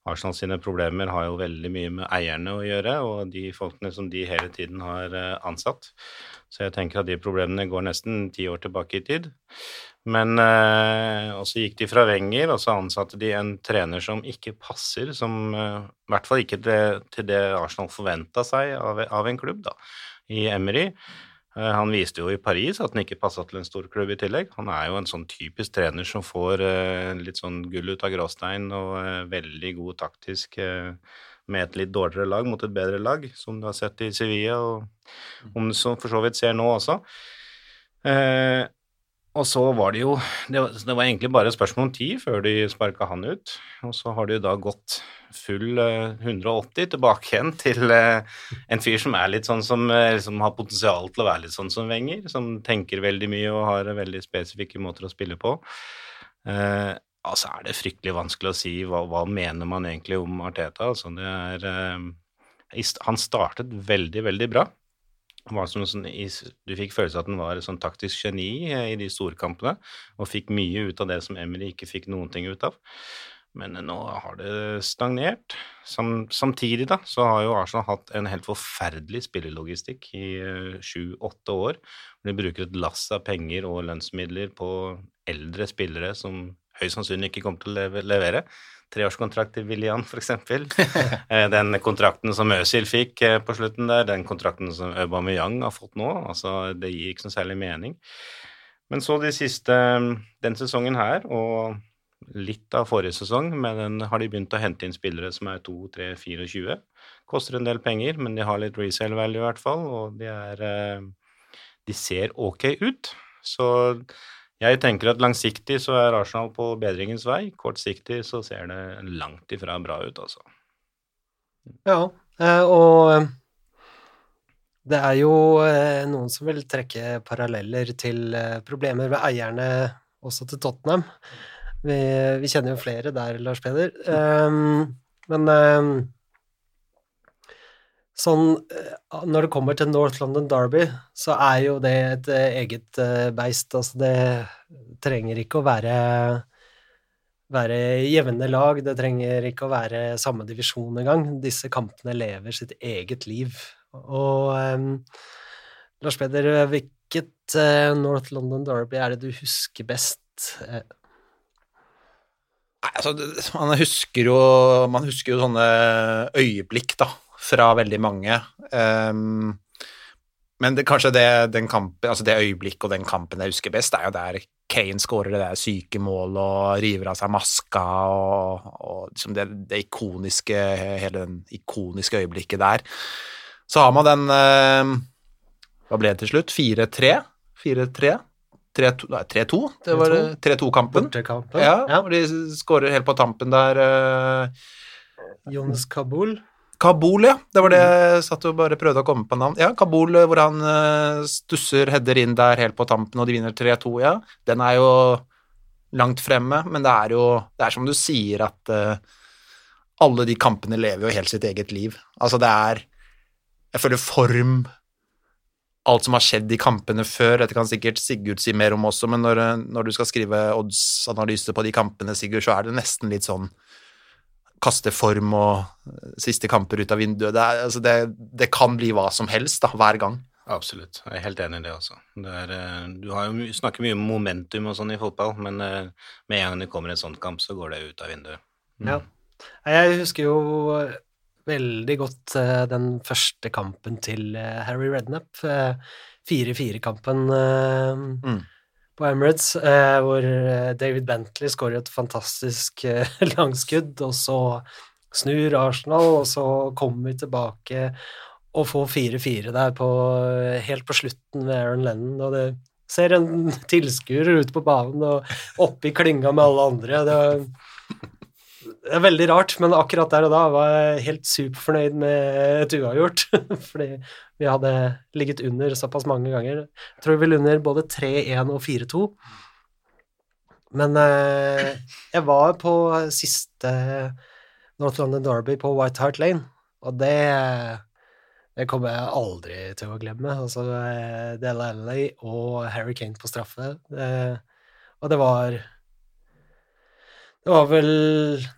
Arsenal 0.10 0.34
sine 0.34 0.58
problemer 0.58 1.12
har 1.14 1.28
jo 1.28 1.38
veldig 1.38 1.70
mye 1.70 1.90
med 2.00 2.08
eierne 2.10 2.56
å 2.58 2.64
gjøre, 2.66 2.96
og 3.06 3.32
de 3.34 3.52
folkene 3.54 3.92
som 3.94 4.08
de 4.10 4.24
hele 4.26 4.50
tiden 4.50 4.82
har 4.82 5.14
eh, 5.14 5.38
ansatt. 5.46 5.92
Så 6.50 6.66
jeg 6.66 6.74
tenker 6.76 7.02
at 7.02 7.10
de 7.10 7.20
problemene 7.22 7.68
går 7.70 7.86
nesten 7.86 8.30
ti 8.34 8.48
år 8.50 8.64
tilbake 8.64 8.98
i 8.98 9.06
tid. 9.06 9.30
Men 10.10 10.34
eh, 10.42 11.30
Og 11.38 11.46
så 11.46 11.62
gikk 11.62 11.78
de 11.78 11.88
fra 11.92 12.08
Wenger, 12.10 12.50
og 12.56 12.60
så 12.64 12.74
ansatte 12.80 13.20
de 13.22 13.30
en 13.38 13.54
trener 13.62 14.02
som 14.02 14.24
ikke 14.26 14.56
passer, 14.58 15.14
som 15.14 15.54
eh, 15.54 15.86
I 15.86 16.16
hvert 16.16 16.30
fall 16.30 16.42
ikke 16.42 16.62
til, 16.66 17.28
det 17.30 17.42
Arsenal 17.60 17.92
forventa 17.94 18.44
seg 18.48 18.74
av, 18.82 19.28
en 19.30 19.38
klubb, 19.38 19.62
da, 19.70 19.76
i 20.32 20.48
Emery. 20.52 20.90
Eh, 21.58 21.72
han 21.76 21.92
viste 21.92 22.24
jo 22.24 22.30
i 22.32 22.40
Paris 22.40 22.80
at 22.80 22.94
han 22.94 23.04
ikke 23.04 23.20
passa 23.20 23.44
til 23.48 23.60
en 23.60 23.68
stor 23.68 23.90
klubb 23.92 24.14
i 24.14 24.20
tillegg. 24.20 24.54
Han 24.58 24.72
er 24.72 24.88
jo 24.88 25.00
en 25.02 25.10
sånn 25.10 25.26
typisk 25.30 25.76
trener 25.76 26.08
som 26.08 26.24
får 26.24 26.64
eh, 26.64 27.12
litt 27.20 27.42
sånn 27.42 27.62
gull 27.72 27.92
ut 27.92 28.06
av 28.08 28.14
gråstein 28.14 28.70
og 28.76 28.94
eh, 29.02 29.26
veldig 29.32 29.74
god 29.82 30.00
taktisk 30.06 30.62
med 31.52 31.66
et 31.66 31.76
litt 31.82 31.92
dårligere 31.92 32.30
lag 32.30 32.48
mot 32.48 32.62
et 32.64 32.72
bedre 32.72 33.00
lag, 33.02 33.26
som 33.36 33.58
du 33.60 33.66
har 33.68 33.76
sett 33.76 34.00
i 34.06 34.12
Sevilla, 34.16 34.62
og 34.62 35.56
om 35.58 35.68
du 35.68 35.76
for 35.76 36.08
så 36.08 36.22
vidt 36.24 36.40
ser 36.40 36.54
nå 36.56 36.68
også. 36.78 37.02
Eh, 39.32 39.40
og 39.40 39.48
så 39.48 39.64
var 39.72 39.94
det 39.96 40.04
jo 40.04 40.18
det 40.52 40.60
var, 40.60 40.74
det 40.76 40.96
var, 40.96 41.06
egentlig 41.06 41.32
bare 41.32 41.48
et 41.48 41.56
spørsmål 41.56 41.88
om 41.88 41.94
tid 41.96 42.20
før 42.20 42.42
de 42.44 42.68
sparka 42.72 43.08
han 43.10 43.24
ut. 43.26 43.54
Og 43.88 43.94
så 43.96 44.14
har 44.16 44.28
det 44.28 44.40
jo 44.40 44.46
da 44.48 44.56
gått 44.60 45.02
full 45.32 45.80
eh, 45.80 46.18
180 46.20 46.92
tilbake 46.96 47.32
igjen 47.32 47.54
til 47.60 47.92
eh, 47.96 48.26
en 48.68 48.84
fyr 48.84 49.00
som 49.00 49.16
er 49.16 49.32
litt 49.32 49.48
sånn 49.48 49.64
som 49.64 49.88
liksom 49.88 50.42
har 50.44 50.56
potensial 50.58 51.08
til 51.10 51.24
å 51.24 51.30
være 51.30 51.46
litt 51.46 51.56
sånn 51.56 51.72
som 51.72 51.88
Wenger, 51.92 52.28
som 52.32 52.58
tenker 52.66 53.04
veldig 53.04 53.32
mye 53.32 53.54
og 53.54 53.70
har 53.70 53.94
veldig 53.96 54.24
spesifikke 54.24 54.82
måter 54.84 55.08
å 55.08 55.14
spille 55.14 55.40
på. 55.40 55.56
Eh, 56.50 56.92
altså 57.22 57.54
er 57.54 57.68
det 57.68 57.78
fryktelig 57.78 58.18
vanskelig 58.18 58.52
å 58.52 58.58
si 58.58 58.76
hva, 58.88 59.04
hva 59.08 59.24
mener 59.30 59.70
man 59.70 59.88
egentlig 59.88 60.20
om 60.20 60.42
Arteta. 60.44 60.92
Altså 60.92 61.14
det 61.16 61.28
er 61.28 61.68
eh, 61.70 62.12
Han 63.06 63.18
startet 63.20 63.72
veldig, 63.72 64.24
veldig 64.28 64.52
bra. 64.52 64.68
Sånn, 65.50 66.06
du 66.06 66.76
fikk 66.78 66.94
følelsen 66.94 67.18
av 67.18 67.24
at 67.24 67.30
han 67.32 67.42
var 67.42 67.58
et 67.58 67.66
sånn 67.66 67.82
taktisk 67.82 68.28
geni 68.28 68.70
eh, 68.70 68.92
i 68.94 69.00
de 69.00 69.10
store 69.10 69.36
kampene, 69.40 69.78
og 70.22 70.30
fikk 70.30 70.52
mye 70.54 70.90
ut 70.92 71.02
av 71.02 71.10
det 71.10 71.22
som 71.26 71.40
Emily 71.42 71.72
ikke 71.72 71.90
fikk 71.90 72.08
noen 72.14 72.30
ting 72.32 72.46
ut 72.46 72.64
av. 72.68 72.78
Men 73.58 73.76
nå 73.84 73.98
har 74.24 74.38
det 74.40 74.52
stagnert. 74.88 75.58
Sam, 75.84 76.30
samtidig 76.32 76.88
da, 76.88 77.02
så 77.04 77.26
har 77.28 77.42
jo 77.44 77.56
Arsenal 77.58 77.84
hatt 77.90 78.14
en 78.16 78.30
helt 78.32 78.48
forferdelig 78.48 79.26
spillelogistikk 79.26 80.08
i 80.16 80.28
uh, 80.40 80.78
sju-åtte 80.80 81.56
år. 81.66 81.82
De 82.24 82.36
bruker 82.38 82.70
et 82.70 82.78
lass 82.80 83.10
av 83.12 83.26
penger 83.28 83.68
og 83.68 83.84
lønnsmidler 83.90 84.54
på 84.56 84.70
eldre 85.28 85.68
spillere 85.68 86.14
som 86.16 86.46
høyst 86.80 86.96
sannsynlig 86.96 87.34
ikke 87.34 87.44
kommer 87.44 87.66
til 87.66 87.82
å 87.82 88.06
levere. 88.08 88.46
Treårskontrakt 88.92 89.54
til 89.56 89.68
William, 89.70 90.04
f.eks. 90.04 90.34
Eh, 91.32 91.48
den 91.52 91.78
kontrakten 91.84 92.34
som 92.36 92.52
Øzil 92.52 92.88
fikk 92.90 93.22
eh, 93.28 93.38
på 93.44 93.56
slutten 93.56 93.88
der, 93.92 94.04
den 94.10 94.26
kontrakten 94.28 94.72
som 94.76 94.92
Aubameyang 95.00 95.62
har 95.64 95.72
fått 95.72 95.96
nå, 96.00 96.10
altså 96.28 96.74
det 96.76 96.92
gir 96.92 97.14
ikke 97.14 97.30
noe 97.30 97.36
særlig 97.36 97.58
mening. 97.62 97.96
Men 98.92 99.04
så 99.04 99.16
de 99.22 99.32
siste 99.32 99.72
Den 100.44 100.58
sesongen 100.60 100.98
her, 101.00 101.24
og 101.32 101.78
litt 102.36 102.76
av 102.78 102.90
forrige 102.90 103.16
sesong, 103.16 103.50
med 103.64 103.80
den 103.80 104.04
har 104.08 104.22
de 104.22 104.28
begynt 104.32 104.54
å 104.54 104.60
hente 104.62 104.86
inn 104.86 104.96
spillere 104.96 105.32
som 105.34 105.50
er 105.52 105.64
2, 105.66 105.78
3, 105.96 106.12
24. 106.20 106.78
Koster 107.32 107.58
en 107.58 107.68
del 107.68 107.80
penger, 107.84 108.20
men 108.20 108.36
de 108.36 108.46
har 108.46 108.60
litt 108.62 108.78
resale 108.80 109.18
value 109.18 109.42
i 109.42 109.46
hvert 109.46 109.62
fall, 109.62 109.88
og 109.88 110.20
de 110.20 110.30
er 110.32 110.68
eh, 110.68 111.10
De 111.88 111.96
ser 111.98 112.36
ok 112.36 112.68
ut. 112.84 113.10
Så 113.42 113.68
jeg 114.62 114.78
tenker 114.82 115.10
at 115.10 115.22
langsiktig 115.24 115.80
så 115.82 115.96
er 115.98 116.16
Arsenal 116.20 116.52
på 116.54 116.76
bedringens 116.82 117.26
vei. 117.26 117.48
Kortsiktig 117.58 118.22
så 118.28 118.44
ser 118.46 118.68
det 118.70 118.82
langt 119.10 119.54
ifra 119.56 119.80
bra 119.82 119.98
ut, 120.06 120.22
altså. 120.22 120.44
Ja, 121.88 122.02
eh, 122.42 122.64
og 122.66 123.12
eh, 123.14 123.26
det 124.92 125.00
er 125.00 125.18
jo 125.18 125.34
eh, 125.66 126.04
noen 126.10 126.30
som 126.34 126.50
vil 126.50 126.62
trekke 126.70 127.20
paralleller 127.26 127.94
til 127.98 128.36
problemer 128.68 129.10
ved 129.12 129.26
eierne 129.32 129.68
også 130.22 130.46
til 130.50 130.62
Tottenham. 130.62 131.06
Vi, 131.82 131.98
vi 132.42 132.50
kjenner 132.50 132.76
jo 132.76 132.82
flere 132.82 133.14
der, 133.16 133.40
Lars 133.42 133.62
Peder. 133.64 133.90
Men 135.32 135.50
sånn 138.22 138.54
eh, 138.72 138.94
Når 139.28 139.48
det 139.48 139.52
kommer 139.54 139.78
til 139.78 139.92
North 139.92 140.22
London 140.22 140.48
Derby, 140.52 140.86
så 141.18 141.36
er 141.38 141.66
jo 141.66 141.76
det 141.84 141.98
et 141.98 142.32
eh, 142.34 142.62
eget 142.64 143.02
eh, 143.02 143.30
beist. 143.36 143.76
Altså, 143.78 144.00
det 144.02 144.16
trenger 145.04 145.42
ikke 145.42 145.62
å 145.62 145.68
være 145.68 145.98
være 147.52 147.78
jevne 148.08 148.48
lag, 148.48 148.78
det 148.80 148.94
trenger 148.96 149.44
ikke 149.50 149.66
å 149.68 149.74
være 149.74 150.02
samme 150.22 150.46
divisjon 150.48 151.02
engang. 151.02 151.26
Disse 151.44 151.68
kampene 151.74 152.14
lever 152.16 152.56
sitt 152.56 152.78
eget 152.80 153.26
liv. 153.28 153.58
Og 153.92 154.54
um, 154.56 154.86
Lars 156.00 156.16
Peder, 156.16 156.48
hvilket 156.72 157.58
uh, 157.60 157.92
North 158.00 158.32
London 158.32 158.64
Derby 158.70 159.02
er 159.04 159.12
det 159.12 159.20
du 159.26 159.36
husker 159.36 159.84
best? 159.90 160.22
Nei, 160.64 162.94
altså, 162.94 163.12
man 163.60 163.76
husker 163.78 164.32
jo 164.32 164.40
Man 164.90 165.06
husker 165.06 165.36
jo 165.36 165.44
sånne 165.44 165.66
øyeblikk, 166.40 166.96
da 167.04 167.12
fra 167.42 167.72
veldig 167.78 168.00
mange. 168.02 168.38
Um, 168.72 169.52
men 170.62 170.78
det, 170.78 170.86
kanskje 170.86 171.10
det, 171.16 171.64
kampen, 171.70 172.10
altså 172.10 172.26
det 172.26 172.38
øyeblikket 172.38 172.86
og 172.86 172.92
den 172.94 173.06
kampen 173.08 173.42
jeg 173.42 173.54
husker 173.54 173.74
best, 173.74 173.96
er 173.98 174.10
jo 174.10 174.14
der 174.14 174.42
Kane 174.72 175.02
skårer 175.02 175.34
det 175.34 175.42
der 175.42 175.58
syke 175.60 176.00
målet 176.00 176.40
og 176.40 176.84
river 176.84 177.10
av 177.12 177.18
seg 177.20 177.32
maska 177.34 177.82
og, 178.08 178.68
og 178.86 179.00
liksom 179.10 179.34
det, 179.36 179.48
det, 179.68 179.82
ikoniske 179.88 180.60
Hele 181.02 181.26
den 181.26 181.42
ikoniske 181.52 182.22
øyeblikket 182.22 182.62
der. 182.62 182.86
Så 183.68 183.84
har 183.84 183.92
man 183.96 184.08
den 184.08 184.28
uh, 184.30 184.94
Hva 185.90 186.00
ble 186.00 186.14
det 186.14 186.22
til 186.24 186.36
slutt? 186.36 186.54
4-3? 186.56 187.16
4-3? 187.66 188.20
3-2, 188.72 189.58
det 189.84 189.96
var 190.00 190.14
3-2-kampen. 190.40 191.10
Ja, 191.60 191.74
ja. 191.90 191.98
hvor 192.00 192.14
de 192.14 192.22
skårer 192.56 192.94
helt 192.94 193.04
på 193.04 193.18
tampen 193.20 193.52
der. 193.52 193.82
Uh, 193.84 195.52
Jonas 195.52 195.84
Kabul. 195.92 196.38
Kabul, 196.82 197.28
ja. 197.30 197.36
Det 197.54 197.62
var 197.62 197.74
det 197.74 197.80
jeg 197.82 198.22
satt 198.26 198.46
og 198.50 198.58
bare 198.58 198.78
prøvde 198.80 199.04
å 199.04 199.06
komme 199.06 199.28
på 199.30 199.38
navn. 199.38 199.58
Ja, 199.62 199.70
Kabul, 199.78 200.18
hvor 200.26 200.40
han 200.42 200.58
uh, 200.66 201.22
stusser, 201.30 201.92
header 201.94 202.18
inn 202.18 202.34
der 202.38 202.58
helt 202.58 202.78
på 202.78 202.88
tampen, 202.90 203.22
og 203.22 203.30
de 203.30 203.38
vinner 203.38 203.54
3-2, 203.54 203.94
ja. 204.02 204.16
Den 204.50 204.64
er 204.66 204.80
jo 204.80 204.90
langt 206.02 206.24
fremme, 206.24 206.64
men 206.72 206.86
det 206.86 206.92
er 206.92 207.14
jo 207.18 207.26
Det 207.60 207.68
er 207.68 207.76
som 207.76 207.86
du 207.86 207.94
sier, 207.98 208.46
at 208.48 208.74
uh, 208.74 208.96
alle 210.02 210.26
de 210.26 210.38
kampene 210.40 210.80
lever 210.80 211.06
jo 211.06 211.16
helt 211.20 211.30
sitt 211.30 211.46
eget 211.46 211.74
liv. 211.76 211.98
Altså, 212.20 212.42
det 212.42 212.50
er 212.50 212.86
Jeg 213.72 213.82
føler 213.86 214.02
form 214.02 214.56
Alt 215.92 216.06
som 216.06 216.14
har 216.14 216.22
skjedd 216.22 216.52
i 216.54 216.60
kampene 216.62 217.02
før, 217.06 217.40
dette 217.42 217.56
kan 217.58 217.66
sikkert 217.66 217.98
Sigurd 217.98 218.42
si 218.42 218.54
mer 218.54 218.76
om 218.76 218.84
også, 218.86 219.08
men 219.10 219.24
når, 219.26 219.40
når 219.66 219.88
du 219.88 219.92
skal 219.96 220.06
skrive 220.06 220.42
oddsanalyse 220.54 221.56
på 221.58 221.64
de 221.66 221.72
kampene, 221.74 222.14
Sigurd, 222.14 222.46
så 222.46 222.54
er 222.54 222.68
det 222.68 222.76
nesten 222.78 223.10
litt 223.10 223.26
sånn 223.26 223.48
kaste 224.62 224.94
form 224.94 225.34
og 225.38 225.64
eh, 225.90 226.12
siste 226.22 226.50
kamper 226.52 226.84
ut 226.84 226.94
av 226.94 227.02
vinduet. 227.02 227.34
Det, 227.36 227.42
er, 227.42 227.64
altså 227.68 227.82
det, 227.84 227.96
det 228.38 228.52
kan 228.54 228.78
bli 228.80 228.92
hva 228.96 229.08
som 229.14 229.30
helst, 229.32 229.62
da, 229.64 229.72
hver 229.78 230.00
gang. 230.02 230.20
Absolutt, 230.52 231.04
jeg 231.06 231.16
er 231.20 231.24
helt 231.24 231.40
enig 231.44 231.62
i 231.62 231.66
det 231.68 231.74
også. 231.74 231.98
Det 232.26 232.36
er, 232.44 232.54
eh, 232.58 232.86
du 233.04 233.12
har 233.16 233.30
jo 233.30 233.50
snakker 233.56 233.86
mye 233.86 233.98
om 233.98 234.06
momentum 234.06 234.70
og 234.72 234.78
sånn 234.78 234.94
i 234.96 235.00
fotball, 235.02 235.36
men 235.42 235.62
eh, 235.66 235.92
med 236.32 236.42
en 236.42 236.50
gang 236.50 236.64
det 236.66 236.72
kommer 236.74 236.94
en 236.94 237.02
sånn 237.02 237.18
kamp, 237.22 237.44
så 237.44 237.58
går 237.58 237.76
det 237.76 237.84
ut 237.90 238.06
av 238.06 238.14
vinduet. 238.14 238.46
Mm. 238.82 238.94
Ja. 238.94 239.02
Jeg 239.66 240.02
husker 240.04 240.28
jo 240.28 240.38
veldig 241.50 241.96
godt 241.98 242.34
den 242.70 242.84
første 243.06 243.50
kampen 243.54 243.96
til 244.06 244.36
Harry 244.38 244.92
Rednap. 244.94 245.26
4-4-kampen. 246.30 247.24
Mm 248.22 248.42
på 249.02 249.10
Emirates, 249.10 249.56
eh, 249.58 249.98
hvor 250.06 250.26
eh, 250.26 250.72
David 250.78 251.08
Bentley 251.10 251.50
skårer 251.52 251.82
et 251.82 251.92
fantastisk 251.92 252.86
eh, 252.88 253.10
langskudd, 253.36 253.96
og 254.06 254.14
så 254.18 254.40
snur 255.16 255.58
Arsenal, 255.60 256.22
og 256.22 256.28
så 256.30 256.44
kommer 256.78 257.12
vi 257.12 257.22
tilbake 257.24 257.90
og 258.52 258.68
får 258.68 258.88
4-4 258.94 259.54
der 259.56 259.74
på, 259.76 259.88
helt 260.68 260.86
på 260.88 260.96
slutten 260.96 261.48
ved 261.48 261.56
Aaron 261.56 261.86
Lennon, 261.88 262.22
og 262.28 262.36
det 262.36 262.46
ser 262.92 263.16
en 263.16 263.52
tilskuer 263.72 264.30
ute 264.38 264.56
på 264.56 264.64
banen 264.66 265.04
og 265.08 265.36
oppe 265.64 265.90
i 265.90 265.96
klynga 265.96 266.34
med 266.36 266.46
alle 266.46 266.68
andre. 266.74 267.04
Det 267.08 267.20
var 267.22 267.46
det 268.82 268.96
er 268.98 269.04
veldig 269.04 269.28
rart, 269.30 269.54
men 269.62 269.76
akkurat 269.78 270.10
der 270.10 270.26
og 270.26 270.32
da 270.34 270.42
var 270.50 270.72
jeg 270.72 271.04
helt 271.06 271.28
superfornøyd 271.30 271.98
med 272.02 272.64
et 272.64 272.74
uavgjort. 272.80 273.28
Fordi 273.70 273.90
vi 274.42 274.50
hadde 274.50 274.72
ligget 275.18 275.44
under 275.46 275.76
såpass 275.78 276.08
mange 276.10 276.32
ganger. 276.34 276.64
Jeg 276.66 277.04
tror 277.04 277.14
vi 277.14 277.22
ville 277.26 277.38
under 277.38 277.62
både 277.62 277.86
3-1 277.86 278.50
og 278.50 278.62
4-2. 278.66 279.04
Men 280.82 280.98
eh, 280.98 281.76
jeg 282.16 282.26
var 282.26 282.56
på 282.58 282.74
siste 283.14 283.72
North 284.82 284.98
London 284.98 285.28
Derby 285.28 285.60
på 285.62 285.74
White 285.78 286.02
Hart 286.02 286.18
Lane, 286.18 286.48
og 286.82 286.96
det, 286.98 287.18
det 288.58 288.66
kommer 288.72 288.96
jeg 288.96 289.18
aldri 289.20 289.60
til 289.78 289.92
å 289.94 290.00
glemme. 290.02 290.40
Altså 290.48 290.66
eh, 290.80 291.52
Alley 291.52 292.08
og 292.24 292.66
Harry 292.72 292.96
Kane 292.98 293.20
på 293.20 293.30
straffe. 293.30 293.76
Det, 293.92 294.10
og 295.02 295.14
det 295.14 295.22
var 295.22 295.60
Det 297.42 297.50
var 297.52 297.68
vel 297.72 297.92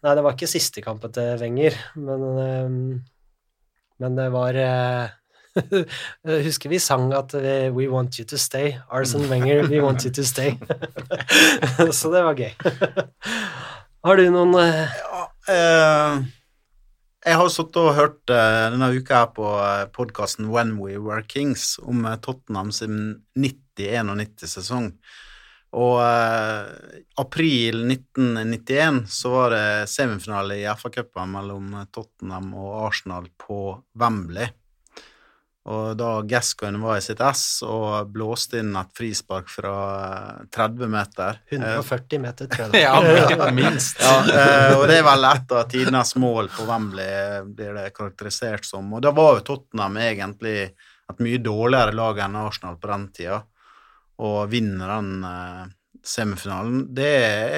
Nei, 0.04 0.14
det 0.14 0.24
var 0.26 0.36
ikke 0.36 0.50
siste 0.52 0.84
kampen 0.84 1.14
til 1.16 1.38
Wenger, 1.40 1.78
men, 1.96 2.24
eh, 2.44 2.72
men 4.04 4.18
det 4.20 4.30
var 4.34 4.60
eh, 4.60 5.14
Jeg 5.56 6.46
husker 6.50 6.72
vi 6.74 6.82
sang 6.84 7.12
at 7.16 7.36
eh, 7.40 7.70
We 7.72 7.88
want 7.92 8.20
you 8.20 8.26
to 8.28 8.40
stay. 8.42 8.76
Arson 8.92 9.30
Wenger, 9.32 9.68
we 9.70 9.80
want 9.84 10.04
you 10.04 10.12
to 10.12 10.26
stay. 10.28 10.58
Så 12.00 12.12
det 12.12 12.24
var 12.26 12.36
gøy. 12.36 12.52
Har 14.04 14.20
du 14.20 14.28
noen 14.34 14.58
ja, 14.60 15.24
Eh, 15.52 16.24
jeg 17.24 17.40
har 17.40 17.50
sittet 17.52 17.80
og 17.82 17.96
hørt 17.98 18.32
eh, 18.32 18.70
denne 18.72 18.92
uka 18.96 19.24
her 19.24 19.32
på 19.36 19.48
podkasten 19.96 20.48
When 20.54 20.78
We 20.80 20.96
Were 21.02 21.24
Kings 21.28 21.78
om 21.84 22.06
eh, 22.08 22.16
Tottenham 22.24 22.72
sin 22.72 23.26
90-91-sesong. 23.36 24.94
Og 25.74 26.00
eh, 26.06 27.04
april 27.18 27.84
1991 27.90 29.04
så 29.10 29.32
var 29.34 29.56
det 29.56 29.68
semifinale 29.90 30.60
i 30.62 30.68
FA-cupen 30.70 31.32
mellom 31.34 31.72
Tottenham 31.94 32.52
og 32.54 32.76
Arsenal 32.88 33.32
på 33.42 33.80
Wembley. 33.98 34.52
Og 35.64 35.94
da 35.96 36.18
Gascoigne 36.28 36.82
var 36.84 36.98
i 37.00 37.04
sitt 37.06 37.22
ess 37.24 37.62
og 37.64 38.10
blåste 38.12 38.60
inn 38.60 38.74
et 38.76 38.90
frispark 38.98 39.48
fra 39.48 39.76
eh, 40.04 40.42
30 40.52 40.90
meter. 40.92 41.38
Eh, 41.48 41.62
140 41.62 42.20
meter, 42.20 42.50
tror 42.52 42.76
jeg 42.76 42.82
Ja, 42.84 43.48
minst. 43.56 44.02
ja, 44.04 44.18
eh, 44.28 44.74
og 44.76 44.84
det 44.92 44.98
er 45.00 45.08
vel 45.08 45.30
et 45.30 45.56
av 45.56 45.70
tidenes 45.72 46.14
mål 46.20 46.52
på 46.52 46.68
Wembley, 46.68 47.40
blir 47.56 47.80
det 47.80 47.94
karakterisert 47.96 48.68
som. 48.68 48.92
Og 48.92 49.06
da 49.06 49.16
var 49.16 49.40
jo 49.40 49.46
Tottenham 49.54 49.98
egentlig 50.04 50.58
et 50.68 51.24
mye 51.24 51.40
dårligere 51.44 51.96
lag 51.96 52.20
enn 52.26 52.38
Arsenal 52.44 52.76
på 52.82 52.92
den 52.92 53.08
tida, 53.16 53.40
og 54.22 54.52
vinner 54.52 54.94
den 54.96 55.26
eh, 55.26 55.64
semifinalen. 56.04 56.86
Det 56.96 57.10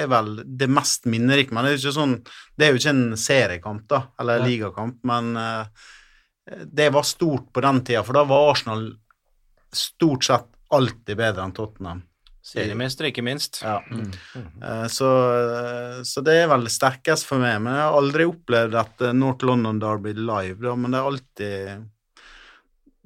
er 0.02 0.10
vel 0.10 0.40
det 0.46 0.70
mest 0.70 1.08
minnerike, 1.10 1.54
men 1.54 1.66
det 1.66 1.72
er 1.72 1.76
jo 1.76 1.82
ikke 1.82 1.96
sånn 1.98 2.16
Det 2.56 2.66
er 2.66 2.72
jo 2.72 2.80
ikke 2.80 2.94
en 2.94 3.06
seriekamp, 3.20 3.86
da, 3.90 4.02
eller 4.22 4.40
ja. 4.40 4.48
ligakamp, 4.48 4.98
men 5.08 5.32
eh, 5.40 5.86
det 6.66 6.92
var 6.94 7.06
stort 7.06 7.50
på 7.52 7.64
den 7.64 7.82
tida, 7.84 8.04
for 8.06 8.16
da 8.16 8.22
var 8.28 8.52
Arsenal 8.52 8.84
stort 9.74 10.28
sett 10.28 10.52
alltid 10.74 11.18
bedre 11.18 11.42
enn 11.42 11.54
Tottenham. 11.56 12.04
Seriemester, 12.46 13.08
ikke 13.08 13.24
minst. 13.26 13.58
Ja. 13.64 13.80
Mm. 13.90 14.12
Så, 14.92 15.08
så 16.06 16.22
det 16.22 16.36
er 16.44 16.50
vel 16.52 16.68
det 16.68 16.74
sterkeste 16.76 17.26
for 17.26 17.42
meg. 17.42 17.56
Men 17.64 17.74
jeg 17.74 17.82
har 17.82 17.96
aldri 17.98 18.26
opplevd 18.30 18.76
et 18.78 19.04
eh, 19.08 19.16
North 19.18 19.46
London 19.48 19.80
Derby 19.82 20.14
live, 20.14 20.60
da, 20.62 20.76
men 20.78 20.94
det 20.94 21.00
er 21.00 21.10
alltid 21.10 21.86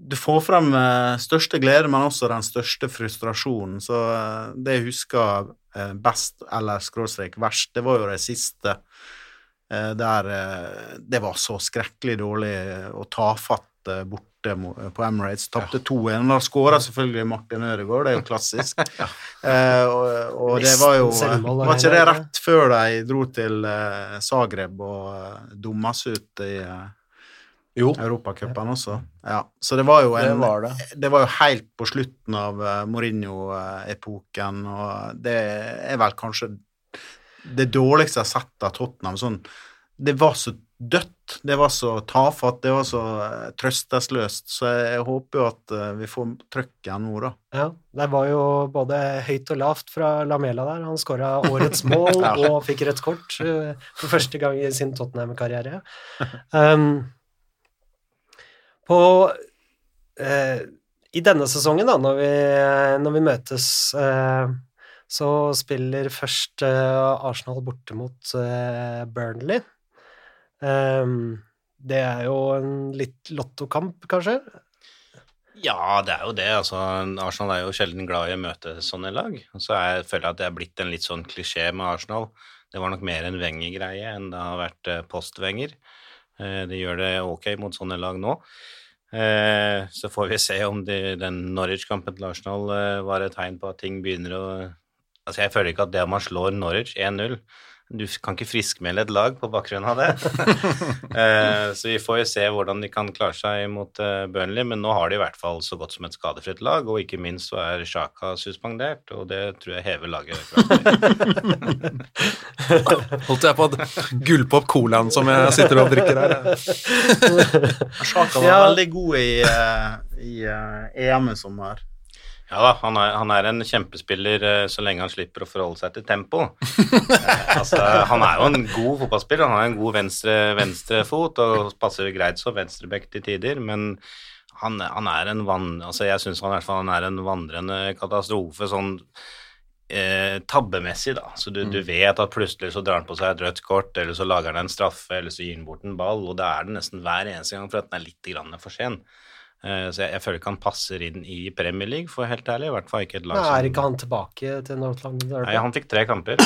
Du 0.01 0.17
får 0.17 0.41
frem 0.47 0.73
eh, 0.75 1.15
største 1.21 1.61
glede, 1.61 1.89
men 1.93 2.09
også 2.09 2.31
den 2.31 2.45
største 2.45 2.89
frustrasjonen. 2.89 3.81
Så 3.85 3.97
eh, 4.15 4.53
det 4.57 4.79
jeg 4.79 4.87
husker 4.89 5.51
eh, 5.77 5.97
best, 6.01 6.45
eller 6.51 6.83
skråstrek 6.85 7.37
verst, 7.41 7.75
det 7.77 7.85
var 7.87 8.01
jo 8.01 8.13
det 8.13 8.21
siste. 8.23 8.81
Der 9.71 10.27
det 10.99 11.21
var 11.23 11.37
så 11.39 11.55
skrekkelig 11.63 12.17
dårlig 12.19 12.55
og 12.91 13.05
tafatt 13.15 13.69
fatt 13.81 14.07
borte 14.07 14.91
på 14.95 15.05
Emirates. 15.05 15.49
Tapte 15.49 15.79
2-1. 15.79 16.29
Da 16.29 16.41
skåra 16.41 16.81
selvfølgelig 16.81 17.27
Martin 17.27 17.63
Ødegaard, 17.63 18.05
det 18.05 18.13
er 18.13 18.19
jo 18.21 18.27
klassisk. 18.27 18.81
Eh, 19.41 19.87
og, 19.89 20.35
og 20.37 20.59
det 20.61 20.75
var 20.77 20.99
jo 20.99 21.07
Var 21.17 21.71
ikke 21.73 21.91
det 21.95 22.01
rett 22.05 22.39
før 22.45 22.67
de 22.75 22.99
dro 23.09 23.23
til 23.33 23.63
Zagreb 24.21 24.83
og 24.85 25.55
dummes 25.57 26.03
ut 26.11 26.43
i 26.45 26.59
Jo, 27.81 27.91
Europacupen 27.97 28.73
også? 28.75 28.99
Ja. 29.27 29.41
Så 29.65 29.79
det 29.81 29.87
var 29.89 30.05
jo 30.07 30.15
det 30.21 30.37
var 30.41 30.67
det. 30.69 30.73
det 31.01 31.11
var 31.13 31.25
jo 31.25 31.33
helt 31.41 31.67
på 31.81 31.89
slutten 31.89 32.37
av 32.39 32.61
uh, 32.61 32.71
Mourinho-epoken, 32.91 34.65
og 34.69 35.21
det 35.25 35.37
er 35.93 36.01
vel 36.01 36.17
kanskje 36.19 36.53
det 37.57 37.71
dårligste 37.73 38.21
jeg 38.21 38.27
har 38.27 38.33
sett 38.35 38.67
av 38.69 38.75
Tottenham. 38.77 39.17
Sånn, 39.21 39.39
det 40.01 40.15
var 40.21 40.37
så 40.37 40.53
dødt, 40.81 41.35
det 41.45 41.57
var 41.61 41.69
så 41.69 41.91
tafatt, 42.09 42.63
det 42.65 42.71
var 42.73 42.87
så 42.89 43.01
uh, 43.21 43.51
trøstesløst, 43.61 44.47
så 44.49 44.71
jeg 44.73 45.03
håper 45.05 45.41
jo 45.41 45.45
at 45.51 45.75
uh, 45.77 45.83
vi 45.99 46.09
får 46.09 46.31
trøkk 46.53 46.73
igjen 46.89 47.05
nå, 47.05 47.21
da. 47.21 47.31
Ja, 47.57 47.67
det 48.01 48.07
var 48.15 48.29
jo 48.31 48.41
både 48.73 48.99
høyt 49.27 49.53
og 49.53 49.61
lavt 49.61 49.93
fra 49.93 50.11
Lamela 50.29 50.65
der. 50.71 50.87
Han 50.89 51.01
skåra 51.01 51.35
årets 51.51 51.85
mål 51.91 52.17
Ja. 52.25 52.33
og 52.49 52.63
fikk 52.65 52.87
rødt 52.89 53.03
kort 53.05 53.37
eh, 53.45 53.75
for 53.99 54.13
første 54.17 54.41
gang 54.41 54.57
i 54.61 54.71
sin 54.73 54.95
Tottenham-karriere. 54.97 55.83
Um, 56.57 57.11
på 58.91 59.03
eh, 60.19 60.67
I 61.15 61.23
denne 61.27 61.47
sesongen, 61.51 61.87
da, 61.87 61.95
når 62.01 62.19
vi, 62.19 62.33
når 63.05 63.17
vi 63.17 63.23
møtes, 63.31 63.69
eh, 63.99 64.59
så 65.11 65.29
spiller 65.59 66.07
først 66.15 66.63
uh, 66.63 67.19
Arsenal 67.27 67.61
borte 67.67 67.97
mot 67.99 68.35
uh, 68.39 69.03
Burnley. 69.11 69.59
Um, 70.63 71.41
det 71.81 71.99
er 72.05 72.27
jo 72.29 72.37
en 72.55 72.75
litt 72.95 73.33
lottokamp, 73.35 74.07
kanskje? 74.11 74.39
Ja, 75.61 75.99
det 76.07 76.15
er 76.15 76.29
jo 76.29 76.37
det. 76.37 76.47
altså 76.61 76.79
Arsenal 77.25 77.57
er 77.57 77.65
jo 77.65 77.75
sjelden 77.75 78.07
glad 78.09 78.31
i 78.31 78.37
å 78.37 78.41
møte 78.41 78.77
sånne 78.85 79.11
lag. 79.13 79.35
Så 79.59 79.75
jeg 79.75 80.07
føler 80.09 80.31
at 80.31 80.39
det 80.39 80.47
er 80.47 80.55
blitt 80.57 80.81
en 80.81 80.93
litt 80.93 81.05
sånn 81.05 81.27
klisjé 81.27 81.67
med 81.75 81.89
Arsenal. 81.91 82.31
Det 82.71 82.81
var 82.81 82.95
nok 82.95 83.03
mer 83.05 83.27
en 83.27 83.41
Wenger-greie 83.41 84.15
enn 84.15 84.31
det 84.31 84.45
har 84.47 84.63
vært 84.63 84.93
uh, 84.93 85.03
post-Wenger. 85.11 85.75
De 86.41 86.73
gjør 86.73 86.97
det 86.97 87.09
ok 87.21 87.51
mot 87.61 87.75
sånne 87.77 87.99
lag 88.01 88.17
nå. 88.17 88.31
Eh, 89.11 89.89
Så 89.91 90.09
får 90.09 90.29
vi 90.31 90.39
se 90.39 90.59
om 90.65 90.85
de, 90.85 91.17
den 91.19 91.55
Norwich-kampen 91.55 92.15
til 92.15 92.29
Arsenal 92.29 92.71
eh, 92.71 93.01
var 93.07 93.25
et 93.25 93.35
tegn 93.35 93.59
på 93.59 93.73
at 93.73 93.81
ting 93.83 94.03
begynner 94.05 94.37
å 94.37 94.45
Altså, 95.29 95.43
jeg 95.45 95.53
føler 95.53 95.71
ikke 95.71 95.85
at 95.85 95.91
det 95.93 96.01
om 96.03 96.11
man 96.15 96.23
slår 96.25 96.55
Norwich 96.57 96.95
1-0 96.97 97.35
Du 97.91 98.05
kan 98.23 98.37
ikke 98.37 98.47
friskmelde 98.47 99.03
et 99.03 99.11
lag 99.11 99.35
på 99.41 99.49
bakgrunn 99.51 99.85
av 99.91 99.97
det. 99.99 100.11
Eh, 101.11 101.73
Så 101.75 101.89
vi 101.91 101.97
får 101.99 102.21
jo 102.21 102.27
se 102.31 102.45
hvordan 102.55 102.79
de 102.85 102.89
kan 102.93 103.09
klare 103.11 103.35
seg 103.35 103.65
mot 103.73 103.99
eh, 103.99 104.27
Burnley, 104.31 104.63
men 104.65 104.79
nå 104.79 104.93
har 104.95 105.11
de 105.11 105.17
i 105.19 105.21
hvert 105.21 105.35
fall 105.37 105.59
så 105.67 105.75
godt 105.81 105.97
som 105.97 106.07
et 106.07 106.15
skadefritt 106.15 106.61
lag, 106.63 106.87
og 106.87 107.01
ikke 107.03 107.19
minst 107.19 107.51
så 107.51 107.59
er 107.65 107.83
Sjaka 107.89 108.37
suspendert, 108.39 109.11
og 109.11 109.27
det 109.33 109.41
tror 109.59 109.75
jeg 109.75 109.87
hever 109.89 110.07
laget. 110.13 110.39
Holdt 113.27 113.45
jeg 113.49 113.57
på 113.59 113.67
å 113.67 113.71
gulpe 114.31 114.61
opp 114.61 114.69
colaen 114.71 115.11
som 115.15 115.29
jeg 115.31 115.53
sitter 115.59 115.83
og 115.83 115.91
drikker 115.93 116.21
her. 116.23 116.31
Sjaka 118.07 118.39
var 118.39 118.47
Ja. 118.51 118.59
veldig 118.69 118.87
god 118.95 119.19
i, 119.19 119.29
eh, 119.43 119.91
i 120.31 120.35
eh, 120.47 121.09
EM 121.11 121.31
i 121.33 121.37
sommer. 121.39 121.83
Ja 122.51 122.61
da, 122.65 122.71
han 122.81 122.97
er, 122.99 123.13
han 123.15 123.31
er 123.31 123.47
en 123.47 123.63
kjempespiller 123.67 124.45
eh, 124.47 124.65
så 124.71 124.83
lenge 124.83 125.05
han 125.05 125.13
slipper 125.13 125.45
å 125.45 125.49
forholde 125.49 125.79
seg 125.85 125.95
til 125.97 126.07
tempo. 126.09 126.49
Eh, 127.21 127.59
altså, 127.59 127.79
han 128.11 128.23
er 128.25 128.39
jo 128.39 128.47
en 128.47 128.65
god 128.71 129.01
fotballspiller, 129.03 129.47
han 129.47 129.59
har 129.59 129.69
en 129.69 129.77
god 129.79 129.97
venstre, 129.97 130.35
venstrefot 130.59 131.39
og 131.43 131.73
passer 131.83 132.11
greit 132.15 132.41
som 132.41 132.55
venstrebekk 132.57 133.09
til 133.11 133.25
tider, 133.27 133.61
men 133.63 133.93
han, 134.63 134.79
han 134.81 135.09
er 135.11 135.31
en 135.33 135.45
van, 135.49 135.69
Altså, 135.87 136.07
jeg 136.09 136.23
syns 136.23 136.43
han 136.43 136.53
i 136.53 136.57
hvert 136.57 136.67
fall 136.67 136.83
han 136.83 136.93
er 136.95 137.07
en 137.09 137.21
vandrende 137.27 137.79
katastrofe 137.99 138.69
sånn 138.71 138.95
eh, 139.91 140.39
tabbemessig, 140.51 141.17
da. 141.19 141.33
Så 141.39 141.53
du, 141.55 141.63
du 141.71 141.81
vet 141.87 142.23
at 142.23 142.35
plutselig 142.35 142.73
så 142.75 142.85
drar 142.87 143.03
han 143.03 143.09
på 143.09 143.19
seg 143.19 143.35
et 143.35 143.45
rødt 143.47 143.63
kort, 143.67 143.93
eller 143.99 144.17
så 144.17 144.27
lager 144.29 144.55
han 144.55 144.65
en 144.65 144.73
straffe, 144.73 145.19
eller 145.19 145.35
så 145.35 145.45
gir 145.45 145.59
han 145.59 145.67
bort 145.69 145.87
en 145.87 145.99
ball, 146.01 146.25
og 146.31 146.39
det 146.41 146.47
er 146.47 146.69
det 146.69 146.79
nesten 146.79 147.05
hver 147.05 147.31
eneste 147.35 147.59
gang 147.59 147.71
for 147.73 147.83
at 147.83 147.91
den 147.91 148.01
er 148.01 148.07
litt 148.07 148.33
grann 148.33 148.61
for 148.63 148.75
sen. 148.75 149.01
Eh, 149.63 149.91
Så 149.93 150.01
jeg, 150.01 150.13
jeg 150.15 150.23
føler 150.25 150.39
ikke 150.41 150.49
han 150.55 150.57
passer 150.63 151.03
inn 151.05 151.21
i 151.29 151.51
Premier 151.53 151.85
League, 151.91 152.09
for 152.09 152.25
helt 152.25 152.47
ærlig. 152.49 152.71
I 152.71 152.73
hvert 152.79 152.87
fall 152.89 153.03
ikke 153.05 153.19
et 153.21 153.27
lag 153.29 153.37
som 153.45 153.57
er 153.59 153.67
ikke 153.69 153.83
han 153.85 153.97
tilbake 154.01 154.55
til 154.65 154.77
North 154.81 155.05
London 155.05 155.29
Derby? 155.35 155.45
Nei, 155.51 155.57
han 155.61 155.75
fikk 155.77 155.85
tre 155.91 156.07
kamper. 156.09 156.41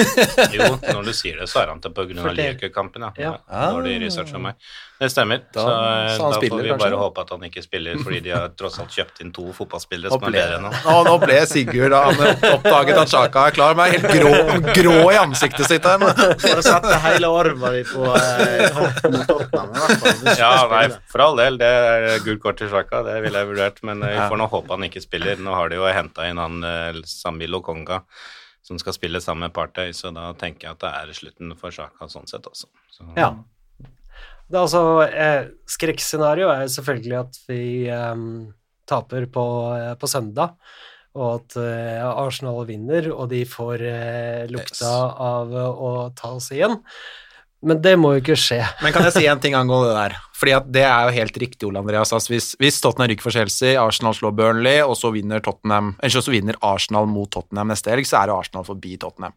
jo, 0.54 0.68
når 0.86 1.02
du 1.08 1.12
sier 1.18 1.40
det, 1.42 1.48
så 1.50 1.64
er 1.64 1.68
han 1.74 1.82
til 1.82 1.90
på 1.96 2.04
grunn 2.12 2.22
av 2.22 2.30
Liverpool-kampen, 2.38 3.02
ja. 3.08 3.10
Ja. 3.18 3.32
Ah. 3.50 3.72
Når 3.74 3.90
research 4.04 4.30
av 4.38 4.42
meg. 4.44 4.54
Det 5.00 5.08
stemmer. 5.10 5.38
Da- 5.50 5.64
så 5.64 5.66
så 5.66 5.72
eh, 5.80 6.20
da 6.20 6.28
spiller 6.36 6.52
får 6.52 6.60
vi 6.62 6.68
kanskje, 6.70 6.84
bare 6.84 6.98
håpe 7.00 7.18
at 7.24 7.30
han 7.34 7.42
ikke 7.48 7.62
spiller, 7.64 7.94
fordi 8.04 8.18
de 8.28 8.32
har 8.36 8.46
tross 8.60 8.76
alt 8.82 8.92
kjøpt 8.94 9.16
inn 9.24 9.32
to 9.34 9.44
fotballspillere 9.56 10.10
som 10.12 10.22
er 10.28 10.32
bedre 10.36 10.54
enn 10.60 10.66
han. 10.68 10.74
nå, 10.84 10.94
nå 11.08 11.14
ble 11.24 11.38
Sigurd 11.50 11.90
da 11.94 12.00
han 12.06 12.18
oppdaget 12.52 12.96
at 13.02 13.08
Sjaka 13.14 13.40
er 13.50 13.54
klar, 13.56 13.72
men 13.78 13.84
er 13.88 13.92
helt 13.96 14.10
grå, 14.14 14.32
grå 14.76 14.96
i 15.10 15.16
ansiktet 15.18 15.66
sitt 15.72 15.84
her. 15.88 15.98
nå. 15.98 16.06
Bare 16.14 16.62
sette 16.68 16.94
hele 17.08 17.26
arven 17.40 17.70
din 17.80 17.88
på 17.90 18.02
eh, 18.14 18.70
Ja, 20.38 20.52
nei, 20.70 20.86
for 21.10 21.18
all 21.24 21.34
del, 21.40 21.54
det 21.60 21.66
er 21.70 22.20
gult 22.28 22.42
kort 22.44 22.58
til 22.60 22.70
Sjaka, 22.72 23.00
det 23.06 23.16
ville 23.24 23.40
jeg 23.42 23.48
vurdert, 23.50 23.80
men 23.88 24.02
eh, 24.06 24.12
vi 24.14 24.28
får 24.30 24.38
nå 24.40 24.46
håpe 24.52 24.76
han 24.76 24.86
ikke 24.86 25.02
spiller. 25.04 25.40
Nå 25.42 25.54
har 25.56 25.72
de 25.72 25.80
jo 25.80 25.88
henta 25.88 26.28
inn 26.30 26.40
han 26.40 26.60
eh, 26.66 27.00
Samilo 27.08 27.62
Konga, 27.66 28.02
som 28.62 28.78
skal 28.78 28.94
spille 28.94 29.20
sammen 29.24 29.48
med 29.48 29.54
Partøy, 29.56 29.90
så 29.96 30.12
da 30.14 30.30
tenker 30.38 30.68
jeg 30.68 30.76
at 30.76 30.84
det 30.84 30.92
er 31.00 31.16
slutten 31.16 31.56
for 31.58 31.74
Sjaka 31.74 32.06
sånn 32.12 32.28
sett 32.30 32.46
også. 32.50 32.68
Så, 32.92 33.08
Ja. 33.18 33.32
Det 34.50 34.58
er 34.58 34.64
altså, 34.66 34.80
eh, 35.06 35.44
skrekkscenario 35.70 36.48
er 36.50 36.64
selvfølgelig 36.74 37.18
at 37.20 37.36
vi 37.46 37.60
eh, 37.86 38.22
taper 38.90 39.26
på, 39.30 39.44
eh, 39.78 39.92
på 39.94 40.08
søndag, 40.10 40.56
og 41.14 41.28
at 41.36 41.54
eh, 41.62 42.02
Arsenal 42.06 42.64
vinner, 42.66 43.12
og 43.14 43.28
de 43.30 43.44
får 43.46 43.82
lukta 44.50 44.74
Yes. 44.74 44.82
av 45.30 45.54
å 45.54 45.92
ta 46.18 46.32
oss 46.36 46.50
igjen. 46.54 46.76
Men 47.60 47.80
det 47.84 47.92
må 48.00 48.14
jo 48.14 48.22
ikke 48.22 48.38
skje. 48.40 48.60
Men 48.80 48.94
kan 48.94 49.04
jeg 49.04 49.18
si 49.18 49.26
en 49.28 49.40
ting 49.42 49.54
angående 49.56 49.90
det 49.90 49.96
der? 49.98 50.14
Fordi 50.40 50.54
at 50.56 50.68
det 50.72 50.84
er 50.88 51.08
jo 51.08 51.16
helt 51.18 51.36
riktig, 51.42 51.66
Ole 51.68 51.82
Andreas. 51.82 52.12
Altså 52.16 52.32
hvis, 52.32 52.54
hvis 52.60 52.80
Tottenham 52.80 53.10
rykker 53.10 53.26
for 53.26 53.36
Chelsea, 53.36 53.74
Arsenal 53.76 54.16
slår 54.16 54.32
Burnley, 54.38 54.80
og 54.80 54.96
så 54.96 55.10
vinner, 55.12 55.44
eller 55.44 56.14
så 56.16 56.32
vinner 56.32 56.56
Arsenal 56.64 57.10
mot 57.10 57.28
Tottenham 57.32 57.68
neste 57.68 57.92
helg, 57.92 58.08
så 58.08 58.22
er 58.22 58.30
det 58.30 58.38
Arsenal 58.38 58.64
forbi 58.64 58.96
Tottenham. 59.02 59.36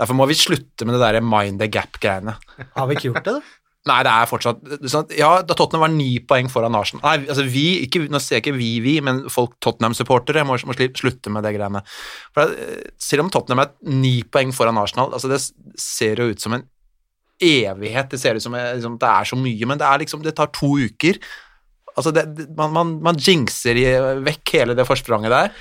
Derfor 0.00 0.18
må 0.18 0.26
vi 0.26 0.38
slutte 0.40 0.88
med 0.88 0.96
det 0.96 1.04
derre 1.04 1.22
mind 1.22 1.62
the 1.62 1.70
gap-greiene. 1.70 2.34
Har 2.74 2.90
vi 2.90 2.98
ikke 2.98 3.12
gjort 3.12 3.22
det, 3.28 3.38
da? 3.38 3.46
Nei, 3.88 4.00
det 4.04 4.10
er 4.12 4.26
fortsatt 4.28 4.58
sånn, 4.92 5.12
Ja, 5.16 5.30
da 5.40 5.54
Tottenham 5.56 5.86
var 5.86 5.92
ni 5.94 6.18
poeng 6.28 6.50
foran 6.52 6.74
Arsenal 6.76 7.00
Nei, 7.00 7.30
altså 7.32 7.46
vi, 7.48 7.62
ikke, 7.86 8.02
nå 8.12 8.18
ser 8.20 8.36
jeg 8.36 8.44
ikke 8.44 8.58
vi, 8.58 8.74
vi, 8.84 8.98
men 9.04 9.22
folk 9.32 9.54
Tottenham-supportere 9.64 10.42
må, 10.44 10.58
må 10.68 10.76
slutte 10.76 11.32
med 11.32 11.46
det 11.46 11.54
greiene. 11.56 11.80
For 12.36 12.52
Selv 13.00 13.24
om 13.24 13.32
Tottenham 13.32 13.64
er 13.64 13.72
ni 13.94 14.18
poeng 14.28 14.52
foran 14.56 14.82
Arsenal, 14.82 15.14
altså 15.16 15.30
det 15.32 15.40
ser 15.80 16.20
jo 16.20 16.28
ut 16.34 16.44
som 16.44 16.58
en 16.58 16.66
evighet. 17.40 18.10
Det 18.12 18.20
ser 18.20 18.38
ut 18.38 18.44
som 18.44 18.54
eh, 18.54 18.72
liksom, 18.76 18.98
det 19.00 19.10
er 19.10 19.30
så 19.30 19.38
mye, 19.38 19.68
men 19.68 19.80
det 19.80 19.86
er 19.88 20.02
liksom 20.04 20.24
Det 20.24 20.34
tar 20.36 20.52
to 20.56 20.74
uker. 20.78 21.20
Altså, 21.96 22.12
det, 22.14 22.24
man, 22.56 22.72
man, 22.72 22.96
man 23.02 23.18
jinxer 23.18 23.78
vekk 24.24 24.56
hele 24.60 24.76
det 24.78 24.86
forspranget 24.88 25.32
der. 25.34 25.54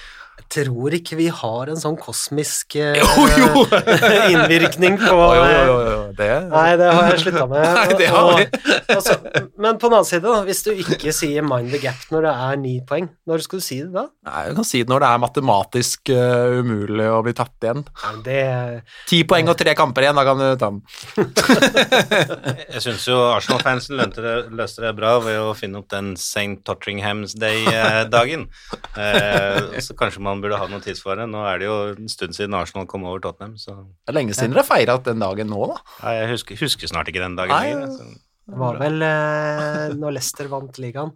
Tror 0.50 0.94
ikke 0.96 1.18
vi 1.20 1.28
har 1.34 1.70
en 1.70 1.80
sånn 1.82 1.98
kosmisk 2.00 2.76
eh, 2.80 2.96
Jo, 3.00 3.26
jo! 3.38 3.64
innvirkning 4.34 4.96
på 5.02 5.12
Å, 5.14 5.28
jo, 5.40 5.44
jo, 5.44 5.64
jo, 5.68 5.78
jo, 5.90 6.00
det 6.18 6.30
Nei, 6.50 6.70
det 6.80 6.90
har 6.96 7.10
jeg 7.12 7.20
slutta 7.26 7.46
med. 7.52 7.66
Nei, 7.76 7.98
det 8.00 8.08
har 8.14 8.30
vi. 8.38 8.46
Og- 8.50 8.96
og 8.96 9.04
så- 9.06 9.18
men 9.60 9.78
på 9.78 9.90
den 9.90 9.98
annen 10.00 10.08
side, 10.08 10.24
da, 10.24 10.40
hvis 10.48 10.64
du 10.66 10.72
ikke 10.74 11.12
sier 11.14 11.44
mind 11.46 11.72
the 11.74 11.80
gap 11.84 12.00
når 12.14 12.26
det 12.28 12.34
er 12.48 12.56
ni 12.62 12.74
poeng, 12.88 13.10
når 13.28 13.44
skal 13.46 13.60
du 13.60 13.66
si 13.66 13.80
det 13.84 13.92
da? 13.94 14.06
Nei, 14.30 14.44
Du 14.50 14.56
kan 14.62 14.68
si 14.70 14.82
det 14.84 14.90
når 14.90 15.04
det 15.04 15.10
er 15.10 15.22
matematisk 15.26 16.12
uh, 16.16 16.60
umulig 16.64 17.08
å 17.12 17.20
bli 17.26 17.34
tatt 17.38 17.68
igjen. 17.68 17.84
Nei, 18.06 18.14
det 18.26 18.40
Ti 19.10 19.22
poeng 19.30 19.50
og 19.52 19.58
tre 19.60 19.74
kamper 19.78 20.08
igjen, 20.08 20.18
da 20.20 20.24
kan 20.28 20.38
du 20.42 20.48
ta 20.60 20.70
den. 20.72 20.82
Jeg 22.70 22.82
syns 22.84 23.06
jo 23.10 23.18
Arsenal-fansen 23.34 24.00
løste 24.56 24.84
det 24.86 24.94
bra 24.98 25.16
ved 25.24 25.40
å 25.42 25.54
finne 25.58 25.82
opp 25.82 25.90
den 25.92 26.14
St. 26.20 26.60
Tottingham's 26.68 27.36
Day-dagen. 27.40 28.48
Eh, 28.98 29.80
så 29.84 29.96
kanskje 29.98 30.22
man 30.22 30.29
burde 30.38 30.58
ha 30.62 30.68
noe 30.70 30.80
tidsfare. 30.86 31.26
Nå 31.30 31.42
er 31.50 31.58
det 31.60 31.66
jo 31.68 31.76
en 31.96 32.08
stund 32.12 32.38
siden 32.38 32.54
Arsenal 32.54 32.86
kom 32.90 33.04
over 33.10 33.20
Tottenham, 33.26 33.58
så 33.58 33.76
Det 34.06 34.14
er 34.14 34.18
lenge 34.20 34.34
siden 34.38 34.54
dere 34.54 34.62
har 34.64 34.70
feira 34.70 34.98
den 35.04 35.20
dagen 35.20 35.50
nå, 35.50 35.60
da. 35.74 35.78
Nei, 36.04 36.14
jeg 36.22 36.30
husker, 36.36 36.56
husker 36.62 36.88
snart 36.94 37.10
ikke 37.12 37.24
den 37.26 37.36
dagen 37.40 37.56
lenger. 37.58 37.94
Så. 37.98 38.08
Det 38.50 38.58
var 38.62 38.78
vel 38.82 39.02
eh, 39.06 39.96
når 40.00 40.16
Leicester 40.18 40.48
vant 40.54 40.78
ligaen. 40.82 41.12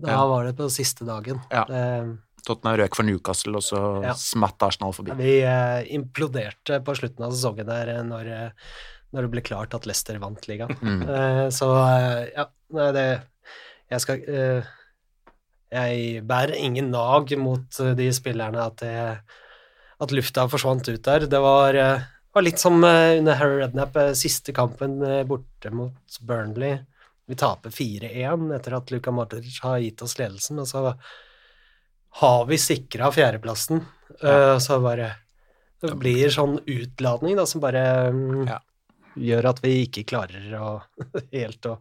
Da 0.00 0.10
Ja. 0.14 0.24
var 0.30 0.44
det 0.46 0.54
på 0.56 0.70
siste 0.70 1.04
dagen. 1.06 1.42
Ja. 1.50 1.64
Det, 1.68 2.18
Tottenham 2.46 2.78
røk 2.80 2.94
for 2.96 3.04
Newcastle, 3.04 3.56
og 3.58 3.62
så 3.66 3.80
Ja. 4.04 4.14
smatt 4.14 4.62
Arsenal 4.62 4.92
forbi. 4.96 5.12
vi 5.18 5.40
eh, 5.42 5.82
imploderte 5.92 6.80
på 6.82 6.94
slutten 6.96 7.24
av 7.26 7.32
sesongen 7.34 7.66
der 7.66 7.88
eh, 7.98 8.02
når, 8.02 8.26
eh, 8.32 8.50
når 9.12 9.22
det 9.26 9.30
ble 9.34 9.42
klart 9.42 9.74
at 9.74 9.84
Leicester 9.86 10.18
vant 10.22 10.46
ligaen. 10.48 10.72
Mm. 10.80 11.02
Eh, 11.04 11.48
så 11.50 11.68
eh, 11.76 12.30
ja, 12.36 12.46
det 12.92 13.22
Jeg 13.90 14.00
skal 14.00 14.22
eh, 14.30 14.62
Jeg 15.70 16.24
bærer 16.26 16.56
ingen 16.58 16.90
nag 16.90 17.30
mot 17.38 17.80
eh, 17.82 17.92
de 17.98 18.08
spillerne 18.14 18.58
at, 18.64 18.82
det, 18.82 19.20
at 20.02 20.14
lufta 20.14 20.48
forsvant 20.50 20.88
ut 20.90 21.02
der. 21.06 21.26
Det 21.30 21.40
var, 21.44 21.78
eh, 21.78 22.06
var 22.34 22.46
litt 22.46 22.58
som 22.62 22.82
eh, 22.84 23.18
under 23.20 23.38
Harry 23.38 23.60
Redknapp, 23.62 23.96
eh, 24.02 24.12
siste 24.18 24.54
kampen 24.56 24.98
borte 25.30 25.70
mot 25.70 26.18
Burnley. 26.26 26.80
Vi 27.30 27.38
taper 27.38 27.70
4-1 27.70 28.48
etter 28.56 28.74
at 28.80 28.90
Luka 28.90 29.12
Modric 29.14 29.60
har 29.62 29.78
gitt 29.78 30.02
oss 30.02 30.16
ledelsen, 30.18 30.58
og 30.58 30.66
så 30.66 30.82
har 32.20 32.40
vi 32.48 32.58
sikra 32.58 33.12
fjerdeplassen. 33.14 33.84
Ja. 34.20 34.58
så 34.58 34.80
bare 34.82 35.12
Det 35.80 35.94
blir 35.96 36.32
sånn 36.34 36.58
utladning 36.66 37.36
da, 37.38 37.44
som 37.46 37.62
bare 37.62 38.10
mm, 38.10 38.48
Ja. 38.50 38.56
gjør 39.14 39.46
at 39.52 39.62
vi 39.62 39.76
ikke 39.84 40.02
klarer 40.10 40.50
å 40.58 40.72
helt 41.36 41.70
å 41.70 41.76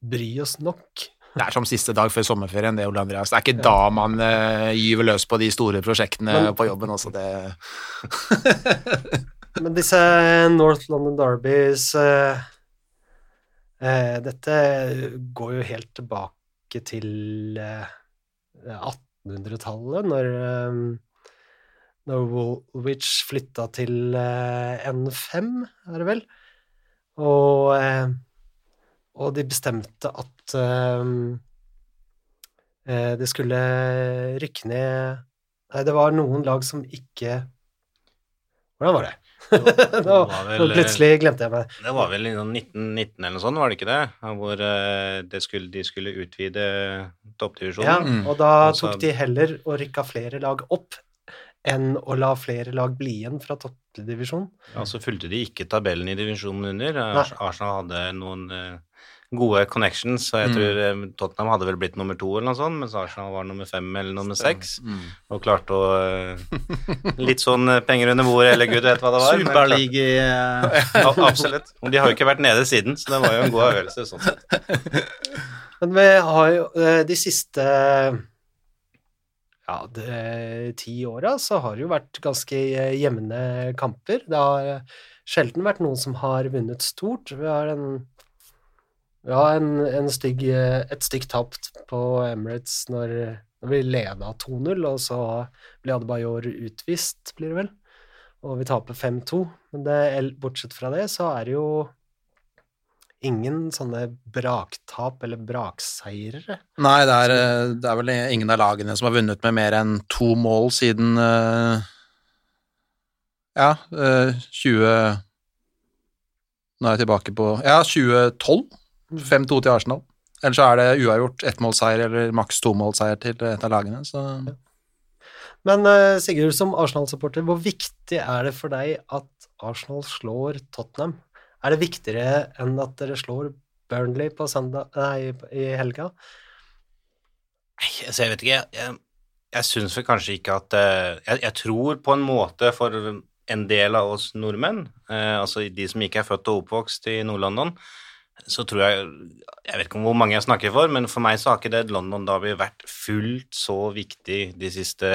bry 0.00 0.30
oss 0.40 0.56
nok. 0.64 1.04
Det 1.34 1.44
er 1.44 1.54
som 1.54 1.66
siste 1.68 1.92
dag 1.94 2.10
før 2.10 2.24
sommerferien, 2.26 2.76
det, 2.78 2.86
Ole 2.88 3.02
Andreas. 3.04 3.30
Det 3.30 3.36
er 3.38 3.44
ikke 3.44 3.62
da 3.66 3.76
man 3.94 4.16
uh, 4.18 4.70
gyver 4.74 5.06
løs 5.10 5.26
på 5.28 5.38
de 5.38 5.50
store 5.54 5.82
prosjektene 5.84 6.32
Men- 6.34 6.54
på 6.58 6.66
jobben 6.66 6.90
også, 6.94 7.12
det 7.14 7.26
Men 9.62 9.74
disse 9.74 9.98
North 10.54 10.86
London 10.92 11.16
Derbys 11.18 11.88
uh, 11.98 12.38
uh, 13.82 14.16
Dette 14.22 14.56
går 15.34 15.56
jo 15.58 15.68
helt 15.72 15.90
tilbake 15.98 16.82
til 16.84 17.56
eh, 17.56 17.86
1800-tallet, 18.68 20.04
når, 20.10 20.26
eh, 20.36 20.74
når 22.10 22.26
Woolwich 22.28 23.22
flytta 23.28 23.64
til 23.72 24.12
eh, 24.18 24.84
N5, 24.90 25.48
er 25.88 25.96
det 26.02 26.08
vel? 26.10 26.20
Og, 27.24 27.72
eh, 27.78 28.12
og 29.16 29.32
de 29.38 29.46
bestemte 29.48 30.12
at 30.12 30.37
eh, 30.56 31.04
eh, 32.88 33.14
det 33.20 33.28
skulle 33.30 33.62
rykke 34.42 34.70
ned 34.72 35.24
Nei, 35.68 35.82
det 35.84 35.92
var 35.92 36.14
noen 36.16 36.44
lag 36.46 36.62
som 36.64 36.80
ikke 36.84 37.42
Hvordan 38.78 38.94
var 38.94 39.08
det? 39.08 39.16
Nå, 40.06 40.16
vel, 40.48 40.72
plutselig 40.74 41.08
glemte 41.22 41.46
jeg 41.46 41.52
meg. 41.52 41.74
Det 41.82 41.92
var 41.94 42.10
vel 42.10 42.26
i 42.28 42.32
sånn 42.34 42.50
1919 42.52 43.24
eller 43.24 43.34
noe 43.34 43.42
sånt, 43.42 43.60
var 43.62 43.70
det 43.70 43.76
ikke 43.78 43.88
det? 43.88 44.00
Hvor 44.38 44.62
eh, 44.66 45.18
det 45.30 45.40
skulle, 45.42 45.70
de 45.72 45.84
skulle 45.86 46.14
utvide 46.22 46.64
toppdivisjonen. 47.40 47.88
Ja, 47.88 47.96
toppdivisjonen. 47.96 48.26
og 48.28 48.38
da 48.38 48.52
tok 48.76 48.98
de 49.02 49.12
heller 49.18 49.54
og 49.64 49.78
rykka 49.82 50.04
flere 50.06 50.42
lag 50.42 50.62
opp 50.74 50.98
enn 51.68 51.96
å 51.98 52.16
la 52.18 52.32
flere 52.38 52.74
lag 52.76 52.94
bli 52.98 53.16
igjen 53.22 53.40
fra 53.42 53.56
toppdivisjon. 53.60 54.46
Ja, 54.74 54.84
så 54.88 55.00
fulgte 55.02 55.30
de 55.30 55.42
ikke 55.46 55.66
tabellen 55.70 56.10
i 56.10 56.16
divisjonen 56.18 56.70
under. 56.72 57.00
Nei. 57.18 57.24
Arsenal 57.44 57.80
hadde 57.82 58.04
noen 58.18 58.46
gode 59.36 59.66
connections, 59.68 60.30
så 60.30 60.38
jeg 60.40 60.48
Mm. 60.48 60.54
tror 60.56 60.78
eh, 60.80 61.00
Tottenham 61.20 61.50
hadde 61.52 61.66
vel 61.68 61.76
blitt 61.76 61.96
nummer 62.00 62.16
to 62.16 62.30
eller 62.38 62.46
noe 62.48 62.56
sånt, 62.56 62.78
mens 62.80 62.94
Arsenal 62.96 63.32
var 63.34 63.44
nummer 63.44 63.66
fem 63.68 63.84
eller 64.00 64.14
nummer 64.16 64.34
seks. 64.38 64.78
Mm. 64.80 65.02
Og 65.30 65.42
klarte 65.44 65.76
å 65.76 65.82
eh, 66.00 67.12
Litt 67.20 67.42
sånn 67.44 67.68
eh, 67.68 67.80
penger 67.84 68.14
under 68.14 68.24
bordet, 68.24 68.54
eller 68.54 68.70
gud 68.72 68.82
vet 68.88 69.02
hva 69.04 69.12
det 69.12 69.20
var. 69.20 69.42
Superliga 69.42 70.06
Ja, 70.16 71.12
absolutt. 71.28 71.74
Og 71.82 71.92
de 71.92 71.98
har 72.00 72.08
jo 72.08 72.16
ikke 72.16 72.30
vært 72.30 72.40
nede 72.40 72.64
siden, 72.64 72.96
så 72.96 73.12
det 73.12 73.20
var 73.26 73.36
jo 73.36 73.42
en 73.44 73.52
god 73.52 73.68
øvelse 73.74 74.06
sånn 74.08 74.24
sett. 74.24 74.40
Men 75.82 75.92
vi 75.94 76.08
har 76.32 76.48
jo 76.56 76.64
de 77.06 77.14
siste 77.20 77.64
ja, 79.68 79.78
de, 79.92 80.72
ti 80.80 80.94
åra 81.06 81.34
så 81.38 81.58
har 81.60 81.76
det 81.76 81.84
jo 81.84 81.90
vært 81.92 82.20
ganske 82.24 82.56
jevne 82.96 83.40
kamper. 83.78 84.22
Det 84.24 84.40
har 84.40 84.70
sjelden 85.28 85.66
vært 85.66 85.82
noen 85.84 85.98
som 86.00 86.16
har 86.22 86.48
vunnet 86.48 86.80
stort. 86.82 87.34
Vi 87.36 87.44
har 87.46 87.68
en 87.74 88.06
har 89.26 89.58
en, 89.58 89.74
en 89.86 90.08
stygg, 90.12 90.44
eh, 90.46 90.84
et 90.86 91.04
stygt 91.04 91.30
tap 91.32 91.58
på 91.90 92.00
Emirates 92.28 92.84
når, 92.92 93.14
når 93.62 93.72
vi 93.72 93.82
leda 93.82 94.32
2-0, 94.44 94.86
og 94.86 95.02
så 95.02 95.20
ble 95.82 95.96
Adebayor 95.96 96.46
utvist, 96.46 97.34
blir 97.36 97.52
det 97.52 97.60
vel. 97.64 97.70
Og 98.46 98.60
vi 98.60 98.68
taper 98.68 98.94
5-2. 98.94 99.42
Men 99.74 99.84
det, 99.86 100.00
bortsett 100.38 100.76
fra 100.76 100.92
det, 100.94 101.08
så 101.10 101.32
er 101.34 101.48
det 101.48 101.56
jo 101.56 101.68
ingen 103.26 103.68
sånne 103.74 104.04
braktap 104.30 105.22
eller 105.26 105.40
brakseirere. 105.42 106.60
Nei, 106.84 106.98
det 107.08 107.16
er, 107.24 107.34
eh, 107.34 107.74
det 107.82 107.90
er 107.90 107.98
vel 107.98 108.12
ingen 108.14 108.50
av 108.54 108.60
lagene 108.62 108.94
som 108.96 109.08
har 109.08 109.16
vunnet 109.18 109.42
med 109.42 109.56
mer 109.58 109.76
enn 109.80 109.96
to 110.12 110.34
mål 110.38 110.70
siden 110.74 111.18
eh, 111.18 111.86
Ja, 113.58 113.72
eh, 113.90 114.38
20 114.54 115.18
Nå 116.78 116.86
er 116.86 116.94
jeg 116.94 117.02
tilbake 117.02 117.34
på 117.34 117.56
Ja, 117.66 117.80
2012. 117.82 118.77
5-2 119.12 119.60
til 119.64 119.72
Arsenal. 119.72 120.02
Eller 120.42 120.54
så 120.54 120.68
er 120.70 120.78
det 120.78 120.88
uavgjort 121.02 121.44
ettmålseier 121.50 122.04
eller 122.06 122.34
maks 122.36 122.60
tomålseier 122.62 123.18
til 123.22 123.34
et 123.48 123.64
av 123.66 123.72
lagene. 123.72 124.04
Så 124.06 124.22
Men 125.66 125.86
eh, 125.90 126.18
Sigurd, 126.22 126.54
som 126.54 126.76
Arsenal-supporter, 126.78 127.42
hvor 127.46 127.58
viktig 127.62 128.20
er 128.20 128.46
det 128.46 128.54
for 128.54 128.72
deg 128.72 129.00
at 129.02 129.48
Arsenal 129.66 130.04
slår 130.06 130.60
Tottenham? 130.74 131.16
Er 131.64 131.74
det 131.74 131.82
viktigere 131.82 132.44
enn 132.62 132.78
at 132.78 132.94
dere 133.00 133.18
slår 133.18 133.50
Burnley 133.90 134.30
på 134.30 134.46
søndag, 134.46 134.92
nei, 134.94 135.32
i 135.50 135.70
helga? 135.80 136.12
Nei, 137.80 137.92
altså, 138.06 138.22
jeg 138.22 138.32
vet 138.34 138.44
ikke. 138.44 138.52
Jeg, 138.52 138.68
jeg, 138.76 138.98
jeg 139.58 139.66
syns 139.66 139.96
vel 139.96 140.06
kanskje 140.06 140.36
ikke 140.38 140.58
at 140.60 140.76
eh, 140.76 141.16
jeg, 141.24 141.42
jeg 141.48 141.56
tror 141.64 141.98
på 142.04 142.14
en 142.14 142.22
måte 142.24 142.70
for 142.76 142.94
en 143.48 143.64
del 143.68 143.96
av 143.96 144.12
oss 144.12 144.30
nordmenn, 144.36 144.84
eh, 145.08 145.36
altså 145.40 145.64
de 145.72 145.88
som 145.88 146.04
ikke 146.04 146.22
er 146.22 146.28
født 146.28 146.50
og 146.52 146.62
oppvokst 146.62 147.08
i 147.10 147.22
Nord-London, 147.26 147.72
så 148.46 148.64
tror 148.68 148.82
jeg 148.84 149.06
Jeg 149.68 149.76
vet 149.78 149.86
ikke 149.88 149.98
om 150.00 150.06
hvor 150.08 150.16
mange 150.16 150.32
jeg 150.36 150.44
snakker 150.46 150.72
for, 150.72 150.88
men 150.88 151.08
for 151.10 151.20
meg 151.24 151.38
så 151.40 151.50
har 151.52 151.58
ikke 151.60 151.72
det 151.74 151.90
London 151.92 152.24
Derby 152.28 152.54
vært 152.56 152.84
fullt 152.88 153.52
så 153.52 153.90
viktig 153.92 154.54
de 154.56 154.70
siste 154.72 155.10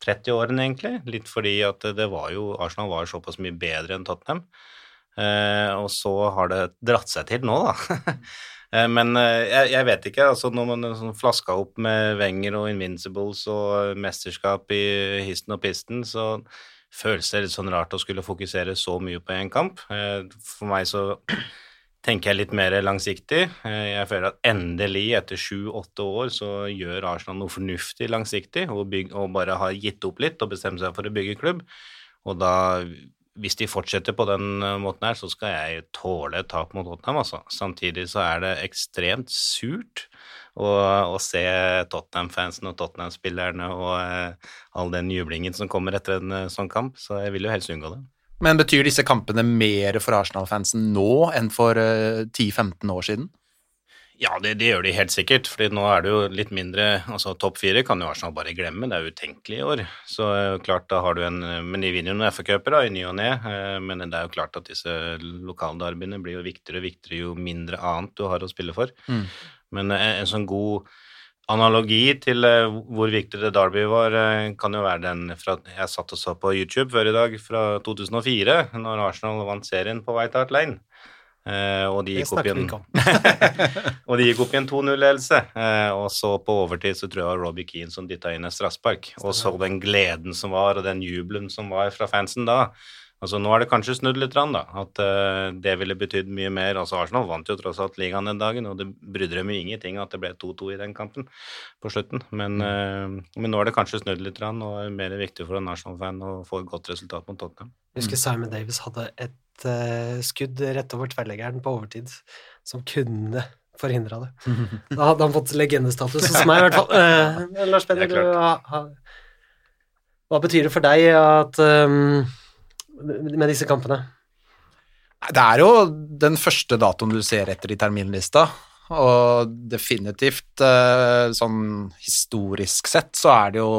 30 0.00 0.32
årene, 0.32 0.64
egentlig. 0.64 0.94
Litt 1.06 1.28
fordi 1.28 1.58
at 1.66 1.84
det 1.94 2.06
var 2.10 2.30
jo 2.34 2.54
Arsenal 2.58 2.88
var 2.90 3.06
såpass 3.10 3.38
mye 3.38 3.52
bedre 3.60 3.94
enn 3.98 4.06
Tottenham. 4.08 4.40
Eh, 5.20 5.70
og 5.76 5.90
så 5.92 6.14
har 6.32 6.48
det 6.50 6.60
dratt 6.80 7.10
seg 7.12 7.28
til 7.30 7.46
nå, 7.46 7.60
da. 7.68 8.16
Eh, 8.70 8.86
Men 8.86 9.16
eh, 9.18 9.48
jeg, 9.50 9.70
jeg 9.72 9.86
vet 9.88 10.04
ikke. 10.06 10.26
altså 10.30 10.46
Når 10.54 10.66
man 10.68 10.84
sånn 10.94 11.16
flaska 11.18 11.56
opp 11.58 11.74
med 11.82 12.20
Wenger 12.20 12.54
og 12.54 12.68
Invincibles 12.70 13.40
og 13.50 13.98
mesterskap 13.98 14.70
i 14.70 15.24
histen 15.26 15.56
og 15.56 15.58
pisten, 15.64 16.04
så 16.06 16.36
føles 16.94 17.26
det 17.34 17.40
litt 17.48 17.54
sånn 17.56 17.72
rart 17.74 17.96
å 17.96 17.98
skulle 17.98 18.22
fokusere 18.22 18.76
så 18.78 18.94
mye 19.02 19.18
på 19.18 19.34
én 19.34 19.50
kamp. 19.50 19.82
Eh, 19.90 20.22
For 20.38 20.70
meg 20.70 20.86
så 20.86 21.02
tenker 22.06 22.30
jeg 22.32 22.38
litt 22.38 22.56
mer 22.56 22.74
langsiktig. 22.84 23.42
Eh, 23.66 23.86
Jeg 23.96 24.08
føler 24.10 24.30
at 24.30 24.40
endelig, 24.46 25.06
etter 25.18 25.40
sju-åtte 25.40 26.06
år, 26.06 26.32
så 26.32 26.50
gjør 26.72 27.08
Arsenal 27.14 27.40
noe 27.42 27.52
fornuftig 27.52 28.10
langsiktig, 28.10 28.66
og, 28.72 28.86
bygge, 28.92 29.14
og 29.14 29.32
bare 29.36 29.58
har 29.60 29.76
gitt 29.76 30.04
opp 30.08 30.20
litt 30.24 30.42
og 30.42 30.52
bestemt 30.54 30.80
seg 30.80 30.94
for 30.96 31.06
å 31.06 31.14
bygge 31.14 31.38
klubb. 31.40 31.64
Og 32.28 32.36
da, 32.40 32.82
hvis 33.40 33.56
de 33.60 33.68
fortsetter 33.70 34.16
på 34.16 34.26
den 34.28 34.62
eh, 34.64 34.78
måten 34.82 35.08
her, 35.10 35.18
så 35.18 35.28
skal 35.32 35.54
jeg 35.54 35.88
tåle 35.96 36.40
et 36.40 36.50
tap 36.50 36.72
mot 36.76 36.88
Tottenham, 36.88 37.20
altså. 37.22 37.42
Samtidig 37.52 38.08
så 38.12 38.24
er 38.24 38.44
det 38.44 38.54
ekstremt 38.64 39.32
surt 39.32 40.06
å, 40.56 40.68
å 41.14 41.18
se 41.22 41.44
Tottenham-fansen 41.92 42.70
og 42.72 42.78
Tottenham-spillerne 42.80 43.68
og 43.76 43.92
eh, 44.00 44.54
all 44.80 44.92
den 44.94 45.12
jublingen 45.12 45.56
som 45.56 45.68
kommer 45.70 45.96
etter 45.98 46.18
en 46.20 46.48
sånn 46.52 46.72
kamp, 46.72 46.96
så 47.00 47.20
jeg 47.24 47.36
vil 47.36 47.48
jo 47.48 47.52
helst 47.52 47.72
unngå 47.76 47.92
det. 47.96 48.00
Men 48.40 48.60
betyr 48.60 48.86
disse 48.88 49.04
kampene 49.04 49.44
mer 49.44 49.98
for 50.00 50.16
Arsenal-fansen 50.16 50.90
nå 50.94 51.28
enn 51.36 51.52
for 51.52 51.76
eh, 51.80 52.24
10-15 52.24 52.92
år 52.94 53.06
siden? 53.06 53.28
Ja, 54.20 54.34
det, 54.42 54.58
det 54.60 54.66
gjør 54.68 54.84
de 54.84 54.92
helt 54.92 55.12
sikkert, 55.12 55.48
fordi 55.48 55.70
nå 55.72 55.84
er 55.88 56.02
det 56.04 56.10
jo 56.12 56.18
litt 56.28 56.50
mindre 56.52 56.86
altså 57.08 57.32
Topp 57.40 57.56
fire 57.56 57.80
kan 57.88 58.02
jo 58.02 58.10
Arsenal 58.10 58.34
bare 58.36 58.52
glemme, 58.52 58.88
det 58.90 58.98
er 58.98 59.12
utenkelig 59.12 59.60
i 59.60 59.64
år. 59.64 59.82
Så 60.08 60.28
eh, 60.36 60.56
klart, 60.64 60.88
da 60.92 61.00
har 61.04 61.16
du 61.16 61.22
en 61.24 61.40
Men 61.40 61.84
de 61.84 61.92
vinner 61.92 62.12
jo 62.12 62.18
noen 62.18 62.32
FA-cuper 62.32 62.80
i 62.82 62.92
ny 62.92 63.04
og 63.08 63.16
ne, 63.20 63.30
eh, 63.36 63.76
men 63.84 64.04
det 64.06 64.16
er 64.16 64.28
jo 64.28 64.34
klart 64.34 64.56
at 64.60 64.68
disse 64.72 64.96
lokalderbyene 65.20 66.20
blir 66.24 66.40
jo 66.40 66.44
viktigere 66.48 66.80
og 66.80 66.88
viktigere 66.88 67.22
jo 67.26 67.36
mindre 67.36 67.80
annet 67.80 68.16
du 68.16 68.26
har 68.28 68.44
å 68.44 68.50
spille 68.52 68.76
for. 68.76 68.92
Mm. 69.08 69.24
Men 69.76 69.96
en, 69.96 70.08
en 70.24 70.28
sånn 70.28 70.48
god 70.48 70.88
analogi 71.50 72.02
til 72.22 72.46
eh, 72.46 72.68
hvor 72.94 73.10
viktig 73.12 73.40
det 73.42 73.52
Derby 73.56 73.86
var, 73.90 74.14
eh, 74.16 74.52
kan 74.58 74.74
jo 74.76 74.84
være 74.84 75.04
den 75.08 75.34
fra 75.38 75.58
Jeg 75.64 75.90
satt 75.90 76.14
og 76.14 76.20
så 76.20 76.36
på 76.38 76.54
YouTube 76.56 76.90
før 76.94 77.10
i 77.10 77.16
dag 77.16 77.36
fra 77.42 77.64
2004, 77.86 78.60
når 78.78 79.06
Arsenal 79.08 79.42
vant 79.48 79.66
serien 79.66 80.04
på 80.04 80.16
White 80.16 80.38
Hart 80.38 80.54
Lane. 80.54 80.80
Eh, 81.48 81.86
og 81.88 82.04
de 82.04 82.18
en 82.20 82.68
og 84.08 84.18
de 84.20 84.26
gikk 84.26 84.42
opp 84.44 84.52
i 84.52 84.58
en 84.60 84.68
2-0-ledelse. 84.68 85.38
Eh, 85.56 85.90
og 85.96 86.10
så 86.12 86.34
på 86.44 86.56
overtid 86.66 86.98
så 86.98 87.08
tror 87.08 87.22
jeg 87.22 87.26
det 87.26 87.32
var 87.32 87.44
Robbie 87.46 87.68
Keane 87.68 87.94
som 87.94 88.08
dytta 88.08 88.34
inn 88.36 88.44
et 88.44 88.54
straffespark. 88.54 89.14
Og 89.24 89.32
så 89.36 89.54
den 89.62 89.80
gleden 89.80 90.36
som 90.36 90.52
var, 90.54 90.78
og 90.78 90.86
den 90.86 91.00
jubelen 91.04 91.48
som 91.52 91.72
var 91.72 91.92
fra 91.96 92.10
fansen 92.10 92.48
da. 92.48 92.66
Altså 93.20 93.36
Nå 93.36 93.50
er 93.52 93.60
det 93.60 93.68
kanskje 93.68 93.98
snudd 93.98 94.16
litt, 94.16 94.32
grann, 94.32 94.54
da. 94.56 94.62
At 94.80 94.96
uh, 95.02 95.50
det 95.52 95.74
ville 95.76 95.96
betydd 95.98 96.30
mye 96.32 96.48
mer. 96.56 96.78
Altså 96.80 96.96
Arsenal 97.02 97.26
vant 97.28 97.48
jo 97.50 97.56
tross 97.60 97.80
alt 97.84 97.98
ligaen 98.00 98.30
den 98.30 98.40
dagen, 98.40 98.64
og 98.70 98.78
det 98.80 98.86
brydde 98.88 99.36
dem 99.36 99.52
jo 99.52 99.58
ingenting 99.60 99.98
at 100.00 100.14
det 100.14 100.22
ble 100.22 100.30
2-2 100.40 100.70
i 100.72 100.78
den 100.80 100.94
kampen 100.96 101.28
på 101.84 101.92
slutten. 101.92 102.24
Men, 102.32 102.56
uh, 102.64 103.20
men 103.36 103.52
nå 103.52 103.60
er 103.60 103.68
det 103.68 103.76
kanskje 103.76 104.00
snudd 104.00 104.24
litt, 104.24 104.38
grann, 104.40 104.62
og 104.64 104.78
er 104.86 104.96
mer 104.96 105.12
viktig 105.20 105.44
for 105.44 105.60
en 105.60 105.68
Arsenal-fan 105.68 106.24
å 106.24 106.32
få 106.48 106.62
et 106.64 106.72
godt 106.72 106.88
resultat 106.94 107.28
mot 107.28 107.36
Tottenham. 107.44 107.74
Jeg 107.92 108.06
husker 108.06 108.22
Simon 108.24 108.52
Davis 108.56 108.80
hadde 108.86 109.10
et 109.20 109.68
uh, 109.68 110.16
skudd 110.24 110.64
rett 110.80 110.96
over 110.96 111.12
tverrleggeren 111.12 111.60
på 111.60 111.76
overtid 111.76 112.08
som 112.64 112.80
kunne 112.88 113.44
forhindra 113.80 114.24
det. 114.24 114.32
Da 114.96 115.12
hadde 115.12 115.26
han 115.28 115.36
fått 115.36 115.52
legendestatus 115.60 116.24
hos 116.24 116.44
meg, 116.48 116.64
i 116.64 116.68
hvert 116.70 116.80
fall. 116.80 117.68
Lars 117.74 117.88
Peder, 117.88 118.16
er 118.16 118.32
ha- 118.40 118.86
hva 120.30 120.38
betyr 120.40 120.68
det 120.68 120.70
for 120.72 120.84
deg 120.84 121.08
at 121.18 121.58
um, 121.58 122.22
med 123.04 123.48
disse 123.50 123.68
kampene? 123.68 124.02
Det 125.20 125.40
er 125.42 125.60
jo 125.60 125.70
den 126.20 126.38
første 126.40 126.78
datoen 126.80 127.12
du 127.12 127.20
ser 127.24 127.50
etter 127.52 127.74
i 127.74 127.78
terminlista, 127.80 128.46
og 128.90 129.50
definitivt 129.70 130.62
eh, 130.64 131.30
sånn 131.36 131.90
historisk 132.02 132.88
sett 132.90 133.12
så 133.18 133.30
er 133.36 133.52
det 133.54 133.60
jo 133.60 133.74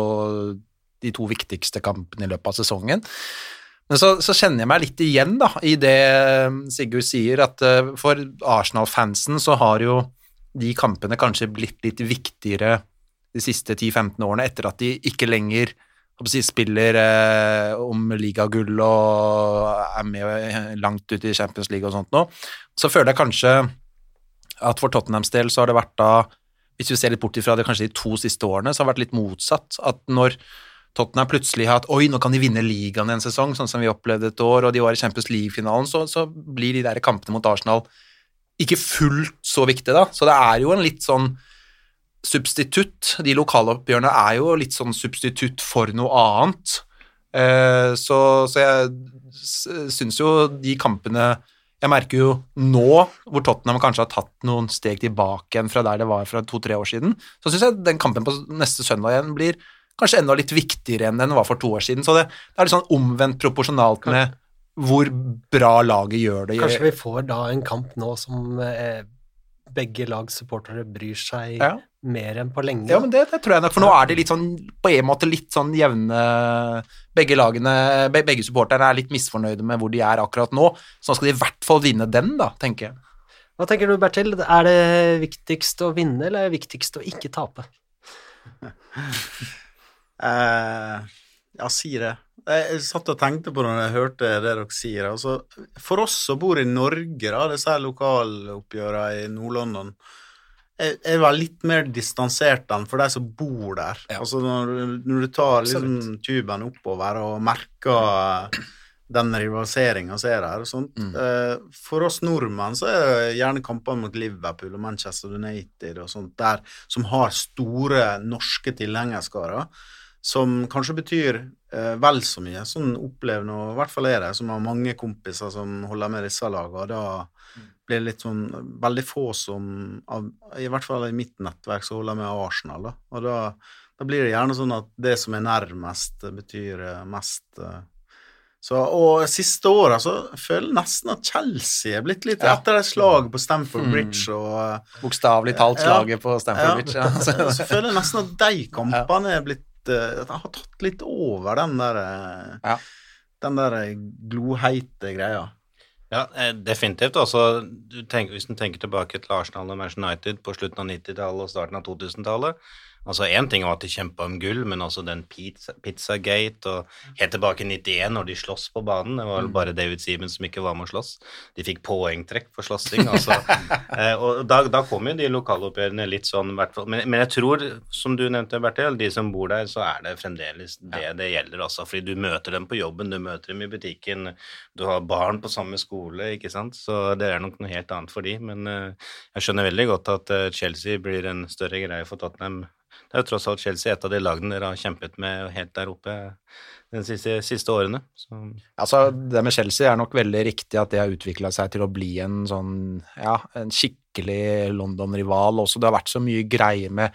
de 1.01 1.11
to 1.15 1.25
viktigste 1.27 1.81
kampene 1.83 2.27
i 2.27 2.31
løpet 2.31 2.51
av 2.51 2.59
sesongen. 2.61 3.01
Men 3.91 3.99
så, 3.99 4.13
så 4.23 4.35
kjenner 4.37 4.63
jeg 4.63 4.71
meg 4.71 4.83
litt 4.85 5.01
igjen 5.03 5.33
da, 5.41 5.49
i 5.67 5.73
det 5.81 5.97
Sigurd 6.71 7.03
sier, 7.03 7.41
at 7.43 7.59
eh, 7.65 7.91
for 7.99 8.21
Arsenal-fansen 8.39 9.41
så 9.41 9.57
har 9.59 9.83
jo 9.83 9.97
de 10.55 10.71
kampene 10.77 11.17
kanskje 11.19 11.49
blitt 11.51 11.81
litt 11.83 11.99
viktigere 12.03 12.77
de 13.31 13.43
siste 13.43 13.75
10-15 13.75 14.23
årene, 14.23 14.45
etter 14.47 14.67
at 14.69 14.79
de 14.79 14.93
ikke 15.07 15.27
lenger 15.27 15.73
si, 16.29 16.41
spiller 16.45 16.97
eh, 16.99 17.75
om 17.81 18.11
ligagull 18.17 18.81
og 18.83 19.69
er 19.99 20.07
med 20.07 20.81
langt 20.81 21.09
ut 21.11 21.23
i 21.25 21.33
Champions 21.37 21.71
League 21.73 21.87
og 21.87 21.95
sånt 21.95 22.11
nå. 22.13 22.25
Så 22.77 22.91
føler 22.91 23.13
jeg 23.13 23.21
kanskje 23.21 23.53
at 24.61 24.81
for 24.81 24.93
Tottenhams 24.93 25.33
del 25.33 25.49
så 25.49 25.63
har 25.63 25.71
det 25.71 25.77
vært 25.77 25.95
da, 25.97 26.11
hvis 26.77 26.91
vi 26.93 26.99
ser 26.99 27.13
litt 27.13 27.21
bort 27.23 27.37
ifra 27.39 27.55
det 27.57 27.65
kanskje 27.65 27.87
de 27.89 27.95
to 27.97 28.13
siste 28.19 28.45
årene, 28.45 28.73
så 28.73 28.81
har 28.81 28.89
det 28.89 28.93
vært 28.93 29.05
litt 29.05 29.17
motsatt. 29.17 29.79
At 29.87 30.01
når 30.11 30.37
Tottenham 30.97 31.29
plutselig 31.31 31.69
har 31.69 31.79
hatt 31.79 31.89
Oi, 31.93 32.05
nå 32.11 32.19
kan 32.21 32.33
de 32.35 32.41
vinne 32.41 32.63
ligaen 32.65 33.09
en 33.13 33.23
sesong, 33.23 33.55
sånn 33.57 33.69
som 33.71 33.81
vi 33.81 33.89
opplevde 33.89 34.31
et 34.31 34.43
år, 34.45 34.67
og 34.67 34.75
de 34.75 34.83
var 34.83 34.95
i 34.95 34.99
Champions 34.99 35.31
League-finalen, 35.31 35.89
så, 35.89 36.03
så 36.09 36.25
blir 36.27 36.75
de 36.77 36.85
der 36.85 37.01
kampene 37.03 37.37
mot 37.37 37.47
Arsenal 37.47 37.85
ikke 38.61 38.77
fullt 38.77 39.39
så 39.45 39.65
viktige, 39.65 39.95
da. 39.95 40.05
Så 40.13 40.27
det 40.29 40.35
er 40.35 40.61
jo 40.61 40.73
en 40.75 40.83
litt 40.83 41.01
sånn 41.01 41.31
substitutt. 42.25 43.15
De 43.25 43.35
lokale 43.37 43.75
oppgjørene 43.77 44.11
er 44.27 44.37
jo 44.39 44.55
litt 44.59 44.75
sånn 44.75 44.95
substitutt 44.95 45.63
for 45.63 45.91
noe 45.97 46.11
annet. 46.21 46.81
Eh, 47.33 47.93
så, 47.99 48.19
så 48.51 48.61
jeg 48.61 48.91
syns 49.95 50.17
jo 50.19 50.49
de 50.51 50.73
kampene 50.75 51.37
Jeg 51.79 51.87
merker 51.87 52.19
jo 52.19 52.31
nå, 52.59 53.05
hvor 53.23 53.43
Tottenham 53.47 53.79
kanskje 53.81 54.03
har 54.03 54.09
tatt 54.11 54.33
noen 54.45 54.67
steg 54.69 54.99
tilbake 55.01 55.55
igjen 55.55 55.71
fra 55.71 55.81
der 55.87 56.01
det 56.03 56.09
var 56.09 56.27
fra 56.29 56.43
to-tre 56.45 56.75
år 56.77 56.85
siden, 56.85 57.15
så 57.41 57.49
syns 57.49 57.63
jeg 57.65 57.79
den 57.87 58.01
kampen 58.01 58.27
på 58.27 58.35
neste 58.51 58.85
søndag 58.85 59.15
igjen 59.15 59.31
blir 59.37 59.57
kanskje 59.97 60.19
enda 60.21 60.35
litt 60.37 60.51
viktigere 60.53 61.09
enn 61.09 61.17
den 61.21 61.33
var 61.33 61.47
for 61.47 61.57
to 61.61 61.71
år 61.77 61.85
siden. 61.85 62.05
Så 62.05 62.13
det, 62.17 62.27
det 62.27 62.61
er 62.61 62.69
litt 62.69 62.75
sånn 62.75 62.93
omvendt 62.93 63.41
proporsjonalt 63.41 64.05
med 64.11 64.37
hvor 64.81 65.09
bra 65.53 65.73
laget 65.83 66.21
gjør 66.21 66.51
det. 66.51 66.59
Kanskje 66.61 66.85
vi 66.85 66.93
får 66.95 67.25
da 67.31 67.39
en 67.51 67.65
kamp 67.65 67.97
nå 67.99 68.13
som 68.19 68.61
eh, 68.63 69.01
begge 69.73 70.05
lags 70.09 70.39
supportere 70.41 70.83
bryr 70.85 71.15
seg 71.17 71.57
Ja. 71.61 71.75
mer 72.03 72.39
enn 72.41 72.49
på 72.51 72.63
lenge. 72.65 72.89
Ja, 72.89 72.99
men 72.99 73.09
det, 73.13 73.27
det 73.31 73.39
tror 73.43 73.55
jeg 73.55 73.63
nok, 73.65 73.73
for 73.75 73.83
nå 73.85 73.91
er 73.95 74.09
de 74.09 74.15
litt 74.19 74.31
sånn, 74.31 74.45
på 74.83 74.91
en 74.91 75.05
måte 75.07 75.29
litt 75.29 75.51
sånn 75.53 75.71
jevne 75.77 76.21
Begge 77.15 77.35
lagene, 77.37 77.73
begge 78.11 78.43
supporterne 78.47 78.89
er 78.89 78.97
litt 79.01 79.11
misfornøyde 79.13 79.63
med 79.67 79.79
hvor 79.81 79.91
de 79.93 79.99
er 80.01 80.21
akkurat 80.23 80.51
nå, 80.55 80.71
så 81.01 81.11
nå 81.11 81.17
skal 81.19 81.27
de 81.29 81.33
i 81.35 81.39
hvert 81.43 81.67
fall 81.67 81.81
vinne 81.83 82.07
den, 82.09 82.33
da, 82.39 82.51
tenker 82.61 82.89
jeg. 82.89 82.95
Hva 83.59 83.67
tenker 83.69 83.91
du, 83.91 83.97
Bertil? 84.01 84.33
Er 84.41 84.63
det 84.65 84.77
viktigst 85.21 85.83
å 85.85 85.91
vinne, 85.93 86.25
eller 86.29 86.45
er 86.45 86.49
det 86.49 86.55
viktigst 86.59 86.97
å 86.97 87.03
ikke 87.05 87.29
tape? 87.35 87.67
Eh, 90.21 90.97
ja, 91.57 91.69
si 91.73 91.95
det. 91.97 92.11
Jeg 92.47 92.81
satt 92.81 93.09
og 93.13 93.19
tenkte 93.21 93.51
på 93.53 93.61
det 93.61 93.69
når 93.69 93.81
jeg 93.85 93.93
hørte 93.97 94.29
det 94.31 94.41
dere 94.47 94.65
sier. 94.73 95.09
Altså, 95.11 95.35
for 95.79 96.01
oss 96.05 96.15
som 96.25 96.39
bor 96.41 96.57
i 96.59 96.65
Norge, 96.65 97.19
da, 97.31 97.43
disse 97.51 97.75
lokaloppgjørene 97.83 99.25
i 99.25 99.29
Nord-London 99.33 99.93
jeg 100.81 101.19
var 101.21 101.35
litt 101.37 101.61
mer 101.69 101.83
distansert 101.93 102.71
enn 102.73 102.87
for 102.89 102.97
de 102.97 103.05
som 103.13 103.25
bor 103.37 103.75
der. 103.77 103.99
Ja. 104.09 104.17
Altså 104.23 104.39
når, 104.41 104.65
du- 104.71 105.03
når 105.11 105.21
du 105.21 105.27
tar 105.37 105.61
liksom 105.67 106.15
tuben 106.25 106.63
oppover 106.65 107.19
og 107.21 107.35
merker 107.45 108.49
den 109.11 109.29
rivaliseringa 109.35 110.17
som 110.17 110.31
er 110.31 110.41
der 110.41 110.63
og 110.63 110.65
sånt. 110.71 110.95
Mm. 110.97 111.11
Eh, 111.21 111.57
For 111.75 112.01
oss 112.07 112.21
nordmenn 112.25 112.73
så 112.79 112.87
er 112.89 113.05
det 113.05 113.37
gjerne 113.37 113.61
kamper 113.61 113.95
mot 113.99 114.15
Liverpool 114.17 114.73
og 114.73 114.81
Manchester 114.87 115.35
United 115.37 115.99
og 116.01 116.09
sånt 116.09 116.33
der 116.39 116.63
som 116.87 117.03
har 117.11 117.29
store 117.29 118.17
norske 118.25 118.73
tilhengerskarer 118.81 119.67
som 120.21 120.67
kanskje 120.69 120.93
betyr 120.99 121.37
eh, 121.73 121.95
vel 122.01 122.21
så 122.21 122.43
mye. 122.45 122.61
Sånn 122.69 122.93
opplever 122.99 123.45
nå, 123.47 123.59
i 123.73 123.77
hvert 123.79 123.89
fall 123.93 124.05
er 124.11 124.19
det, 124.27 124.33
som 124.37 124.49
har 124.53 124.61
mange 124.61 124.93
kompiser 124.99 125.49
som 125.53 125.83
holder 125.89 126.11
med 126.13 126.27
disse 126.29 126.49
lagene. 126.53 126.87
Da 126.91 127.03
blir 127.89 127.99
det 127.99 128.05
litt 128.11 128.21
sånn 128.23 128.43
veldig 128.81 129.03
få 129.03 129.31
som, 129.35 129.63
av, 130.13 130.27
i 130.61 130.67
hvert 130.71 130.85
fall 130.85 131.07
i 131.09 131.15
mitt 131.17 131.33
nettverk, 131.43 131.83
som 131.83 131.97
holder 132.03 132.19
med 132.21 132.29
Arsenal. 132.29 132.85
Da. 132.85 132.93
Og 133.17 133.23
da, 133.25 133.37
da 133.97 134.05
blir 134.07 134.23
det 134.27 134.35
gjerne 134.35 134.55
sånn 134.55 134.75
at 134.77 134.91
det 135.01 135.15
som 135.19 135.33
er 135.39 135.47
nærmest, 135.47 136.21
betyr 136.37 136.85
eh, 136.91 137.01
mest. 137.09 137.43
eh. 137.59 137.81
Så, 138.61 138.77
og 138.77 139.23
siste 139.25 139.71
året 139.73 140.03
så 140.03 140.11
føler 140.37 140.67
jeg 140.69 140.75
nesten 140.77 141.09
at 141.15 141.25
Chelsea 141.25 141.95
er 141.97 142.03
blitt 142.05 142.27
litt 142.29 142.43
Ja. 142.45 142.53
etter 142.59 142.77
et 142.77 142.85
slag 142.85 143.31
på 143.33 143.39
Stamford 143.41 143.87
Mm. 143.87 143.91
Bridge 143.95 144.29
og 144.35 144.53
eh, 144.61 144.99
Bokstavelig 145.01 145.55
talt 145.57 145.81
Ja. 145.81 145.87
slaget 145.97 146.21
på 146.21 146.35
Stamford 146.43 146.75
Bridge. 146.77 146.93
Ja. 146.93 147.09
så, 147.25 147.33
så 147.57 147.65
føler 147.65 147.89
jeg 147.89 147.97
nesten 147.97 148.21
at 148.21 148.35
de 148.45 148.67
kampene 148.77 149.33
er 149.33 149.41
blitt 149.49 149.65
eh, 149.89 150.21
At 150.21 150.27
de 150.29 150.37
har 150.43 150.53
tatt 150.53 150.85
litt 150.85 151.01
over 151.05 151.55
den 151.55 151.77
der 151.81 152.01
eh, 152.03 152.59
Ja. 152.63 152.77
Den 153.41 153.57
der 153.57 153.73
gloheite 154.29 155.15
greia. 155.15 155.47
Ja, 156.11 156.27
eh, 156.35 156.51
definitivt. 156.53 157.15
Altså, 157.15 157.63
hvis 158.29 158.45
du 158.45 158.53
tenker 158.53 158.79
tilbake 158.79 159.17
til 159.17 159.33
Arsenal 159.33 159.71
og 159.71 159.79
Manchester 159.79 160.03
United 160.03 160.43
på 160.43 160.53
slutten 160.53 160.83
av 160.83 160.91
90-tallet 160.91 161.45
og 161.45 161.49
starten 161.49 161.79
av 161.79 161.85
2000-tallet, 161.87 162.59
Altså 163.01 163.25
Én 163.25 163.47
ting 163.49 163.63
var 163.65 163.79
at 163.79 163.81
de 163.81 163.89
kjempa 163.89 164.27
om 164.27 164.35
gull, 164.41 164.61
men 164.69 164.83
også 164.85 165.01
den 165.01 165.23
pizza, 165.29 165.73
Pizzagate 165.81 166.69
og 166.69 166.91
helt 167.17 167.31
tilbake 167.33 167.65
i 167.65 167.69
91, 167.71 168.13
når 168.13 168.27
de 168.29 168.35
sloss 168.37 168.67
på 168.69 168.83
banen. 168.85 169.17
Det 169.17 169.25
var 169.25 169.39
vel 169.39 169.49
bare 169.55 169.73
David 169.73 170.03
Siemens 170.03 170.35
som 170.37 170.45
ikke 170.45 170.61
var 170.61 170.75
med 170.77 170.85
å 170.85 170.91
slåss. 170.91 171.15
De 171.57 171.65
fikk 171.65 171.81
poengtrekk 171.87 172.51
for 172.53 172.67
slåssing. 172.67 173.07
Altså. 173.09 173.39
eh, 173.97 174.13
og 174.13 174.43
da, 174.49 174.59
da 174.69 174.83
kom 174.85 175.09
jo 175.09 175.15
de 175.17 175.29
lokaloppgjørene 175.33 176.05
litt 176.11 176.29
sånn. 176.29 176.53
Men, 176.53 176.99
men 177.09 177.17
jeg 177.23 177.31
tror, 177.39 177.65
som 177.89 178.17
du 178.19 178.27
nevnte, 178.29 178.59
Bertil, 178.61 178.99
de 178.99 179.09
som 179.13 179.31
bor 179.33 179.49
der, 179.49 179.65
så 179.71 179.81
er 179.87 180.03
det 180.05 180.19
fremdeles 180.21 180.77
det 180.81 181.15
det 181.17 181.31
gjelder. 181.31 181.63
Altså, 181.65 181.87
fordi 181.89 182.13
du 182.13 182.21
møter 182.21 182.53
dem 182.53 182.67
på 182.69 182.77
jobben, 182.77 183.09
du 183.09 183.17
møter 183.17 183.55
dem 183.55 183.65
i 183.65 183.69
butikken, 183.71 184.35
du 184.77 184.85
har 184.85 185.01
barn 185.09 185.41
på 185.41 185.49
samme 185.49 185.79
skole, 185.81 186.35
ikke 186.35 186.53
sant. 186.53 186.77
Så 186.77 187.15
det 187.17 187.33
er 187.33 187.41
nok 187.41 187.57
noe 187.57 187.73
helt 187.73 187.89
annet 187.97 188.13
for 188.13 188.29
de. 188.29 188.37
Men 188.51 188.69
eh, 188.69 189.09
jeg 189.39 189.47
skjønner 189.47 189.71
veldig 189.71 189.87
godt 189.95 190.13
at 190.13 190.35
eh, 190.37 190.51
Chelsea 190.53 191.01
blir 191.01 191.25
en 191.33 191.47
større 191.49 191.81
greie 191.81 192.05
for 192.05 192.21
Tottenham 192.21 192.61
det 192.91 193.17
er 193.17 193.23
jo 193.23 193.29
tross 193.31 193.47
alt 193.51 193.63
Chelsea 193.63 193.93
et 193.93 194.05
av 194.07 194.13
de 194.13 194.19
lagene 194.21 194.53
dere 194.55 194.71
har 194.73 194.79
kjempet 194.79 195.17
med 195.21 195.51
helt 195.55 195.73
der 195.77 195.91
oppe 195.91 196.15
de 196.91 197.03
siste, 197.07 197.37
siste 197.45 197.71
årene. 197.71 198.01
Så. 198.19 198.37
Altså, 198.81 199.05
det 199.11 199.43
med 199.45 199.55
Chelsea 199.55 199.87
er 199.91 199.99
nok 199.99 200.15
veldig 200.17 200.43
riktig 200.49 200.79
at 200.79 200.91
det 200.91 200.99
har 200.99 201.13
utvikla 201.13 201.51
seg 201.55 201.71
til 201.71 201.85
å 201.85 201.91
bli 201.91 202.11
en 202.23 202.41
sånn, 202.49 202.73
ja, 203.15 203.37
en 203.59 203.71
skikkelig 204.11 204.73
London-rival 204.75 205.59
også. 205.63 205.79
Det 205.79 205.87
har 205.87 205.95
vært 205.95 206.11
så 206.11 206.19
mye 206.21 206.43
greier 206.49 206.91
med 206.91 207.11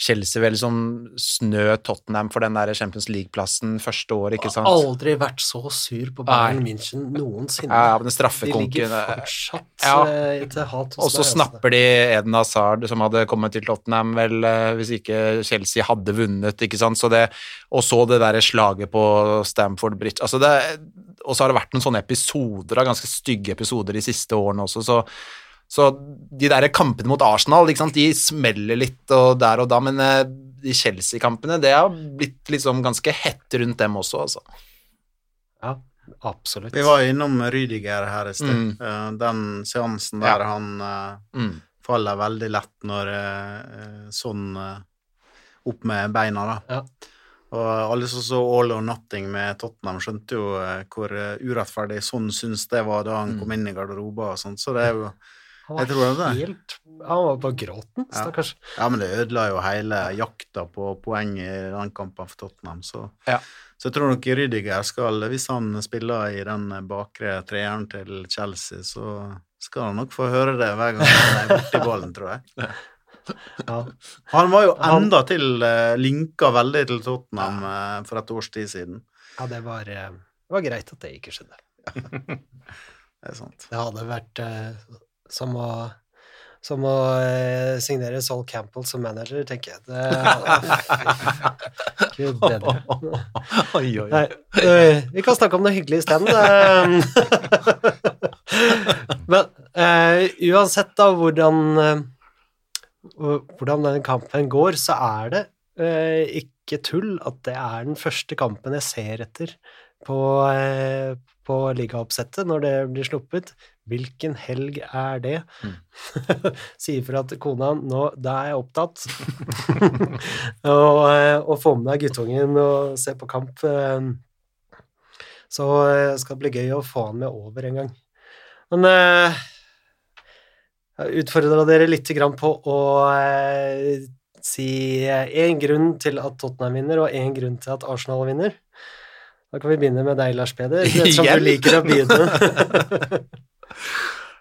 Chelsea 0.00 0.40
vel 0.42 0.56
som 0.56 0.74
snø 1.20 1.76
Tottenham 1.84 2.30
for 2.32 2.40
den 2.40 2.54
der 2.56 2.72
Champions 2.74 3.08
League-plassen 3.08 3.78
første 3.80 4.14
år, 4.16 4.36
ikke 4.38 4.50
sant? 4.50 4.66
Aldri 4.66 5.14
vært 5.20 5.40
så 5.44 5.62
sur 5.70 6.10
på 6.16 6.24
Bayern 6.24 6.62
München 6.64 7.10
noensinne. 7.12 7.68
Ja, 7.70 7.98
men 7.98 8.08
De 8.08 8.14
straffekonken 8.14 8.64
ligger 8.70 8.94
fortsatt 9.10 9.84
Ja. 9.84 10.04
eh, 10.06 10.46
til 10.46 10.64
hat 10.64 10.94
hos 10.94 11.04
Og 11.04 11.10
så 11.10 11.18
altså. 11.20 11.32
snapper 11.36 11.70
de 11.70 11.82
Eden 12.16 12.34
Hazard, 12.34 12.88
som 12.88 13.00
hadde 13.00 13.26
kommet 13.26 13.52
til 13.52 13.62
Tottenham, 13.62 14.14
vel, 14.14 14.42
eh, 14.44 14.74
hvis 14.74 14.90
ikke 15.00 15.44
Chelsea 15.44 15.82
hadde 15.84 16.14
vunnet, 16.16 16.56
ikke 16.56 16.78
sant. 16.78 16.96
Så 16.96 17.10
det, 17.10 17.30
og 17.70 17.82
så 17.82 18.06
det 18.08 18.20
derre 18.20 18.40
slaget 18.40 18.90
på 18.90 19.44
Stamford 19.44 19.98
Bridge. 19.98 20.22
Altså 20.22 20.40
det, 20.40 20.80
og 21.26 21.36
så 21.36 21.44
har 21.44 21.52
det 21.52 21.60
vært 21.60 21.74
noen 21.74 21.84
sånne 21.84 22.00
episoder, 22.00 22.84
ganske 22.84 23.06
stygge 23.06 23.52
episoder 23.52 23.92
de 23.92 24.00
siste 24.00 24.32
årene 24.32 24.64
også, 24.64 24.82
så, 24.82 25.04
så 25.70 25.84
de 25.94 26.48
der 26.50 26.66
kampene 26.74 27.06
mot 27.12 27.22
Arsenal, 27.22 27.68
ikke 27.70 27.84
sant, 27.84 27.94
de 27.94 28.08
smeller 28.16 28.76
litt 28.80 29.12
og 29.14 29.36
der 29.38 29.62
og 29.62 29.68
da, 29.70 29.78
men 29.86 30.00
eh, 30.02 30.24
de 30.60 30.74
Chelsea-kampene, 30.76 31.60
det 31.62 31.70
har 31.72 31.88
blitt 31.88 32.50
liksom 32.52 32.82
ganske 32.84 33.12
hett 33.14 33.54
rundt 33.62 33.78
dem 33.80 33.94
også, 33.96 34.24
altså. 34.26 34.42
Ja, 35.62 35.76
absolutt. 36.28 36.74
Vi 36.74 36.82
var 36.84 37.04
innom 37.06 37.38
Rydiger 37.54 38.06
her 38.10 38.28
i 38.28 38.34
sted. 38.34 38.50
Mm. 38.50 38.70
Eh, 38.80 39.10
Den 39.22 39.40
seansen 39.64 40.20
der 40.20 40.40
Ja. 40.44 40.50
han 40.56 40.80
eh, 40.80 41.16
Mm. 41.38 41.62
faller 41.86 42.16
veldig 42.16 42.50
lett 42.50 42.84
når 42.84 43.08
sånn 44.12 44.44
opp 45.66 45.84
med 45.84 46.12
beina, 46.12 46.44
da. 46.46 46.58
Ja. 46.68 46.82
Og 47.52 47.92
alle 47.92 48.06
som 48.08 48.20
så 48.22 48.38
All 48.60 48.70
or 48.72 48.80
Nothing 48.82 49.30
med 49.32 49.58
Tottenham, 49.58 49.98
skjønte 49.98 50.36
jo 50.38 50.44
hvor 50.92 51.10
urettferdig 51.40 51.98
sånn 52.06 52.28
syns 52.30 52.68
det 52.70 52.84
var 52.86 53.04
da 53.04 53.16
han 53.24 53.34
Mm. 53.34 53.40
kom 53.40 53.52
inn 53.52 53.66
i 53.68 53.72
garderoben 53.72 54.30
og 54.32 54.38
sånt, 54.38 54.58
så 54.60 54.72
det 54.74 54.82
er 54.88 54.92
jo 54.94 55.12
Han 55.70 55.78
var, 55.78 56.14
det 56.18 56.26
er 56.26 56.38
helt 56.46 56.76
Han 57.06 57.24
var 57.24 57.36
på 57.40 57.50
gråten, 57.62 58.04
Ja. 58.10 58.18
stakkars. 58.24 58.54
Ja, 58.76 58.88
men 58.92 59.00
det 59.00 59.08
ødela 59.22 59.46
jo 59.48 59.60
hele 59.64 60.00
jakta 60.18 60.66
på 60.68 60.90
poeng 61.04 61.36
i 61.40 61.46
den 61.72 61.90
kampen 61.96 62.28
for 62.28 62.36
Tottenham, 62.48 62.82
så 62.82 63.10
Ja. 63.28 63.38
Så 63.80 63.88
jeg 63.88 63.94
tror 63.96 64.10
nok 64.12 64.26
Rydiger 64.26 64.82
skal, 64.84 65.22
hvis 65.32 65.46
han 65.48 65.70
spiller 65.82 66.34
i 66.36 66.42
den 66.44 66.66
bakre 66.86 67.38
treeren 67.48 67.86
til 67.88 68.26
Chelsea, 68.28 68.82
så 68.84 69.40
skal 69.58 69.82
han 69.88 69.96
nok 69.96 70.12
få 70.12 70.28
høre 70.28 70.58
det 70.60 70.68
hver 70.76 70.98
gang 70.98 71.06
han 71.08 71.38
er 71.40 71.48
borti 71.54 71.80
ballen, 71.86 72.12
tror 72.12 72.28
jeg. 72.34 72.68
Ja. 73.68 73.78
Han 74.34 74.50
var 74.50 74.64
jo 74.66 74.74
Han- 74.80 75.04
enda 75.04 75.22
til 75.28 75.62
uh, 75.62 75.94
linka 75.96 76.50
veldig 76.52 76.86
til 76.88 77.00
Tottenham 77.04 77.62
ja. 77.62 78.02
for 78.08 78.18
et 78.18 78.30
års 78.36 78.50
tid 78.50 78.68
siden. 78.68 79.00
ja, 79.38 79.46
det 79.46 79.62
var, 79.64 79.80
eh, 79.88 80.10
det 80.10 80.50
var 80.56 80.60
greit 80.66 80.92
at 80.92 80.98
det 81.00 81.14
ikke 81.16 81.32
skjedde. 81.32 81.56
Det 83.20 83.28
er 83.28 83.34
sant. 83.36 83.66
Det 83.68 83.76
hadde 83.76 84.02
vært 84.08 84.38
eh, 84.40 84.76
som 85.32 85.56
å 85.58 85.70
som 86.60 86.82
å 86.84 87.16
eh, 87.24 87.80
signere 87.80 88.20
Sol 88.20 88.44
Campbell 88.48 88.84
som 88.84 89.00
manager, 89.00 89.44
tenker 89.48 89.72
jeg. 89.72 89.80
Det, 89.88 90.02
Gud 92.18 92.36
bedre. 92.42 92.74
Oi, 93.78 93.98
oi. 94.02 94.10
Nei, 94.12 94.26
øh, 94.60 94.96
vi 95.14 95.22
kan 95.24 95.36
snakke 95.38 95.56
om 95.56 95.64
noe 95.64 95.72
hyggelig 95.72 95.98
isteden. 96.02 96.28
Men 99.30 99.44
uh, 99.72 100.28
uansett 100.50 100.92
da 101.00 101.06
hvordan, 101.16 101.56
uh, 101.80 102.00
hvordan 103.56 103.80
den 103.88 104.04
kampen 104.04 104.52
går, 104.52 104.76
så 104.80 104.94
er 105.24 105.26
det 105.32 105.42
uh, 105.80 106.24
ikke 106.42 106.84
tull 106.84 107.16
at 107.24 107.40
det 107.48 107.56
er 107.56 107.88
den 107.88 107.96
første 107.98 108.36
kampen 108.36 108.76
jeg 108.76 108.84
ser 108.84 109.24
etter 109.24 109.56
på, 110.06 110.18
eh, 110.48 111.16
på 111.46 111.58
ligaoppsettet 111.76 112.48
når 112.48 112.64
det 112.64 112.74
blir 112.94 113.08
sluppet. 113.08 113.52
Hvilken 113.90 114.34
helg 114.46 114.78
er 114.86 115.20
det? 115.24 115.36
Sier 116.80 117.02
fra 117.06 117.22
til 117.28 117.38
kona 117.42 117.72
nå, 117.76 118.06
da 118.16 118.36
er 118.44 118.46
jeg 118.52 118.60
opptatt. 118.62 119.04
og, 120.70 121.00
eh, 121.10 121.38
og 121.42 121.56
få 121.62 121.74
med 121.80 121.90
deg 121.92 122.06
guttungen 122.06 122.56
og 122.62 122.94
se 123.02 123.14
på 123.18 123.28
kamp. 123.30 123.52
eh, 123.66 124.00
Så 125.50 125.66
eh, 125.90 126.14
skal 126.22 126.36
det 126.38 126.42
bli 126.46 126.54
gøy 126.60 126.76
å 126.78 126.82
få 126.86 127.08
han 127.10 127.18
med 127.24 127.30
over 127.34 127.66
en 127.68 127.80
gang. 127.82 127.90
Men 128.70 128.86
jeg 128.86 129.34
utfordra 131.24 131.64
dere 131.66 131.88
litt 131.90 132.06
grann 132.14 132.36
på 132.38 132.52
å 132.70 132.76
si 134.40 135.02
én 135.10 135.58
grunn 135.60 135.98
til 136.00 136.20
at 136.22 136.36
Tottenham 136.40 136.76
vinner, 136.78 137.02
og 137.02 137.10
én 137.16 137.34
grunn 137.36 137.58
til 137.60 137.74
at 137.74 137.84
Arsenal 137.88 138.22
vinner. 138.28 138.54
Da 139.50 139.58
kan 139.58 139.72
vi 139.72 139.80
begynne 139.82 140.04
med 140.06 140.14
deg, 140.20 140.36
Lars 140.38 140.52
Peder, 140.54 140.86
Igjen? 140.86 141.26
du 141.26 141.42
liker 141.42 141.80
å 141.80 141.82
begynne. 141.82 142.20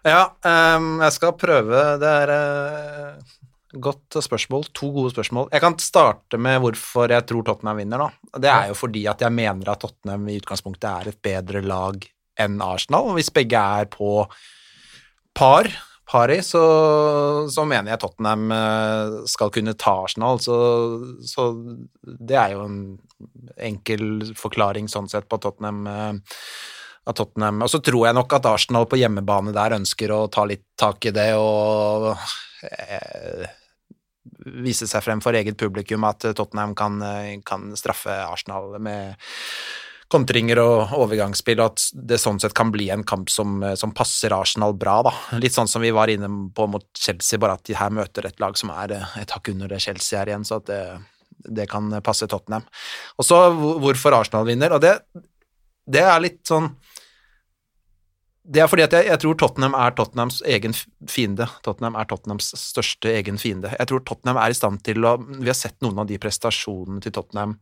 Ja, 0.07 0.30
um, 0.77 0.99
jeg 1.03 1.15
skal 1.15 1.35
prøve. 1.39 1.81
Det 1.99 2.14
er 2.23 2.31
uh, 2.34 3.39
godt 3.84 4.19
spørsmål. 4.23 4.69
To 4.77 4.91
gode 4.95 5.11
spørsmål. 5.14 5.49
Jeg 5.53 5.64
kan 5.64 5.76
starte 5.84 6.39
med 6.41 6.61
hvorfor 6.64 7.11
jeg 7.11 7.27
tror 7.30 7.43
Tottenham 7.45 7.81
vinner, 7.81 8.06
da. 8.06 8.39
Det 8.39 8.53
er 8.53 8.72
jo 8.72 8.80
fordi 8.80 9.03
at 9.11 9.22
jeg 9.22 9.35
mener 9.35 9.73
at 9.73 9.84
Tottenham 9.84 10.30
i 10.30 10.39
utgangspunktet 10.39 10.89
er 10.89 11.11
et 11.11 11.22
bedre 11.22 11.61
lag 11.65 12.07
enn 12.39 12.64
Arsenal. 12.64 13.11
Og 13.11 13.19
hvis 13.19 13.31
begge 13.35 13.60
er 13.60 13.89
på 13.91 14.23
par, 15.35 15.69
pari, 16.10 16.39
så, 16.45 16.64
så 17.51 17.65
mener 17.69 17.93
jeg 17.93 18.01
Tottenham 18.01 18.49
eh, 18.56 19.19
skal 19.30 19.51
kunne 19.53 19.76
ta 19.77 19.93
Arsenal. 20.06 20.41
Så, 20.41 20.57
så 21.27 21.51
det 22.01 22.39
er 22.39 22.56
jo 22.56 22.65
en 22.65 22.81
enkel 23.60 24.34
forklaring 24.39 24.89
sånn 24.91 25.11
sett 25.11 25.30
på 25.30 25.39
Tottenham. 25.43 25.85
Av 27.10 27.18
Tottenham. 27.18 27.64
Og 27.65 27.72
så 27.72 27.81
tror 27.84 28.07
jeg 28.07 28.18
nok 28.18 28.36
at 28.38 28.49
Arsenal 28.49 28.88
på 28.90 28.99
hjemmebane 29.02 29.53
der 29.56 29.77
ønsker 29.80 30.14
å 30.15 30.27
ta 30.31 30.45
litt 30.48 30.65
tak 30.80 31.10
i 31.10 31.14
det 31.15 31.31
og 31.40 32.11
eh, 32.69 33.49
vise 34.64 34.88
seg 34.88 35.03
frem 35.03 35.22
for 35.23 35.36
eget 35.36 35.57
publikum 35.60 36.06
at 36.07 36.23
Tottenham 36.38 36.76
kan, 36.77 37.02
kan 37.45 37.69
straffe 37.77 38.14
Arsenal 38.30 38.77
med 38.80 39.19
kontringer 40.10 40.57
og 40.64 40.94
overgangsspill, 40.98 41.60
og 41.61 41.76
at 41.76 41.84
det 42.10 42.18
sånn 42.22 42.40
sett 42.41 42.56
kan 42.57 42.72
bli 42.73 42.88
en 42.94 43.06
kamp 43.07 43.30
som, 43.30 43.61
som 43.77 43.94
passer 43.95 44.34
Arsenal 44.34 44.73
bra, 44.77 44.99
da. 45.06 45.14
Litt 45.38 45.53
sånn 45.53 45.69
som 45.69 45.84
vi 45.86 45.91
var 45.94 46.10
inne 46.10 46.30
på 46.56 46.65
mot 46.72 46.86
Chelsea, 46.98 47.40
bare 47.41 47.60
at 47.60 47.65
de 47.69 47.77
her 47.77 47.94
møter 47.94 48.26
et 48.26 48.41
lag 48.41 48.57
som 48.57 48.73
er 48.73 48.95
et 48.98 49.36
hakk 49.36 49.52
under 49.53 49.69
det 49.69 49.81
Chelsea 49.86 50.18
er 50.19 50.31
igjen, 50.31 50.48
så 50.48 50.57
at 50.57 50.69
det, 50.72 50.81
det 51.60 51.69
kan 51.69 51.91
passe 52.06 52.27
Tottenham. 52.30 52.65
Og 53.22 53.27
så 53.27 53.44
hvorfor 53.53 54.18
Arsenal 54.18 54.49
vinner, 54.49 54.73
og 54.73 54.81
det, 54.81 54.95
det 55.90 56.06
er 56.06 56.26
litt 56.26 56.41
sånn 56.48 56.72
det 58.50 58.64
er 58.64 58.70
fordi 58.70 58.86
at 58.88 58.94
jeg, 58.98 59.06
jeg 59.12 59.22
tror 59.22 59.36
Tottenham 59.38 59.76
er 59.78 59.94
Tottenhams 59.98 60.40
egen 60.50 60.74
fiende. 61.10 61.46
Tottenham 61.66 61.98
er 62.00 62.08
Tottenhams 62.10 62.48
største 62.58 63.12
egen 63.14 63.38
fiende. 63.42 63.70
Jeg 63.76 63.92
tror 63.92 64.02
Tottenham 64.08 64.40
er 64.42 64.54
i 64.54 64.58
stand 64.58 64.82
til 64.86 65.06
å 65.06 65.18
Vi 65.22 65.46
har 65.46 65.58
sett 65.58 65.78
noen 65.86 66.02
av 66.02 66.10
de 66.10 66.18
prestasjonene 66.22 67.04
til 67.06 67.14
Tottenham 67.14 67.54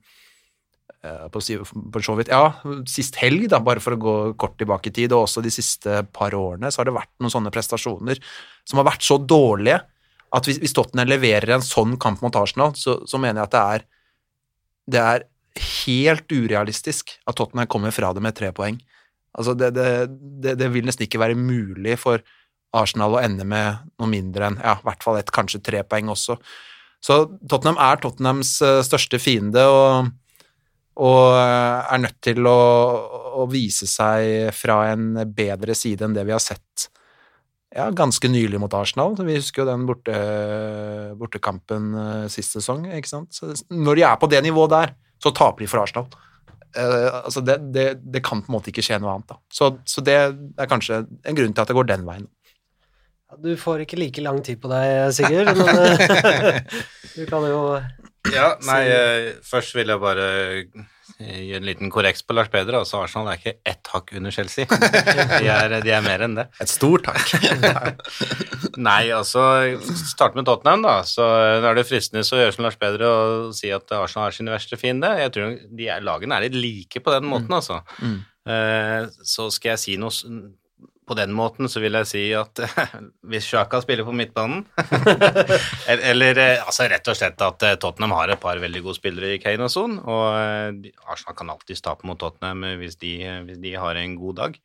eh, 1.04 1.28
på, 1.34 1.44
på 1.44 2.04
så 2.08 2.16
vidt 2.20 2.32
Ja, 2.32 2.56
sist 2.88 3.20
helg, 3.20 3.50
da, 3.52 3.60
bare 3.64 3.84
for 3.84 3.98
å 3.98 4.00
gå 4.00 4.16
kort 4.40 4.56
tilbake 4.62 4.94
i 4.94 4.96
tid, 4.96 5.12
og 5.12 5.26
også 5.26 5.44
de 5.44 5.52
siste 5.52 6.06
par 6.16 6.36
årene, 6.38 6.72
så 6.72 6.82
har 6.82 6.90
det 6.90 6.96
vært 6.96 7.14
noen 7.20 7.36
sånne 7.36 7.52
prestasjoner 7.52 8.24
som 8.64 8.80
har 8.80 8.88
vært 8.88 9.04
så 9.04 9.20
dårlige 9.20 9.82
at 10.38 10.48
hvis, 10.48 10.62
hvis 10.64 10.76
Tottenham 10.76 11.12
leverer 11.12 11.58
en 11.58 11.64
sånn 11.64 12.00
kamp 12.00 12.24
mot 12.24 12.36
Arsenal, 12.40 12.76
så, 12.80 13.02
så 13.08 13.20
mener 13.20 13.44
jeg 13.44 13.50
at 13.50 13.56
det 13.58 13.66
er 13.76 13.88
det 14.88 15.04
er 15.04 15.28
helt 15.84 16.32
urealistisk 16.32 17.18
at 17.28 17.36
Tottenham 17.36 17.68
kommer 17.68 17.92
fra 17.92 18.14
det 18.16 18.24
med 18.24 18.36
tre 18.38 18.54
poeng. 18.56 18.80
Altså 19.38 19.54
det, 19.58 19.72
det, 19.78 19.88
det, 20.44 20.56
det 20.60 20.70
vil 20.74 20.88
nesten 20.88 21.06
ikke 21.06 21.22
være 21.22 21.38
mulig 21.38 21.98
for 22.02 22.24
Arsenal 22.78 23.16
å 23.16 23.22
ende 23.22 23.46
med 23.48 23.84
noe 24.00 24.10
mindre 24.12 24.50
enn 24.50 24.60
ja, 24.62 24.78
i 24.78 24.88
hvert 24.88 25.06
fall 25.06 25.20
et, 25.20 25.32
kanskje 25.34 25.64
tre 25.64 25.84
poeng 25.88 26.12
også. 26.14 26.38
Så 27.04 27.20
Tottenham 27.50 27.78
er 27.82 28.02
Tottenhams 28.02 28.58
eh, 28.66 28.82
største 28.86 29.20
fiende 29.22 29.64
og, 29.70 30.10
og 30.98 31.38
eh, 31.38 31.94
er 31.94 32.04
nødt 32.04 32.20
til 32.26 32.50
å, 32.50 32.60
å 33.44 33.48
vise 33.52 33.88
seg 33.90 34.50
fra 34.58 34.82
en 34.92 35.12
bedre 35.38 35.78
side 35.78 36.08
enn 36.08 36.18
det 36.18 36.26
vi 36.28 36.36
har 36.36 36.44
sett 36.44 36.90
ja, 37.76 37.90
ganske 37.94 38.30
nylig 38.32 38.60
mot 38.62 38.74
Arsenal. 38.74 39.14
Vi 39.20 39.38
husker 39.38 39.64
jo 39.64 39.70
den 39.70 39.86
borte, 39.88 40.16
bortekampen 41.20 41.92
eh, 41.94 42.24
sist 42.34 42.58
sesong. 42.58 42.90
ikke 42.98 43.14
sant? 43.14 43.36
Så 43.36 43.54
når 43.70 44.00
de 44.00 44.08
er 44.10 44.18
på 44.20 44.32
det 44.32 44.42
nivået 44.46 44.74
der, 44.74 44.96
så 45.22 45.34
taper 45.36 45.64
de 45.64 45.70
for 45.70 45.86
Arsenal. 45.86 46.10
Eh, 46.78 47.08
altså 47.24 47.42
det, 47.46 47.58
det, 47.74 47.88
det 48.04 48.24
kan 48.26 48.44
på 48.44 48.52
en 48.52 48.58
måte 48.58 48.72
ikke 48.72 48.86
skje 48.86 49.00
noe 49.02 49.16
annet. 49.16 49.32
da. 49.34 49.40
Så, 49.54 49.72
så 49.90 50.04
det 50.06 50.18
er 50.18 50.70
kanskje 50.70 51.04
en 51.04 51.38
grunn 51.38 51.56
til 51.56 51.64
at 51.64 51.72
det 51.72 51.78
går 51.78 51.90
den 51.90 52.06
veien. 52.08 52.28
Du 53.36 53.50
får 53.60 53.84
ikke 53.84 53.98
like 54.00 54.24
lang 54.24 54.40
tid 54.46 54.60
på 54.64 54.70
deg, 54.72 55.10
Sigurd, 55.16 55.50
men 55.60 55.68
eh, 55.84 56.62
du 57.18 57.26
kan 57.28 57.44
jo 57.44 57.64
Ja, 58.32 58.54
nei, 58.64 58.84
eh, 58.88 59.26
først 59.44 59.76
vil 59.76 59.92
jeg 59.92 60.00
bare 60.00 60.28
eh, 60.56 60.86
gi 61.44 61.58
en 61.58 61.66
liten 61.68 61.92
korreks 61.92 62.24
på 62.24 62.38
Lars 62.38 62.48
Peder. 62.54 62.78
Altså, 62.80 63.02
Arsenal 63.04 63.34
er 63.34 63.42
ikke 63.42 63.58
ett 63.68 63.92
hakk 63.92 64.14
under 64.16 64.32
Chelsea. 64.32 64.64
De 65.42 65.50
er, 65.52 65.76
de 65.84 65.92
er 65.92 66.06
mer 66.06 66.24
enn 66.24 66.38
det. 66.38 66.46
Et 66.64 66.72
stort 66.72 67.04
takk. 67.08 67.34
Nei, 68.88 69.10
altså 69.16 69.44
Start 69.98 70.38
med 70.38 70.48
Tottenham, 70.48 70.86
da. 70.86 71.02
Så 71.08 71.26
Nå 71.26 71.68
er 71.68 71.80
det 71.80 71.88
fristende 71.90 72.24
så 72.28 72.38
å 72.38 72.46
gjøre 72.46 72.56
som 72.56 72.68
Lars 72.68 72.80
Peder 72.80 73.04
og 73.10 73.50
si 73.58 73.74
at 73.76 73.92
Arsenal 73.98 74.30
er 74.30 74.38
sin 74.38 74.54
verste 74.54 74.80
fiende. 74.80 75.12
Jeg 75.20 75.34
tror 75.36 75.58
de 75.68 75.92
er, 75.92 76.06
lagene 76.06 76.40
er 76.40 76.48
litt 76.48 76.56
like 76.56 77.04
på 77.04 77.16
den 77.18 77.28
måten, 77.28 77.52
altså. 77.60 77.82
Mm. 78.00 78.24
Mm. 78.48 79.12
så 79.28 79.50
skal 79.52 79.74
jeg 79.74 79.82
si 79.82 79.98
noe 80.00 80.16
på 81.08 81.16
den 81.18 81.32
måten 81.36 81.70
så 81.72 81.82
vil 81.84 81.96
jeg 82.00 82.10
si 82.10 82.24
at 82.36 82.62
hvis 83.32 83.48
Sjaka 83.48 83.80
spiller 83.84 84.08
på 84.08 84.16
midtbanen 84.16 84.66
Eller 86.12 86.42
eh, 86.44 86.66
altså 86.66 86.90
rett 86.92 87.08
og 87.08 87.18
slett 87.18 87.42
at 87.46 87.66
eh, 87.68 87.78
Tottenham 87.82 88.16
har 88.18 88.34
et 88.34 88.44
par 88.44 88.60
veldig 88.62 88.84
gode 88.86 89.00
spillere 89.00 89.36
i 89.36 89.42
Kane 89.44 89.68
og 89.68 89.74
Son, 89.74 89.98
og 90.04 90.28
eh, 90.36 90.94
Arsenal 91.08 91.38
kan 91.40 91.54
alltid 91.54 91.82
tape 91.84 92.08
mot 92.10 92.20
Tottenham 92.20 92.66
hvis 92.82 93.00
de, 93.02 93.18
hvis 93.48 93.62
de 93.64 93.76
har 93.80 94.00
en 94.00 94.16
god 94.20 94.40
dag. 94.44 94.62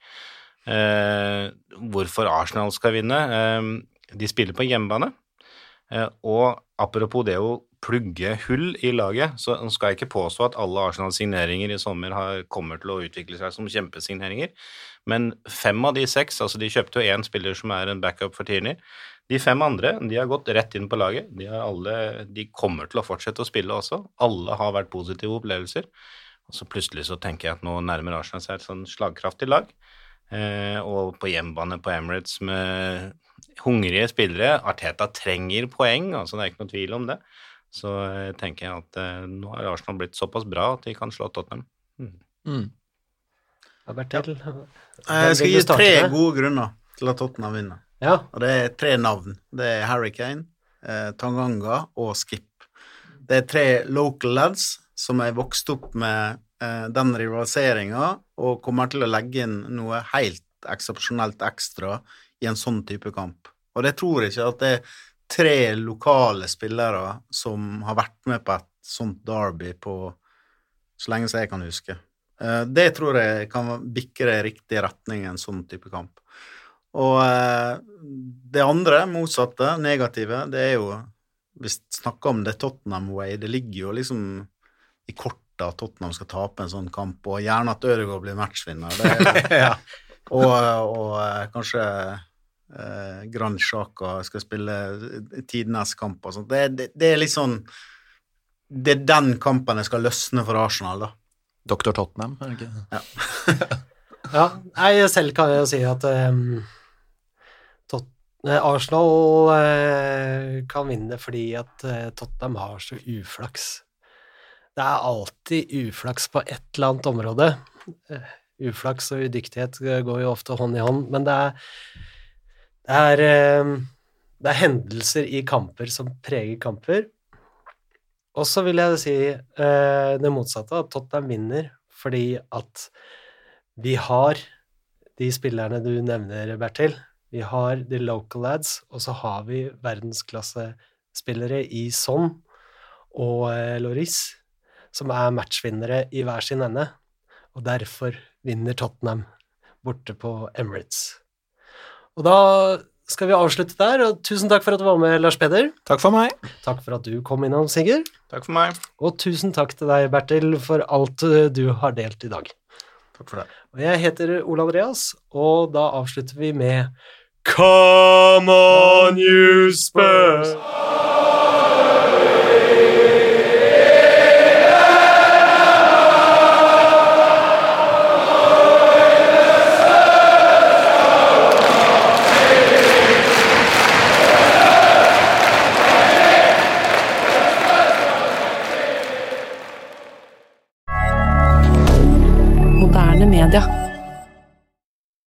Eh, 0.66 1.48
hvorfor 1.92 2.30
Arsenal 2.30 2.72
skal 2.74 2.96
vinne? 2.98 3.18
Eh, 3.38 4.16
de 4.18 4.30
spiller 4.30 4.56
på 4.56 4.66
hjemmebane. 4.66 5.12
Eh, 5.92 6.08
og 6.24 6.62
apropos 6.80 7.26
det 7.26 7.38
å 7.40 7.60
plugge 7.82 8.36
hull 8.46 8.76
i 8.78 8.92
laget, 8.94 9.34
så 9.42 9.56
skal 9.74 9.90
jeg 9.90 10.00
ikke 10.00 10.14
påstå 10.14 10.46
at 10.46 10.58
alle 10.60 10.84
Arsenals 10.86 11.18
signeringer 11.18 11.72
i 11.74 11.80
sommer 11.82 12.14
har, 12.14 12.44
kommer 12.52 12.78
til 12.82 12.94
å 12.94 13.00
utvikle 13.02 13.40
seg 13.40 13.54
som 13.54 13.70
kjempesigneringer, 13.70 14.52
men 15.10 15.32
fem 15.50 15.82
av 15.84 15.96
de 15.96 16.04
seks, 16.06 16.38
altså 16.44 16.60
de 16.62 16.70
kjøpte 16.70 17.02
jo 17.02 17.14
én 17.14 17.26
spiller 17.26 17.58
som 17.58 17.74
er 17.74 17.90
en 17.90 18.02
backup 18.02 18.36
for 18.38 18.46
Tierney, 18.46 18.78
de 19.30 19.38
fem 19.40 19.62
andre 19.64 19.94
de 20.08 20.18
har 20.18 20.28
gått 20.30 20.50
rett 20.52 20.74
inn 20.76 20.88
på 20.90 20.98
laget. 20.98 21.30
De, 21.38 21.46
alle, 21.48 21.94
de 22.28 22.48
kommer 22.52 22.90
til 22.90 23.00
å 23.00 23.06
fortsette 23.06 23.42
å 23.44 23.48
spille 23.48 23.72
også. 23.72 24.02
Alle 24.24 24.58
har 24.58 24.74
vært 24.76 24.92
positive 24.92 25.38
opplevelser. 25.38 25.88
Og 26.50 26.56
så 26.58 26.66
plutselig 26.68 27.06
så 27.08 27.16
tenker 27.22 27.48
jeg 27.48 27.58
at 27.58 27.66
nå 27.66 27.78
nærmer 27.86 28.18
Arsenal 28.18 28.42
seg 28.44 28.58
et 28.58 28.66
sånn 28.66 28.84
slagkraftig 28.88 29.48
lag. 29.48 29.70
Eh, 30.32 30.78
og 30.80 31.16
på 31.22 31.30
hjemmebane 31.32 31.78
på 31.82 31.94
Emirates 31.94 32.40
med 32.44 33.12
hungrige 33.62 34.10
spillere. 34.12 34.58
Arteta 34.68 35.08
trenger 35.14 35.70
poeng, 35.72 36.12
altså 36.18 36.36
det 36.36 36.44
er 36.44 36.52
ikke 36.52 36.64
noe 36.64 36.74
tvil 36.74 36.98
om 36.98 37.08
det. 37.08 37.18
Så 37.72 37.88
jeg 38.12 38.34
tenker 38.40 38.66
jeg 38.68 38.82
at 38.82 38.98
eh, 39.00 39.22
nå 39.30 39.52
har 39.54 39.70
Arsenal 39.72 39.96
blitt 40.02 40.18
såpass 40.18 40.44
bra 40.48 40.74
at 40.76 40.84
de 40.84 40.92
kan 40.96 41.12
slå 41.14 41.30
Tottenham. 41.32 41.64
Mm. 42.44 42.66
Ja, 43.86 43.94
Bertil. 43.96 44.34
Eh, 44.36 45.24
Jeg 45.30 45.36
skal 45.38 45.52
gi 45.54 45.62
tre 45.70 45.90
med? 46.02 46.12
gode 46.12 46.36
grunner 46.36 46.74
til 46.98 47.08
at 47.12 47.18
Tottenham 47.22 47.56
vinner. 47.56 47.80
Ja, 48.02 48.18
Og 48.34 48.40
det 48.42 48.50
er 48.50 48.68
tre 48.76 48.96
navn. 48.98 49.36
Det 49.54 49.66
er 49.78 49.86
Harry 49.86 50.10
Kane, 50.14 50.44
eh, 50.84 51.12
Tanganga 51.16 51.86
og 51.96 52.12
Skip. 52.18 52.44
Det 53.22 53.36
er 53.40 53.46
tre 53.48 53.66
local 53.88 54.34
lads 54.36 54.80
som 54.98 55.20
er 55.24 55.32
vokst 55.32 55.70
opp 55.72 55.94
med 55.98 56.40
eh, 56.60 56.88
den 56.92 57.14
rivaliseringa 57.18 58.18
og 58.42 58.60
kommer 58.62 58.90
til 58.90 59.02
å 59.06 59.10
legge 59.10 59.46
inn 59.46 59.62
noe 59.78 60.02
helt 60.12 60.42
eksepsjonelt 60.68 61.40
ekstra 61.42 62.00
i 62.42 62.46
en 62.50 62.58
sånn 62.58 62.82
type 62.86 63.10
kamp. 63.14 63.48
Og 63.74 63.82
det 63.86 63.94
tror 63.96 64.22
jeg 64.26 64.34
ikke 64.34 64.48
at 64.50 64.58
det 64.60 64.72
er 64.76 64.98
tre 65.32 65.74
lokale 65.78 66.48
spillere 66.50 67.16
som 67.32 67.82
har 67.86 67.96
vært 67.96 68.18
med 68.28 68.44
på 68.44 68.56
et 68.58 68.68
sånt 68.84 69.22
derby 69.24 69.72
på 69.72 69.94
så 71.00 71.12
lenge 71.12 71.30
som 71.30 71.40
jeg 71.40 71.50
kan 71.50 71.64
huske. 71.64 71.96
Eh, 72.42 72.62
det 72.68 72.90
tror 72.96 73.18
jeg 73.18 73.48
kan 73.52 73.72
bikke 73.94 74.28
det 74.28 74.38
i 74.38 74.44
riktig 74.50 74.82
retning 74.84 75.24
i 75.24 75.30
en 75.30 75.40
sånn 75.40 75.64
type 75.70 75.90
kamp. 75.92 76.20
Og 77.00 77.18
eh, 77.24 77.78
det 78.52 78.64
andre, 78.64 79.04
motsatte, 79.08 79.76
negative, 79.80 80.44
det 80.52 80.68
er 80.72 80.76
jo 80.76 80.92
Vi 81.62 81.68
snakker 81.68 82.30
om 82.30 82.38
det 82.44 82.56
Tottenham 82.58 83.10
Way. 83.12 83.36
Det 83.36 83.48
ligger 83.48 83.78
jo 83.78 83.90
liksom 83.92 84.20
i 85.06 85.12
kortet 85.12 85.62
at 85.62 85.76
Tottenham 85.78 86.14
skal 86.16 86.26
tape 86.26 86.64
en 86.64 86.70
sånn 86.72 86.88
kamp, 86.90 87.20
og 87.28 87.42
gjerne 87.44 87.74
at 87.76 87.84
Ødegaard 87.84 88.24
blir 88.24 88.38
matchvinner. 88.38 88.96
Det 88.96 89.58
er, 89.58 89.76
og, 90.38 90.48
og 90.48 91.12
eh, 91.20 91.44
kanskje 91.52 91.84
eh, 92.78 93.24
Grand 93.32 93.60
Sjaka 93.60 94.18
skal 94.26 94.44
spille 94.44 94.76
tidenes 95.48 95.94
kamp 95.98 96.24
og 96.26 96.36
sånt. 96.36 96.50
Det, 96.50 96.68
det, 96.76 96.90
det 96.98 97.12
er 97.12 97.20
litt 97.20 97.34
sånn 97.34 97.60
Det 98.72 98.94
er 98.94 99.02
den 99.08 99.34
kampen 99.42 99.80
jeg 99.80 99.90
skal 99.90 100.06
løsne 100.06 100.44
for 100.46 100.58
Arsenal, 100.58 101.06
da. 101.06 101.10
Dr. 101.68 101.92
Tottenham, 101.94 102.36
er 102.40 102.52
det 102.52 102.66
ikke? 102.66 102.70
ja. 104.32 104.46
Nei, 104.78 104.92
selv 105.10 105.34
kan 105.36 105.50
jeg 105.52 105.60
jo 105.60 105.68
si 105.68 105.80
at 105.86 106.04
um, 106.08 106.62
Tot 107.90 108.06
eh, 108.48 108.58
Arsenal 108.58 109.50
uh, 109.52 110.60
kan 110.70 110.88
vinne 110.90 111.18
fordi 111.20 111.50
at 111.60 111.84
uh, 111.86 112.08
Tottenham 112.16 112.58
har 112.58 112.82
så 112.82 112.98
uflaks. 112.98 113.82
Det 114.72 114.84
er 114.84 115.08
alltid 115.10 115.74
uflaks 115.84 116.30
på 116.32 116.42
et 116.46 116.64
eller 116.74 116.94
annet 116.94 117.10
område. 117.12 117.50
Uh, 118.10 118.32
uflaks 118.72 119.12
og 119.14 119.26
udyktighet 119.26 119.78
går 120.06 120.24
jo 120.24 120.32
ofte 120.32 120.56
hånd 120.58 120.78
i 120.78 120.82
hånd, 120.82 121.06
men 121.12 121.28
det 121.28 121.36
er, 121.46 121.70
det 122.88 122.98
er, 122.98 123.20
eh, 123.22 123.74
det 124.42 124.50
er 124.50 124.62
hendelser 124.62 125.26
i 125.26 125.42
kamper 125.46 125.90
som 125.92 126.10
preger 126.24 126.58
kamper. 126.62 127.06
Og 128.34 128.48
så 128.48 128.64
vil 128.64 128.80
jeg 128.80 128.98
si 129.00 129.16
eh, 129.28 130.12
det 130.18 130.32
motsatte, 130.32 130.80
at 130.80 130.90
Tottenham 130.90 131.28
vinner 131.30 131.70
fordi 132.02 132.40
at 132.50 132.88
vi 133.78 133.94
har 133.94 134.40
de 135.20 135.28
spillerne 135.30 135.78
du 135.84 135.92
nevner, 136.02 136.56
Bertil. 136.58 136.96
Vi 137.30 137.44
har 137.46 137.84
de 137.88 138.00
local 138.02 138.42
lads, 138.42 138.80
og 138.90 139.00
så 139.04 139.14
har 139.16 139.44
vi 139.46 139.68
verdensklassespillere 139.84 141.62
i 141.64 141.86
Son 141.94 142.42
og 143.14 143.52
eh, 143.52 143.78
Loris, 143.80 144.34
som 144.92 145.12
er 145.14 145.32
matchvinnere 145.32 146.06
i 146.12 146.24
hver 146.26 146.44
sin 146.44 146.64
ende. 146.64 146.88
Og 147.54 147.64
derfor 147.64 148.16
vinner 148.42 148.74
Tottenham 148.74 149.26
borte 149.84 150.16
på 150.16 150.48
Emirates. 150.58 151.21
Og 152.18 152.26
da 152.26 152.38
skal 153.08 153.28
vi 153.28 153.36
avslutte 153.36 153.76
der, 153.78 154.02
og 154.06 154.20
tusen 154.24 154.50
takk 154.50 154.64
for 154.64 154.76
at 154.76 154.80
du 154.82 154.86
var 154.86 154.98
med, 155.00 155.18
Lars 155.20 155.38
Peder. 155.40 155.70
Takk 155.88 156.00
for 156.02 156.14
meg. 156.14 156.32
Takk 156.64 156.82
for 156.84 156.96
at 156.96 157.06
du 157.06 157.20
kom 157.24 157.44
innom, 157.46 157.68
Sigurd. 157.72 158.08
Takk 158.32 158.46
for 158.48 158.56
meg. 158.56 158.78
Og 159.02 159.16
tusen 159.20 159.52
takk 159.56 159.74
til 159.76 159.90
deg, 159.90 160.08
Bertil, 160.12 160.54
for 160.62 160.84
alt 160.92 161.24
eh, 161.28 161.48
du 161.52 161.66
har 161.82 161.96
delt 161.96 162.24
i 162.24 162.32
dag. 162.32 162.52
Takk 163.16 163.26
for 163.26 163.42
det. 163.42 163.48
Og 163.72 163.84
jeg 163.84 164.04
heter 164.04 164.34
Ole 164.42 164.68
Andreas, 164.68 165.10
og 165.32 165.72
da 165.76 165.88
avslutter 166.00 166.40
vi 166.40 166.52
med 166.56 166.92
Come 167.48 168.52
on, 168.52 169.18
you 169.18 169.72
Spurs! 169.76 170.54
Moderne 193.42 193.66
media. 193.66 193.81